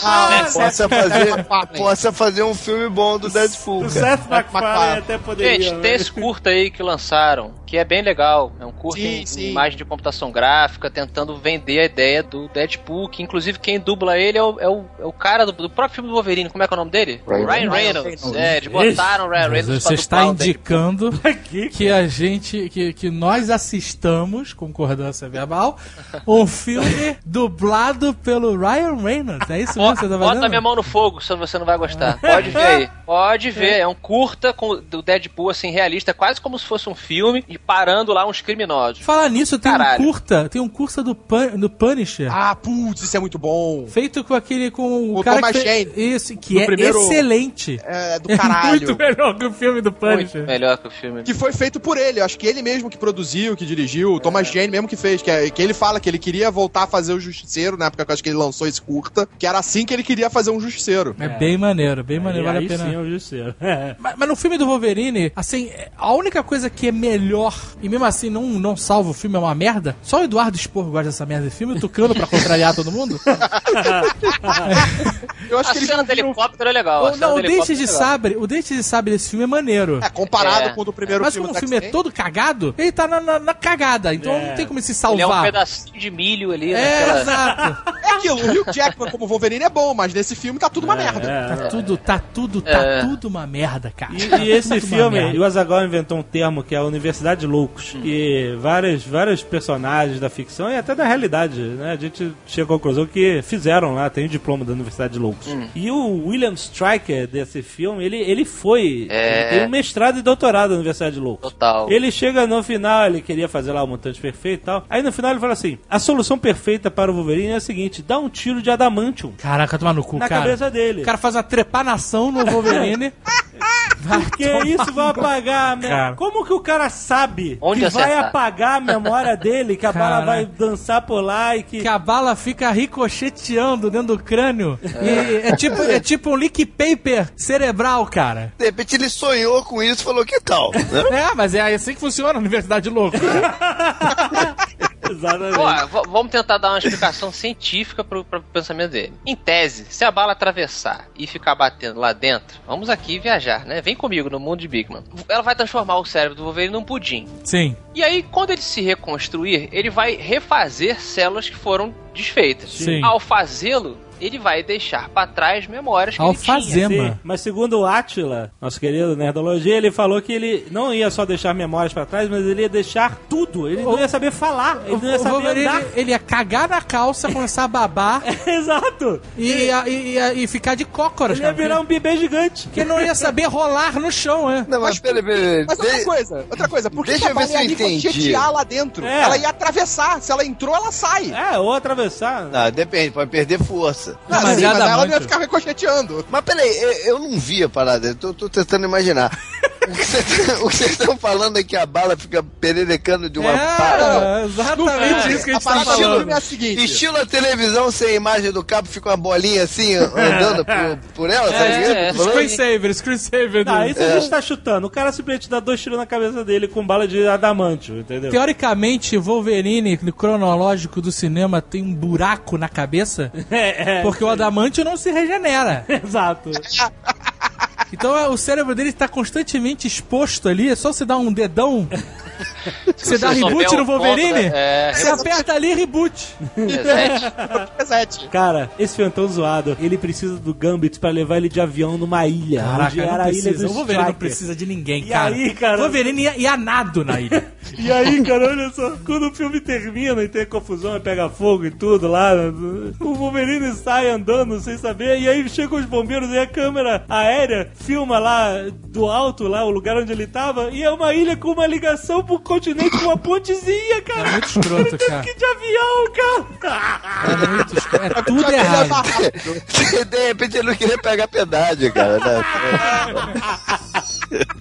Ah, 0.03 0.49
possa, 0.53 0.87
fazer, 0.87 1.45
possa 1.77 2.11
fazer 2.11 2.43
um 2.43 2.53
filme 2.53 2.89
bom 2.89 3.17
do 3.17 3.29
Deadpool. 3.29 3.85
O. 3.85 3.89
Seth 3.89 4.27
MacFarlane 4.29 4.99
até 4.99 5.17
poderia. 5.17 5.53
Gente, 5.53 5.75
né? 5.75 5.81
tem 5.81 5.93
esse 5.93 6.11
curta 6.11 6.49
aí 6.49 6.69
que 6.69 6.83
lançaram, 6.83 7.53
que 7.65 7.77
é 7.77 7.83
bem 7.83 8.01
legal. 8.01 8.51
É 8.59 8.65
um 8.65 8.71
curta 8.71 9.01
Sim, 9.01 9.21
em 9.21 9.25
sim. 9.25 9.49
imagem 9.49 9.77
de 9.77 9.85
computação 9.85 10.31
gráfica, 10.31 10.89
tentando 10.89 11.37
vender 11.37 11.79
a 11.79 11.85
ideia 11.85 12.23
do 12.23 12.47
Deadpool, 12.49 13.09
que 13.09 13.23
inclusive 13.23 13.59
quem 13.59 13.79
dubla 13.79 14.17
ele 14.17 14.37
é 14.37 14.43
o, 14.43 14.59
é 14.59 14.69
o, 14.69 14.85
é 14.99 15.05
o 15.05 15.11
cara 15.11 15.45
do, 15.45 15.51
do 15.51 15.69
próprio 15.69 15.95
filme 15.95 16.09
do 16.09 16.13
Wolverine. 16.13 16.49
Como 16.49 16.63
é 16.63 16.67
que 16.67 16.73
é 16.73 16.75
o 16.75 16.77
nome 16.77 16.91
dele? 16.91 17.21
Ryan 17.27 17.47
Ryan 17.47 17.71
Reynolds. 17.71 18.33
É, 18.33 18.57
eles 18.57 18.67
botaram 18.69 19.27
o 19.27 19.29
Ryan 19.29 19.49
Reynolds 19.49 19.83
você 19.83 19.87
pra 19.89 19.95
está 19.95 20.25
indicando 20.25 21.11
que 21.71 21.89
a 21.89 22.07
gente, 22.07 22.69
que, 22.69 22.93
que 22.93 23.09
nós 23.09 23.49
assistamos, 23.49 24.53
concordância 24.53 25.27
verbal, 25.27 25.77
um 26.27 26.45
filme 26.51 27.17
dublado 27.25 28.13
pelo 28.13 28.57
Ryan 28.57 28.95
Reynolds. 28.97 29.49
É 29.49 29.59
isso 29.61 29.77
mesmo 29.79 29.93
que 29.95 30.01
você 30.01 30.09
tá 30.09 30.17
Bota 30.17 30.27
fazendo? 30.29 30.45
a 30.45 30.49
minha 30.49 30.61
mão 30.61 30.75
no 30.75 30.83
fogo, 30.83 31.21
se 31.21 31.33
você 31.35 31.57
não 31.57 31.65
vai 31.65 31.77
gostar. 31.77 32.19
Pode 32.19 32.49
ver 32.49 32.61
aí. 32.61 32.89
Pode 33.05 33.51
ver. 33.51 33.79
É 33.79 33.87
um 33.87 33.95
curta 33.95 34.53
com, 34.53 34.75
do 34.81 35.01
Deadpool, 35.01 35.49
assim, 35.49 35.71
realista, 35.71 36.13
quase 36.13 36.39
como 36.39 36.57
se 36.59 36.65
fosse 36.65 36.89
um 36.89 36.95
filme, 36.95 37.43
e 37.47 37.57
parando 37.57 38.13
lá 38.13 38.27
uns 38.27 38.41
criminosos. 38.41 39.03
Falar 39.03 39.29
nisso, 39.29 39.57
tem 39.57 39.71
Caralho. 39.71 40.01
um 40.01 40.05
curta, 40.05 40.49
tem 40.49 40.61
um 40.61 40.69
curta 40.69 41.03
do, 41.03 41.15
Pun- 41.15 41.57
do 41.59 41.69
Punisher. 41.69 42.29
Ah, 42.31 42.55
putz, 42.55 43.01
isso 43.03 43.15
é 43.17 43.19
muito 43.19 43.37
bom. 43.39 43.85
Feito 43.87 44.23
com 44.23 44.33
aquele, 44.33 44.69
com 44.71 44.83
o, 44.83 45.19
O 45.19 45.23
cara 45.23 45.37
Thomas 45.41 45.51
que 45.57 45.61
fez. 45.63 45.97
Isso, 45.97 46.37
que 46.37 46.59
é 46.61 46.65
primeiro- 46.65 46.99
excelente. 46.99 47.79
É 47.83 48.19
do 48.19 48.31
É 48.31 48.37
caralho. 48.37 48.69
muito 48.69 48.95
melhor 48.95 49.37
que 49.37 49.45
o 49.45 49.51
filme 49.53 49.81
do 49.81 49.89
Muito 49.91 49.99
Punisher. 49.99 50.45
melhor 50.45 50.77
que 50.77 50.87
o 50.87 50.91
filme. 50.91 51.23
Que 51.23 51.33
foi 51.33 51.51
feito 51.53 51.79
por 51.79 51.97
ele, 51.97 52.19
eu 52.19 52.25
acho 52.25 52.37
que 52.37 52.47
ele 52.47 52.61
mesmo 52.61 52.89
que 52.89 52.97
produziu, 52.97 53.55
que 53.55 53.65
dirigiu, 53.65 54.13
o 54.13 54.19
Thomas 54.19 54.47
Jane 54.47 54.67
mesmo 54.69 54.87
que 54.87 54.95
fez, 54.95 55.21
que, 55.21 55.29
é- 55.29 55.49
que 55.49 55.61
ele 55.61 55.73
fala 55.73 55.99
que 55.99 56.09
ele 56.09 56.17
queria 56.19 56.40
voltar 56.49 56.83
a 56.83 56.87
fazer 56.87 57.13
o 57.13 57.19
Justiceiro, 57.19 57.77
na 57.77 57.85
época 57.85 58.05
que 58.05 58.11
eu 58.11 58.13
acho 58.13 58.23
que 58.23 58.29
ele 58.29 58.37
lançou 58.37 58.67
esse 58.67 58.81
curta, 58.81 59.27
que 59.37 59.45
era 59.45 59.59
assim 59.59 59.85
que 59.85 59.93
ele 59.93 60.03
queria 60.03 60.29
fazer 60.29 60.49
um 60.51 60.59
Justiceiro. 60.59 61.15
É, 61.19 61.27
bem 61.29 61.57
maneiro, 61.57 62.03
bem 62.03 62.19
maneiro, 62.19 62.47
Aí- 62.47 62.53
vale 62.53 62.59
aí 62.59 62.65
a 62.65 62.77
pena. 62.77 62.89
sim 62.89 62.95
é 62.95 62.99
o 62.99 63.09
Justiceiro. 63.09 63.55
É. 63.61 63.95
Mas, 63.99 64.15
mas 64.17 64.27
no 64.29 64.35
filme 64.35 64.57
do 64.57 64.65
Wolverine, 64.65 65.31
assim, 65.35 65.67
é- 65.67 65.89
a 65.97 66.13
única 66.13 66.41
coisa 66.43 66.69
que 66.69 66.87
é 66.87 66.91
melhor, 66.91 67.55
e 67.81 67.87
mesmo 67.89 68.05
assim 68.05 68.29
não, 68.29 68.43
não 68.43 68.75
salva 68.75 69.09
o 69.09 69.13
filme, 69.13 69.35
é 69.35 69.39
uma 69.39 69.53
merda, 69.55 69.95
só 70.01 70.19
o 70.21 70.23
Eduardo 70.23 70.57
Spor 70.57 70.85
gosta 70.85 71.05
dessa 71.05 71.25
merda 71.25 71.47
de 71.49 71.55
filme, 71.55 71.73
o 71.75 71.79
Tucano 71.79 72.13
pra 72.15 72.25
contrariar 72.27 72.73
todo 72.75 72.91
mundo. 72.91 73.19
Eu 75.49 75.59
acho 75.59 75.69
A 75.69 75.73
que 75.73 75.79
ele 75.79 75.85
cena 75.87 76.03
do 76.03 76.11
helicóptero 76.11 76.69
é 76.69 76.73
legal. 76.73 77.13
cena 77.13 77.27
não, 77.27 77.35
o 77.37 77.41
Dente 77.41 77.75
de 77.75 77.83
é. 77.83 77.87
Sabre, 77.87 78.37
o 78.37 78.47
Dente 78.47 78.73
de 78.75 78.83
Sabre 78.83 79.11
desse 79.11 79.29
filme 79.29 79.43
é 79.43 79.47
maneiro. 79.47 79.99
É, 80.01 80.09
comparado 80.09 80.69
É. 80.69 80.73
com 80.73 80.81
o 80.81 80.85
do 80.85 80.93
primeiro 80.93 81.23
Mas 81.23 81.33
filme 81.33 81.47
como 81.47 81.57
o 81.57 81.61
do 81.61 81.67
filme 81.67 81.85
é 81.85 81.89
todo 81.91 82.11
cagado, 82.11 82.73
ele 82.77 82.91
tá 82.91 83.07
na, 83.07 83.19
na- 83.19 83.39
na 83.39 83.53
cagada, 83.53 84.13
então 84.13 84.31
É. 84.31 84.47
não 84.49 84.55
tem 84.55 84.65
como 84.65 84.81
se 84.81 84.91
Ele 84.91 85.21
é 85.21 85.25
um 85.25 85.29
salvar. 85.29 85.43
pedacinho 85.43 85.99
de 85.99 86.09
milho 86.31 86.51
ali 86.51 86.73
É, 86.73 86.99
naquela... 87.07 87.21
exato. 87.21 87.91
É 88.11 88.13
aquilo, 88.15 88.35
o 88.35 88.51
Hugh 88.61 88.73
Jackman 88.73 89.09
como 89.09 89.25
Wolverine 89.25 89.63
é 89.63 89.69
bom, 89.69 89.93
mas 89.93 90.13
nesse 90.13 90.35
filme 90.35 90.59
tá 90.59 90.69
tudo 90.69 90.83
uma 90.83 90.95
merda. 90.95 91.31
É, 91.31 91.55
Tá 91.55 91.67
tudo, 91.67 91.97
tá 91.97 92.19
tudo, 92.19 92.61
tá 92.61 92.69
É. 92.83 93.01
tudo 93.01 93.27
uma 93.29 93.47
merda, 93.47 93.91
cara. 93.95 94.11
E, 94.13 94.27
Tá 94.27 94.37
e 94.39 94.51
esse 94.51 94.81
filme, 94.81 95.37
o 95.37 95.43
Azaghal 95.45 95.85
inventou 95.85 96.17
um 96.17 96.23
termo 96.23 96.61
que 96.63 96.75
é 96.75 96.77
a 96.79 96.83
Universidade 96.83 97.41
de 97.41 97.47
Loucos. 97.47 97.95
E 98.03 98.55
vários, 98.59 99.03
vários 99.05 99.41
personagens 99.43 100.19
da 100.19 100.29
ficção 100.29 100.69
e 100.69 100.75
até 100.77 100.93
da 100.93 101.05
realidade, 101.05 101.61
né? 101.61 101.91
A 101.91 101.95
gente 101.95 102.33
chegou 102.45 102.75
à 102.75 102.79
conclusão 102.79 103.05
que 103.05 103.41
fizeram 103.43 103.93
lá, 103.95 104.09
tem 104.09 104.25
o 104.25 104.29
diploma 104.29 104.65
da 104.65 104.73
Universidade 104.73 105.13
de 105.13 105.19
Loucos. 105.19 105.47
E 105.75 105.89
o 105.89 106.27
William 106.27 106.53
Stryker 106.53 107.27
desse 107.27 107.61
filme, 107.61 108.03
ele, 108.03 108.17
ele 108.17 108.43
foi. 108.45 109.07
É. 109.09 109.41
Ele 109.41 109.49
tem 109.59 109.67
um 109.67 109.69
mestrado 109.69 110.19
e 110.19 110.21
doutorado 110.21 110.69
na 110.71 110.75
Universidade 110.75 111.15
de 111.15 111.21
Loucos. 111.21 111.51
Total. 111.53 111.89
Ele 111.89 112.11
chega 112.11 112.45
no 112.45 112.61
final, 112.61 113.05
ele 113.05 113.21
queria 113.21 113.47
fazer 113.47 113.71
lá 113.71 113.83
o 113.83 113.87
montante 113.87 114.19
perfeito 114.19 114.61
e 114.63 114.65
tal. 114.65 114.85
Aí 114.89 115.01
no 115.01 115.11
final 115.11 115.31
ele 115.31 115.39
fala 115.39 115.53
assim: 115.53 115.77
a 115.89 115.97
solução 115.99 116.20
perfeita 116.37 116.89
para 116.91 117.11
o 117.11 117.15
Wolverine 117.15 117.49
é 117.49 117.55
a 117.55 117.59
seguinte: 117.59 118.01
dá 118.01 118.17
um 118.19 118.29
tiro 118.29 118.61
de 118.61 118.69
adamantium 118.69 119.33
Caraca, 119.37 119.77
tomar 119.77 119.93
no 119.93 120.03
cu, 120.03 120.17
na 120.17 120.27
cara. 120.27 120.41
cabeça 120.43 120.69
dele. 120.71 121.01
O 121.01 121.05
cara 121.05 121.17
faz 121.17 121.35
uma 121.35 121.43
trepanação 121.43 122.31
no 122.31 122.45
Wolverine. 122.49 123.11
Porque 124.01 124.43
isso 124.67 124.91
vai 124.93 125.09
apagar 125.09 125.73
a 125.73 125.75
memória. 125.75 125.95
Cara. 125.97 126.15
Como 126.15 126.43
que 126.43 126.53
o 126.53 126.59
cara 126.59 126.89
sabe 126.89 127.59
Onde 127.61 127.81
que 127.81 127.89
vai 127.89 128.05
acertar? 128.05 128.29
apagar 128.29 128.77
a 128.77 128.81
memória 128.81 129.37
dele, 129.37 129.77
que 129.77 129.85
a 129.85 129.91
bala 129.91 130.25
vai 130.25 130.43
dançar 130.45 131.03
por 131.03 131.21
lá 131.21 131.55
e 131.55 131.61
que. 131.61 131.81
Que 131.81 131.87
a 131.87 131.99
bala 131.99 132.35
fica 132.35 132.71
ricocheteando 132.71 133.91
dentro 133.91 134.17
do 134.17 134.23
crânio. 134.23 134.79
E 134.83 135.47
é 135.47 135.55
tipo, 135.55 135.81
é 135.83 135.99
tipo 135.99 136.31
um 136.31 136.35
leak 136.35 136.65
paper 136.65 137.27
cerebral, 137.35 138.05
cara. 138.07 138.51
De 138.57 138.65
repente 138.65 138.95
ele 138.95 139.07
sonhou 139.07 139.63
com 139.63 139.83
isso 139.83 140.01
e 140.01 140.05
falou, 140.05 140.25
que 140.25 140.39
tal? 140.39 140.71
Né? 140.71 140.81
É, 141.21 141.35
mas 141.35 141.53
é 141.53 141.61
assim 141.73 141.93
que 141.93 141.99
funciona 141.99 142.33
a 142.33 142.39
Universidade 142.39 142.89
Louco. 142.89 143.17
Exatamente. 145.11 145.57
Vamos 146.09 146.31
tentar 146.31 146.57
dar 146.57 146.69
uma 146.69 146.79
explicação 146.79 147.31
científica 147.31 148.03
pro, 148.03 148.23
pro 148.23 148.41
pensamento 148.41 148.91
dele. 148.91 149.13
Em 149.25 149.35
tese, 149.35 149.85
se 149.89 150.03
a 150.03 150.11
bala 150.11 150.31
atravessar 150.31 151.07
e 151.15 151.27
ficar 151.27 151.55
batendo 151.55 151.99
lá 151.99 152.13
dentro, 152.13 152.59
vamos 152.65 152.89
aqui 152.89 153.19
viajar, 153.19 153.65
né? 153.65 153.81
Vem 153.81 153.95
comigo 153.95 154.29
no 154.29 154.39
mundo 154.39 154.59
de 154.59 154.67
Bigman. 154.67 155.03
Ela 155.27 155.41
vai 155.41 155.55
transformar 155.55 155.97
o 155.97 156.05
cérebro 156.05 156.35
do 156.35 156.43
Wolverine 156.43 156.73
num 156.73 156.83
pudim. 156.83 157.27
Sim. 157.43 157.75
E 157.93 158.03
aí, 158.03 158.23
quando 158.23 158.51
ele 158.51 158.61
se 158.61 158.81
reconstruir, 158.81 159.69
ele 159.71 159.89
vai 159.89 160.15
refazer 160.15 160.99
células 160.99 161.49
que 161.49 161.55
foram 161.55 161.93
desfeitas. 162.13 162.71
Sim. 162.71 163.03
Ao 163.03 163.19
fazê-lo, 163.19 163.97
ele 164.21 164.37
vai 164.39 164.63
deixar 164.63 165.09
pra 165.09 165.25
trás 165.27 165.67
memórias 165.67 166.15
que 166.15 166.21
ele 166.21 166.37
tinha. 166.37 166.55
Alfazema. 166.55 166.89
Sim, 167.09 167.19
mas 167.23 167.41
segundo 167.41 167.79
o 167.79 167.85
Atila, 167.85 168.51
nosso 168.61 168.79
querido 168.79 169.15
Nerdologia, 169.15 169.75
ele 169.77 169.91
falou 169.91 170.21
que 170.21 170.31
ele 170.33 170.67
não 170.71 170.93
ia 170.93 171.09
só 171.09 171.25
deixar 171.25 171.53
memórias 171.53 171.91
pra 171.93 172.05
trás, 172.05 172.29
mas 172.29 172.45
ele 172.45 172.61
ia 172.61 172.69
deixar 172.69 173.17
tudo. 173.29 173.67
Ele 173.67 173.81
não 173.83 173.97
ia 173.99 174.07
saber 174.07 174.31
falar, 174.31 174.81
ele 174.85 174.97
não 175.01 175.09
ia 175.09 175.15
O 175.15 175.19
saber 175.19 175.31
Wolverine, 175.31 175.65
andar. 175.67 175.83
ele 175.95 176.11
ia 176.11 176.19
cagar 176.19 176.69
na 176.69 176.81
calça, 176.81 177.31
começar 177.31 177.63
a 177.63 177.67
babar 177.67 178.21
Exato. 178.47 179.21
e, 179.37 179.51
ia- 179.65 179.87
e, 179.89 180.13
ia- 180.13 180.33
e 180.33 180.47
ficar 180.47 180.75
de 180.75 180.85
cócoras, 180.85 181.37
Ele 181.37 181.47
ia 181.47 181.53
cara. 181.53 181.63
virar 181.63 181.79
um 181.81 181.85
bebê 181.85 182.15
gigante. 182.17 182.67
Porque 182.67 182.83
não 182.83 183.01
ia 183.01 183.15
saber 183.15 183.45
rolar 183.47 183.99
no 183.99 184.11
chão, 184.11 184.47
né? 184.49 184.65
Não, 184.69 184.79
mas 184.81 184.99
peraí, 184.99 185.23
peraí. 185.23 185.65
Mas 185.67 185.79
outra 185.79 185.97
de- 185.97 186.05
coisa, 186.05 186.45
outra 186.49 186.67
coisa, 186.67 186.89
por 186.91 187.03
que 187.05 187.11
deixa 187.11 187.33
que 187.33 187.39
a 187.39 187.45
ia 187.45 187.63
entendi. 187.65 188.07
ricochetear 188.07 188.51
lá 188.51 188.63
dentro? 188.63 189.05
É. 189.05 189.21
Ela 189.23 189.37
ia 189.37 189.49
atravessar, 189.49 190.21
se 190.21 190.31
ela 190.31 190.45
entrou, 190.45 190.75
ela 190.75 190.91
sai. 190.91 191.31
É, 191.31 191.57
ou 191.57 191.73
atravessar. 191.73 192.49
Ah, 192.53 192.69
depende, 192.69 193.11
pode 193.11 193.29
perder 193.31 193.59
força. 193.63 194.10
Não, 194.29 194.41
mas 194.41 194.57
sim, 194.57 194.65
é 194.65 194.67
mas 194.67 194.79
ela 194.79 195.05
não 195.05 195.13
ia 195.13 195.21
ficar 195.21 195.39
ricocheteando. 195.39 196.25
Mas 196.29 196.41
peraí, 196.41 196.77
eu, 196.81 196.91
eu 196.91 197.19
não 197.19 197.39
vi 197.39 197.63
a 197.63 197.69
parada, 197.69 198.07
eu 198.07 198.15
tô, 198.15 198.33
tô 198.33 198.49
tentando 198.49 198.85
imaginar. 198.85 199.31
O 200.61 200.69
que 200.69 200.77
vocês 200.77 200.91
estão 200.91 201.17
falando 201.17 201.57
é 201.57 201.63
que 201.63 201.75
a 201.75 201.87
bala 201.87 202.15
fica 202.15 202.43
pererecando 202.43 203.27
de 203.27 203.39
uma 203.39 203.49
É, 203.49 204.45
exatamente 204.45 205.33
isso 205.33 205.43
que 205.43 205.51
a 205.51 205.57
a 205.57 205.59
gente 205.59 205.63
tá 205.63 205.85
falando. 205.85 206.17
filme 206.17 206.31
é 206.31 206.35
a 206.35 206.39
seguinte. 206.39 206.83
Estilo 206.83 207.17
a 207.17 207.25
televisão 207.25 207.89
sem 207.89 208.09
a 208.09 208.13
imagem 208.13 208.51
do 208.51 208.63
cabo, 208.63 208.87
fica 208.87 209.09
uma 209.09 209.17
bolinha 209.17 209.63
assim, 209.63 209.95
andando 209.97 210.63
por, 210.63 210.97
por 211.15 211.29
ela, 211.31 211.51
sabe? 211.51 211.83
É, 211.83 212.13
tô 212.13 212.23
é? 212.23 212.27
Screensaver, 212.27 212.93
screensaver. 212.93 213.63
Ah, 213.67 213.87
isso 213.87 214.01
a 214.01 214.19
gente 214.19 214.29
tá 214.29 214.39
chutando. 214.39 214.85
O 214.85 214.89
cara 214.89 215.11
simplesmente 215.11 215.49
dá 215.49 215.59
dois 215.59 215.81
tiros 215.81 215.97
na 215.97 216.05
cabeça 216.05 216.45
dele 216.45 216.67
com 216.67 216.85
bala 216.85 217.07
de 217.07 217.27
adamantio, 217.27 217.99
entendeu? 217.99 218.29
Teoricamente, 218.29 219.17
Wolverine, 219.17 219.99
no 220.01 220.13
cronológico 220.13 221.01
do 221.01 221.11
cinema, 221.11 221.59
tem 221.59 221.81
um 221.81 221.93
buraco 221.93 222.57
na 222.57 222.69
cabeça, 222.69 223.31
É, 223.49 223.99
é. 223.99 224.00
Porque 224.01 224.23
o 224.23 224.29
adamantio 224.29 224.83
não 224.83 224.97
se 224.97 225.11
regenera. 225.11 225.85
Exato. 226.03 226.51
Então 227.91 228.17
é, 228.17 228.27
o 228.29 228.37
cérebro 228.37 228.73
dele 228.73 228.89
está 228.89 229.07
constantemente 229.07 229.87
exposto 229.87 230.47
ali, 230.47 230.69
é 230.69 230.75
só 230.75 230.93
você 230.93 231.05
dar 231.05 231.17
um 231.17 231.31
dedão. 231.31 231.87
Você 232.95 233.17
dá 233.17 233.29
reboot 233.31 233.75
no 233.75 233.83
o 233.83 233.85
ponto, 233.85 233.99
Wolverine, 234.03 234.33
né? 234.33 234.51
É. 234.53 234.93
você 234.93 235.09
aperta 235.09 235.53
ali 235.53 235.73
reboot. 235.73 236.35
Reset. 236.55 237.33
Reset. 237.77 238.27
Cara, 238.29 238.69
esse 238.77 238.95
filme 238.95 239.09
é 239.09 239.13
tão 239.13 239.27
zoado. 239.27 239.75
Ele 239.79 239.97
precisa 239.97 240.37
do 240.37 240.53
Gambit 240.53 240.99
pra 240.99 241.09
levar 241.09 241.37
ele 241.37 241.49
de 241.49 241.59
avião 241.59 241.97
numa 241.97 242.25
ilha. 242.27 242.61
onde 242.63 242.97
Caraca, 242.97 243.01
era 243.01 243.17
não 243.17 243.25
a 243.25 243.31
ilha 243.31 243.41
precisa. 243.43 243.65
do 243.67 243.71
O 243.71 243.73
Wolverine 243.73 244.03
não 244.03 244.09
Striker. 244.11 244.19
precisa 244.19 244.55
de 244.55 244.65
ninguém, 244.65 245.03
E 245.03 245.07
cara. 245.09 245.35
aí, 245.35 245.53
cara? 245.53 245.77
O 245.77 245.81
Wolverine 245.81 246.21
ia, 246.23 246.37
ia 246.37 246.57
nado 246.57 247.03
na 247.03 247.19
ilha. 247.19 247.51
E 247.77 247.89
aí, 247.89 248.21
cara, 248.23 248.49
olha 248.49 248.69
só, 248.71 248.97
quando 249.05 249.29
o 249.29 249.33
filme 249.33 249.61
termina 249.61 250.21
e 250.23 250.27
tem 250.27 250.45
confusão 250.45 250.97
e 250.97 250.99
pega 250.99 251.29
fogo 251.29 251.65
e 251.65 251.71
tudo 251.71 252.05
lá, 252.07 252.33
o 252.99 253.13
Wolverine 253.13 253.71
sai 253.75 254.09
andando 254.09 254.59
sem 254.59 254.77
saber, 254.77 255.19
e 255.21 255.29
aí 255.29 255.47
chegam 255.47 255.79
os 255.79 255.85
bombeiros 255.85 256.29
e 256.31 256.37
a 256.37 256.45
câmera 256.45 257.05
aérea 257.07 257.69
filma 257.75 258.19
lá 258.19 258.49
do 258.87 259.07
alto, 259.07 259.47
lá 259.47 259.63
o 259.63 259.69
lugar 259.69 259.95
onde 259.95 260.11
ele 260.11 260.27
tava, 260.27 260.69
e 260.71 260.83
é 260.83 260.89
uma 260.91 261.13
ilha 261.13 261.37
com 261.37 261.51
uma 261.51 261.65
ligação 261.65 262.21
pro 262.31 262.39
continente 262.39 262.89
com 262.97 263.05
uma 263.05 263.17
pontezinha, 263.17 264.01
cara. 264.01 264.27
É 264.27 264.31
muito 264.31 264.47
escroto, 264.47 264.87
Ele 264.95 264.97
cara. 264.97 265.23
que 265.23 265.29
ir 265.29 265.35
de 265.35 265.45
avião, 265.45 266.13
cara. 266.59 267.01
É 267.43 267.47
muito 267.47 267.77
escroto. 267.77 268.05
É 268.05 268.21
tudo 268.23 268.43
Ele 268.47 268.55
é 268.55 268.59
errado. 268.59 268.87
mais 268.89 269.07
rápido. 269.07 270.09
De 270.09 270.27
repente 270.27 270.57
ele 270.57 270.67
não 270.67 270.75
queria 270.75 270.97
pegar 270.97 271.27
pedágio, 271.27 271.91
cara. 271.93 272.19
né? 272.19 272.43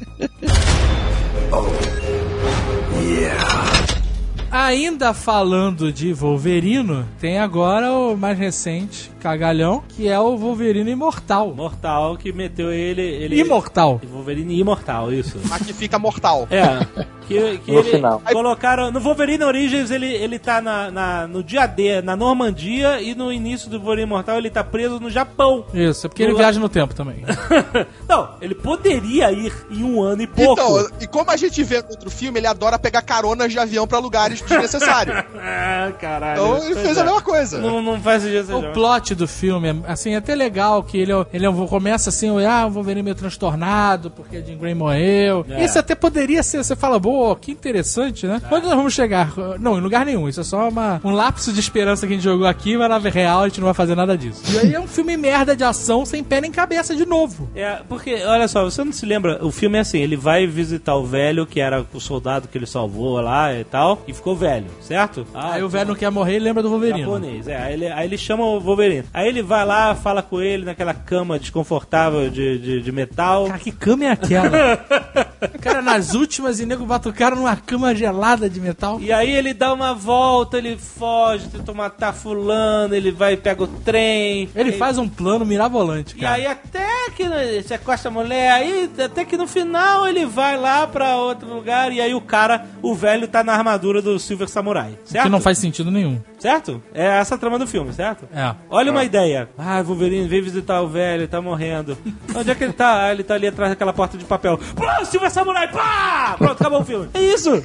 Ainda 4.51 5.14
falando 5.14 5.92
de 5.92 6.12
Wolverino, 6.12 7.06
tem 7.20 7.38
agora 7.38 7.92
o 7.92 8.16
mais 8.16 8.36
recente, 8.36 9.10
cagalhão, 9.20 9.82
que 9.88 10.09
é 10.09 10.18
o 10.18 10.36
Wolverino 10.36 10.90
Imortal. 10.90 11.55
Mortal 11.55 12.16
que 12.16 12.32
meteu 12.32 12.72
ele. 12.72 13.02
ele... 13.02 13.38
Imortal. 13.40 14.01
Wolverine 14.10 14.59
imortal, 14.59 15.12
isso. 15.12 15.38
Mas 15.48 15.62
que 15.62 15.72
fica 15.72 15.98
mortal. 15.98 16.48
É. 16.51 16.84
Que, 17.28 17.59
que 17.59 17.70
No 17.70 17.78
ele 17.78 17.90
final. 17.90 18.20
colocaram. 18.32 18.90
No 18.90 18.98
Wolverine 18.98 19.44
Origins 19.44 19.90
ele, 19.90 20.06
ele 20.12 20.38
tá 20.38 20.60
na, 20.60 20.90
na- 20.90 21.26
no 21.28 21.44
dia 21.44 21.66
D, 21.66 22.02
na 22.02 22.16
Normandia, 22.16 23.01
e 23.01 23.14
no 23.14 23.32
início 23.32 23.70
do 23.70 23.78
Wolverine 23.78 24.02
Imortal 24.09 24.38
ele 24.38 24.51
tá 24.51 24.64
preso 24.64 24.98
no 24.98 25.09
Japão. 25.10 25.64
Isso, 25.72 26.06
é 26.06 26.09
porque 26.09 26.22
ele 26.24 26.34
viaja 26.34 26.59
no 26.59 26.68
tempo 26.68 26.92
também. 26.94 27.22
Não, 28.09 28.30
ele 28.40 28.55
poderia 28.55 29.30
ir 29.30 29.52
em 29.70 29.84
um 29.84 30.02
ano 30.02 30.22
e 30.22 30.26
pouco. 30.26 30.60
Então, 30.60 30.88
e 31.01 31.06
como 31.06 31.30
a 31.30 31.36
gente 31.36 31.62
vê 31.62 31.80
no 31.82 31.90
outro 31.90 32.10
filme, 32.10 32.40
ele 32.40 32.47
adora 32.47 32.78
pegar 32.78 33.02
caronas 33.02 33.52
de 33.52 33.59
avião 33.59 33.86
pra 33.86 33.98
lugares 33.98 34.40
desnecessários. 34.40 35.16
Ah, 35.38 35.92
caralho. 36.01 36.40
Então 36.42 36.64
ele 36.64 36.74
fez 36.74 36.97
é. 36.97 37.01
a 37.01 37.05
mesma 37.05 37.22
coisa. 37.22 37.59
Não, 37.59 37.80
não 37.82 38.01
faz 38.01 38.22
sentido 38.22 38.44
O 38.56 38.60
jogo. 38.62 38.72
Plot 39.10 39.14
do 39.14 39.26
filme, 39.28 39.68
é, 39.68 39.74
assim, 39.86 40.10
é 40.14 40.16
até 40.16 40.34
legal 40.34 40.82
que 40.82 40.98
ele, 40.98 41.12
é- 41.12 41.26
ele 41.32 41.46
é- 41.46 41.52
começa 41.68 42.10
assim, 42.10 42.28
ah, 42.44 42.66
o 42.66 42.70
Wolverine 42.70 43.02
meio 43.02 43.14
transtornado 43.16 44.10
porque 44.10 44.36
a 44.36 44.40
Jean 44.40 44.56
Grey 44.56 44.74
morreu. 44.74 45.44
É. 45.48 45.64
Isso 45.64 45.78
até 45.78 45.94
poderia 45.94 46.42
ser, 46.42 46.62
você 46.62 46.76
fala, 46.76 46.98
boa, 46.98 47.34
que 47.36 47.50
interessante, 47.52 48.26
né? 48.26 48.40
Onde 48.50 48.66
nós 48.66 48.76
vamos 48.76 48.92
chegar? 48.94 49.32
Não, 49.58 49.78
em 49.78 49.80
lugar 49.80 50.04
nenhum. 50.06 50.28
Isso 50.28 50.40
é 50.40 50.44
só 50.44 50.68
uma, 50.68 51.00
um 51.04 51.10
lapso 51.10 51.52
de 51.52 51.60
esperança 51.60 52.06
que 52.06 52.12
a 52.12 52.16
gente 52.16 52.24
jogou 52.24 52.46
aqui, 52.46 52.76
mas 52.76 52.88
na 52.88 52.98
real 52.98 53.42
a 53.42 53.48
gente 53.48 53.60
não 53.60 53.66
vai 53.66 53.74
fazer 53.74 53.94
nada 53.94 54.16
disso. 54.16 54.42
E 54.52 54.58
aí 54.58 54.74
é 54.74 54.80
um 54.80 54.86
filme 54.86 55.16
merda 55.16 55.56
de 55.56 55.64
ação 55.64 56.04
sem 56.04 56.22
pé 56.22 56.40
nem 56.40 56.50
cabeça 56.50 56.94
de 56.94 57.04
novo. 57.06 57.48
É, 57.54 57.78
porque, 57.88 58.14
olha 58.24 58.46
só, 58.48 58.64
você 58.64 58.84
não 58.84 58.92
se 58.92 59.06
lembra, 59.06 59.44
o 59.44 59.50
filme 59.50 59.78
é 59.78 59.80
assim, 59.80 59.98
ele 59.98 60.16
vai 60.16 60.46
visitar 60.46 60.94
o 60.96 61.04
velho, 61.04 61.46
que 61.46 61.60
era 61.60 61.84
o 61.92 62.00
soldado 62.00 62.48
que 62.48 62.56
ele 62.58 62.66
salvou 62.66 63.20
lá 63.20 63.52
e 63.54 63.64
tal, 63.64 64.02
e 64.06 64.12
ficou 64.14 64.36
velho, 64.36 64.66
certo? 64.80 65.26
Ah, 65.34 65.52
Aí 65.54 65.62
o 65.62 65.68
velho 65.68 65.88
não 65.88 65.94
quer 65.94 66.10
morrer 66.10 66.36
e 66.36 66.38
lembra 66.38 66.62
do 66.62 66.68
Wolverine. 66.70 67.00
Japonês, 67.00 67.48
é. 67.48 67.56
Aí 67.56 67.72
ele, 67.74 67.86
aí 67.88 68.06
ele 68.06 68.18
chama 68.18 68.44
o 68.44 68.60
Wolverine. 68.60 68.99
Aí 69.12 69.28
ele 69.28 69.43
vai 69.43 69.64
lá, 69.64 69.94
fala 69.94 70.22
com 70.22 70.40
ele 70.40 70.64
naquela 70.64 70.94
cama 70.94 71.39
desconfortável 71.39 72.31
de, 72.31 72.59
de, 72.59 72.81
de 72.82 72.93
metal. 72.93 73.47
Cara, 73.47 73.59
que 73.59 73.72
cama 73.72 74.05
é 74.05 74.10
aquela? 74.10 74.51
cara, 75.60 75.82
nas 75.82 76.14
últimas 76.14 76.60
e 76.60 76.66
nego 76.66 76.85
batucaram 76.85 77.36
numa 77.36 77.56
cama 77.56 77.94
gelada 77.94 78.48
de 78.48 78.60
metal. 78.60 78.98
E 79.01 79.12
aí 79.12 79.31
ele 79.31 79.55
dá 79.55 79.72
uma 79.72 79.94
volta, 79.94 80.59
ele 80.59 80.77
foge, 80.77 81.48
tenta 81.48 81.72
matar 81.72 82.12
fulano, 82.12 82.94
ele 82.94 83.10
vai 83.10 83.35
e 83.35 83.36
pega 83.36 83.62
o 83.62 83.66
trem. 83.66 84.48
Ele 84.55 84.72
faz 84.72 84.98
um 84.98 85.09
plano 85.09 85.44
mirabolante, 85.44 86.16
E 86.16 86.20
cara. 86.20 86.35
aí 86.35 86.47
até 86.47 87.10
que 87.16 87.22
ele 87.22 87.62
sequestra 87.62 88.10
a 88.10 88.12
mulher, 88.12 88.52
aí 88.52 88.90
até 89.05 89.24
que 89.24 89.36
no 89.36 89.47
final 89.47 90.06
ele 90.06 90.27
vai 90.27 90.56
lá 90.59 90.86
pra 90.86 91.16
outro 91.16 91.48
lugar 91.52 91.93
e 91.93 92.01
aí 92.01 92.14
o 92.14 92.20
cara, 92.20 92.66
o 92.82 92.94
velho 92.94 93.28
tá 93.28 93.43
na 93.43 93.52
armadura 93.52 94.01
do 94.02 94.18
Silver 94.18 94.48
Samurai, 94.48 94.98
certo? 95.05 95.24
Que 95.24 95.31
não 95.31 95.40
faz 95.40 95.59
sentido 95.59 95.90
nenhum. 95.90 96.20
Certo? 96.39 96.82
É 96.94 97.05
essa 97.18 97.35
a 97.35 97.39
trama 97.39 97.59
do 97.59 97.66
filme, 97.66 97.93
certo? 97.93 98.27
É. 98.35 98.55
Olha 98.70 98.89
uma 98.90 99.04
ideia. 99.04 99.48
Ah, 99.56 99.82
Wolverine, 99.82 100.28
vem 100.28 100.42
visitar 100.42 100.80
o 100.80 100.88
velho, 100.88 101.26
tá 101.28 101.40
morrendo. 101.40 101.96
Onde 102.34 102.50
é 102.50 102.54
que 102.54 102.64
ele 102.64 102.72
tá? 102.72 103.04
Ah, 103.04 103.12
ele 103.12 103.22
tá 103.22 103.34
ali 103.34 103.46
atrás 103.46 103.70
daquela 103.70 103.92
porta 103.92 104.16
de 104.18 104.24
papel. 104.24 104.58
Pô, 104.74 105.04
Silver 105.04 105.30
Samurai, 105.30 105.68
pá! 105.70 106.34
Pronto, 106.38 106.60
acabou 106.60 106.80
o 106.80 106.84
filme. 106.84 107.08
É 107.14 107.20
isso! 107.20 107.62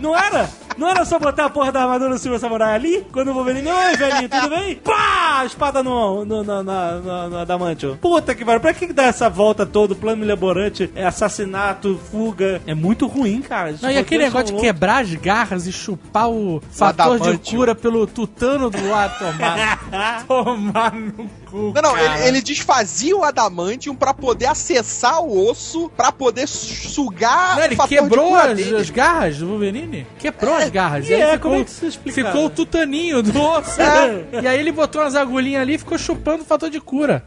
Não 0.00 0.16
era? 0.16 0.48
Não 0.76 0.88
era 0.88 1.04
só 1.04 1.18
botar 1.18 1.46
a 1.46 1.50
porra 1.50 1.70
da 1.72 1.82
armadura 1.82 2.10
no 2.10 2.18
Silver 2.18 2.40
Samurai 2.40 2.74
ali? 2.74 3.06
Quando 3.12 3.28
o 3.30 3.34
Wolverine, 3.34 3.68
oi, 3.68 3.96
velhinho, 3.96 4.28
tudo 4.28 4.48
bem? 4.48 4.76
Pá! 4.76 5.44
Espada 5.46 5.82
no, 5.82 6.24
no, 6.24 6.42
no, 6.44 6.62
na- 6.62 6.92
no, 6.92 7.30
no 7.30 7.38
adamantio. 7.38 7.98
Puta 8.00 8.34
que 8.34 8.44
pariu. 8.44 8.60
Pra 8.60 8.72
que 8.74 8.92
dá 8.92 9.04
essa 9.04 9.28
volta 9.28 9.64
toda? 9.66 9.94
Plano 9.94 10.24
elaborante, 10.24 10.90
é 10.94 11.04
assassinato, 11.04 12.00
fuga. 12.10 12.60
É 12.66 12.74
muito 12.74 13.06
ruim, 13.06 13.40
cara. 13.42 13.74
Não, 13.80 13.90
e 13.90 13.98
aquele 13.98 14.24
negócio 14.24 14.46
de 14.46 14.52
loucos. 14.52 14.66
quebrar 14.68 15.02
as 15.02 15.14
garras 15.14 15.66
e 15.66 15.72
chupar 15.72 16.28
o 16.30 16.62
fator 16.70 17.16
de 17.18 17.22
adamantio. 17.28 17.58
cura 17.58 17.74
pelo 17.74 18.06
tutano 18.06 18.70
do 18.70 18.94
ar 18.94 19.18
tomar. 19.18 20.24
tomar 20.26 20.92
no 20.94 21.30
cu. 21.52 21.72
Não, 21.74 21.82
não, 21.82 21.98
ele, 21.98 22.26
ele 22.28 22.40
desfazia 22.42 23.16
o 23.16 23.22
adamantium 23.22 23.94
pra 23.94 24.12
poder 24.14 24.46
acessar 24.46 25.20
o 25.22 25.48
osso, 25.50 25.90
pra 25.96 26.10
poder 26.10 26.48
su- 26.48 26.88
sugar 26.88 27.56
Não, 27.56 27.64
ele 27.64 27.76
quebrou 27.76 28.34
as, 28.34 28.72
as 28.72 28.90
garras 28.90 29.36
do 29.38 29.46
Wolverine? 29.46 30.06
Quebrou 30.18 30.54
as 30.54 30.68
garras. 30.70 31.08
e 31.08 31.14
aí 31.14 31.20
é, 31.20 31.32
ficou, 31.34 31.50
como 31.50 31.62
é 31.62 31.64
que 31.64 31.70
isso 31.70 31.84
é 31.84 31.88
explicado? 31.88 32.26
ficou 32.28 32.46
o 32.46 32.50
tutaninho 32.50 33.22
do 33.22 33.40
osso. 33.40 33.78
E 34.42 34.46
aí 34.48 34.58
ele 34.58 34.72
botou 34.72 35.02
umas 35.02 35.14
agulhinhas 35.14 35.62
ali 35.62 35.74
e 35.74 35.78
ficou 35.78 35.98
chupando 35.98 36.42
o 36.42 36.46
fator 36.46 36.70
de 36.70 36.80
cura. 36.80 37.24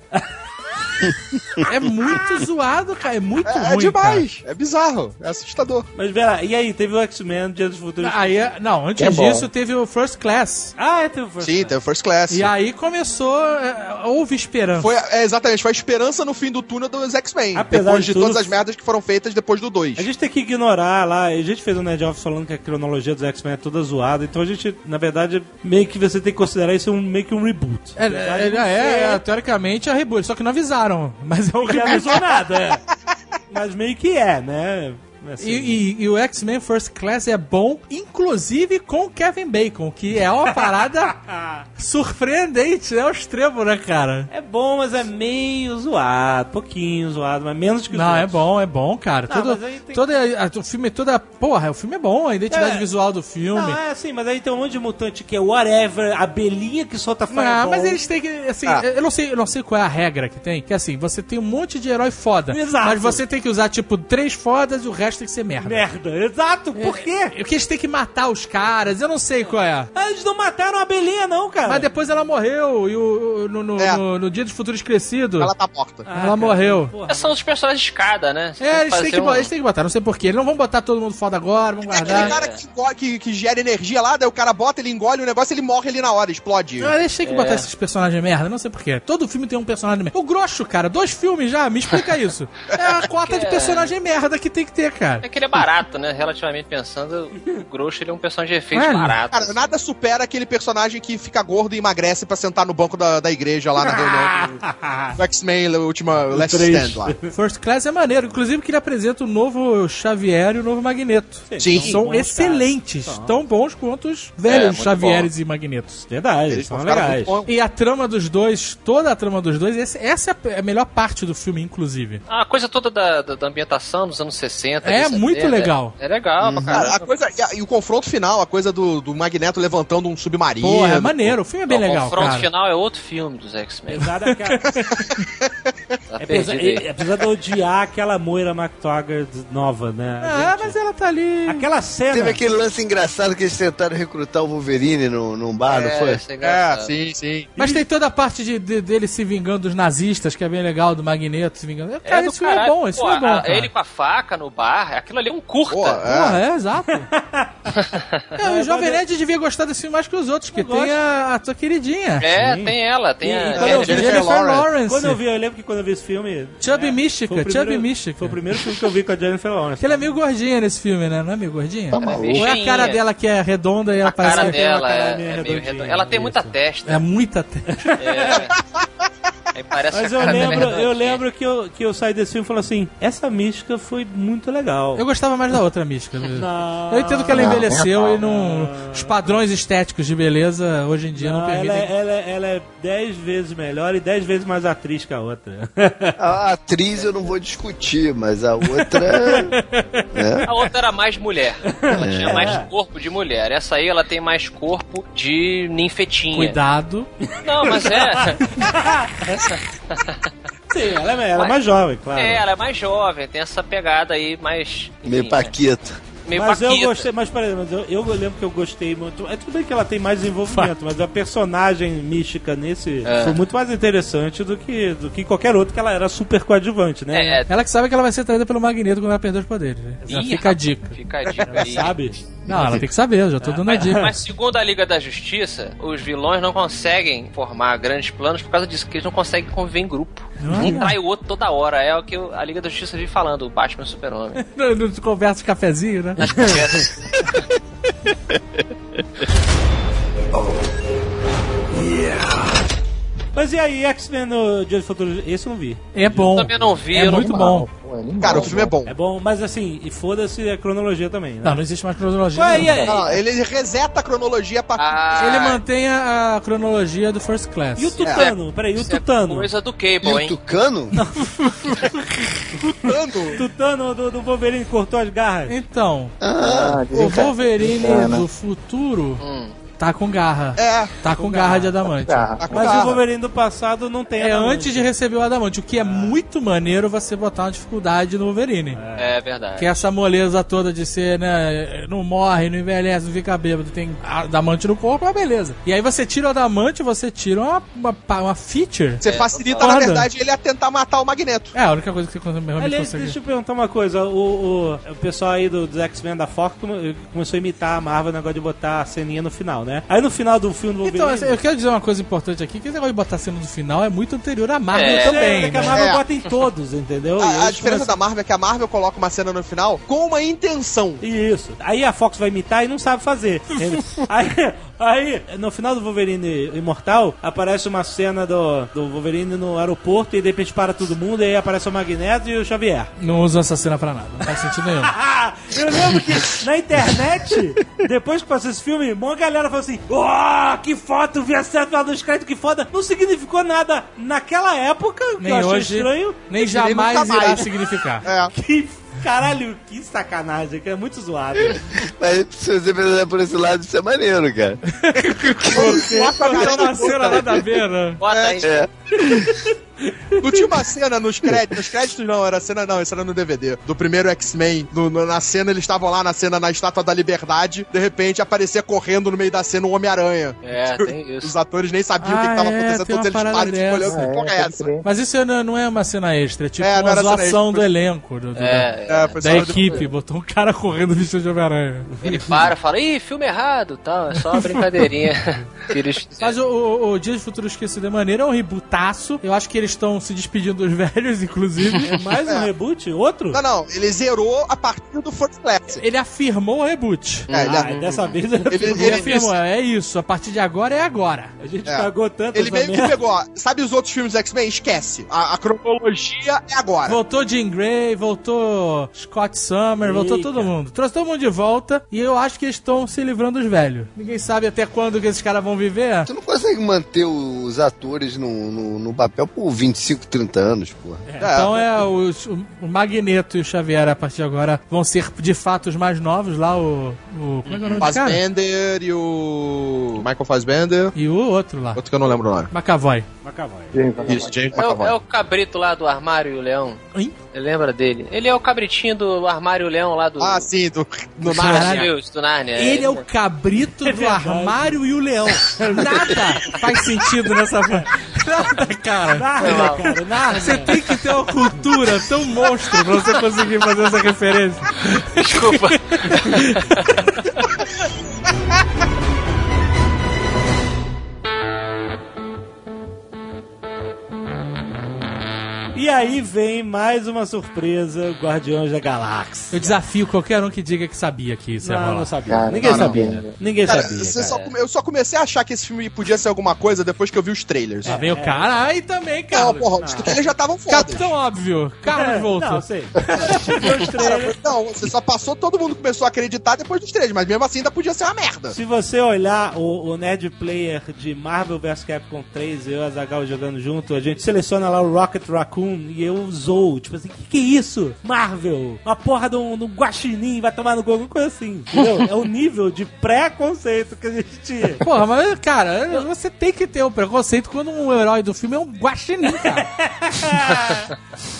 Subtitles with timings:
[1.71, 3.15] É muito zoado, cara.
[3.15, 5.83] É muito É, é ruim, demais, é bizarro, é assustador.
[5.97, 6.73] Mas, Vera, e aí?
[6.73, 8.09] Teve o X-Men, Dia dos Futuros.
[8.09, 8.21] cara.
[8.23, 10.73] Aí, é- não, antes É disso teve o First Class.
[10.77, 11.67] Ah, é, teve o First Sim, Class.
[11.69, 12.31] tem o First Class.
[12.31, 13.35] E aí começou.
[13.45, 14.81] é, houve esperança.
[14.81, 17.57] Foi, é, exatamente, foi a esperança no fim do túnel dos X-Men.
[17.57, 19.97] Apesar Depois de de, tudo- todas as merdas que foram feitas depois do 2.
[19.97, 21.25] A gente tem que ignorar lá.
[21.25, 24.23] A gente fez um Nerd Office falando que a cronologia dos X-Men é toda zoada.
[24.23, 27.33] Então a gente, na verdade, meio que você tem que considerar isso um, meio que
[27.33, 27.93] um reboot.
[27.95, 30.84] É, é, é, é, teoricamente, a reboot, só que não avisaram.
[31.23, 32.79] Mas é o Não avisou nada, é.
[33.51, 34.93] Mas meio que é, né?
[35.33, 39.91] Assim, E, e- e o X-Men First Class é bom, inclusive com o Kevin Bacon,
[39.91, 41.15] que é uma parada
[41.77, 44.27] surpreendente, é o extremo, né, cara?
[44.31, 46.49] É bom, mas é meio zoado.
[46.51, 48.31] Pouquinho zoado, mas menos que os Não, é outros.
[48.31, 49.27] bom, é bom, cara.
[49.33, 51.17] Não, Todo, tem- toda, a- o filme toda.
[51.19, 52.79] Porra, o filme é bom, a identidade É.
[52.79, 53.61] visual do filme.
[53.61, 56.97] Não, é assim, mas aí tem um monte de mutante que é whatever, abelhinha que
[56.97, 57.69] solta Ah, fireball.
[57.69, 58.27] mas eles têm que.
[58.47, 58.81] Assim, Ah.
[58.83, 60.61] eu não sei, eu não sei qual é a regra que tem.
[60.61, 62.57] Que é assim, você tem um monte de herói foda.
[62.57, 62.85] Exato.
[62.87, 65.69] Mas você tem que usar, tipo, três fodas e o resto tem que ser merda.
[65.69, 67.31] Merda, exato, por quê?
[67.37, 69.87] Porque eles têm que matar os caras, eu não sei qual é.
[69.95, 71.67] Ah, Eles não mataram a abelhinha, não, cara.
[71.69, 73.95] Mas depois ela morreu, e o, no, no, É.
[73.97, 76.03] no- no Dia dos Futuros Crescidos, Ela ela, tá morta.
[76.05, 76.89] Ah, cara, morreu.
[76.91, 77.13] porra.
[77.13, 78.53] São os personagens de escada, né?
[78.55, 80.27] Você É, tem eles têm, que, um- eles têm que botar, não sei porquê.
[80.27, 82.29] Eles não vão botar todo mundo foda agora, vão Aquele guardar.
[82.29, 85.53] cara que, que, que gera energia lá, daí o cara bota, ele engole o negócio
[85.53, 86.83] ele morre ali na hora, explode.
[86.83, 88.99] Ah, eles têm que botar esses personagens merda, não sei porquê.
[88.99, 90.17] Todo filme tem um personagem merda.
[90.19, 92.47] O Grosso, cara, dois filmes já, me explica isso.
[92.69, 95.04] É a cota de personagem merda que tem que ter, cara.
[95.23, 96.11] É que ele é barato, né?
[96.11, 99.31] Relativamente pensando, o Grosso ele é um personagem de efeito É, barato.
[99.31, 103.19] Cara, nada supera aquele personagem que fica gordo e emagrece pra sentar no banco da,
[103.19, 104.47] da igreja lá na reunião
[105.11, 106.55] do, do X-Men, a última Last.
[106.55, 107.13] Stand lá.
[107.31, 111.41] First Class é maneiro, inclusive que ele apresenta o novo Xavier e o novo Magneto.
[111.59, 111.79] Sim.
[111.91, 113.17] São bons excelentes, caras.
[113.17, 113.25] São.
[113.25, 116.05] tão bons quanto os É, velhos muito Xavieres e Magnetos.
[116.09, 117.27] Verdade, Eles são legais.
[117.47, 121.25] E a trama dos dois, toda a trama dos dois, essa é a melhor parte
[121.25, 122.21] do filme, inclusive.
[122.27, 124.89] A coisa toda da, da, da ambientação dos anos 60.
[124.95, 125.93] É ali, muito 70, legal.
[125.99, 127.05] É, é legal pra Cara, a caramba.
[127.05, 130.67] coisa, e, a- e o confronto final, a coisa do, do Magneto levantando um submarino.
[130.67, 132.41] Porra, é maneiro, o filme é bem Não, legal, o confronto cara.
[132.41, 133.95] final é outro filme dos X-Men.
[133.95, 134.59] Apesar daquela-
[136.09, 140.21] Tá apesar, é- apesar de odiar aquela Moira McTaggart nova, né?
[140.23, 141.47] Ah, Gente, mas ela tá ali.
[141.49, 142.13] Aquela cena.
[142.13, 146.11] Teve aquele lance engraçado que eles tentaram recrutar o Wolverine num, num bar, não foi?
[146.11, 147.47] é É, sim, sim.
[147.55, 150.61] Mas tem toda a parte de, de- dele se vingando dos nazistas, que é bem
[150.63, 151.99] legal, do Magneto se vingando.
[152.01, 153.35] Cara, do esse filme é bom, esse Pô, filme é bom.
[153.35, 153.53] a- cara.
[153.57, 155.75] Ele com a faca no bar, aquilo ali é um curta.
[155.75, 155.91] Pô, é.
[155.91, 156.91] Porra, é, exato.
[158.39, 160.91] é, o Jovem Nerd devia gostar desse filme mais que os outros, que Eu tem
[160.91, 162.19] a, a tua queridinha.
[162.21, 162.63] É, Sim.
[162.65, 163.53] tem ela, tem E- a.
[163.57, 164.57] quando eu vi Jennifer, Jennifer Lawrence.
[164.61, 164.89] Lawrence.
[164.89, 166.47] Quando eu vi, eu lembro que quando eu vi esse filme.
[166.59, 168.17] Chubby é, Mística, foi o primeiro- Chubby Mística.
[168.19, 169.79] Foi o primeiro filme que eu vi com a Jennifer Lawrence.
[169.79, 171.23] Que ela é meio gordinha nesse filme, né?
[171.23, 171.91] Não é meio gordinha?
[171.91, 172.27] Tá maluco.
[172.27, 174.51] Ou é a cara dela que é redonda e ela A cara parece...
[174.51, 175.91] dela cara é, meio é meio redondinha, redonda.
[175.91, 176.91] Ela tem muita testa.
[176.91, 177.91] É muita testa.
[177.91, 178.47] É.
[179.93, 182.87] Mas eu lembro, eu lembro que eu, que eu saí desse filme e falei assim:
[182.99, 184.97] essa mística foi muito legal.
[184.97, 186.19] Eu gostava mais da outra mística.
[186.19, 186.91] Não.
[186.93, 188.69] Eu entendo que ela Não, envelheceu não, e não...
[188.93, 191.95] Os padrões estéticos de beleza hoje em dia não, Não, ela, permitem.
[191.95, 195.19] é, ela, é, ela é dez vezes melhor e dez vezes mais atriz que a
[195.19, 195.69] outra.
[196.17, 199.41] A atriz eu não vou discutir, mas a outra.
[200.13, 200.45] né?
[200.47, 201.55] A outra era mais mulher.
[201.81, 202.33] Ela tinha É.
[202.33, 203.51] mais corpo de mulher.
[203.51, 206.35] Essa aí ela tem mais corpo de ninfetinha.
[206.35, 207.05] Cuidado.
[207.45, 208.35] Não, mas é.
[210.73, 212.19] Sim, ela é, ela é mais jovem, claro.
[212.19, 214.91] É, ela é mais jovem, tem essa pegada aí mais.
[215.03, 215.93] Meio enfim, paquita.
[216.27, 216.87] Meio mas eu paquita.
[216.87, 219.25] gostei, mas peraí, mas eu, eu lembro que eu gostei muito.
[219.27, 223.23] É tudo bem que ela tem mais desenvolvimento, mas a personagem mística nesse É.
[223.23, 227.05] foi muito mais interessante do que, do que qualquer outro, que ela era super coadjuvante,
[227.05, 227.15] né?
[227.21, 229.39] É, é, Ela que sabe que ela vai ser traída pelo Magneto quando ela perder
[229.39, 229.81] os poderes.
[229.81, 229.93] né?
[230.09, 230.89] Ih, fica a dica.
[230.93, 231.73] Fica a dica aí.
[231.73, 232.11] Sabe?
[232.47, 234.01] Não, ela tem que saber, eu já tô dando a dica.
[234.01, 238.67] Mas segundo a Liga da Justiça, os vilões não conseguem formar grandes planos por causa
[238.67, 240.21] disso, que eles não conseguem conviver em grupo.
[240.41, 241.81] Um trai o outro toda hora.
[241.81, 244.45] É o que a Liga da Justiça vive falando, o Batman e o Super-Homem.
[244.55, 246.15] No, no conversa de cafezinho, né?
[246.17, 247.01] Nas conversas.
[253.35, 255.21] Mas e aí, X-Men no Dia do Futuro?
[255.27, 255.75] Esse eu não vi.
[255.93, 256.37] É bom.
[256.37, 257.67] Também não vi, É eu não- muito bom.
[257.83, 258.83] Pô, é Cara, o filme é bom.
[258.87, 261.41] É bom, mas assim, e foda-se a cronologia também, né?
[261.43, 262.41] Não, não existe mais cronologia.
[262.43, 262.63] Ué, não.
[262.63, 262.85] e aí?
[262.85, 267.49] Não, ele reseta a cronologia a partir Ah, Ele mantém a, a cronologia do First
[267.49, 267.81] Class.
[267.81, 268.53] E o Tutano?
[268.53, 269.35] Peraí, e o é Tutano?
[269.35, 270.27] coisa do E Cable, o hein?
[270.29, 270.85] Tucano?
[270.87, 271.01] do
[272.95, 273.37] ano.
[273.37, 275.51] Tutano do, do Wolverine cortou as garras.
[275.51, 278.17] Então, Ah, o Wolverine É, né?
[278.17, 279.49] do futuro Hum.
[279.77, 280.53] Tá com garra.
[280.57, 282.11] É, Tá com garra de adamante.
[282.11, 282.81] Ah, tá com Mas garra.
[282.81, 284.53] o Wolverine do passado não tem É adamante.
[284.55, 288.25] antes de receber o adamante, o que é muito maneiro você botar uma dificuldade no
[288.25, 288.77] Wolverine.
[288.97, 289.59] É verdade.
[289.59, 291.85] Que é essa moleza toda de ser, né?
[291.89, 295.55] Não morre, não envelhece, não fica bêbado, tem adamante no corpo, é uma beleza.
[295.65, 298.97] E aí você tira o adamante, você tira uma, uma, uma feature.
[298.99, 299.73] Você facilita, total.
[299.79, 301.51] na verdade, ele a tentar matar o Magneto.
[301.53, 303.03] É a única coisa que você consegue realmente Aliás, consegue.
[303.03, 304.03] deixa eu perguntar uma coisa.
[304.03, 307.81] O, o, o pessoal aí do, dos X-Men da Fox come- começou a imitar a
[307.81, 309.83] Marvel, o negócio de botar a ceninha no final, né?
[309.89, 311.15] Aí no final do filme do Wolverine...
[311.15, 313.45] Então, eu quero dizer uma coisa importante aqui, que esse negócio de botar cena no
[313.47, 315.67] final é muito anterior à Marvel É, também, é, que a né?
[315.67, 315.91] Marvel É.
[315.93, 317.21] bota em todos, entendeu?
[317.21, 319.79] A, a diferença começam- da Marvel é que a Marvel coloca uma cena no final
[319.87, 320.95] com uma intenção.
[321.01, 321.51] Isso.
[321.59, 323.41] Aí a Fox vai imitar e não sabe fazer.
[323.49, 329.57] Ele- aí, aí, no final do Wolverine Imortal, aparece uma cena do, do Wolverine no
[329.57, 332.87] aeroporto e de repente para todo mundo e aí aparece o Magneto e o Xavier.
[333.01, 334.81] Não usam essa cena pra nada, não faz sentido nenhum.
[335.57, 336.13] Eu lembro que
[336.45, 337.55] na internet,
[337.87, 341.67] depois que passou esse filme, uma galera falou assim: Oh, que foto, vi a cena
[341.71, 342.67] lá dos créditos, que foda.
[342.71, 346.15] Não significou nada naquela época, que Nem eu achei hoje, estranho.
[346.29, 347.39] nem jamais irá mais.
[347.39, 348.01] significar.
[348.05, 348.25] É.
[348.45, 348.67] Que
[349.03, 351.37] caralho, que sacanagem, que é muito zoado.
[351.99, 354.57] Mas se você pensar por esse lado, isso é maneiro, cara.
[355.99, 356.25] Bota
[356.65, 357.95] a É cena nada a ver, né?
[357.99, 358.39] Bota aí.
[358.43, 358.69] É.
[360.23, 363.13] Não tinha uma cena nos créditos, nos créditos não, era cena não, isso era no
[363.13, 364.67] DVD, do primeiro X-Men,
[365.07, 369.11] na cena eles estavam lá na cena na Estátua da Liberdade, de repente aparecia correndo
[369.11, 370.35] no meio da cena um Homem-Aranha.
[370.43, 371.27] É, tem isso.
[371.27, 373.51] Os atores nem sabiam o que Ah, que tava é, acontecendo, todos eles parada param
[373.51, 374.81] de olhando, Ah, que porra é essa?
[374.83, 377.63] Mas isso não, não é uma cena extra, é tipo É, uma zoação extra, do
[377.63, 378.19] elenco.
[378.19, 381.85] do- do- É, É, foi Da só- equipe, botou um cara correndo vestido de Homem-Aranha.
[382.03, 385.13] ele para, fala, ih, filme errado, tal, é só uma brincadeirinha
[385.69, 389.19] eles Mas o, o, o Dia de Futuro Esquecido é maneiro, é um rebutaço.
[389.23, 391.97] Eu acho que eles estão se despedindo dos velhos, inclusive.
[392.03, 392.91] Mais um reboot?
[392.91, 393.31] Outro?
[393.31, 395.79] Não, não, ele zerou a partir do First Class.
[395.81, 397.25] Ele afirmou o reboot.
[397.27, 400.39] É, ele- Ah, dessa vez ele, Ele- Ele, ele- afirmou, é isso, a partir de
[400.39, 401.29] agora é agora.
[401.41, 401.77] a gente É.
[401.77, 404.47] cagou tanto Ele meio que pegou, ó, sabe os outros filmes do X-Men?
[404.47, 405.05] Esquece.
[405.09, 406.89] A, a cronologia é agora.
[406.89, 410.29] Voltou Jean Grey, voltou Scott Summer, voltou Eita.
[410.31, 410.71] todo mundo.
[410.71, 413.87] Trouxe todo mundo de volta e eu acho que eles estão se livrando dos velhos.
[413.95, 416.05] Ninguém sabe até quando que esses caras vão viver.
[416.05, 420.97] Tu não consegue manter os atores no, no, no papel por 25, 30 anos, porra.
[421.15, 425.09] Então é os- o, o Magneto e o Xavier a partir de agora vão ser
[425.19, 426.93] de fato os mais novos lá, o.
[427.17, 427.93] o como é que é o nome do cara?
[427.93, 430.91] Fassbender e o Michael Fassbender.
[430.95, 431.73] E o outro lá.
[431.75, 432.47] Outro que eu não lembro o nome.
[432.53, 433.03] McAvoy.
[433.23, 433.65] Macavai.
[434.09, 434.87] Isso, James É o, McAvoy.
[434.87, 436.73] é o cabrito lá do armário e o leão.
[436.95, 437.11] Hein?
[437.35, 438.07] Você lembra dele?
[438.11, 440.23] Ele é o cabritinho do armário e o leão lá do.
[440.23, 441.65] Ah, sim, do, Caralho.
[441.65, 442.01] Narnia.
[442.13, 442.55] Do Narnia.
[442.59, 444.29] Ele é o cabrito do verdade.
[444.29, 445.27] armário e o leão.
[445.59, 447.59] Nada faz sentido nessa.
[447.59, 449.15] Nada, cara.
[449.15, 450.39] Nada, cara, nada.
[450.39, 454.61] Você tem que ter uma cultura tão monstro pra você conseguir fazer essa referência.
[455.13, 455.67] Desculpa.
[465.75, 469.57] E aí vem mais uma surpresa, Guardiões da Galáxia.
[469.57, 471.97] Eu desafio qualquer um que diga que sabia que isso ia Não, rolar.
[471.99, 472.33] não sabia.
[472.33, 472.85] Cara, Ninguém não, não.
[472.85, 473.33] sabia.
[473.41, 474.03] Ninguém Cara, sabia.
[474.05, 477.11] só come- eu só comecei a achar que esse filme podia ser alguma coisa depois
[477.11, 477.87] que eu vi os trailers.
[477.87, 479.53] Lá vem o cara, aí também, Não, cara.
[479.53, 480.79] porra, os trailers já estavam fodas.
[480.79, 481.71] Capitão óbvio.
[481.81, 482.51] Carlos É, voltou.
[482.51, 482.85] Não, sei.
[482.95, 484.37] Cara, trailers.
[484.43, 487.59] não, você só passou, todo mundo começou a acreditar depois dos trailers, mas mesmo assim
[487.59, 488.51] ainda podia ser uma merda.
[488.53, 492.83] Se você olhar o, o Nerd Player de Marvel vs Capcom 3, eu e o
[492.85, 496.79] Azagal jogando junto, a gente seleciona lá o Rocket Raccoon e eu zoo.
[496.79, 497.93] Tipo assim, que que é isso?
[498.03, 501.63] Marvel, uma porra de um, de um guaxinim vai tomar no gol, alguma coisa assim,
[501.67, 501.95] entendeu?
[502.09, 504.69] É o nível de preconceito que a gente tinha.
[504.75, 508.59] Porra, mas, cara, você tem que ter o preconceito quando um herói do filme é
[508.59, 509.67] um guaxinim, cara.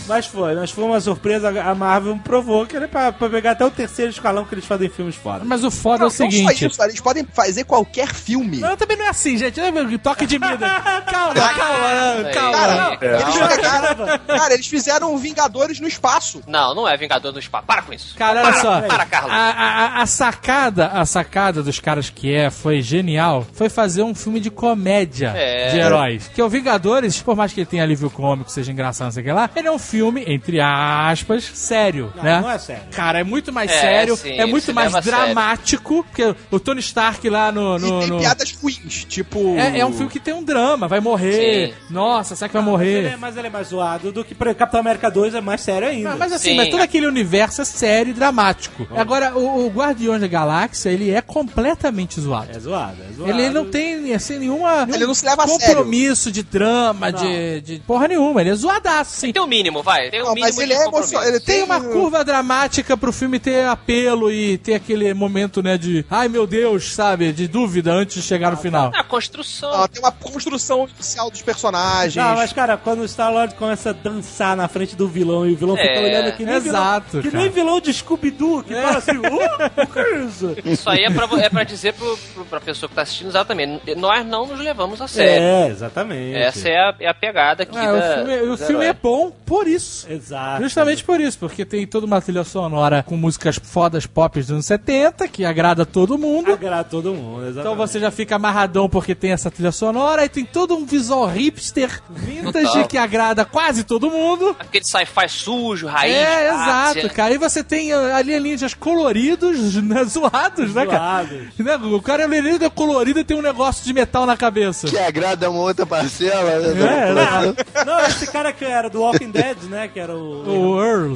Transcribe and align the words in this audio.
mas 0.08 0.26
foi, 0.26 0.56
mas 0.56 0.72
foi 0.72 0.84
uma 0.84 1.00
surpresa. 1.00 1.50
A 1.62 1.76
Marvel 1.76 2.18
provou 2.24 2.66
que 2.66 2.76
era 2.76 2.88
pra, 2.88 3.12
pra 3.12 3.30
pegar 3.30 3.52
até 3.52 3.66
o 3.66 3.72
terceiro 3.72 4.12
escalão 4.12 4.46
que 4.46 4.54
eles 4.56 4.66
fazem 4.66 4.90
filmes 4.90 5.16
foda. 5.16 5.44
Mas 5.46 5.64
o 5.64 5.72
foda 5.72 6.00
Não, 6.00 6.06
é 6.06 6.08
o 6.08 6.12
seguinte... 6.12 6.66
Isso, 6.66 6.82
eles 6.84 7.02
podem 7.02 7.26
fazer 7.34 7.64
qualquer 7.64 8.14
filme. 8.14 8.58
Não, 8.58 8.76
também 8.78 8.98
não 8.98 9.06
é 9.06 9.10
assim, 9.10 9.38
gente. 9.38 9.60
É 9.60 9.72
meu, 9.72 9.86
Toque 10.00 10.26
de 10.26 10.38
mida. 10.38 10.58
Calma, 10.58 11.34
calma, 11.42 12.32
calma. 12.34 12.56
Cara, 12.56 12.98
É. 13.02 13.22
eles 13.22 13.36
pegaram, 13.36 13.96
Cara, 13.96 14.15
eles 14.52 14.68
fizeram 14.68 15.18
Vingadores 15.18 15.80
no 15.80 15.88
espaço. 15.88 16.42
Não, 16.48 16.74
não 16.76 16.88
é 16.88 16.96
Vingador 16.98 17.32
do 17.32 17.40
Espaço. 17.40 17.66
Para 17.66 17.82
com 17.82 17.94
isso. 17.94 18.16
Cara, 18.16 18.42
olha 18.42 18.52
para, 18.52 18.62
só. 18.62 18.82
Para, 18.82 19.06
Carlos. 19.06 19.32
A, 19.32 19.36
a- 19.36 20.02
a 20.02 20.06
sacada, 20.06 20.88
a 20.88 21.06
sacada 21.06 21.64
dos 21.64 21.80
caras 21.80 22.10
que 22.10 22.34
é, 22.34 22.50
foi 22.50 22.82
genial, 22.82 23.46
foi 23.54 23.70
fazer 23.70 24.04
um 24.04 24.14
filme 24.16 24.40
de 24.40 24.50
comédia 24.52 25.34
É. 25.36 25.70
de 25.72 25.78
heróis. 25.80 26.30
Que 26.34 26.42
é 26.42 26.44
o 26.44 26.50
Vingadores, 26.50 27.22
por 27.22 27.36
mais 27.36 27.54
que 27.54 27.62
ele 27.62 27.66
tenha 27.68 27.84
alívio 27.84 28.10
cômico, 28.10 28.50
seja 28.52 28.72
engraçado, 28.72 29.06
não 29.08 29.12
sei 29.12 29.24
o 29.24 29.26
que 29.26 29.32
lá, 29.32 29.50
ele 29.56 29.68
é 29.68 29.72
um 29.72 29.80
filme, 29.80 30.24
entre 30.28 30.60
aspas, 30.62 31.44
sério, 31.54 32.12
Não, 32.16 32.24
né? 32.24 32.42
não 32.42 32.52
é 32.52 32.58
sério. 32.58 32.84
Cara, 32.92 33.20
é 33.20 33.24
muito 33.24 33.52
mais 33.52 33.72
É, 33.72 33.80
sério, 33.82 34.16
sim, 34.16 34.38
é 34.40 34.46
muito 34.46 34.74
mais 34.74 34.94
a 34.94 35.02
sério. 35.02 35.26
dramático, 35.26 36.04
porque 36.04 36.36
o 36.52 36.60
Tony 36.60 36.80
Stark 36.80 37.28
lá 37.30 37.52
no... 37.52 37.78
no- 37.80 37.88
e 37.98 38.00
tem 38.02 38.10
no- 38.10 38.20
piadas 38.20 38.52
ruins, 38.54 39.06
tipo. 39.06 39.56
É, 39.58 39.80
é 39.80 39.86
um 39.86 39.94
filme 39.94 40.10
que 40.12 40.20
tem 40.20 40.34
um 40.34 40.44
drama, 40.44 40.88
vai 40.88 41.00
morrer. 41.00 41.76
Nossa, 41.90 42.36
será 42.36 42.50
que 42.50 42.54
vai 42.54 42.62
Mas 42.64 42.82
ele, 42.82 42.94
morrer? 43.02 43.14
é, 43.14 43.18
mas 43.18 43.38
ele 43.38 43.48
é 43.48 43.50
mais 43.50 43.68
zoado 43.68 44.05
do 44.12 44.24
que 44.24 44.36
Capitão 44.36 44.80
América 44.80 45.10
2 45.10 45.36
é 45.36 45.42
mais 45.42 45.62
sério 45.62 45.88
ainda. 45.88 46.12
Ah, 46.12 46.16
mas 46.18 46.32
assim, 46.34 46.52
Sim. 46.52 46.56
mas 46.58 46.70
todo 46.70 46.82
aquele 46.82 47.08
universo 47.08 47.62
é 47.62 47.66
sério 47.66 48.12
e 48.12 48.14
dramático. 48.14 48.88
Agora, 48.96 49.36
o, 49.38 49.66
o 49.66 49.70
Guardiões 49.70 50.22
da 50.22 50.28
Galáxia, 50.28 50.90
ele 50.90 51.10
é 51.12 51.22
completamente 51.22 52.20
zoado. 52.20 52.50
É 52.56 52.60
zoado, 52.60 52.98
é 53.10 53.14
zoado. 53.14 53.32
Ele 53.32 53.50
não 53.50 53.66
tem, 53.70 54.14
assim, 54.14 54.40
nenhuma. 54.40 54.88
Ele 54.92 55.06
não 55.06 55.14
se 55.14 55.26
leva 55.26 55.44
a 55.44 55.48
compromisso 55.48 56.32
de 56.32 56.44
drama, 56.44 57.12
de, 57.12 57.62
de 57.62 57.80
porra 57.80 58.08
nenhuma. 58.08 58.42
Ele 58.42 58.50
é 58.52 58.56
zoadaço, 58.56 59.16
sim. 59.20 59.32
Tem 59.34 59.42
o 59.42 59.48
mínimo, 59.48 59.82
vai. 59.82 60.10
Tem 60.10 60.22
o 60.22 60.26
Não, 60.26 60.34
mínimo 60.34 60.48
mas 60.54 60.58
ele 60.58 60.74
de 60.76 60.82
é 60.82 60.84
compromisso. 60.86 61.14
emocionado. 61.14 61.36
Ele 61.38 61.40
Tem 61.46 61.64
uma 61.64 61.82
curva 61.82 62.24
dramática 62.24 62.96
pro 62.98 63.12
filme 63.12 63.40
ter 63.40 63.66
apelo 63.66 64.32
e 64.32 64.58
ter 64.58 64.74
aquele 64.76 65.14
momento, 65.14 65.62
né, 65.64 65.78
de 65.78 66.06
ai 66.10 66.28
meu 66.28 66.46
Deus, 66.46 66.94
sabe, 66.94 67.32
de 67.32 67.48
dúvida 67.48 67.94
antes 67.94 68.16
de 68.16 68.22
chegar 68.22 68.52
no 68.52 68.58
final. 68.58 68.92
Ah, 68.96 69.04
construção. 69.04 69.72
Não, 69.72 69.88
tem 69.88 70.02
uma 70.02 70.12
construção 70.12 70.88
inicial 70.94 71.30
dos 71.30 71.42
personagens. 71.42 72.16
Não, 72.16 72.36
mas 72.36 72.52
cara, 72.54 72.78
quando 72.78 73.00
o 73.02 73.06
Star-Lord 73.08 73.56
começa 73.56 73.92
a 73.92 73.95
dançar 74.04 74.56
na 74.56 74.68
frente 74.68 74.96
do 74.96 75.08
vilão 75.08 75.48
e 75.48 75.54
o 75.54 75.58
vilão 75.58 75.78
É, 75.78 75.88
fica 75.88 76.00
olhando 76.02 76.32
que 76.36 76.46
nem 76.46 76.56
exato, 76.56 77.08
vilão, 77.10 77.24
que 77.24 77.32
cara. 77.32 77.44
nem 77.44 77.52
vilão 77.52 77.80
de 77.82 77.94
Scooby-Doo, 77.94 78.64
que 78.64 78.74
fala 78.74 78.98
assim, 78.98 79.18
"Uh, 79.18 79.82
o 79.84 79.88
que 79.88 80.00
é 80.00 80.20
isso? 80.26 80.56
Isso 80.66 80.90
aí 80.90 81.04
é 81.04 81.10
pra, 81.10 81.28
é 81.42 81.50
pra 81.50 81.64
dizer 81.64 81.94
pro, 81.94 82.18
pro, 82.34 82.46
pra 82.46 82.60
pessoa 82.60 82.90
que 82.90 82.96
tá 82.96 83.02
assistindo 83.04 83.28
exatamente. 83.30 83.96
Nós 83.96 84.26
não 84.26 84.46
nos 84.48 84.60
levamos 84.60 85.02
a 85.02 85.08
sério. 85.08 85.44
É, 85.44 85.68
exatamente. 85.70 86.36
Essa 86.38 86.70
é 86.70 86.78
a, 86.78 86.96
é 87.00 87.08
a 87.08 87.14
pegada 87.14 87.64
aqui 87.64 87.78
Ah, 87.78 87.94
o 87.94 88.00
da, 88.00 88.16
filme, 88.16 88.42
o 88.52 88.58
filme 88.58 88.84
é 88.86 88.88
heróis. 88.90 89.00
bom 89.02 89.32
por 89.46 89.68
isso. 89.68 90.12
Exato. 90.12 90.64
Justamente 90.64 91.04
por 91.04 91.20
isso, 91.22 91.38
porque 91.40 91.64
tem 91.66 91.86
toda 91.88 92.06
uma 92.06 92.22
trilha 92.22 92.44
sonora 92.44 93.04
com 93.04 93.16
músicas 93.16 93.58
fodas 93.62 94.06
pop 94.06 94.40
dos 94.40 94.52
anos 94.52 94.66
70, 94.66 95.28
que 95.28 95.46
agrada 95.46 95.86
todo 95.86 96.18
mundo. 96.18 96.52
Agrada 96.52 96.84
todo 96.84 97.14
mundo, 97.14 97.42
exatamente. 97.44 97.60
Então 97.60 97.76
você 97.76 98.00
já 98.00 98.12
fica 98.12 98.36
amarradão 98.36 98.90
porque 98.90 99.16
tem 99.16 99.32
essa 99.32 99.50
trilha 99.50 99.72
sonora 99.72 100.26
e 100.26 100.30
tem 100.30 100.44
todo 100.46 100.76
um 100.76 100.86
visual 100.86 101.26
hipster 101.28 102.02
vintage 102.10 102.66
Total. 102.68 102.88
que 102.88 102.98
agrada 102.98 103.46
quase 103.46 103.84
todo 103.86 104.10
mundo. 104.10 104.56
Aquele 104.60 104.84
sci-fi 104.84 105.28
sujo, 105.30 105.88
raiz. 105.88 106.14
é, 106.14 106.50
ásia. 106.50 107.00
exato, 107.02 107.16
cara. 107.16 107.34
E 107.34 107.38
você 107.38 107.64
tem 107.64 107.92
alienígenas 107.94 108.74
coloridos, 108.74 109.76
né, 109.82 110.04
zoados, 110.04 110.74
né, 110.74 110.86
cara? 110.86 111.24
Zoados. 111.26 111.58
Né, 111.58 111.76
O 111.96 112.02
cara 112.02 112.24
é 112.24 112.26
alienígena 112.26 112.70
colorido 112.70 113.20
e 113.20 113.24
tem 113.24 113.38
um 113.38 113.42
negócio 113.42 113.84
de 113.86 113.94
metal 113.94 114.26
na 114.26 114.36
cabeça. 114.38 114.88
Que 114.88 114.98
agrada 114.98 115.50
uma 115.50 115.62
outra 115.62 115.86
parcela. 115.86 116.60
né, 116.60 117.04
É, 117.04 117.08
população. 117.08 117.56
Não, 117.86 118.00
esse 118.08 118.28
cara 118.28 118.52
que 118.52 118.66
era 118.66 118.90
do 118.90 119.02
Walking 119.02 119.32
Dead, 119.32 119.58
né? 119.70 119.88
Que 119.88 120.00
era 120.00 120.14
o. 120.16 120.44
O 120.76 120.82
Earl. 120.84 121.16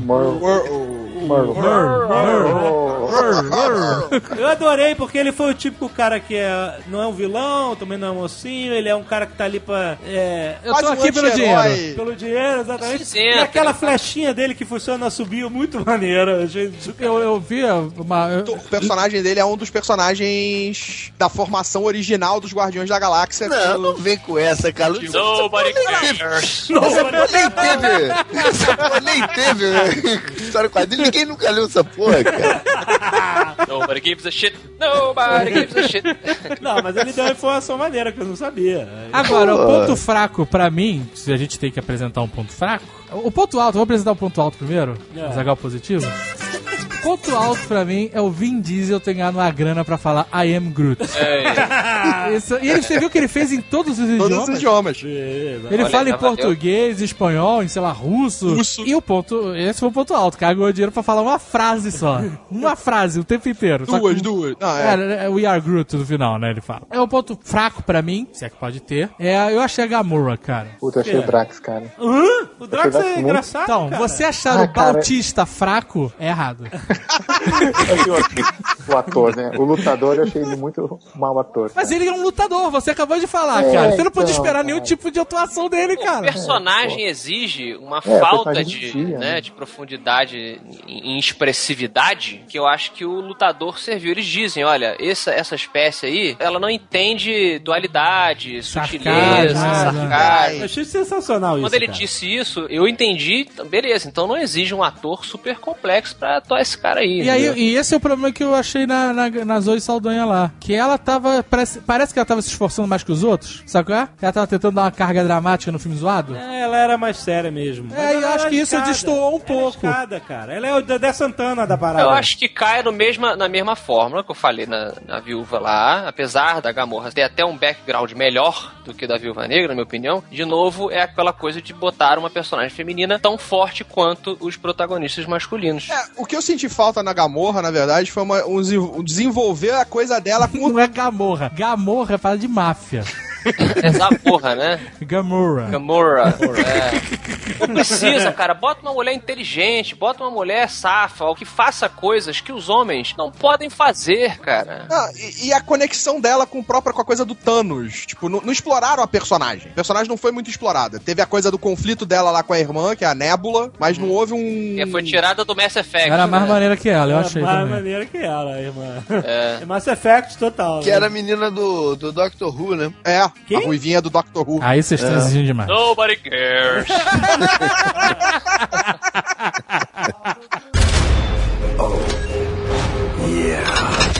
Eu 4.37 4.47
adorei 4.47 4.95
porque 4.95 5.17
ele 5.17 5.31
foi 5.31 5.51
o 5.51 5.53
típico 5.53 5.89
cara 5.89 6.19
que 6.19 6.35
é, 6.35 6.79
não 6.87 7.01
é 7.01 7.07
um 7.07 7.11
vilão, 7.13 7.75
também 7.75 7.97
não 7.97 8.07
é 8.09 8.11
um 8.11 8.15
mocinho, 8.15 8.73
ele 8.73 8.87
é 8.89 8.95
um 8.95 9.03
cara 9.03 9.25
que 9.25 9.33
tá 9.35 9.45
ali 9.45 9.59
pra. 9.59 9.97
É, 10.05 10.55
Eu 10.63 10.73
tô 10.75 10.89
um 10.89 10.91
aqui 10.93 11.11
pelo 11.11 11.31
dinheiro. 11.31 11.95
pelo 11.95 12.15
dinheiro, 12.15 12.58
exatamente. 12.61 13.05
Cinzenta. 13.05 13.35
E 13.35 13.39
aquela 13.39 13.73
flechinha 13.73 14.33
dele 14.33 14.53
que 14.55 14.65
funciona 14.65 15.07
a 15.07 15.09
subir 15.11 15.49
muito 15.49 15.79
maneira. 15.85 16.47
Eu 16.53 16.71
Eu, 16.99 17.19
eu 17.19 17.39
vi 17.39 17.63
uma. 17.97 18.29
eu- 18.29 18.53
O 18.55 18.59
personagem 18.63 19.21
dele 19.21 19.39
é 19.39 19.45
um 19.45 19.57
dos 19.57 19.69
personagens 19.69 21.11
da 21.17 21.29
formação 21.29 21.83
original 21.83 22.39
dos 22.39 22.53
Guardiões 22.53 22.89
da 22.89 22.99
Galáxia. 22.99 23.47
Não, 23.47 23.77
não 23.79 23.95
vem 23.95 24.17
com 24.17 24.37
essa, 24.37 24.71
cara. 24.71 24.93
Nobody 24.93 25.73
cares. 25.73 26.69
Essa 26.69 27.05
porra 27.05 27.27
nem 27.31 27.49
teve. 27.51 28.47
Essa 28.49 28.77
porra 28.77 28.99
nem 29.01 29.27
teve 29.27 30.43
história 30.43 30.69
quadrilha. 30.69 31.05
Ninguém 31.05 31.25
nunca 31.25 31.49
leu 31.49 31.65
essa 31.65 31.83
porra, 31.83 32.23
cara. 32.23 33.55
Nobody 33.67 34.01
gives 34.03 34.25
a 34.25 34.31
shit. 34.31 34.55
Nobody 34.79 35.53
gives 35.53 35.77
a 35.77 35.87
shit. 35.87 36.03
Não, 36.61 36.81
mas 36.81 36.95
ele 36.95 37.11
deu 37.13 37.23
uma 37.25 37.31
informação 37.31 37.77
maneira 37.77 38.11
que 38.11 38.19
eu 38.19 38.25
não 38.25 38.35
sabia. 38.35 38.87
Agora, 39.11 39.55
o 39.55 39.57
Pô. 39.59 39.65
ponto 39.65 39.95
fraco 39.95 40.45
pra 40.45 40.69
mim, 40.69 41.07
se 41.13 41.31
a 41.31 41.37
gente 41.37 41.57
tem 41.59 41.71
que 41.71 41.79
apresentar 41.79 42.21
um 42.21 42.27
ponto 42.27 42.48
fraco, 42.53 42.85
o 43.11 43.31
ponto 43.31 43.59
alto, 43.59 43.73
vou 43.75 43.83
apresentar 43.83 44.11
o 44.11 44.15
ponto 44.15 44.39
alto 44.41 44.57
primeiro, 44.57 44.95
É. 45.15 45.31
Zagal 45.33 45.55
positivo. 45.57 46.05
O 46.99 47.01
ponto 47.17 47.35
alto 47.35 47.67
pra 47.67 47.85
mim 47.85 48.09
é 48.13 48.21
o 48.21 48.29
Vin 48.29 48.59
Diesel 48.61 48.99
ter 48.99 49.13
ganhado 49.13 49.37
uma 49.37 49.49
grana 49.51 49.83
pra 49.85 49.97
falar 49.97 50.27
I 50.33 50.55
am 50.55 50.69
Groot. 50.69 51.01
É, 51.17 52.35
Isso- 52.35 52.57
e 52.61 52.69
ele, 52.69 52.81
você 52.81 52.99
viu 52.99 53.09
que 53.09 53.17
ele 53.17 53.27
fez 53.27 53.51
em 53.51 53.61
todos 53.61 53.97
os 53.97 54.07
Todos 54.17 54.25
idiomas? 54.27 54.49
os 54.49 54.55
idiomas. 54.55 55.01
Ele 55.03 55.83
Olha, 55.83 55.89
fala 55.89 56.09
em 56.09 56.17
português, 56.17 57.01
espanhol, 57.01 57.63
em 57.63 57.67
sei 57.67 57.81
lá, 57.81 57.91
russo. 57.91 58.53
Russo. 58.55 58.83
E 58.85 58.93
o 58.95 59.01
ponto, 59.01 59.55
esse 59.55 59.79
foi 59.79 59.89
o 59.89 59.91
ponto 59.91 60.13
alto, 60.13 60.37
cara. 60.37 60.53
Ganhou 60.53 60.71
dinheiro 60.71 60.91
pra 60.91 61.01
falar 61.01 61.21
uma 61.21 61.39
frase 61.39 61.91
só. 61.91 62.21
Uma 62.51 62.75
frase 62.75 63.19
o 63.19 63.23
tempo 63.23 63.47
inteiro. 63.47 63.85
Duas, 63.85 64.01
com- 64.01 64.13
duas. 64.21 64.55
Não, 64.59 64.77
é. 64.77 64.95
É, 64.95 65.25
é, 65.25 65.29
We 65.29 65.45
Are 65.45 65.61
Groot 65.61 65.95
no 65.95 66.05
final, 66.05 66.37
né? 66.37 66.49
Ele 66.51 66.61
fala. 66.61 66.81
É 66.91 66.99
um 66.99 67.07
ponto 67.07 67.37
fraco 67.41 67.81
pra 67.83 68.01
mim, 68.01 68.27
se 68.33 68.43
é 68.43 68.49
que 68.49 68.57
pode 68.57 68.79
ter. 68.81 69.09
É, 69.19 69.53
eu 69.53 69.61
achei 69.61 69.83
a 69.83 69.87
Gamora, 69.87 70.35
cara. 70.35 70.67
Puta, 70.79 70.99
eu 70.99 71.01
achei 71.01 71.17
o 71.19 71.25
Drax, 71.25 71.59
cara. 71.59 71.83
Hã? 71.99 72.23
O 72.59 72.67
Drax 72.67 72.95
é 72.95 73.19
engraçado. 73.19 73.63
Então, 73.63 73.89
cara. 73.89 74.07
você 74.07 74.23
achar 74.25 74.57
Ah, 74.59 74.63
o 74.63 74.73
cara. 74.73 74.93
Bautista 74.93 75.45
fraco 75.45 76.11
é 76.19 76.27
errado. 76.27 76.65
O, 78.89 78.91
o 78.93 78.97
ator, 78.97 79.35
né? 79.35 79.51
O 79.57 79.63
lutador, 79.63 80.15
eu 80.17 80.23
achei 80.23 80.41
ele 80.41 80.55
muito 80.55 80.99
mau 81.15 81.37
ator. 81.39 81.71
Mas 81.75 81.91
ele 81.91 82.07
é 82.07 82.11
um 82.11 82.21
lutador, 82.23 82.71
você 82.71 82.91
acabou 82.91 83.19
de 83.19 83.27
falar, 83.27 83.63
É, 83.63 83.73
cara. 83.73 83.91
Você 83.91 84.03
não 84.03 84.11
podia 84.11 84.31
então, 84.31 84.43
esperar 84.43 84.63
nenhum 84.63 84.77
cara. 84.79 84.87
tipo 84.87 85.11
de 85.11 85.19
atuação 85.19 85.69
dele, 85.69 85.93
O 85.93 85.99
cara. 86.03 86.21
personagem 86.21 87.05
exige 87.05 87.75
uma 87.75 87.97
É, 87.97 88.17
o 88.17 88.19
falta 88.19 88.63
de, 88.63 88.95
né, 88.97 89.17
né? 89.17 89.41
de 89.41 89.51
profundidade 89.51 90.59
em, 90.87 91.19
expressividade 91.19 92.43
que 92.47 92.57
eu 92.57 92.65
acho 92.67 92.91
que 92.91 93.05
o 93.05 93.19
lutador 93.19 93.79
serviu. 93.79 94.11
Eles 94.11 94.25
dizem, 94.25 94.63
olha, 94.63 94.95
essa, 94.99 95.31
essa 95.31 95.55
espécie 95.55 96.05
aí, 96.05 96.35
ela 96.39 96.59
não 96.59 96.69
entende 96.69 97.59
dualidade, 97.59 98.61
sutileza, 98.63 99.53
né? 99.53 99.75
sarcasmo. 99.75 100.59
Eu 100.59 100.65
achei 100.65 100.85
sensacional 100.85 101.55
isso. 101.57 101.65
Quando 101.65 101.73
ele 101.73 101.87
cara. 101.87 101.97
disse 101.97 102.33
isso, 102.35 102.65
eu 102.69 102.87
entendi, 102.87 103.47
então, 103.51 103.65
beleza, 103.67 104.07
então 104.07 104.27
não 104.27 104.37
exige 104.37 104.73
um 104.73 104.83
ator 104.83 105.25
super 105.25 105.57
complexo 105.59 106.15
pra 106.15 106.37
atuar 106.37 106.61
esse 106.61 106.77
cara 106.79 107.01
aí. 107.01 107.21
E, 107.21 107.29
aí, 107.29 107.53
e 107.57 107.75
esse 107.75 107.93
é 107.93 107.97
o 107.97 107.99
problema 107.99 108.31
que 108.31 108.43
eu 108.43 108.55
achei 108.55 108.85
na, 108.85 109.13
na, 109.13 109.29
na 109.29 109.59
Zoe 109.59 109.79
Saldanha 109.81 110.25
lá. 110.25 110.51
Que 110.59 110.73
ela 110.73 110.97
tava. 110.97 111.43
Parece, 111.43 111.79
parece 111.81 112.13
que 112.13 112.19
ela 112.19 112.25
tava 112.25 112.41
se 112.41 112.49
esforçando 112.49 112.87
mais 112.87 113.03
que 113.03 113.11
os 113.11 113.23
outros. 113.23 113.63
Sabe 113.65 113.87
qual 113.87 113.99
é? 113.99 114.09
Ela 114.21 114.33
tava 114.33 114.47
tentando 114.47 114.75
dar 114.75 114.83
uma 114.83 114.91
carga 114.91 115.23
dramática 115.23 115.71
no 115.71 115.79
filme 115.79 115.97
zoado. 115.97 116.35
É, 116.35 116.61
ela 116.61 116.77
era 116.77 116.97
mais 116.97 117.17
séria 117.17 117.51
mesmo. 117.51 117.93
É, 117.93 118.15
e 118.15 118.21
eu 118.21 118.29
acho 118.29 118.49
que 118.49 118.55
isso 118.55 118.79
destoou 118.81 119.31
um 119.31 119.35
Ela 119.35 119.45
pouco. 119.45 119.85
É 119.85 119.89
escada, 119.89 120.19
cara. 120.19 120.53
Ela 120.53 120.67
é 120.67 120.75
o 120.75 120.81
Dedé 120.81 121.11
Santana 121.13 121.67
da 121.67 121.77
parada. 121.77 122.03
Eu 122.03 122.09
acho 122.09 122.37
que 122.37 122.47
cai 122.47 122.81
no 122.83 122.91
mesma, 122.91 123.35
na 123.35 123.49
mesma 123.49 123.75
fórmula 123.75 124.23
que 124.23 124.31
eu 124.31 124.35
falei 124.35 124.65
na, 124.65 124.93
na 125.05 125.19
Viúva 125.19 125.59
lá, 125.59 126.07
apesar 126.07 126.61
da 126.61 126.71
Gamorra 126.71 127.11
ter 127.11 127.23
até 127.23 127.43
um 127.43 127.57
background 127.57 128.11
melhor 128.13 128.73
do 128.85 128.93
que 128.93 129.05
da 129.05 129.17
Viúva 129.17 129.47
Negra, 129.47 129.69
na 129.69 129.73
minha 129.73 129.83
opinião. 129.83 130.23
De 130.31 130.45
novo, 130.45 130.91
é 130.91 131.01
aquela 131.01 131.33
coisa 131.33 131.61
de 131.61 131.73
botar 131.73 132.17
uma 132.17 132.29
personagem 132.29 132.69
feminina 132.69 133.19
tão 133.19 133.37
forte 133.37 133.83
quanto 133.83 134.37
os 134.39 134.55
protagonistas 134.55 135.25
masculinos. 135.25 135.89
É, 135.89 136.05
o 136.17 136.25
que 136.25 136.35
eu 136.35 136.41
senti 136.41 136.68
falta 136.69 137.01
na 137.03 137.11
Gamorra, 137.13 137.61
na 137.61 137.71
verdade, 137.71 138.11
foi 138.11 138.23
uma- 138.23 138.45
um, 138.45 138.61
desenvol- 138.61 139.03
desenvolver 139.03 139.71
a 139.71 139.85
coisa 139.85 140.19
dela 140.19 140.47
com 140.47 140.69
Não 140.69 140.79
é 140.79 140.87
Gamorra. 140.87 141.51
Gamorra 141.55 142.17
fala 142.17 142.37
de 142.37 142.47
máfia. 142.47 143.03
Essa 143.81 144.09
porra, 144.19 144.55
né? 144.55 144.79
Gamorra. 145.01 145.69
Gamora. 145.69 146.35
É. 146.59 147.67
Não 147.67 147.75
precisa, 147.75 148.31
cara. 148.31 148.53
Bota 148.53 148.81
uma 148.81 148.93
mulher 148.93 149.13
inteligente, 149.13 149.95
bota 149.95 150.23
uma 150.23 150.31
mulher 150.31 150.69
safa, 150.69 151.25
ou 151.25 151.35
que 151.35 151.45
faça 151.45 151.89
coisas 151.89 152.41
que 152.41 152.51
os 152.51 152.69
homens 152.69 153.13
não 153.17 153.31
podem 153.31 153.69
fazer, 153.69 154.39
cara. 154.39 154.85
Ah, 154.89 155.09
e, 155.15 155.47
e 155.47 155.53
a 155.53 155.61
conexão 155.61 156.19
dela 156.19 156.45
com, 156.45 156.63
própria, 156.63 156.93
com 156.93 157.01
a 157.01 157.05
coisa 157.05 157.25
do 157.25 157.35
Thanos. 157.35 158.05
Tipo, 158.05 158.29
não, 158.29 158.41
não 158.41 158.51
exploraram 158.51 159.03
a 159.03 159.07
personagem. 159.07 159.71
A 159.71 159.75
personagem 159.75 160.09
não 160.09 160.17
foi 160.17 160.31
muito 160.31 160.49
explorada. 160.49 160.99
Teve 160.99 161.21
a 161.21 161.25
coisa 161.25 161.51
do 161.51 161.57
conflito 161.57 162.05
dela 162.05 162.31
lá 162.31 162.43
com 162.43 162.53
a 162.53 162.59
irmã, 162.59 162.95
que 162.95 163.03
é 163.03 163.07
a 163.07 163.15
Nébula, 163.15 163.71
mas 163.79 163.97
não 163.97 164.09
houve 164.09 164.33
um. 164.33 164.75
Que 164.75 164.87
foi 164.89 165.03
tirada 165.03 165.43
do 165.43 165.55
Mass 165.55 165.75
Effect. 165.75 166.09
Era 166.09 166.27
mais 166.27 166.43
né? 166.43 166.49
maneira 166.49 166.77
que 166.77 166.89
ela, 166.89 167.11
eu 167.11 167.17
Era 167.17 167.27
achei 167.27 167.41
mais 167.41 167.57
também. 167.57 167.73
maneira 167.73 168.05
que 168.05 168.17
ela, 168.17 168.59
irmã. 168.59 169.03
É. 169.23 169.59
É 169.61 169.65
Mass 169.65 169.87
Effect 169.87 170.37
total. 170.37 170.79
Que 170.81 170.89
né? 170.89 170.95
era 170.95 171.07
a 171.07 171.09
menina 171.09 171.51
do, 171.51 171.95
do 171.95 172.11
Doctor 172.11 172.49
Who, 172.55 172.75
né? 172.75 172.91
É, 173.03 173.28
Quem? 173.47 173.57
a 173.57 173.61
ruivinha 173.61 174.01
do 174.01 174.09
Doctor 174.09 174.49
Who. 174.49 174.59
Aí 174.61 174.81
vocês 174.81 175.01
estão 175.01 175.17
exigindo 175.17 175.45
demais. 175.45 175.69
Nobody 175.69 176.15
cares. 176.17 176.87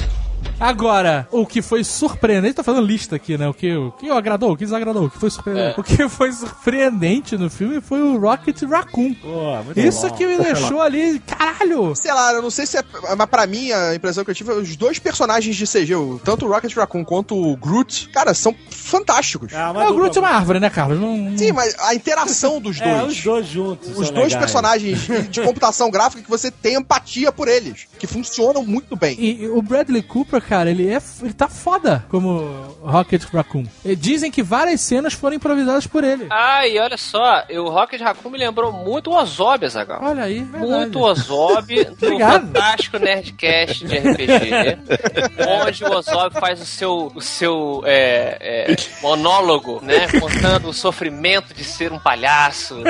Agora, 0.60 1.28
o 1.32 1.46
que 1.46 1.62
foi 1.62 1.84
surpreendente, 1.84 2.56
tô 2.56 2.64
fazendo 2.64 2.86
lista 2.86 3.16
aqui, 3.16 3.38
né? 3.38 3.48
O 3.48 3.54
que, 3.54 3.74
o 3.76 3.92
que 3.94 4.10
agradou, 4.10 4.52
o 4.52 4.58
que 4.58 4.66
desagradou, 4.66 5.06
o 5.06 5.10
que 5.10 5.18
foi 5.18 5.30
surpreendente. 5.30 5.78
É. 5.78 5.80
O 5.80 5.84
que 5.84 6.10
foi 6.10 6.32
surpreendente 6.34 7.38
no 7.38 7.50
filme 7.50 7.80
foi 7.80 8.02
o 8.02 8.18
Rocket 8.18 8.62
Raccoon. 8.64 9.14
Pô, 9.14 9.64
muito 9.64 9.80
Isso 9.80 10.08
bom. 10.10 10.16
que 10.16 10.26
me 10.28 10.38
deixou 10.38 10.82
ali, 10.82 11.20
caralho! 11.20 11.96
Sei 11.96 12.12
lá, 12.14 12.34
eu 12.34 12.42
não 12.42 12.50
sei 12.50 12.66
se 12.66 12.78
é. 12.78 12.84
Mas 13.18 13.30
pra 13.30 13.48
mim, 13.48 13.72
a 13.72 13.96
impressão 13.96 14.26
que 14.26 14.32
eu 14.32 14.36
tive 14.36 14.52
é 14.52 14.56
os 14.56 14.76
dois 14.76 15.00
personagens 15.00 15.56
de 15.56 15.66
CG, 15.66 15.94
tanto 16.26 16.46
o 16.46 16.50
Rocket 16.50 16.76
Raccoon 16.76 17.06
quanto 17.06 17.36
o 17.36 17.56
Groot, 17.56 18.10
cara, 18.10 18.34
são 18.34 18.54
fantásticos. 18.70 19.54
Ah, 19.54 19.72
É, 19.76 19.88
o 19.88 19.94
Groot 19.94 20.18
é 20.18 20.22
uma 20.22 20.30
árvore, 20.30 20.60
né, 20.60 20.70
Carlos? 20.70 21.00
Não, 21.00 21.16
não- 21.16 21.38
Sim, 21.38 21.54
mas 21.54 21.74
a 21.80 21.96
interação 21.96 22.60
dos 22.60 22.80
É, 22.82 23.00
dois. 23.00 23.14
os 23.18 23.24
dois 23.24 23.48
juntos. 23.48 23.90
Os 23.92 24.10
dois 24.10 24.34
legais. 24.34 24.36
personagens 24.36 25.00
de, 25.02 25.22
de 25.30 25.42
computação 25.46 25.90
gráfica 25.90 26.22
que 26.22 26.30
você 26.30 26.52
tem 26.52 26.76
empatia 26.76 27.32
por 27.32 27.48
eles, 27.48 27.88
que 27.98 28.06
funcionam 28.08 28.66
muito 28.66 28.96
bem. 28.98 29.16
E, 29.18 29.44
e 29.44 29.48
o 29.48 29.62
Bradley 29.62 30.02
Cooper, 30.04 30.42
cara, 30.50 30.72
ele 30.72 30.90
é 30.90 31.00
ele 31.22 31.34
tá 31.34 31.48
foda 31.48 32.04
como 32.10 32.40
Rocket 32.82 33.24
Raccoon. 33.26 33.66
E 33.86 33.96
dizem 33.96 34.32
que 34.32 34.42
várias 34.42 34.82
cenas 34.82 35.14
foram 35.14 35.36
improvisadas 35.36 35.86
por 35.86 36.04
ele. 36.04 36.26
Ah, 36.32 36.68
e 36.68 36.80
olha 36.80 36.98
só, 36.98 37.44
o 37.52 37.70
Rocket 37.70 38.02
Raccoon 38.02 38.32
me 38.32 38.38
lembrou 38.40 38.72
muito 38.72 39.12
o 39.12 39.16
Ozob, 39.16 39.64
Azaghal. 39.64 40.00
Olha 40.02 40.24
aí, 40.24 40.40
verdade. 40.40 40.72
Muito 40.72 41.00
Ozob 41.00 41.84
do 42.00 42.20
fantástico 42.20 42.98
Nerdcast 42.98 43.86
de 43.86 43.96
RPG, 43.96 44.80
onde 45.48 45.84
o 45.84 45.92
Ozob 45.92 46.40
faz 46.40 46.60
o 46.60 46.66
seu, 46.66 47.12
o 47.14 47.22
seu 47.22 47.84
é, 47.86 48.72
é, 48.72 48.76
monólogo, 49.04 49.80
né? 49.84 50.08
Contando 50.20 50.70
o 50.70 50.74
sofrimento 50.74 51.54
de 51.54 51.64
ser 51.64 51.92
um 51.92 52.00
palhaço 52.00 52.82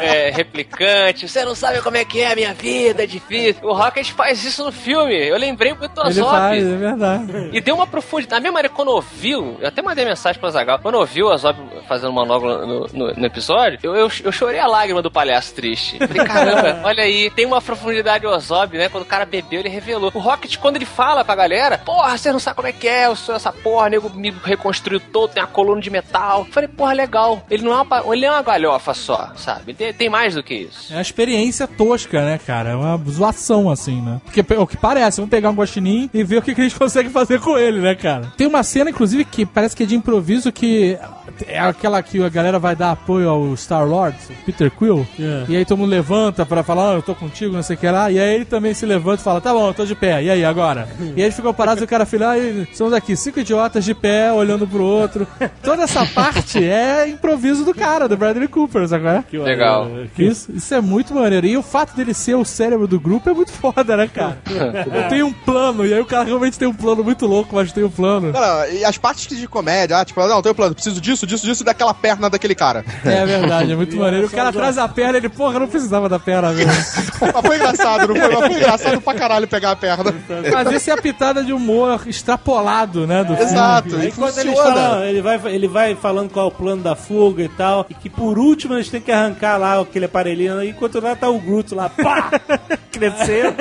é, 0.00 0.30
replicante. 0.30 1.28
Você 1.28 1.44
não 1.44 1.54
sabe 1.54 1.80
como 1.80 1.96
é 1.96 2.04
que 2.04 2.20
é 2.20 2.32
a 2.32 2.34
minha 2.34 2.54
vida, 2.54 3.04
é 3.04 3.06
difícil. 3.06 3.62
O 3.62 3.72
Rocket 3.72 4.10
faz 4.10 4.44
isso 4.44 4.64
no 4.64 4.72
filme. 4.72 5.14
Eu 5.14 5.38
lembrei 5.38 5.72
muito 5.74 5.94
do 5.94 6.00
Ozob. 6.00 6.28
faz, 6.28 6.71
é 6.74 6.76
verdade. 6.76 7.50
E 7.52 7.60
deu 7.60 7.74
uma 7.74 7.86
profundidade. 7.86 8.32
Da 8.32 8.40
mesma 8.40 8.54
maneira, 8.54 8.74
quando 8.74 8.88
ouviu, 8.88 9.56
eu 9.60 9.68
até 9.68 9.82
mandei 9.82 10.04
mensagem 10.04 10.38
pro 10.38 10.48
Azagal, 10.48 10.78
quando 10.78 10.96
ouviu 10.96 11.26
o 11.26 11.30
Azob 11.30 11.58
fazendo 11.86 12.12
monólogo 12.12 12.66
no, 12.66 12.86
no, 12.92 13.14
no 13.14 13.26
episódio, 13.26 13.78
eu, 13.82 13.94
eu, 13.94 14.10
eu 14.24 14.32
chorei 14.32 14.60
a 14.60 14.66
lágrima 14.66 15.02
do 15.02 15.10
palhaço 15.10 15.54
triste. 15.54 15.98
Falei, 15.98 16.24
caramba, 16.24 16.80
olha 16.86 17.04
aí, 17.04 17.30
tem 17.30 17.46
uma 17.46 17.60
profundidade 17.60 18.26
o 18.26 18.30
Ozob, 18.30 18.76
né? 18.76 18.88
Quando 18.88 19.04
o 19.04 19.06
cara 19.06 19.24
bebeu, 19.24 19.60
ele 19.60 19.68
revelou. 19.68 20.10
O 20.14 20.18
Rocket, 20.18 20.56
quando 20.56 20.76
ele 20.76 20.84
fala 20.84 21.24
pra 21.24 21.34
galera, 21.34 21.78
porra, 21.78 22.16
você 22.16 22.32
não 22.32 22.38
sabe 22.38 22.56
como 22.56 22.68
é 22.68 22.72
que 22.72 22.88
é, 22.88 23.06
eu 23.06 23.16
sou 23.16 23.34
essa 23.34 23.52
porra, 23.52 23.88
nego 23.88 24.10
me 24.10 24.30
reconstruiu 24.30 25.00
todo, 25.00 25.32
tem 25.32 25.42
a 25.42 25.46
coluna 25.46 25.80
de 25.80 25.90
metal. 25.90 26.46
Falei, 26.50 26.68
porra, 26.68 26.92
legal. 26.92 27.44
Ele 27.50 27.62
não 27.62 27.72
é 27.72 27.82
uma, 27.82 28.14
ele 28.14 28.24
é 28.24 28.30
uma 28.30 28.42
galhofa 28.42 28.94
só, 28.94 29.32
sabe? 29.36 29.72
Ele 29.72 29.74
tem, 29.74 29.92
tem 29.92 30.08
mais 30.08 30.34
do 30.34 30.42
que 30.42 30.54
isso. 30.54 30.92
É 30.92 30.96
uma 30.96 31.02
experiência 31.02 31.66
tosca, 31.66 32.24
né, 32.24 32.38
cara? 32.38 32.70
É 32.70 32.74
uma 32.76 32.96
zoação, 33.08 33.70
assim, 33.70 34.00
né? 34.00 34.20
Porque 34.24 34.40
o 34.54 34.66
que 34.66 34.76
parece, 34.76 35.18
vamos 35.18 35.30
pegar 35.30 35.50
um 35.50 35.54
guaxinim 35.54 36.10
e 36.12 36.22
ver 36.22 36.38
o 36.38 36.42
que, 36.42 36.54
que 36.54 36.61
a 36.62 36.68
gente 36.68 36.78
consegue 36.78 37.08
fazer 37.10 37.40
com 37.40 37.56
ele, 37.58 37.80
né, 37.80 37.94
cara? 37.94 38.32
Tem 38.36 38.46
uma 38.46 38.62
cena, 38.62 38.90
inclusive, 38.90 39.24
que 39.24 39.44
parece 39.46 39.74
que 39.76 39.82
é 39.82 39.86
de 39.86 39.94
improviso, 39.96 40.50
que 40.52 40.96
é 41.46 41.58
aquela 41.58 42.02
que 42.02 42.22
a 42.22 42.28
galera 42.28 42.58
vai 42.58 42.74
dar 42.76 42.92
apoio 42.92 43.28
ao 43.28 43.54
Star-Lord, 43.56 44.16
o 44.30 44.44
Peter 44.44 44.70
Quill, 44.70 45.06
É. 45.18 45.44
e 45.48 45.56
aí 45.56 45.64
todo 45.64 45.78
mundo 45.78 45.90
levanta 45.90 46.44
pra 46.44 46.62
falar, 46.62 46.90
ah, 46.90 46.94
eu 46.94 47.02
tô 47.02 47.14
contigo, 47.14 47.54
não 47.54 47.62
sei 47.62 47.76
o 47.76 47.78
que 47.78 47.88
lá, 47.90 48.10
e 48.10 48.18
aí 48.20 48.34
ele 48.34 48.44
também 48.44 48.74
se 48.74 48.84
levanta 48.86 49.20
e 49.20 49.24
fala, 49.24 49.40
tá 49.40 49.52
bom, 49.52 49.68
eu 49.68 49.74
tô 49.74 49.84
de 49.84 49.94
pé, 49.94 50.22
e 50.22 50.30
aí, 50.30 50.44
agora? 50.44 50.88
E 51.00 51.20
aí 51.20 51.22
ele 51.22 51.30
ficou 51.32 51.52
parado 51.54 51.80
e 51.80 51.84
o 51.84 51.88
cara 51.88 52.04
fala, 52.06 52.34
ah, 52.34 52.66
somos 52.74 52.92
aqui, 52.92 53.16
cinco 53.16 53.40
idiotas 53.40 53.84
de 53.84 53.94
pé, 53.94 54.32
olhando 54.32 54.66
pro 54.66 54.82
outro. 54.84 55.26
Toda 55.62 55.82
essa 55.84 56.04
parte 56.06 56.62
é 56.62 57.08
improviso 57.08 57.64
do 57.64 57.74
cara, 57.74 58.08
do 58.08 58.16
Bradley 58.16 58.48
Cooper, 58.48 58.86
sabe 58.88 59.04
qual 59.04 59.14
é? 59.16 59.24
Que 59.28 59.38
Legal. 59.38 59.88
Que- 60.14 60.24
Isso, 60.24 60.50
isso 60.52 60.74
é 60.74 60.80
muito 60.80 61.14
maneiro. 61.14 61.46
E 61.46 61.56
o 61.56 61.62
fato 61.62 61.94
dele 61.96 62.14
ser 62.14 62.34
o 62.34 62.44
cérebro 62.44 62.86
do 62.86 62.98
grupo 63.00 63.28
é 63.30 63.32
muito 63.32 63.52
foda, 63.52 63.96
né, 63.96 64.08
cara? 64.12 64.38
tem 65.08 65.22
um 65.22 65.32
plano, 65.32 65.86
e 65.86 65.92
aí 65.94 66.00
o 66.00 66.04
cara 66.06 66.24
realmente 66.24 66.51
tem 66.58 66.68
um 66.68 66.74
plano 66.74 67.02
muito 67.04 67.26
louco, 67.26 67.54
mas 67.54 67.72
tem 67.72 67.84
um 67.84 67.90
plano. 67.90 68.32
Não, 68.32 68.40
não, 68.40 68.68
e 68.70 68.84
as 68.84 68.96
partes 68.98 69.26
de 69.36 69.46
comédia, 69.46 69.98
ah, 69.98 70.04
tipo, 70.04 70.20
não, 70.26 70.42
tem 70.42 70.52
um 70.52 70.54
plano, 70.54 70.74
preciso 70.74 71.00
disso, 71.00 71.26
disso, 71.26 71.44
disso 71.44 71.62
e 71.62 71.64
daquela 71.64 71.94
perna 71.94 72.28
daquele 72.30 72.54
cara. 72.54 72.84
É 73.04 73.24
verdade, 73.24 73.72
é 73.72 73.76
muito 73.76 73.94
maneiro. 73.98 74.26
O 74.26 74.30
cara 74.30 74.52
traz 74.52 74.78
a 74.78 74.88
perna, 74.88 75.18
ele, 75.18 75.28
porra, 75.28 75.58
não 75.58 75.68
precisava 75.68 76.08
da 76.08 76.18
perna 76.18 76.52
mesmo. 76.52 76.72
Mas 77.20 77.46
foi 77.46 77.56
engraçado, 77.56 78.08
não 78.08 78.16
foi? 78.16 78.28
Mas 78.28 78.46
foi 78.46 78.56
engraçado 78.56 79.00
pra 79.00 79.14
caralho 79.14 79.48
pegar 79.48 79.70
a 79.72 79.76
perna. 79.76 80.14
Mas 80.52 80.72
esse 80.72 80.90
é 80.90 80.94
a 80.94 80.96
pitada 80.96 81.42
de 81.44 81.52
humor 81.52 82.02
extrapolado, 82.06 83.06
né, 83.06 83.22
do 83.24 83.36
filme. 83.36 83.52
Exato, 83.52 83.96
Aí 83.96 84.08
e 84.08 84.12
quando 84.12 84.34
funciona. 84.34 84.56
falam, 84.56 85.04
ele 85.04 85.22
vai, 85.22 85.40
ele 85.46 85.68
vai 85.68 85.94
falando 85.94 86.30
qual 86.30 86.46
é 86.46 86.48
o 86.48 86.52
plano 86.52 86.82
da 86.82 86.96
fuga 86.96 87.42
e 87.42 87.48
tal, 87.48 87.86
e 87.88 87.94
que 87.94 88.10
por 88.10 88.38
último 88.38 88.74
eles 88.74 88.88
têm 88.88 89.00
que 89.00 89.12
arrancar 89.12 89.56
lá 89.58 89.80
aquele 89.80 90.06
aparelhinho, 90.06 90.62
enquanto 90.64 91.00
lá 91.00 91.14
tá 91.14 91.28
o 91.28 91.38
Groot 91.38 91.74
lá, 91.74 91.88
pá, 91.88 92.30
crescendo. 92.90 93.54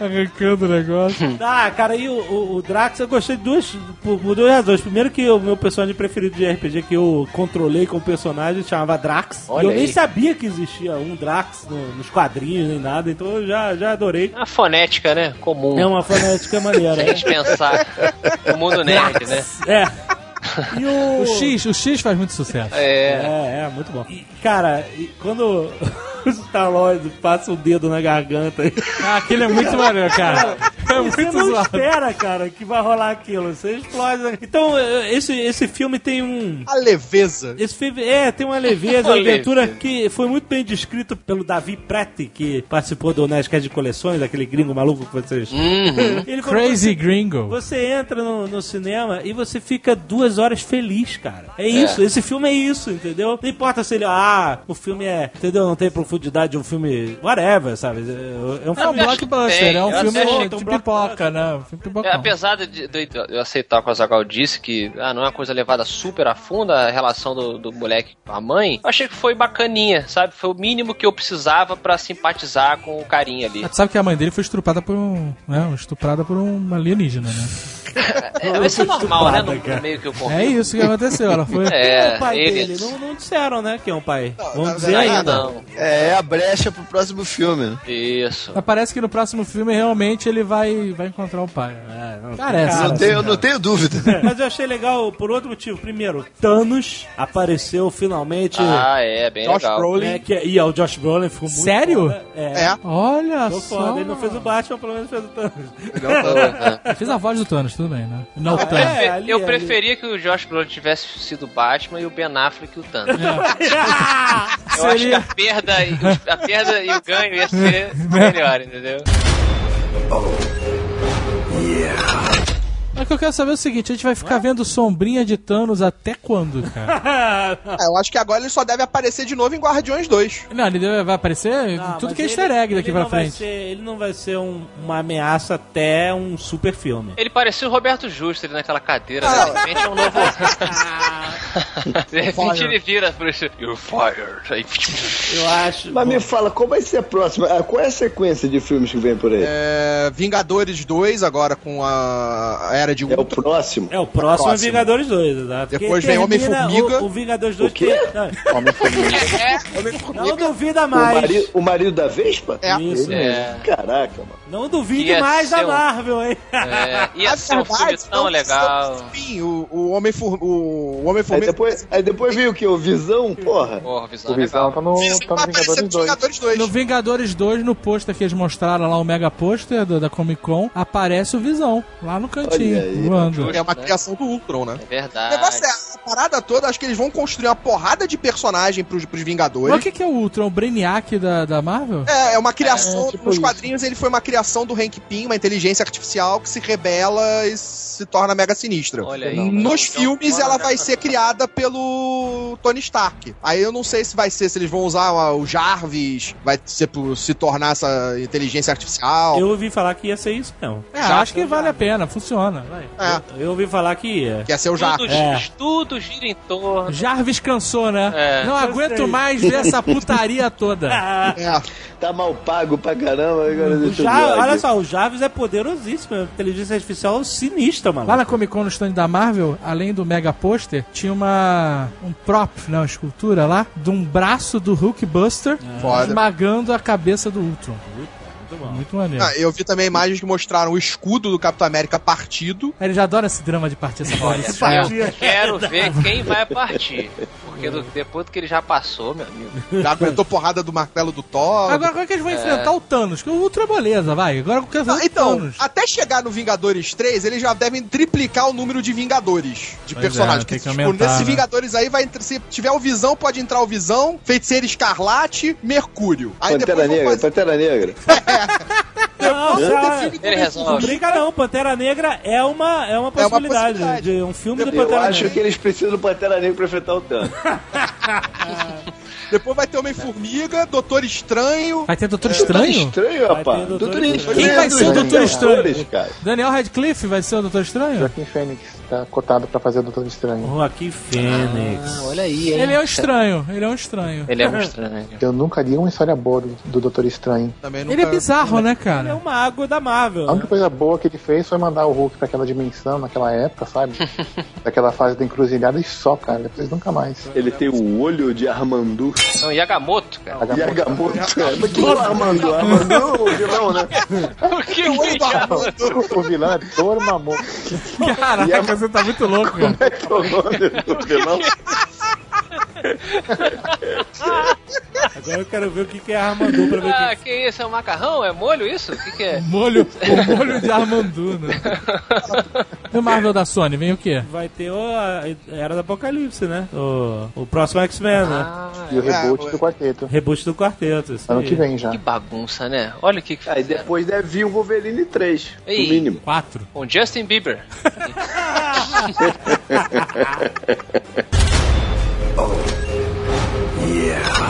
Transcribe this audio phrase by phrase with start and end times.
[0.00, 1.36] Arrancando o negócio.
[1.40, 4.80] Ah, cara, e o, o, o Drax eu gostei de duas, por, por duas razões.
[4.80, 9.44] Primeiro que o meu personagem preferido de RPG que eu controlei como personagem chamava Drax.
[9.48, 9.92] Olha e eu nem aí.
[9.92, 14.32] sabia que existia um Drax no- nos quadrinhos nem nada, então eu já, já adorei.
[14.34, 15.34] É uma fonética, né?
[15.40, 15.78] Comum.
[15.78, 16.94] É uma fonética maneira.
[16.96, 17.86] Se a gente pensar
[18.46, 19.44] no mundo nerd, né?
[19.66, 19.84] É.
[20.80, 21.22] E o...
[21.22, 22.74] O X, o X faz muito sucesso.
[22.74, 22.80] É.
[22.82, 24.04] É, é, muito bom.
[24.08, 25.70] E, cara, e quando
[26.26, 28.62] o Star-Lord passa o dedo na garganta,
[29.02, 30.56] Ah, aquele é muito maneiro, cara.
[30.90, 31.62] É você muito não zoado.
[31.66, 33.54] espera, cara, que vai rolar aquilo.
[33.54, 34.22] Você explode.
[34.22, 34.38] né?
[34.42, 34.74] Então,
[35.08, 36.62] esse, esse filme tem um...
[36.66, 37.54] A leveza.
[37.58, 39.78] Esse filme, é, tem uma leveza, uma Uma aventura leveza.
[39.78, 44.44] que foi muito bem descrito pelo Davi Preti, que participou do Nerdcast de Coleções, aquele
[44.46, 45.50] gringo maluco que vocês...
[45.52, 46.24] Uhum.
[46.26, 47.46] Ele falou, Crazy Gringo.
[47.48, 51.46] Você entra no, no cinema e você fica duas horas feliz, cara.
[51.56, 53.38] É isso, esse filme é isso, entendeu?
[53.40, 55.66] Não importa se ele, ah, o filme é, entendeu?
[55.66, 58.00] Não tem profundidade de um filme, whatever, sabe?
[58.00, 59.02] É, é um É filme.
[59.02, 61.60] blockbuster, é um filme de um pipoca, né?
[62.04, 65.22] É, apesar de, de- de eu aceitar o que o Azagal disse, que ah, não
[65.22, 68.80] é uma coisa levada super a fundo a relação do, do moleque com a mãe,
[68.82, 70.32] eu achei que foi bacaninha, sabe?
[70.34, 73.60] Foi o mínimo que eu precisava pra simpatizar com o carinha ali.
[73.62, 75.32] Mas tu sabe que a mãe dele foi estuprada por um.
[75.46, 77.79] Né, estuprada por um alienígena, né?
[78.40, 79.42] É, isso é normal, né?
[79.42, 79.76] No, cara.
[79.76, 81.30] no meio que É isso que aconteceu.
[81.30, 81.66] Ela foi.
[81.68, 82.76] É, é o pai ele- dele?
[82.80, 83.78] Não, não disseram, né?
[83.84, 84.34] Quem é o pai?
[84.38, 85.32] na Vamos dizer verdade, ainda.
[85.36, 85.64] não.
[85.76, 87.66] É a brecha pro próximo filme.
[87.66, 87.78] né?
[87.86, 88.52] Isso.
[88.54, 91.76] Mas parece que no próximo filme realmente ele vai, vai encontrar o pai.
[92.36, 92.82] Parece.
[92.82, 94.20] não, tenho, eu não tenho dúvida.
[94.22, 95.78] Mas eu achei legal por outro motivo.
[95.78, 98.58] Primeiro, Thanos apareceu finalmente.
[98.60, 99.78] Ah, é, bem Josh legal.
[99.78, 100.06] Brolin.
[100.06, 102.02] né, que, e ó, o Josh Brolin ficou muito Sério?
[102.08, 102.22] foda.
[102.36, 102.50] É.
[102.64, 102.74] É.
[102.84, 103.76] Olha Ficou só.
[103.86, 104.00] foda.
[104.00, 105.52] Ele não fez o Batman, pelo menos fez o Thanos.
[106.84, 108.26] Ele fez a voz do Thanos, tudo bem, né?
[108.36, 108.72] Não, Thanos.
[108.74, 109.46] prefe- ali, eu ali.
[109.46, 113.16] preferia que o Josh Brolin tivesse sido o Batman e o Ben Affleck o Thanos.
[113.18, 113.24] É.
[114.80, 115.98] Eu acho que a perda, e-
[116.30, 118.98] a perda e o ganho ia ser melhor, entendeu?
[123.00, 125.24] Mas o que eu quero saber é o seguinte: a gente vai ficar vendo sombrinha
[125.24, 127.58] de Thanos até quando, cara?
[127.64, 130.48] É, eu acho que agora ele só deve aparecer de novo em Guardiões 2.
[130.54, 133.32] Não, ele deve- vai aparecer Não, tudo que é ele- easter egg daqui pra frente.
[133.36, 137.14] ser- ele não vai ser um- uma ameaça até um super filme.
[137.16, 139.52] Ele parecia o Roberto Justo ali naquela cadeira, Ah, né?
[139.52, 140.10] De repente é um novo.
[142.10, 144.66] De repente ele vira pro You're fired.
[145.34, 145.90] Eu acho.
[145.92, 147.46] Mas me fala, qual vai ser a próxima?
[147.46, 149.42] ah, Qual é a sequência de filmes que vem por aí?
[149.42, 153.42] É, É, Vingadores 2, agora com a a Era de o Ultron.
[153.42, 153.88] próximo?
[153.90, 154.68] É, o próximo, Próximo.
[154.68, 155.78] é Vingadores 2, exato.
[155.78, 157.02] Depois vem Homem-Formiga.
[157.02, 157.86] O, o Vingadores 2 O quê?
[157.86, 160.12] tem- Não, Homem-Formiga.
[160.14, 161.20] não duvida O, mais.
[161.20, 162.58] mari- o marido da Vespa?
[162.62, 162.80] É.
[162.80, 163.12] Isso.
[163.12, 164.39] é, Caraca, mano.
[164.50, 166.36] Não duvide Ia mais da um- Marvel, hein?
[166.52, 168.96] é, ia ser um filme tão não legal.
[169.14, 172.54] Sim, o, o homem for, o, o homem Aí formiga depois, aí depois veio o
[172.54, 172.66] que?
[172.66, 173.34] O Visão?
[173.34, 173.80] Porra.
[173.80, 174.72] Porra, visão O Visão legal.
[174.72, 176.04] tá no, Visão tá no Vingadores no 2.
[176.04, 176.58] Vingadores 2.
[176.58, 180.68] No Vingadores 2, no pôster que eles mostraram lá, o mega pôster da Comic Con,
[180.74, 183.08] aparece o Visão, lá no cantinho, aí.
[183.08, 183.50] voando.
[183.54, 184.78] É uma criação do Ultron, né?
[184.80, 185.36] É O verdade.
[185.36, 189.04] negócio é, a parada toda, acho que eles vão construir uma porrada de personagem pros,
[189.04, 189.82] pros Mas o Vingadores.
[189.82, 190.46] que, que é o Ultron?
[190.46, 192.04] O Brainiac da, da Marvel?
[192.08, 193.42] É, é uma criação, É, tipo nos isso.
[193.42, 197.56] quadrinhos ele foi uma criação do Hank Pym, uma inteligência artificial que se rebela e
[197.56, 199.04] se torna mega sinistra.
[199.04, 199.36] Olha aí.
[199.50, 203.34] Nos Então, filmes ela vai ser criada pelo Tony Stark.
[203.42, 206.86] Aí eu não sei se vai ser, se eles vão usar o Jarvis, vai ser
[206.88, 209.38] por se tornar essa inteligência artificial.
[209.38, 210.84] Eu ouvi falar que ia ser isso, não.
[210.92, 212.64] É, acho que vale a pena, funciona.
[212.68, 212.88] vai.
[212.98, 214.44] É, Eu ouvi falar que ia.
[214.46, 215.12] quer ser o Tudo, Jarvis.
[215.12, 215.42] É.
[215.58, 216.92] tudo gira em torno.
[216.92, 218.12] Jarvis cansou, né?
[218.14, 218.44] É.
[218.44, 220.90] Não aguento mais ver essa putaria toda.
[221.36, 221.60] É.
[222.00, 223.50] Tá mal pago pra caramba.
[223.50, 228.06] Agora Ja- ver olha só, o Jarvis é poderosíssimo, é uma inteligência artificial sinistra, mano.
[228.08, 232.12] Lá na Comic Con, no stand da Marvel, além do mega pôster, tinha uma um
[232.12, 236.06] prop, né, uma escultura lá, de um braço do Hulkbuster Foda.
[236.06, 237.74] esmagando a cabeça do Ultron.
[237.96, 238.10] Muito
[238.58, 238.72] bom.
[238.72, 239.24] Muito maneiro.
[239.24, 242.74] Ah, eu vi também imagens que mostraram o escudo do Capitão América partido.
[242.80, 244.36] Eles adoram esse drama de partir essa bola.
[244.36, 247.10] Eu quero ver quem vai partir.
[247.60, 249.50] Porque do- depois do que ele já passou, meu amigo.
[249.82, 251.70] Já aguentou porrada do martelo do Thor.
[251.70, 253.22] Agora, como é que eles vão enfrentar o Thanos?
[253.22, 254.38] Que o Ultron é beleza, vai.
[254.38, 255.54] Agora ver Ah, então, Thanos.
[255.58, 259.98] até chegar no Vingadores 3, eles já devem triplicar o número de Vingadores, de Pois
[260.06, 260.44] é, personagens.
[260.44, 261.24] tem que tipo, aumentar, nesses né?
[261.26, 266.32] Vingadores aí, vai entrar- se tiver o Visão, pode entrar o Visão, Feiticeiro Escarlate, Mercúrio.
[266.40, 267.20] Aí Pantera depois Negra, fazer...
[267.22, 267.94] Pantera Negra.
[269.20, 270.70] Não, já- do Ele resolve.
[270.72, 274.02] não brinca não, Pantera Negra é uma, é uma possibilidade, possibilidade.
[274.16, 275.30] de um filme do Eu Pantera acho Negra.
[275.30, 277.30] que eles precisam do Pantera Negra pra enfrentar o Thanos.
[279.30, 281.84] Depois vai ter Homem-Formiga, Doutor Estranho.
[281.86, 282.88] Vai ter Doutor É, Estranho?
[282.88, 283.68] Estranho, Vai rapaz.
[283.68, 284.16] Doutor Doutor Estranho.
[284.16, 284.38] Estranho.
[284.48, 285.84] Quem vai ser o Doutor Estranho?
[285.86, 286.10] Cara.
[286.22, 287.98] Daniel Radcliffe vai ser o Doutor Estranho?
[287.98, 290.46] Joaquim Fênix tá cotado pra fazer o Doutor Estranho.
[290.46, 291.98] Joaquim Fênix.
[291.98, 292.60] Ah, olha aí, hein?
[292.60, 294.24] Ele é um estranho, ele é um estranho.
[294.28, 295.06] Ele é um estranho.
[295.20, 297.54] Eu nunca li uma história boa do, do Doutor Estranho.
[297.62, 299.14] Também Ele é bizarro, né, Ele é cara?
[299.16, 300.24] uma água da Marvel.
[300.24, 300.32] A né?
[300.32, 303.64] única coisa boa que ele fez foi mandar o Hulk pra aquela dimensão, naquela época,
[303.66, 303.92] sabe?
[304.64, 306.40] Daquela fase da encruzilhada e só, cara.
[306.40, 307.28] Depois nunca mais.
[307.34, 309.14] Ele tem o olho de Armandu.
[309.40, 310.46] Não, Yagamoto, cara.
[310.56, 311.18] Yagamoto.
[311.60, 312.54] Mas quem é o Armandu?
[312.54, 313.88] Armandu é o vilão, né?
[314.38, 316.18] Por que que Yagamoto?
[316.18, 317.32] O vilão é Dormammu.
[318.16, 319.74] Caraca, você tá muito louco, cara.
[319.74, 321.38] Como é que é o nome do vilão?
[325.16, 327.24] Agora eu quero ver o que, que é Armandou pra ver Ah, que...
[327.24, 327.62] que isso?
[327.62, 328.24] É um macarrão?
[328.24, 328.92] É molho isso?
[328.92, 329.40] O que, que é?
[329.50, 329.86] Molho,
[330.30, 331.60] o molho de Armandu, né?
[332.92, 334.22] E o Marvel da Sony, vem o quê?
[334.30, 336.68] vai ter o, a Era do Apocalipse, né?
[336.72, 338.44] O, o próximo X-Men, né?
[338.46, 340.06] Ah, E o reboot É, do quarteto.
[340.06, 341.14] Reboot do quarteto.
[341.14, 341.46] Isso Ano aí.
[341.46, 341.90] que vem já.
[341.90, 342.92] que bagunça, né?
[343.02, 343.80] Olha o que que Aí fizeram.
[343.82, 345.82] depois deve vir o Wolverine 3, Ei.
[345.86, 346.20] no mínimo.
[346.20, 346.66] Quatro.
[346.72, 347.60] Com Justin Bieber.
[353.92, 354.49] Yeah.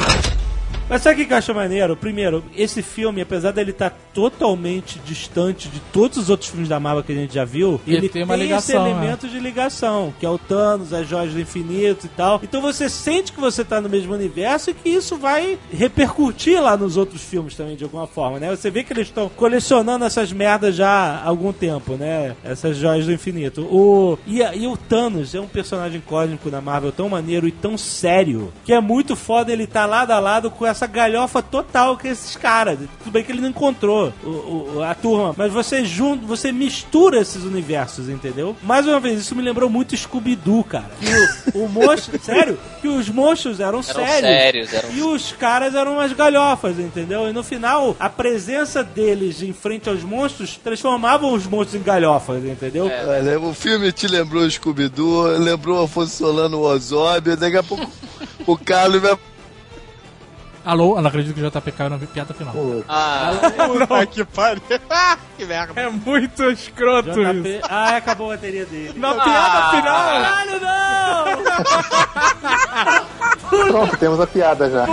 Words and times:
Mas 0.91 1.03
sabe 1.03 1.23
o 1.23 1.27
que 1.27 1.33
eu 1.33 1.37
acho 1.37 1.55
maneiro? 1.55 1.97
Primeiro, 1.97 2.43
esse 2.57 2.83
filme, 2.83 3.21
apesar 3.21 3.53
dele 3.53 3.71
estar 3.71 3.97
totalmente 4.13 4.99
distante 5.07 5.69
de 5.69 5.79
todos 5.93 6.19
os 6.19 6.29
outros 6.29 6.51
filmes 6.51 6.69
da 6.69 6.81
Marvel 6.81 7.05
que 7.05 7.13
a 7.13 7.15
gente 7.15 7.33
já 7.33 7.45
viu, 7.45 7.81
Ele 7.87 7.99
ele, 7.99 8.09
tem 8.09 8.25
uma 8.25 8.35
esse 8.35 8.43
ligação, 8.43 8.87
elemento 8.87 9.29
de 9.29 9.39
ligação, 9.39 10.13
que 10.19 10.27
é 10.27 10.29
o 10.29 10.37
Thanos, 10.37 10.93
as 10.93 11.07
Joias 11.09 11.33
do 11.33 11.41
Infinito 11.41 12.07
e 12.07 12.09
tal. 12.09 12.41
Então 12.43 12.61
você 12.61 12.89
sente 12.89 13.33
que 13.33 13.41
você 13.41 13.65
tá 13.65 13.81
no 13.81 13.89
mesmo 13.89 14.13
universo 14.13 14.71
e 14.71 14.75
que 14.75 14.89
isso 14.89 15.17
vai 15.17 15.59
repercutir 15.73 16.61
lá 16.61 16.77
nos 16.77 16.97
outros 16.97 17.23
filmes 17.23 17.55
também, 17.55 17.77
de 17.77 17.85
alguma 17.85 18.07
forma, 18.07 18.41
né? 18.41 18.51
Você 18.51 18.69
vê 18.69 18.83
que 18.83 18.93
eles 18.93 19.07
estão 19.07 19.29
colecionando 19.29 20.05
essas 20.05 20.33
merdas 20.33 20.75
já 20.75 20.89
há 20.89 21.25
algum 21.25 21.53
tempo, 21.53 21.95
né? 21.95 22.35
Essas 22.43 22.77
Joias 22.77 23.07
do 23.07 23.13
Infinito. 23.13 23.63
O... 23.63 24.19
E, 24.27 24.39
e 24.41 24.67
o 24.67 24.77
Thanos 24.77 25.37
é 25.37 25.41
um 25.41 25.47
personagem 25.47 26.01
cósmico 26.01 26.51
da 26.51 26.61
Marvel 26.61 26.91
tão 26.91 27.09
maneiro 27.09 27.47
e 27.47 27.53
tão 27.53 27.79
sério, 27.79 28.53
que 28.65 28.73
é 28.73 28.81
muito 28.81 29.15
foda 29.15 29.53
ele 29.53 29.65
estar 29.65 29.87
lado 29.87 30.11
a 30.11 30.19
lado 30.19 30.51
com 30.51 30.67
essa 30.67 30.80
galhofa 30.87 31.43
total 31.43 31.97
que 31.97 32.09
esses 32.09 32.37
caras. 32.37 32.79
Tudo 33.03 33.13
bem 33.13 33.25
que 33.25 33.33
ele 33.33 33.41
não 33.41 33.49
encontrou 33.49 34.13
o- 34.25 34.77
o- 34.77 34.83
a 34.83 34.95
turma, 34.95 35.35
mas 35.37 35.53
você 35.53 35.85
junta, 35.85 36.27
você 36.27 36.53
mistura 36.53 37.21
esses 37.21 37.43
universos, 37.45 38.09
entendeu? 38.09 38.57
Mais 38.63 38.87
uma 38.87 38.99
vez, 39.01 39.21
isso 39.21 39.35
me 39.35 39.43
lembrou 39.43 39.69
muito 39.71 39.97
Scooby-Doo, 39.97 40.65
cara. 40.65 40.91
Que 41.01 41.59
o, 41.59 41.65
o 41.65 41.69
monstro, 41.69 42.19
sério, 42.23 42.59
que 42.81 42.89
os 42.89 43.09
monstros 43.09 43.61
eram, 43.61 43.81
Eram 43.81 43.83
sérios. 43.83 44.21
sérios, 44.21 44.73
eram 44.75 44.91
E 44.93 45.03
os 45.03 45.33
caras 45.33 45.75
eram 45.75 45.95
umas 45.95 46.13
galhofas, 46.13 46.79
entendeu? 46.79 47.29
E 47.29 47.33
no 47.33 47.43
final, 47.43 47.97
a 47.99 48.09
presença 48.09 48.83
deles 48.83 49.43
em 49.43 49.53
frente 49.53 49.89
aos 49.89 50.03
monstros 50.03 50.57
transformavam 50.63 51.33
os 51.33 51.47
monstros 51.47 51.81
em 51.81 51.85
galhofas, 51.85 52.45
entendeu? 52.45 52.91
Olha, 53.09 53.39
o 53.41 53.55
filme 53.55 53.93
te 53.93 54.07
lembrou 54.07 54.49
Scooby-Doo, 54.51 55.39
lembrou 55.39 55.81
o 55.81 55.85
Afonso 55.85 56.17
Solano, 56.17 56.59
o 56.59 56.63
Ozob, 56.63 57.37
daqui 57.37 57.57
a 57.57 57.63
pouco 57.63 57.91
o 58.47 58.57
Carlos 58.57 59.01
vai... 59.01 59.17
Alô? 60.71 60.97
Eu 60.97 61.03
não 61.03 61.09
acredito 61.09 61.35
que 61.35 61.43
o 61.43 61.51
JP 61.51 61.73
caiu 61.73 61.91
na 61.91 61.99
piada 61.99 62.33
final. 62.33 62.55
Ah, 62.89 63.33
Puta 63.67 64.07
que 64.07 64.25
pariu. 64.25 64.63
que 65.37 65.45
merda. 65.45 65.81
É 65.81 65.89
muito 65.89 66.45
escroto 66.45 67.11
isso. 67.11 67.43
JP... 67.43 67.61
Ah, 67.69 67.97
acabou 67.97 68.31
a 68.31 68.37
bateria 68.37 68.65
dele. 68.67 68.93
Na 68.97 69.15
piada 69.15 69.71
final! 69.71 70.23
Caralho, 70.23 70.61
não! 70.61 71.25
Pronto, 73.67 73.97
temos 73.97 74.21
a 74.21 74.29
piada 74.29 74.71
já. 74.71 74.87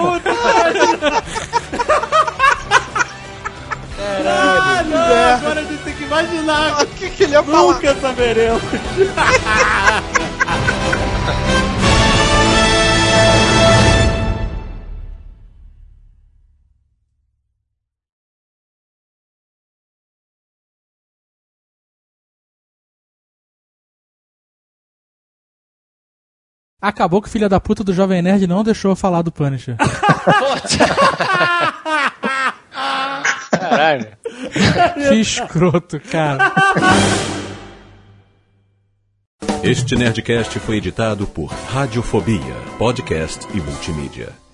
Ah, 4.26 4.84
não! 4.84 5.36
Agora 5.36 5.60
a 5.60 5.64
gente 5.64 5.84
tem 5.84 5.94
que 5.94 6.06
imaginar. 6.06 6.82
O 6.82 6.88
que, 6.88 7.08
que 7.12 7.24
ele 7.26 7.34
ia 7.34 7.44
falar? 7.44 7.62
Nunca 7.62 7.94
saberemos. 7.98 8.64
Acabou 26.82 27.22
que 27.24 27.28
o 27.28 27.32
filho 27.32 27.50
da 27.50 27.60
puta 27.60 27.84
do 27.84 27.92
Jovem 27.92 28.22
Nerd 28.22 28.46
não 28.46 28.64
deixou 28.64 28.92
eu 28.92 28.96
falar 28.96 29.24
do 29.24 29.32
Punisher. 29.32 29.76
Caralho. 33.50 34.08
que 35.10 35.16
escroto, 35.16 36.00
cara. 36.00 36.54
Este 39.64 39.96
Nerdcast 39.96 40.60
foi 40.60 40.78
editado 40.78 41.26
por 41.26 41.48
Radiofobia, 41.48 42.54
podcast 42.78 43.48
e 43.56 43.60
multimídia. 43.60 44.47